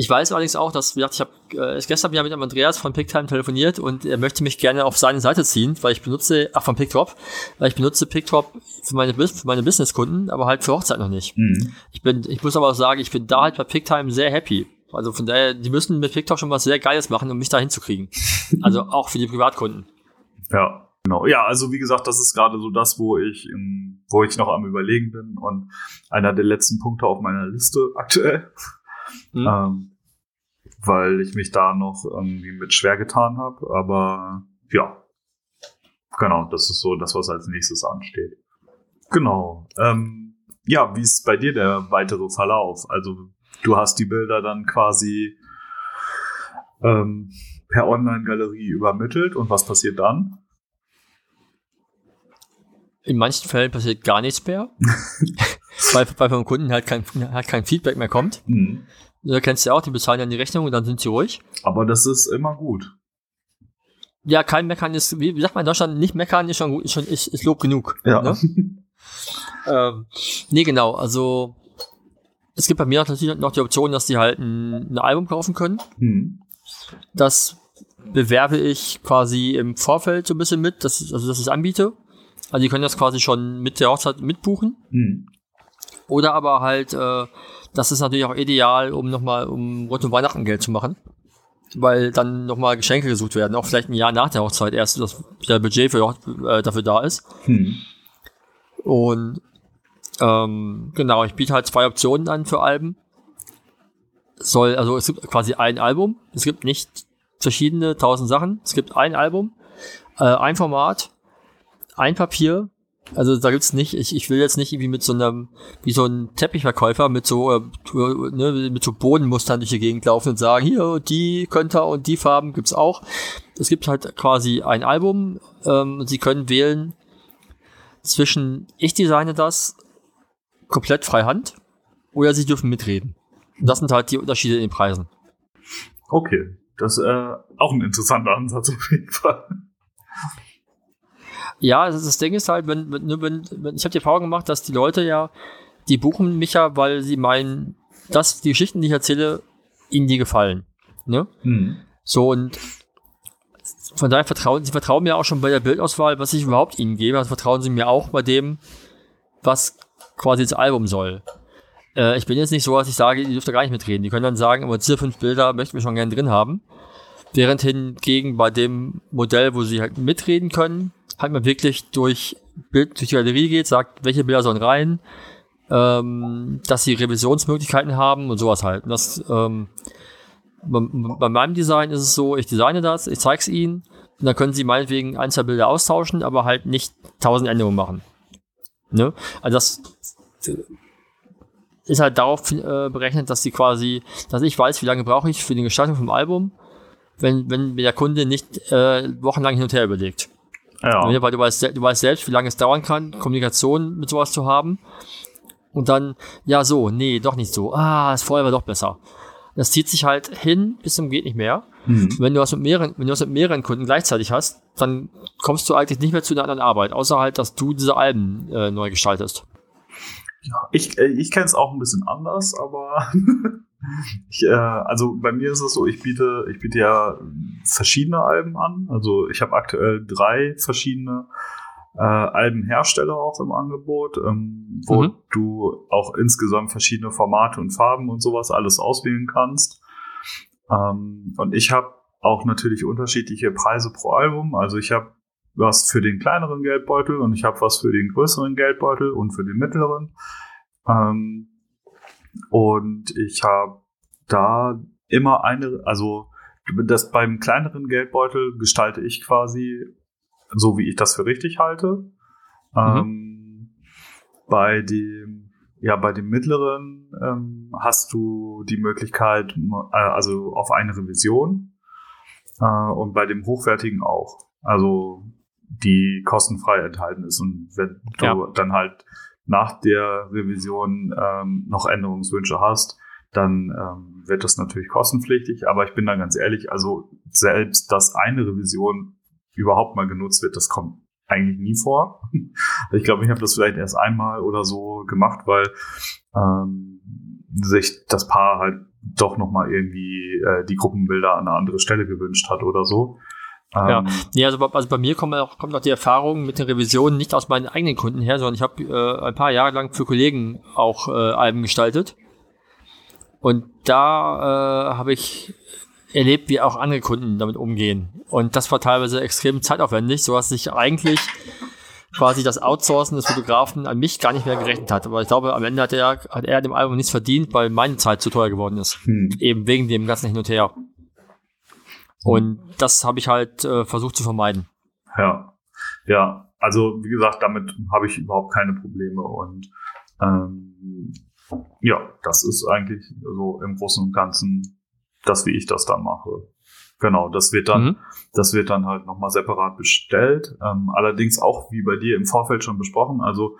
Ich 0.00 0.08
weiß 0.08 0.30
allerdings 0.30 0.54
auch, 0.54 0.70
dass, 0.70 0.94
wie 0.94 1.00
gesagt, 1.00 1.14
ich 1.14 1.20
habe 1.20 1.76
äh, 1.76 1.82
gestern 1.84 2.12
ja 2.12 2.22
mit 2.22 2.32
Andreas 2.32 2.78
von 2.78 2.92
Picktime 2.92 3.26
telefoniert 3.26 3.80
und 3.80 4.04
er 4.04 4.16
möchte 4.16 4.44
mich 4.44 4.58
gerne 4.58 4.84
auf 4.84 4.96
seine 4.96 5.20
Seite 5.20 5.42
ziehen, 5.42 5.76
weil 5.80 5.90
ich 5.90 6.02
benutze, 6.02 6.50
ach 6.52 6.62
von 6.62 6.76
Picktop, 6.76 7.16
weil 7.58 7.70
ich 7.70 7.74
benutze 7.74 8.06
Picktop 8.06 8.52
für 8.84 8.94
meine, 8.94 9.12
für 9.12 9.46
meine 9.46 9.64
Businesskunden, 9.64 10.30
aber 10.30 10.46
halt 10.46 10.62
für 10.62 10.72
Hochzeit 10.72 11.00
noch 11.00 11.08
nicht. 11.08 11.36
Mhm. 11.36 11.74
Ich 11.90 12.02
bin, 12.02 12.22
ich 12.28 12.44
muss 12.44 12.56
aber 12.56 12.68
auch 12.68 12.74
sagen, 12.74 13.00
ich 13.00 13.10
bin 13.10 13.26
da 13.26 13.42
halt 13.42 13.56
bei 13.56 13.64
Picktime 13.64 14.12
sehr 14.12 14.30
happy. 14.30 14.68
Also 14.92 15.12
von 15.12 15.26
daher, 15.26 15.54
die 15.54 15.70
müssen 15.70 15.98
mit 15.98 16.12
Picktop 16.12 16.38
schon 16.38 16.50
was 16.50 16.64
sehr 16.64 16.78
Geiles 16.78 17.10
machen, 17.10 17.30
um 17.30 17.38
mich 17.38 17.48
da 17.48 17.58
hinzukriegen. 17.58 18.08
also 18.62 18.82
auch 18.88 19.08
für 19.08 19.18
die 19.18 19.26
Privatkunden. 19.26 19.86
Ja. 20.50 20.84
Genau. 21.04 21.26
Ja, 21.26 21.46
also 21.46 21.72
wie 21.72 21.78
gesagt, 21.78 22.06
das 22.06 22.20
ist 22.20 22.34
gerade 22.34 22.58
so 22.58 22.68
das, 22.70 22.98
wo 22.98 23.16
ich, 23.16 23.48
wo 24.10 24.24
ich 24.24 24.36
noch 24.36 24.48
am 24.48 24.66
überlegen 24.66 25.10
bin 25.10 25.36
und 25.40 25.70
einer 26.10 26.34
der 26.34 26.44
letzten 26.44 26.78
Punkte 26.80 27.06
auf 27.06 27.22
meiner 27.22 27.46
Liste 27.46 27.80
aktuell. 27.94 28.52
Mhm. 29.32 29.46
Ähm, 29.46 29.98
weil 30.84 31.20
ich 31.20 31.34
mich 31.34 31.50
da 31.50 31.74
noch 31.74 32.04
irgendwie 32.04 32.52
mit 32.52 32.72
schwer 32.74 32.96
getan 32.96 33.38
habe. 33.38 33.66
Aber 33.74 34.42
ja, 34.70 35.02
genau, 36.18 36.48
das 36.50 36.70
ist 36.70 36.80
so 36.80 36.96
das, 36.96 37.14
was 37.14 37.28
als 37.30 37.48
nächstes 37.48 37.84
ansteht. 37.84 38.38
Genau. 39.10 39.66
Ähm, 39.78 40.36
ja, 40.66 40.94
wie 40.94 41.00
ist 41.00 41.24
bei 41.24 41.36
dir 41.36 41.54
der 41.54 41.90
weitere 41.90 42.28
Verlauf? 42.28 42.84
Also 42.90 43.30
du 43.62 43.76
hast 43.76 43.98
die 43.98 44.04
Bilder 44.04 44.42
dann 44.42 44.66
quasi 44.66 45.36
ähm, 46.82 47.30
per 47.68 47.86
Online-Galerie 47.86 48.68
übermittelt 48.68 49.36
und 49.36 49.50
was 49.50 49.66
passiert 49.66 49.98
dann? 49.98 50.38
In 53.02 53.16
manchen 53.16 53.48
Fällen 53.48 53.70
passiert 53.70 54.04
gar 54.04 54.20
nichts 54.20 54.46
mehr, 54.46 54.70
weil, 55.92 56.06
weil 56.18 56.28
vom 56.28 56.44
Kunden 56.44 56.70
halt 56.70 56.86
kein, 56.86 57.04
halt 57.32 57.48
kein 57.48 57.64
Feedback 57.64 57.96
mehr 57.96 58.08
kommt. 58.08 58.42
Mhm. 58.46 58.86
Du 59.22 59.40
kennst 59.40 59.66
ja 59.66 59.72
auch, 59.72 59.82
die 59.82 59.90
bezahlen 59.90 60.18
dann 60.18 60.30
die 60.30 60.36
Rechnung 60.36 60.64
und 60.64 60.72
dann 60.72 60.84
sind 60.84 61.00
sie 61.00 61.08
ruhig. 61.08 61.40
Aber 61.62 61.84
das 61.84 62.06
ist 62.06 62.26
immer 62.26 62.54
gut. 62.56 62.94
Ja, 64.24 64.42
kein 64.42 64.66
Meckern 64.66 64.94
ist, 64.94 65.18
wie 65.18 65.40
sagt 65.40 65.54
man 65.54 65.62
in 65.62 65.66
Deutschland, 65.66 65.98
nicht 65.98 66.14
meckern 66.14 66.48
ist 66.48 66.58
schon 66.58 66.72
gut, 66.72 66.84
ist, 66.84 66.92
schon, 66.92 67.04
ist, 67.04 67.28
ist 67.28 67.44
Lob 67.44 67.60
genug. 67.60 67.98
Ja. 68.04 68.20
Ne? 68.20 68.36
ähm, 69.66 70.06
nee, 70.50 70.64
genau, 70.64 70.92
also 70.92 71.56
es 72.58 72.66
gibt 72.66 72.78
bei 72.78 72.86
mir 72.86 72.98
natürlich 72.98 73.36
noch 73.38 73.52
die 73.52 73.60
Option, 73.60 73.92
dass 73.92 74.06
die 74.06 74.16
halt 74.16 74.40
ein, 74.40 74.92
ein 74.92 74.98
Album 74.98 75.28
kaufen 75.28 75.54
können. 75.54 75.78
Hm. 75.98 76.40
Das 77.14 77.56
bewerbe 78.12 78.58
ich 78.58 79.00
quasi 79.04 79.52
im 79.52 79.76
Vorfeld 79.76 80.26
so 80.26 80.34
ein 80.34 80.38
bisschen 80.38 80.60
mit, 80.60 80.82
dass, 80.82 81.00
also 81.12 81.28
dass 81.28 81.38
ich 81.38 81.44
es 81.44 81.48
anbiete. 81.48 81.92
Also 82.50 82.62
die 82.62 82.68
können 82.68 82.82
das 82.82 82.98
quasi 82.98 83.20
schon 83.20 83.60
mit 83.60 83.78
der 83.78 83.90
Hochzeit 83.90 84.20
mitbuchen. 84.20 84.76
Hm. 84.90 85.28
Oder 86.08 86.34
aber 86.34 86.60
halt, 86.60 86.94
äh, 86.94 87.26
das 87.74 87.92
ist 87.92 88.00
natürlich 88.00 88.24
auch 88.24 88.34
ideal, 88.34 88.92
um 88.92 89.08
nochmal 89.08 89.46
um 89.46 89.86
rund 89.86 90.04
um 90.04 90.10
Weihnachten 90.10 90.44
Geld 90.44 90.60
zu 90.60 90.72
machen. 90.72 90.96
Weil 91.76 92.10
dann 92.10 92.46
nochmal 92.46 92.76
Geschenke 92.76 93.06
gesucht 93.06 93.36
werden, 93.36 93.54
auch 93.54 93.66
vielleicht 93.66 93.88
ein 93.88 93.94
Jahr 93.94 94.10
nach 94.10 94.30
der 94.30 94.42
Hochzeit 94.42 94.74
erst, 94.74 94.98
dass 94.98 95.22
der 95.48 95.60
Budget 95.60 95.92
für, 95.92 96.16
äh, 96.48 96.62
dafür 96.62 96.82
da 96.82 97.02
ist. 97.02 97.22
Hm. 97.44 97.76
Und 98.82 99.42
ähm, 100.20 100.92
genau, 100.94 101.24
ich 101.24 101.34
biete 101.34 101.52
halt 101.52 101.66
zwei 101.66 101.86
Optionen 101.86 102.28
an 102.28 102.44
für 102.44 102.60
Alben. 102.60 102.96
Soll, 104.36 104.76
also 104.76 104.96
es 104.96 105.06
gibt 105.06 105.22
quasi 105.28 105.54
ein 105.54 105.78
Album. 105.78 106.16
Es 106.32 106.44
gibt 106.44 106.64
nicht 106.64 107.06
verschiedene 107.40 107.96
tausend 107.96 108.28
Sachen. 108.28 108.60
Es 108.64 108.74
gibt 108.74 108.96
ein 108.96 109.14
Album, 109.14 109.52
äh, 110.18 110.24
ein 110.24 110.56
Format, 110.56 111.10
ein 111.96 112.14
Papier. 112.14 112.68
Also 113.14 113.38
da 113.38 113.50
gibt's 113.50 113.72
nicht, 113.72 113.94
ich, 113.94 114.14
ich 114.14 114.28
will 114.28 114.38
jetzt 114.38 114.58
nicht 114.58 114.72
irgendwie 114.72 114.88
mit 114.88 115.02
so 115.02 115.14
einem, 115.14 115.48
wie 115.82 115.92
so 115.92 116.04
ein 116.04 116.34
Teppichverkäufer 116.36 117.08
mit 117.08 117.26
so, 117.26 117.56
äh, 117.56 117.60
ne, 117.94 118.68
mit 118.70 118.84
so 118.84 118.92
Bodenmustern 118.92 119.60
durch 119.60 119.70
die 119.70 119.78
Gegend 119.78 120.04
laufen 120.04 120.30
und 120.30 120.36
sagen, 120.36 120.66
hier, 120.66 121.00
die 121.00 121.46
könnte 121.46 121.82
und 121.84 122.06
die 122.06 122.18
Farben 122.18 122.52
gibt's 122.52 122.74
auch. 122.74 123.02
Es 123.58 123.68
gibt 123.68 123.88
halt 123.88 124.14
quasi 124.16 124.60
ein 124.60 124.84
Album, 124.84 125.40
ähm, 125.64 126.06
Sie 126.06 126.18
können 126.18 126.50
wählen 126.50 126.92
zwischen, 128.02 128.66
ich 128.76 128.92
designe 128.94 129.32
das 129.32 129.76
komplett 130.68 131.04
frei 131.04 131.24
Hand 131.24 131.54
oder 132.12 132.34
sie 132.34 132.46
dürfen 132.46 132.70
mitreden. 132.70 133.14
Und 133.58 133.68
das 133.68 133.80
sind 133.80 133.90
halt 133.90 134.10
die 134.10 134.18
Unterschiede 134.18 134.54
in 134.54 134.60
den 134.60 134.70
Preisen. 134.70 135.08
Okay, 136.08 136.56
das 136.76 136.98
ist 136.98 137.04
äh, 137.04 137.34
auch 137.56 137.72
ein 137.72 137.82
interessanter 137.82 138.36
Ansatz 138.36 138.70
auf 138.70 138.90
jeden 138.90 139.10
Fall. 139.10 139.44
Ja, 141.60 141.90
das, 141.90 142.18
Ding 142.18 142.34
ist 142.34 142.48
halt, 142.48 142.66
wenn, 142.66 142.90
wenn, 142.92 143.08
wenn, 143.20 143.42
wenn 143.50 143.74
ich 143.74 143.84
habe 143.84 143.90
die 143.90 143.98
Erfahrung 143.98 144.22
gemacht, 144.22 144.48
dass 144.48 144.62
die 144.62 144.72
Leute 144.72 145.02
ja, 145.02 145.30
die 145.88 145.96
buchen 145.96 146.38
mich 146.38 146.52
ja, 146.52 146.76
weil 146.76 147.02
sie 147.02 147.16
meinen, 147.16 147.74
dass 148.10 148.40
die 148.40 148.50
Geschichten, 148.50 148.80
die 148.80 148.86
ich 148.86 148.92
erzähle, 148.92 149.42
ihnen 149.90 150.06
die 150.06 150.18
gefallen. 150.18 150.64
Ne? 151.04 151.26
Mhm. 151.42 151.78
So 152.04 152.30
und 152.30 152.58
von 153.96 154.10
daher 154.10 154.24
vertrauen 154.24 154.64
sie 154.64 154.72
vertrauen 154.72 155.02
mir 155.02 155.16
auch 155.16 155.24
schon 155.24 155.40
bei 155.40 155.50
der 155.50 155.60
Bildauswahl, 155.60 156.18
was 156.18 156.32
ich 156.32 156.44
überhaupt 156.44 156.78
ihnen 156.78 156.96
gebe. 156.96 157.18
Also 157.18 157.28
vertrauen 157.28 157.60
sie 157.60 157.70
mir 157.70 157.88
auch 157.88 158.10
bei 158.10 158.22
dem, 158.22 158.58
was 159.42 159.78
quasi 160.18 160.42
das 160.42 160.52
Album 160.52 160.86
soll. 160.86 161.22
Äh, 161.96 162.18
ich 162.18 162.26
bin 162.26 162.36
jetzt 162.36 162.50
nicht 162.50 162.64
so, 162.64 162.76
dass 162.76 162.88
ich 162.88 162.94
sage, 162.94 163.24
die 163.24 163.32
dürft 163.32 163.50
gar 163.50 163.62
nicht 163.62 163.70
mitreden. 163.70 164.02
Die 164.02 164.10
können 164.10 164.22
dann 164.22 164.36
sagen, 164.36 164.64
aber 164.64 164.78
diese 164.78 164.98
fünf 164.98 165.16
Bilder 165.18 165.52
möchten 165.52 165.74
wir 165.74 165.80
schon 165.80 165.94
gerne 165.94 166.14
drin 166.14 166.28
haben. 166.28 166.60
Während 167.34 167.60
hingegen 167.62 168.36
bei 168.36 168.50
dem 168.50 169.00
Modell, 169.10 169.54
wo 169.54 169.62
sie 169.62 169.80
halt 169.80 169.98
mitreden 169.98 170.50
können, 170.50 170.92
hat 171.18 171.32
man 171.32 171.44
wirklich 171.44 171.90
durch 171.90 172.36
Bild 172.70 172.98
durch 172.98 173.08
die 173.08 173.14
Galerie 173.14 173.48
geht, 173.48 173.66
sagt, 173.66 174.04
welche 174.04 174.24
Bilder 174.24 174.42
sollen 174.42 174.62
rein, 174.62 175.00
ähm, 175.70 176.60
dass 176.66 176.84
sie 176.84 176.94
Revisionsmöglichkeiten 176.94 177.96
haben 177.96 178.30
und 178.30 178.38
sowas 178.38 178.62
halt. 178.62 178.84
Und 178.84 178.90
das, 178.90 179.22
ähm, 179.28 179.68
bei, 180.62 180.80
bei 181.18 181.28
meinem 181.28 181.54
Design 181.54 181.90
ist 181.90 182.00
es 182.00 182.14
so, 182.14 182.36
ich 182.36 182.46
designe 182.46 182.80
das, 182.80 183.06
ich 183.06 183.18
zeige 183.18 183.40
es 183.40 183.48
ihnen 183.48 183.82
und 184.18 184.26
dann 184.26 184.34
können 184.34 184.52
sie 184.52 184.64
meinetwegen 184.64 185.16
ein, 185.16 185.30
zwei 185.30 185.42
Bilder 185.42 185.68
austauschen, 185.68 186.22
aber 186.22 186.44
halt 186.44 186.66
nicht 186.66 186.94
tausend 187.20 187.48
Änderungen 187.48 187.76
machen. 187.76 188.02
Ne? 188.90 189.12
Also 189.42 189.56
das 189.56 189.82
ist 191.86 192.00
halt 192.00 192.18
darauf 192.18 192.50
äh, 192.52 192.88
berechnet, 192.90 193.30
dass 193.30 193.42
sie 193.42 193.50
quasi, 193.50 194.02
dass 194.30 194.42
ich 194.42 194.58
weiß, 194.58 194.82
wie 194.82 194.86
lange 194.86 195.04
brauche 195.04 195.30
ich 195.30 195.44
für 195.44 195.54
die 195.54 195.62
Gestaltung 195.62 195.96
vom 195.96 196.10
Album, 196.10 196.52
wenn, 197.18 197.50
wenn 197.50 197.76
der 197.76 197.92
Kunde 197.92 198.26
nicht 198.26 198.70
äh, 198.70 199.08
wochenlang 199.22 199.54
hin 199.54 199.62
und 199.62 199.72
her 199.72 199.84
überlegt. 199.84 200.28
Ja. 200.82 201.02
Weil 201.20 201.32
du 201.32 201.38
weißt, 201.38 201.76
du 201.76 201.82
weißt 201.82 202.00
selbst, 202.00 202.26
wie 202.28 202.30
lange 202.30 202.48
es 202.48 202.56
dauern 202.56 202.82
kann, 202.82 203.18
Kommunikation 203.18 203.98
mit 203.98 204.08
sowas 204.08 204.32
zu 204.32 204.46
haben. 204.46 204.78
Und 205.72 205.88
dann, 205.88 206.14
ja, 206.44 206.64
so, 206.64 206.90
nee, 206.90 207.20
doch 207.20 207.36
nicht 207.36 207.52
so. 207.52 207.74
Ah, 207.74 208.12
das 208.12 208.22
vorher 208.22 208.44
war 208.44 208.52
doch 208.52 208.62
besser. 208.62 208.98
Das 209.56 209.72
zieht 209.72 209.88
sich 209.88 210.04
halt 210.04 210.28
hin 210.38 210.78
bis 210.82 210.94
zum 210.94 211.10
geht 211.10 211.24
nicht 211.24 211.36
mehr. 211.36 211.64
Mhm. 211.88 212.08
Wenn 212.18 212.34
du 212.34 212.40
das 212.40 212.52
mit 212.52 212.62
mehreren, 212.62 212.94
wenn 212.96 213.06
du 213.06 213.12
das 213.12 213.20
mit 213.20 213.30
mehreren 213.30 213.62
Kunden 213.62 213.86
gleichzeitig 213.86 214.30
hast, 214.30 214.62
dann 214.76 215.08
kommst 215.42 215.68
du 215.68 215.74
eigentlich 215.74 216.00
nicht 216.00 216.12
mehr 216.12 216.22
zu 216.22 216.34
einer 216.34 216.42
anderen 216.42 216.60
Arbeit, 216.60 216.92
außer 216.92 217.18
halt, 217.18 217.38
dass 217.38 217.54
du 217.54 217.72
diese 217.72 217.96
Alben 217.96 218.48
äh, 218.52 218.70
neu 218.70 218.90
gestaltest. 218.90 219.46
Ja, 220.42 220.68
ich, 220.70 220.98
äh, 220.98 221.06
ich 221.06 221.30
kenne 221.30 221.46
es 221.46 221.54
auch 221.54 221.72
ein 221.72 221.78
bisschen 221.78 222.04
anders, 222.06 222.54
aber 222.58 223.10
ich, 224.30 224.42
äh, 224.44 224.52
also 224.52 225.16
bei 225.16 225.32
mir 225.32 225.50
ist 225.50 225.62
es 225.62 225.74
so, 225.74 225.86
ich 225.86 226.02
biete, 226.02 226.44
ich 226.50 226.58
biete 226.58 226.78
ja 226.78 227.18
verschiedene 227.64 228.20
Alben 228.20 228.56
an. 228.56 228.88
Also 228.90 229.28
ich 229.28 229.40
habe 229.40 229.54
aktuell 229.54 230.04
drei 230.06 230.54
verschiedene 230.58 231.26
äh, 231.94 232.02
Albenhersteller 232.02 233.16
auch 233.16 233.40
im 233.40 233.50
Angebot, 233.50 234.18
ähm, 234.18 234.82
wo 234.86 235.04
mhm. 235.04 235.14
du 235.32 235.86
auch 235.90 236.14
insgesamt 236.14 236.70
verschiedene 236.70 237.10
Formate 237.10 237.60
und 237.60 237.70
Farben 237.70 238.08
und 238.08 238.22
sowas 238.22 238.50
alles 238.50 238.78
auswählen 238.78 239.26
kannst. 239.26 239.82
Ähm, 240.70 241.34
und 241.36 241.54
ich 241.54 241.70
habe 241.70 241.94
auch 242.20 242.44
natürlich 242.44 242.84
unterschiedliche 242.84 243.50
Preise 243.50 243.92
pro 243.92 244.10
Album. 244.10 244.54
Also 244.54 244.78
ich 244.78 244.90
habe 244.90 245.12
was 245.54 245.90
für 245.90 246.00
den 246.00 246.18
kleineren 246.18 246.62
Geldbeutel 246.62 247.16
und 247.16 247.32
ich 247.32 247.44
habe 247.44 247.60
was 247.60 247.80
für 247.80 247.90
den 247.90 248.12
größeren 248.14 248.54
Geldbeutel 248.54 249.10
und 249.10 249.32
für 249.32 249.44
den 249.44 249.56
mittleren. 249.56 250.14
Ähm, 250.86 251.48
und 252.50 253.10
ich 253.16 253.42
habe 253.42 253.80
da 254.28 254.80
immer 255.08 255.44
eine, 255.44 255.80
also 255.84 256.28
das 256.84 257.10
beim 257.10 257.40
kleineren 257.40 257.88
Geldbeutel 257.88 258.56
gestalte 258.58 259.00
ich 259.00 259.24
quasi 259.24 259.86
so, 260.50 260.76
wie 260.78 260.88
ich 260.88 260.96
das 260.96 261.16
für 261.16 261.24
richtig 261.24 261.58
halte. 261.58 262.10
Mhm. 262.72 262.96
Ähm, 262.96 263.74
bei 264.48 264.82
dem, 264.82 265.47
ja, 265.80 265.96
bei 265.96 266.12
dem 266.12 266.28
mittleren 266.28 267.10
ähm, 267.22 267.72
hast 267.80 268.12
du 268.12 268.64
die 268.68 268.78
Möglichkeit, 268.78 269.56
äh, 269.56 269.96
also 269.96 270.54
auf 270.54 270.70
eine 270.70 270.96
Revision 270.96 271.74
äh, 272.60 272.92
und 272.92 273.12
bei 273.12 273.26
dem 273.26 273.44
hochwertigen 273.44 274.02
auch. 274.02 274.38
Also 274.62 275.24
die 275.68 276.22
kostenfrei 276.24 276.78
enthalten 276.78 277.24
ist. 277.24 277.40
Und 277.40 277.68
wenn 277.76 278.00
du 278.18 278.24
ja. 278.24 278.50
dann 278.54 278.72
halt 278.72 279.04
nach 279.46 279.80
der 279.80 280.28
Revision 280.32 281.14
ähm, 281.16 281.66
noch 281.68 281.86
Änderungswünsche 281.86 282.60
hast, 282.60 282.98
dann 283.32 283.70
ähm, 283.70 284.22
wird 284.26 284.44
das 284.44 284.56
natürlich 284.56 284.88
kostenpflichtig. 284.88 285.68
Aber 285.68 285.84
ich 285.84 285.94
bin 285.94 286.06
da 286.06 286.16
ganz 286.16 286.36
ehrlich, 286.36 286.72
also 286.72 287.10
selbst, 287.30 287.92
dass 287.92 288.14
eine 288.14 288.46
Revision 288.46 289.16
überhaupt 289.54 289.96
mal 289.96 290.06
genutzt 290.06 290.42
wird, 290.42 290.56
das 290.56 290.68
kommt 290.68 291.00
eigentlich 291.28 291.58
nie 291.58 291.76
vor. 291.76 292.22
ich 292.92 293.04
glaube, 293.04 293.24
ich 293.24 293.30
habe 293.30 293.40
das 293.40 293.54
vielleicht 293.54 293.76
erst 293.76 293.96
einmal 293.96 294.40
oder 294.40 294.64
so 294.64 295.04
gemacht, 295.06 295.46
weil 295.46 295.64
ähm, 296.34 297.00
sich 297.52 298.04
das 298.08 298.26
Paar 298.28 298.58
halt 298.58 298.86
doch 299.02 299.38
noch 299.38 299.50
mal 299.50 299.72
irgendwie 299.72 300.42
äh, 300.44 300.64
die 300.66 300.76
Gruppenbilder 300.76 301.34
an 301.34 301.46
eine 301.48 301.56
andere 301.56 301.78
Stelle 301.78 302.06
gewünscht 302.06 302.48
hat 302.50 302.62
oder 302.62 302.84
so. 302.84 303.18
Ja, 303.74 303.98
ähm, 303.98 304.06
nee, 304.34 304.44
also, 304.44 304.58
also 304.58 304.88
bei 304.88 304.96
mir 304.96 305.14
kommt 305.14 305.34
auch, 305.34 305.58
kommt 305.58 305.74
auch 305.74 305.80
die 305.80 305.90
Erfahrung 305.90 306.46
mit 306.46 306.58
den 306.58 306.66
Revisionen 306.66 307.18
nicht 307.18 307.34
aus 307.34 307.48
meinen 307.48 307.66
eigenen 307.66 307.96
Kunden 307.96 308.20
her, 308.20 308.38
sondern 308.38 308.54
ich 308.54 308.62
habe 308.62 308.82
äh, 308.82 309.26
ein 309.26 309.34
paar 309.34 309.50
Jahre 309.50 309.74
lang 309.74 309.92
für 309.92 310.06
Kollegen 310.06 310.62
auch 310.74 311.08
äh, 311.08 311.12
Alben 311.12 311.62
gestaltet. 311.62 312.16
Und 313.40 313.66
da 313.84 314.92
äh, 314.92 314.94
habe 314.96 315.12
ich 315.12 315.54
erlebt, 316.12 316.48
wie 316.48 316.60
auch 316.60 316.76
andere 316.76 317.00
Kunden 317.00 317.38
damit 317.38 317.56
umgehen. 317.56 318.22
Und 318.28 318.56
das 318.56 318.70
war 318.72 318.80
teilweise 318.80 319.20
extrem 319.20 319.62
zeitaufwendig, 319.62 320.22
so 320.22 320.34
dass 320.34 320.48
sich 320.48 320.72
eigentlich 320.72 321.20
quasi 322.16 322.42
das 322.42 322.60
Outsourcen 322.60 323.16
des 323.16 323.26
Fotografen 323.26 323.86
an 323.86 323.98
mich 323.98 324.18
gar 324.18 324.32
nicht 324.32 324.46
mehr 324.46 324.56
gerechnet 324.56 324.90
hat. 324.90 325.06
Aber 325.06 325.20
ich 325.22 325.28
glaube, 325.28 325.54
am 325.54 325.64
Ende 325.64 325.82
hat 325.82 325.92
er, 325.92 326.20
hat 326.30 326.44
er 326.44 326.60
dem 326.60 326.72
Album 326.72 326.96
nichts 326.96 327.10
verdient, 327.10 327.52
weil 327.52 327.70
meine 327.70 327.96
Zeit 327.96 328.22
zu 328.22 328.30
teuer 328.30 328.50
geworden 328.50 328.78
ist. 328.78 329.04
Hm. 329.04 329.30
Eben 329.38 329.66
wegen 329.66 329.88
dem 329.88 330.06
ganzen 330.06 330.28
Hin 330.28 330.38
und 330.38 330.48
Her. 330.48 330.72
Und 332.24 332.60
das 332.78 333.04
habe 333.04 333.18
ich 333.18 333.28
halt 333.28 333.64
äh, 333.64 333.84
versucht 333.84 334.16
zu 334.16 334.22
vermeiden. 334.22 334.66
Ja, 335.16 335.54
ja. 336.06 336.44
Also 336.58 336.98
wie 337.02 337.10
gesagt, 337.10 337.40
damit 337.40 337.72
habe 337.92 338.06
ich 338.06 338.18
überhaupt 338.18 338.52
keine 338.52 338.72
Probleme 338.72 339.22
und 339.22 339.70
ähm, 340.20 341.12
ja, 341.80 341.96
das 342.24 342.42
ist 342.42 342.66
eigentlich 342.68 343.04
so 343.22 343.62
im 343.62 343.76
Großen 343.76 344.04
und 344.04 344.12
Ganzen 344.12 344.77
das, 345.28 345.46
wie 345.46 345.56
ich 345.56 345.66
das 345.66 345.84
dann 345.84 346.02
mache. 346.02 346.48
Genau, 347.00 347.28
das 347.28 347.52
wird 347.52 347.68
dann, 347.68 347.84
mhm. 347.84 347.96
das 348.32 348.54
wird 348.54 348.70
dann 348.70 348.86
halt 348.86 349.06
nochmal 349.06 349.30
separat 349.30 349.76
bestellt. 349.76 350.56
Ähm, 350.64 350.90
allerdings 350.94 351.40
auch 351.40 351.70
wie 351.70 351.82
bei 351.82 351.96
dir 351.96 352.16
im 352.16 352.26
Vorfeld 352.26 352.64
schon 352.64 352.78
besprochen, 352.78 353.20
also 353.20 353.56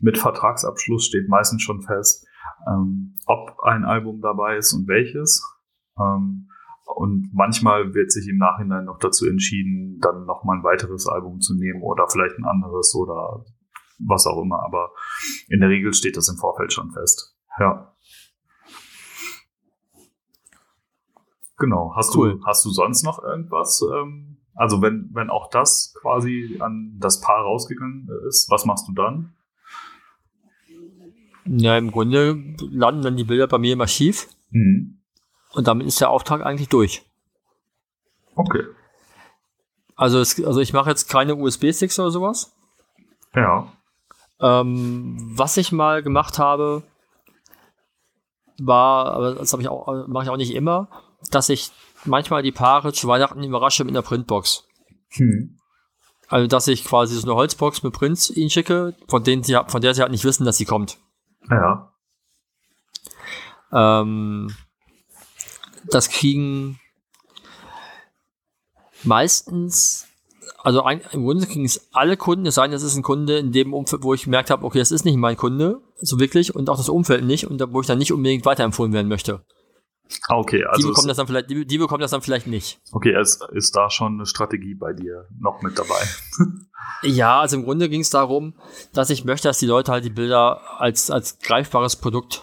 mit 0.00 0.18
Vertragsabschluss 0.18 1.06
steht 1.06 1.28
meistens 1.28 1.62
schon 1.62 1.80
fest, 1.80 2.26
ähm, 2.68 3.14
ob 3.26 3.60
ein 3.62 3.84
Album 3.84 4.20
dabei 4.20 4.56
ist 4.56 4.74
und 4.74 4.88
welches. 4.88 5.42
Ähm, 5.98 6.48
und 6.84 7.30
manchmal 7.32 7.94
wird 7.94 8.12
sich 8.12 8.28
im 8.28 8.36
Nachhinein 8.36 8.84
noch 8.84 8.98
dazu 8.98 9.26
entschieden, 9.26 9.98
dann 10.00 10.26
noch 10.26 10.44
mal 10.44 10.58
ein 10.58 10.64
weiteres 10.64 11.06
Album 11.06 11.40
zu 11.40 11.54
nehmen 11.54 11.82
oder 11.82 12.06
vielleicht 12.08 12.36
ein 12.38 12.44
anderes 12.44 12.94
oder 12.94 13.44
was 13.98 14.26
auch 14.26 14.42
immer. 14.42 14.62
Aber 14.62 14.90
in 15.48 15.60
der 15.60 15.70
Regel 15.70 15.94
steht 15.94 16.16
das 16.16 16.28
im 16.28 16.36
Vorfeld 16.36 16.72
schon 16.72 16.90
fest. 16.90 17.36
Ja. 17.58 17.91
Genau. 21.58 21.92
Hast 21.94 22.16
cool. 22.16 22.38
du 22.38 22.44
hast 22.44 22.64
du 22.64 22.70
sonst 22.70 23.04
noch 23.04 23.22
irgendwas? 23.22 23.82
Ähm, 23.82 24.38
also 24.54 24.82
wenn 24.82 25.10
wenn 25.12 25.30
auch 25.30 25.50
das 25.50 25.94
quasi 26.00 26.58
an 26.60 26.96
das 26.98 27.20
Paar 27.20 27.42
rausgegangen 27.42 28.08
ist, 28.28 28.50
was 28.50 28.64
machst 28.64 28.88
du 28.88 28.92
dann? 28.92 29.32
Ja, 31.44 31.76
im 31.76 31.90
Grunde 31.90 32.38
landen 32.70 33.02
dann 33.02 33.16
die 33.16 33.24
Bilder 33.24 33.48
bei 33.48 33.58
mir 33.58 33.72
im 33.72 33.80
Archiv. 33.80 34.28
Mhm. 34.50 34.98
Und 35.52 35.66
damit 35.66 35.86
ist 35.86 36.00
der 36.00 36.10
Auftrag 36.10 36.44
eigentlich 36.44 36.68
durch. 36.68 37.04
Okay. 38.34 38.64
Also, 39.96 40.20
es, 40.20 40.42
also 40.42 40.60
ich 40.60 40.72
mache 40.72 40.90
jetzt 40.90 41.08
keine 41.08 41.36
USB-Sticks 41.36 41.98
oder 41.98 42.10
sowas. 42.10 42.54
Ja. 43.34 43.72
Ähm, 44.40 45.16
was 45.36 45.56
ich 45.56 45.72
mal 45.72 46.02
gemacht 46.02 46.38
habe, 46.38 46.82
war, 48.58 49.12
aber 49.12 49.34
das 49.34 49.52
habe 49.52 49.62
ich 49.62 49.68
auch, 49.68 50.06
mache 50.08 50.24
ich 50.24 50.30
auch 50.30 50.36
nicht 50.36 50.54
immer, 50.54 50.88
dass 51.30 51.48
ich 51.48 51.70
manchmal 52.04 52.42
die 52.42 52.52
Paare 52.52 52.92
zu 52.92 53.08
Weihnachten 53.08 53.42
überrasche 53.42 53.84
mit 53.84 53.92
einer 53.92 54.02
Printbox. 54.02 54.64
Hm. 55.10 55.58
Also, 56.28 56.46
dass 56.46 56.66
ich 56.68 56.84
quasi 56.84 57.14
so 57.14 57.26
eine 57.26 57.34
Holzbox 57.34 57.82
mit 57.82 57.92
Prints 57.92 58.30
ihnen 58.30 58.50
schicke, 58.50 58.96
von 59.08 59.22
denen 59.22 59.42
sie, 59.42 59.58
von 59.66 59.80
der 59.80 59.94
sie 59.94 60.00
halt 60.00 60.12
nicht 60.12 60.24
wissen, 60.24 60.44
dass 60.44 60.56
sie 60.56 60.64
kommt. 60.64 60.98
Ja. 61.50 61.92
Ähm, 63.72 64.54
das 65.90 66.08
kriegen 66.08 66.80
meistens, 69.02 70.06
also 70.62 70.82
ein, 70.84 71.00
im 71.12 71.24
Grunde 71.24 71.46
kriegen 71.46 71.64
es 71.64 71.88
alle 71.92 72.16
Kunden, 72.16 72.46
es 72.46 72.54
sei 72.54 72.62
denn, 72.62 72.72
das 72.72 72.82
ist 72.82 72.96
ein 72.96 73.02
Kunde 73.02 73.38
in 73.38 73.52
dem 73.52 73.74
Umfeld, 73.74 74.02
wo 74.02 74.14
ich 74.14 74.24
gemerkt 74.24 74.50
habe, 74.50 74.64
okay, 74.64 74.78
das 74.78 74.92
ist 74.92 75.04
nicht 75.04 75.16
mein 75.16 75.36
Kunde, 75.36 75.80
so 76.00 76.18
wirklich, 76.18 76.54
und 76.54 76.70
auch 76.70 76.76
das 76.76 76.88
Umfeld 76.88 77.24
nicht, 77.24 77.46
und 77.46 77.58
da, 77.58 77.72
wo 77.72 77.80
ich 77.80 77.86
dann 77.86 77.98
nicht 77.98 78.12
unbedingt 78.12 78.44
weiterempfohlen 78.44 78.92
werden 78.92 79.08
möchte. 79.08 79.44
Ah, 80.28 80.36
okay, 80.36 80.64
also. 80.64 80.82
Die 80.82 80.88
bekommen, 80.88 81.08
das 81.08 81.16
dann 81.16 81.26
vielleicht, 81.26 81.50
die, 81.50 81.66
die 81.66 81.78
bekommen 81.78 82.00
das 82.00 82.10
dann 82.10 82.22
vielleicht 82.22 82.46
nicht. 82.46 82.80
Okay, 82.92 83.12
es 83.12 83.40
ist 83.52 83.74
da 83.74 83.90
schon 83.90 84.14
eine 84.14 84.26
Strategie 84.26 84.74
bei 84.74 84.92
dir 84.92 85.26
noch 85.38 85.62
mit 85.62 85.78
dabei. 85.78 86.00
ja, 87.02 87.40
also 87.40 87.56
im 87.56 87.64
Grunde 87.64 87.88
ging 87.88 88.02
es 88.02 88.10
darum, 88.10 88.54
dass 88.92 89.10
ich 89.10 89.24
möchte, 89.24 89.48
dass 89.48 89.58
die 89.58 89.66
Leute 89.66 89.92
halt 89.92 90.04
die 90.04 90.10
Bilder 90.10 90.80
als, 90.80 91.10
als 91.10 91.38
greifbares 91.38 91.96
Produkt 91.96 92.42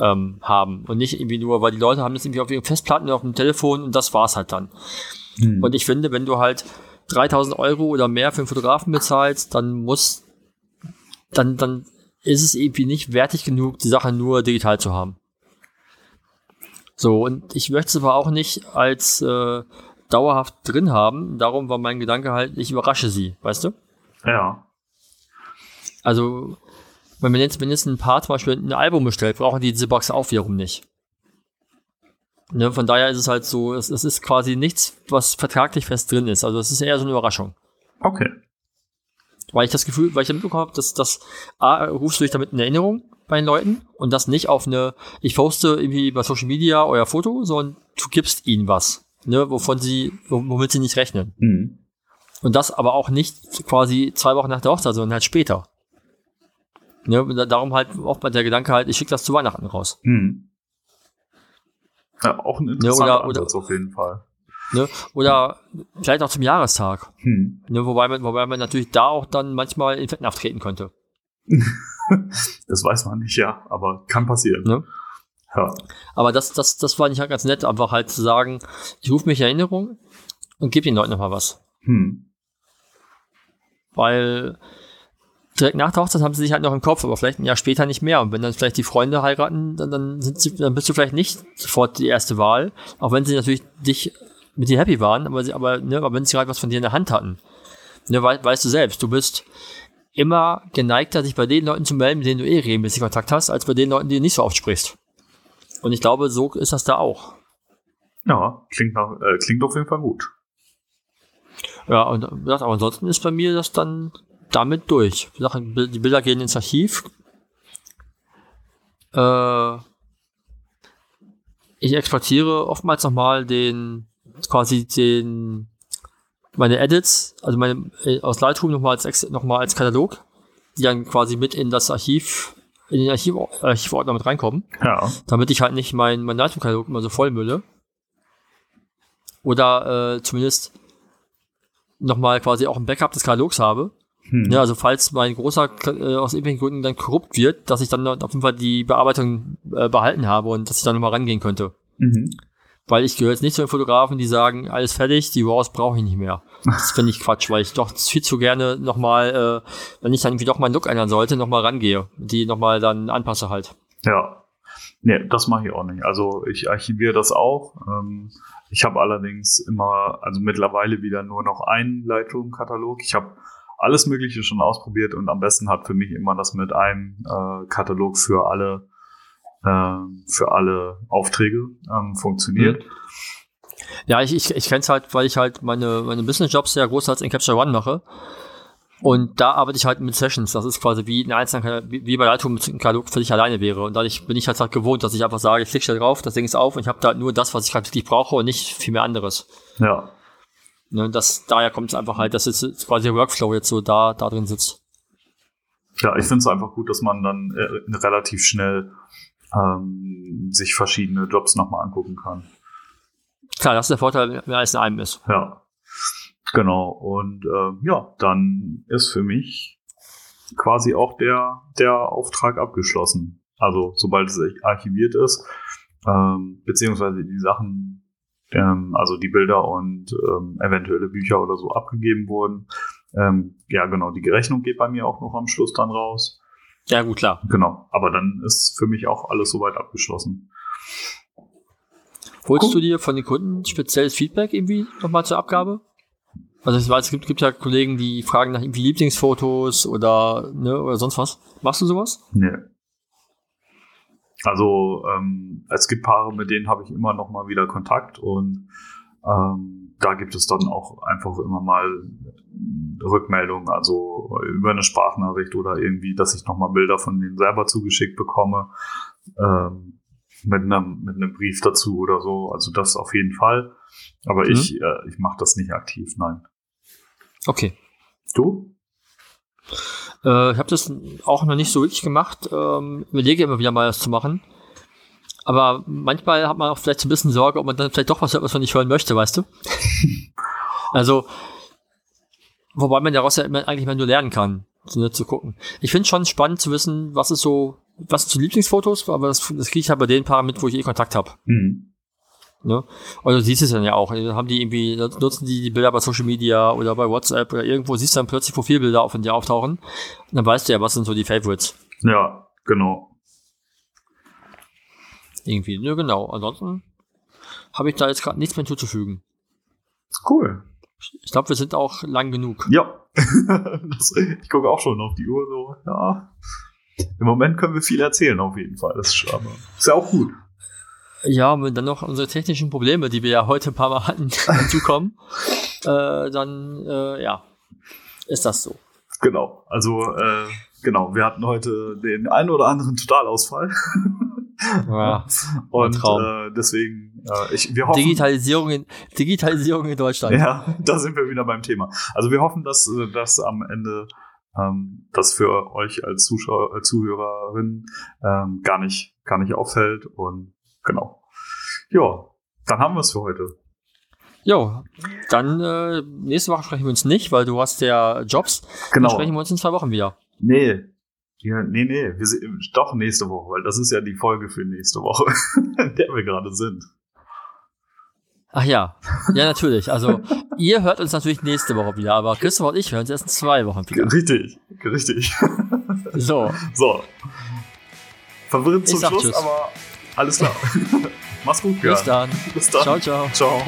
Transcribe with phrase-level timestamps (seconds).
[0.00, 3.04] ähm, haben und nicht irgendwie nur, weil die Leute haben das irgendwie auf ihren Festplatten
[3.04, 4.70] oder auf dem Telefon und das war's halt dann.
[5.38, 5.62] Hm.
[5.62, 6.64] Und ich finde, wenn du halt
[7.08, 10.24] 3000 Euro oder mehr für einen Fotografen bezahlst, dann muss,
[11.30, 11.86] dann, dann
[12.22, 15.16] ist es irgendwie nicht wertig genug, die Sache nur digital zu haben.
[17.02, 19.62] So, und ich möchte es aber auch nicht als äh,
[20.08, 21.36] dauerhaft drin haben.
[21.36, 23.72] Darum war mein Gedanke halt, ich überrasche sie, weißt du?
[24.24, 24.64] Ja.
[26.04, 26.58] Also,
[27.18, 29.88] wenn man jetzt, wenn jetzt ein Paar zum Beispiel ein Album bestellt, brauchen die diese
[29.88, 30.86] Box auch wiederum nicht.
[32.52, 36.12] Ne, von daher ist es halt so, es, es ist quasi nichts, was vertraglich fest
[36.12, 36.44] drin ist.
[36.44, 37.56] Also es ist eher so eine Überraschung.
[37.98, 38.30] Okay.
[39.52, 41.18] Weil ich das Gefühl, weil ich ja mitbekommen habe, dass das
[41.58, 43.02] A, rufst du dich damit in Erinnerung
[43.32, 47.06] bei den Leuten und das nicht auf eine, ich poste irgendwie bei Social Media euer
[47.06, 51.32] Foto, sondern du gibst ihnen was, ne, wovon sie, womit sie nicht rechnen.
[51.38, 51.78] Mhm.
[52.42, 55.62] Und das aber auch nicht quasi zwei Wochen nach der Hochzeit, sondern halt später.
[57.06, 59.98] Ne, darum halt oft mal der Gedanke halt, ich schicke das zu Weihnachten raus.
[60.02, 60.50] Mhm.
[62.22, 64.24] Ja, auch ein interessanter oder- oder- Ansatz auf jeden Fall.
[64.74, 64.90] Ne?
[65.14, 65.56] Oder
[66.02, 67.10] vielleicht auch zum Jahrestag.
[67.16, 67.62] Hm.
[67.68, 67.86] Ne?
[67.86, 70.90] Wobei, man, wobei man natürlich da auch dann manchmal in Fetten auftreten könnte.
[72.68, 74.62] Das weiß man nicht, ja, aber kann passieren.
[74.64, 74.84] Ne?
[75.54, 75.74] Ja.
[76.14, 78.60] Aber das, das, das war nicht halt ganz nett, einfach halt zu sagen,
[79.00, 79.98] ich rufe mich in Erinnerung
[80.58, 81.62] und gebe den Leuten nochmal was.
[81.80, 82.26] Hm.
[83.94, 84.58] Weil
[85.60, 87.56] direkt nach der Hochzeit haben sie sich halt noch im Kopf, aber vielleicht ein Jahr
[87.56, 88.20] später nicht mehr.
[88.22, 91.12] Und wenn dann vielleicht die Freunde heiraten, dann, dann, sind sie, dann bist du vielleicht
[91.12, 92.72] nicht sofort die erste Wahl.
[92.98, 94.12] Auch wenn sie natürlich dich
[94.56, 96.76] mit dir happy waren, aber, sie, aber, ne, aber wenn sie halt was von dir
[96.76, 97.38] in der Hand hatten.
[98.08, 99.44] Ne, wei weißt du selbst, du bist
[100.12, 103.50] immer geneigter, sich bei den Leuten zu melden, mit denen du eh regelmäßig Kontakt hast,
[103.50, 104.96] als bei den Leuten, die du nicht so oft sprichst.
[105.82, 107.34] Und ich glaube, so ist das da auch.
[108.24, 110.30] Ja, klingt, nach, äh, klingt auf jeden Fall gut.
[111.88, 114.12] Ja, und gesagt, aber ansonsten ist bei mir das dann
[114.50, 115.30] damit durch.
[115.36, 117.04] Die Bilder gehen ins Archiv.
[119.12, 119.76] Äh,
[121.78, 124.06] ich exportiere oftmals nochmal den,
[124.48, 125.68] quasi den,
[126.56, 130.22] meine Edits, also meine, äh, aus Lightroom nochmal als, Ex- noch mal als Katalog,
[130.78, 132.54] die dann quasi mit in das Archiv,
[132.90, 135.10] in den Archiv, Archivordner mit reinkommen Ja.
[135.26, 137.62] damit ich halt nicht mein, mein Lightroom-Katalog immer so vollmülle.
[139.42, 140.72] Oder äh, zumindest
[141.98, 143.90] nochmal quasi auch ein Backup des Katalogs habe.
[144.28, 144.50] Hm.
[144.52, 148.06] Ja, also falls mein großer äh, aus irgendwelchen Gründen dann korrupt wird, dass ich dann
[148.06, 151.74] auf jeden Fall die Bearbeitung äh, behalten habe und dass ich dann nochmal rangehen könnte.
[151.98, 152.30] Mhm.
[152.92, 155.96] Weil ich gehöre jetzt nicht zu den Fotografen, die sagen, alles fertig, die RAWs brauche
[155.96, 156.42] ich nicht mehr.
[156.66, 159.68] Das finde ich Quatsch, weil ich doch viel zu gerne nochmal, äh,
[160.02, 162.08] wenn ich dann irgendwie doch meinen Look ändern sollte, nochmal rangehe.
[162.18, 163.74] Die nochmal dann anpasse halt.
[164.04, 164.44] Ja.
[165.00, 166.04] Nee, das mache ich auch nicht.
[166.04, 167.76] Also ich archiviere das auch.
[167.88, 168.30] Ähm,
[168.68, 173.00] ich habe allerdings immer, also mittlerweile wieder nur noch einen Lightroom-Katalog.
[173.02, 173.38] Ich habe
[173.78, 177.66] alles Mögliche schon ausprobiert und am besten hat für mich immer das mit einem äh,
[177.68, 178.86] Katalog für alle
[179.64, 179.96] äh,
[180.28, 182.82] für alle Aufträge ähm, funktioniert.
[184.06, 187.20] Ja, ich, ich, ich kenne es halt, weil ich halt meine, meine Business-Jobs sehr großteils
[187.20, 188.02] in Capture One mache.
[189.00, 190.52] Und da arbeite ich halt mit Sessions.
[190.52, 193.60] Das ist quasi wie ein einzelner, wie, wie bei Lightroom ein Katalog für dich alleine
[193.60, 193.82] wäre.
[193.82, 196.22] Und dadurch bin ich halt, halt gewohnt, dass ich einfach sage, ich klicke da drauf,
[196.22, 198.04] das Ding ist auf und ich habe da halt nur das, was ich gerade wirklich
[198.04, 199.48] brauche und nicht viel mehr anderes.
[199.78, 200.10] Ja.
[200.90, 204.14] Ne, das, daher kommt es einfach halt, dass jetzt quasi der Workflow jetzt so da,
[204.14, 204.82] da drin sitzt.
[206.00, 208.92] Ja, ich finde es einfach gut, dass man dann äh, relativ schnell
[209.54, 212.44] ähm, sich verschiedene Jobs nochmal angucken kann.
[213.58, 215.22] Klar, das ist der Vorteil, wenn alles in einem ist.
[215.28, 215.62] Ja,
[216.52, 216.88] genau.
[216.88, 219.80] Und ähm, ja, dann ist für mich
[220.56, 223.42] quasi auch der, der Auftrag abgeschlossen.
[223.58, 225.46] Also sobald es archiviert ist,
[226.06, 228.04] ähm, beziehungsweise die Sachen,
[228.50, 232.66] ähm, also die Bilder und ähm, eventuelle Bücher oder so abgegeben wurden.
[233.14, 236.41] Ähm, ja, genau, die Rechnung geht bei mir auch noch am Schluss dann raus.
[236.86, 237.42] Ja, gut, klar.
[237.48, 240.50] Genau, aber dann ist für mich auch alles soweit abgeschlossen.
[242.48, 242.72] Holst Cool.
[242.74, 245.80] du dir von den Kunden spezielles Feedback irgendwie nochmal zur Abgabe?
[246.64, 250.80] Also ich weiß, es gibt, gibt ja Kollegen, die fragen nach irgendwie Lieblingsfotos oder, ne,
[250.80, 251.40] oder sonst was.
[251.60, 252.22] Machst du sowas?
[252.32, 252.52] Nee.
[254.44, 258.68] Also ähm, es gibt Paare, mit denen habe ich immer noch mal wieder Kontakt und
[259.24, 261.86] ähm, da gibt es dann auch einfach immer mal
[263.04, 267.66] Rückmeldungen, also über eine Sprachnachricht oder irgendwie, dass ich noch mal Bilder von denen selber
[267.66, 268.70] zugeschickt bekomme
[269.38, 270.00] ähm,
[270.44, 272.50] mit einem mit einem Brief dazu oder so.
[272.52, 273.72] Also das auf jeden Fall.
[274.26, 274.52] Aber Mhm.
[274.52, 276.42] ich äh, ich mache das nicht aktiv, nein.
[277.46, 277.72] Okay.
[278.34, 278.74] Du?
[280.24, 280.92] Äh, ich habe das
[281.24, 282.48] auch noch nicht so wirklich gemacht.
[282.52, 284.42] Ähm, überlege immer wieder mal das zu machen.
[285.44, 288.22] Aber manchmal hat man auch vielleicht so ein bisschen Sorge, ob man dann vielleicht doch
[288.22, 289.42] was hört, was man nicht hören möchte, weißt du?
[290.92, 291.26] also,
[292.74, 295.56] wobei man daraus ja immer, eigentlich mal nur lernen kann, so, ne, zu gucken.
[295.80, 299.52] Ich finde schon spannend zu wissen, was ist so, was sind so Lieblingsfotos, aber das,
[299.56, 301.32] das kriege ich halt bei den Paaren mit, wo ich eh Kontakt habe.
[301.44, 301.92] Hm.
[302.64, 302.84] Ne?
[303.24, 304.12] Und du siehst es dann ja auch.
[304.12, 307.96] Haben die irgendwie, nutzen die die Bilder bei Social Media oder bei WhatsApp oder irgendwo
[307.96, 309.72] siehst du dann plötzlich Profilbilder von dir auftauchen.
[309.72, 309.80] Und
[310.30, 311.74] dann weißt du ja, was sind so die Favorites.
[312.02, 313.11] Ja, genau.
[315.44, 315.78] Irgendwie.
[315.78, 316.26] Ne, genau.
[316.26, 316.82] Ansonsten
[317.72, 319.22] habe ich da jetzt gerade nichts mehr hinzuzufügen.
[320.28, 320.62] Cool.
[321.22, 322.68] Ich glaube, wir sind auch lang genug.
[322.70, 323.00] Ja.
[323.14, 326.32] ich gucke auch schon auf die Uhr so, ja.
[327.18, 328.94] Im Moment können wir viel erzählen auf jeden Fall.
[328.96, 329.40] Das ist, schon,
[329.76, 330.30] ist ja auch gut.
[331.24, 334.28] Ja, wenn dann noch unsere technischen Probleme, die wir ja heute ein paar Mal hatten,
[334.58, 335.18] hinzukommen,
[335.84, 337.42] äh, dann, äh, ja,
[338.26, 338.76] ist das so.
[339.20, 339.64] Genau.
[339.68, 340.46] Also, äh,
[340.82, 343.70] genau, wir hatten heute den einen oder anderen Totalausfall.
[344.88, 345.26] Ja,
[345.70, 346.22] Und Traum.
[346.22, 348.00] äh, deswegen, äh, ich, wir hoffen.
[348.02, 348.86] Digitalisierung in,
[349.18, 350.36] Digitalisierung in Deutschland.
[350.36, 351.88] Ja, da sind wir wieder beim Thema.
[352.14, 354.06] Also wir hoffen, dass äh, das am Ende
[354.58, 357.86] ähm, das für euch als Zuschauer, als Zuhörerin
[358.22, 360.52] ähm, gar nicht gar nicht auffällt und
[360.82, 361.22] genau.
[361.90, 362.26] Ja,
[362.66, 363.46] dann haben wir es für heute.
[364.44, 364.82] Jo,
[365.30, 368.60] dann äh, nächste Woche sprechen wir uns nicht, weil du hast ja Jobs.
[368.62, 368.68] Dann
[369.02, 369.08] Genau.
[369.10, 370.16] sprechen wir uns in zwei Wochen wieder.
[370.40, 370.80] Nee.
[371.44, 374.64] Ja, nee, nee, wir sind doch nächste Woche, weil das ist ja die Folge für
[374.64, 375.24] nächste Woche,
[375.76, 376.84] in der wir gerade sind.
[378.54, 378.96] Ach ja,
[379.34, 379.90] ja natürlich.
[379.90, 380.20] Also
[380.58, 383.28] ihr hört uns natürlich nächste Woche wieder, aber Christoph und ich hören uns erst in
[383.30, 384.12] zwei Wochen wieder.
[384.12, 385.34] Richtig, richtig.
[386.14, 387.02] So, So.
[388.48, 389.34] Verwirrend zum Schluss, tschüss.
[389.34, 389.70] aber
[390.16, 390.54] alles klar.
[391.44, 392.28] Mach's gut, bis dann.
[392.52, 392.82] Bis dann.
[392.82, 393.28] Ciao, ciao.
[393.32, 393.62] Ciao.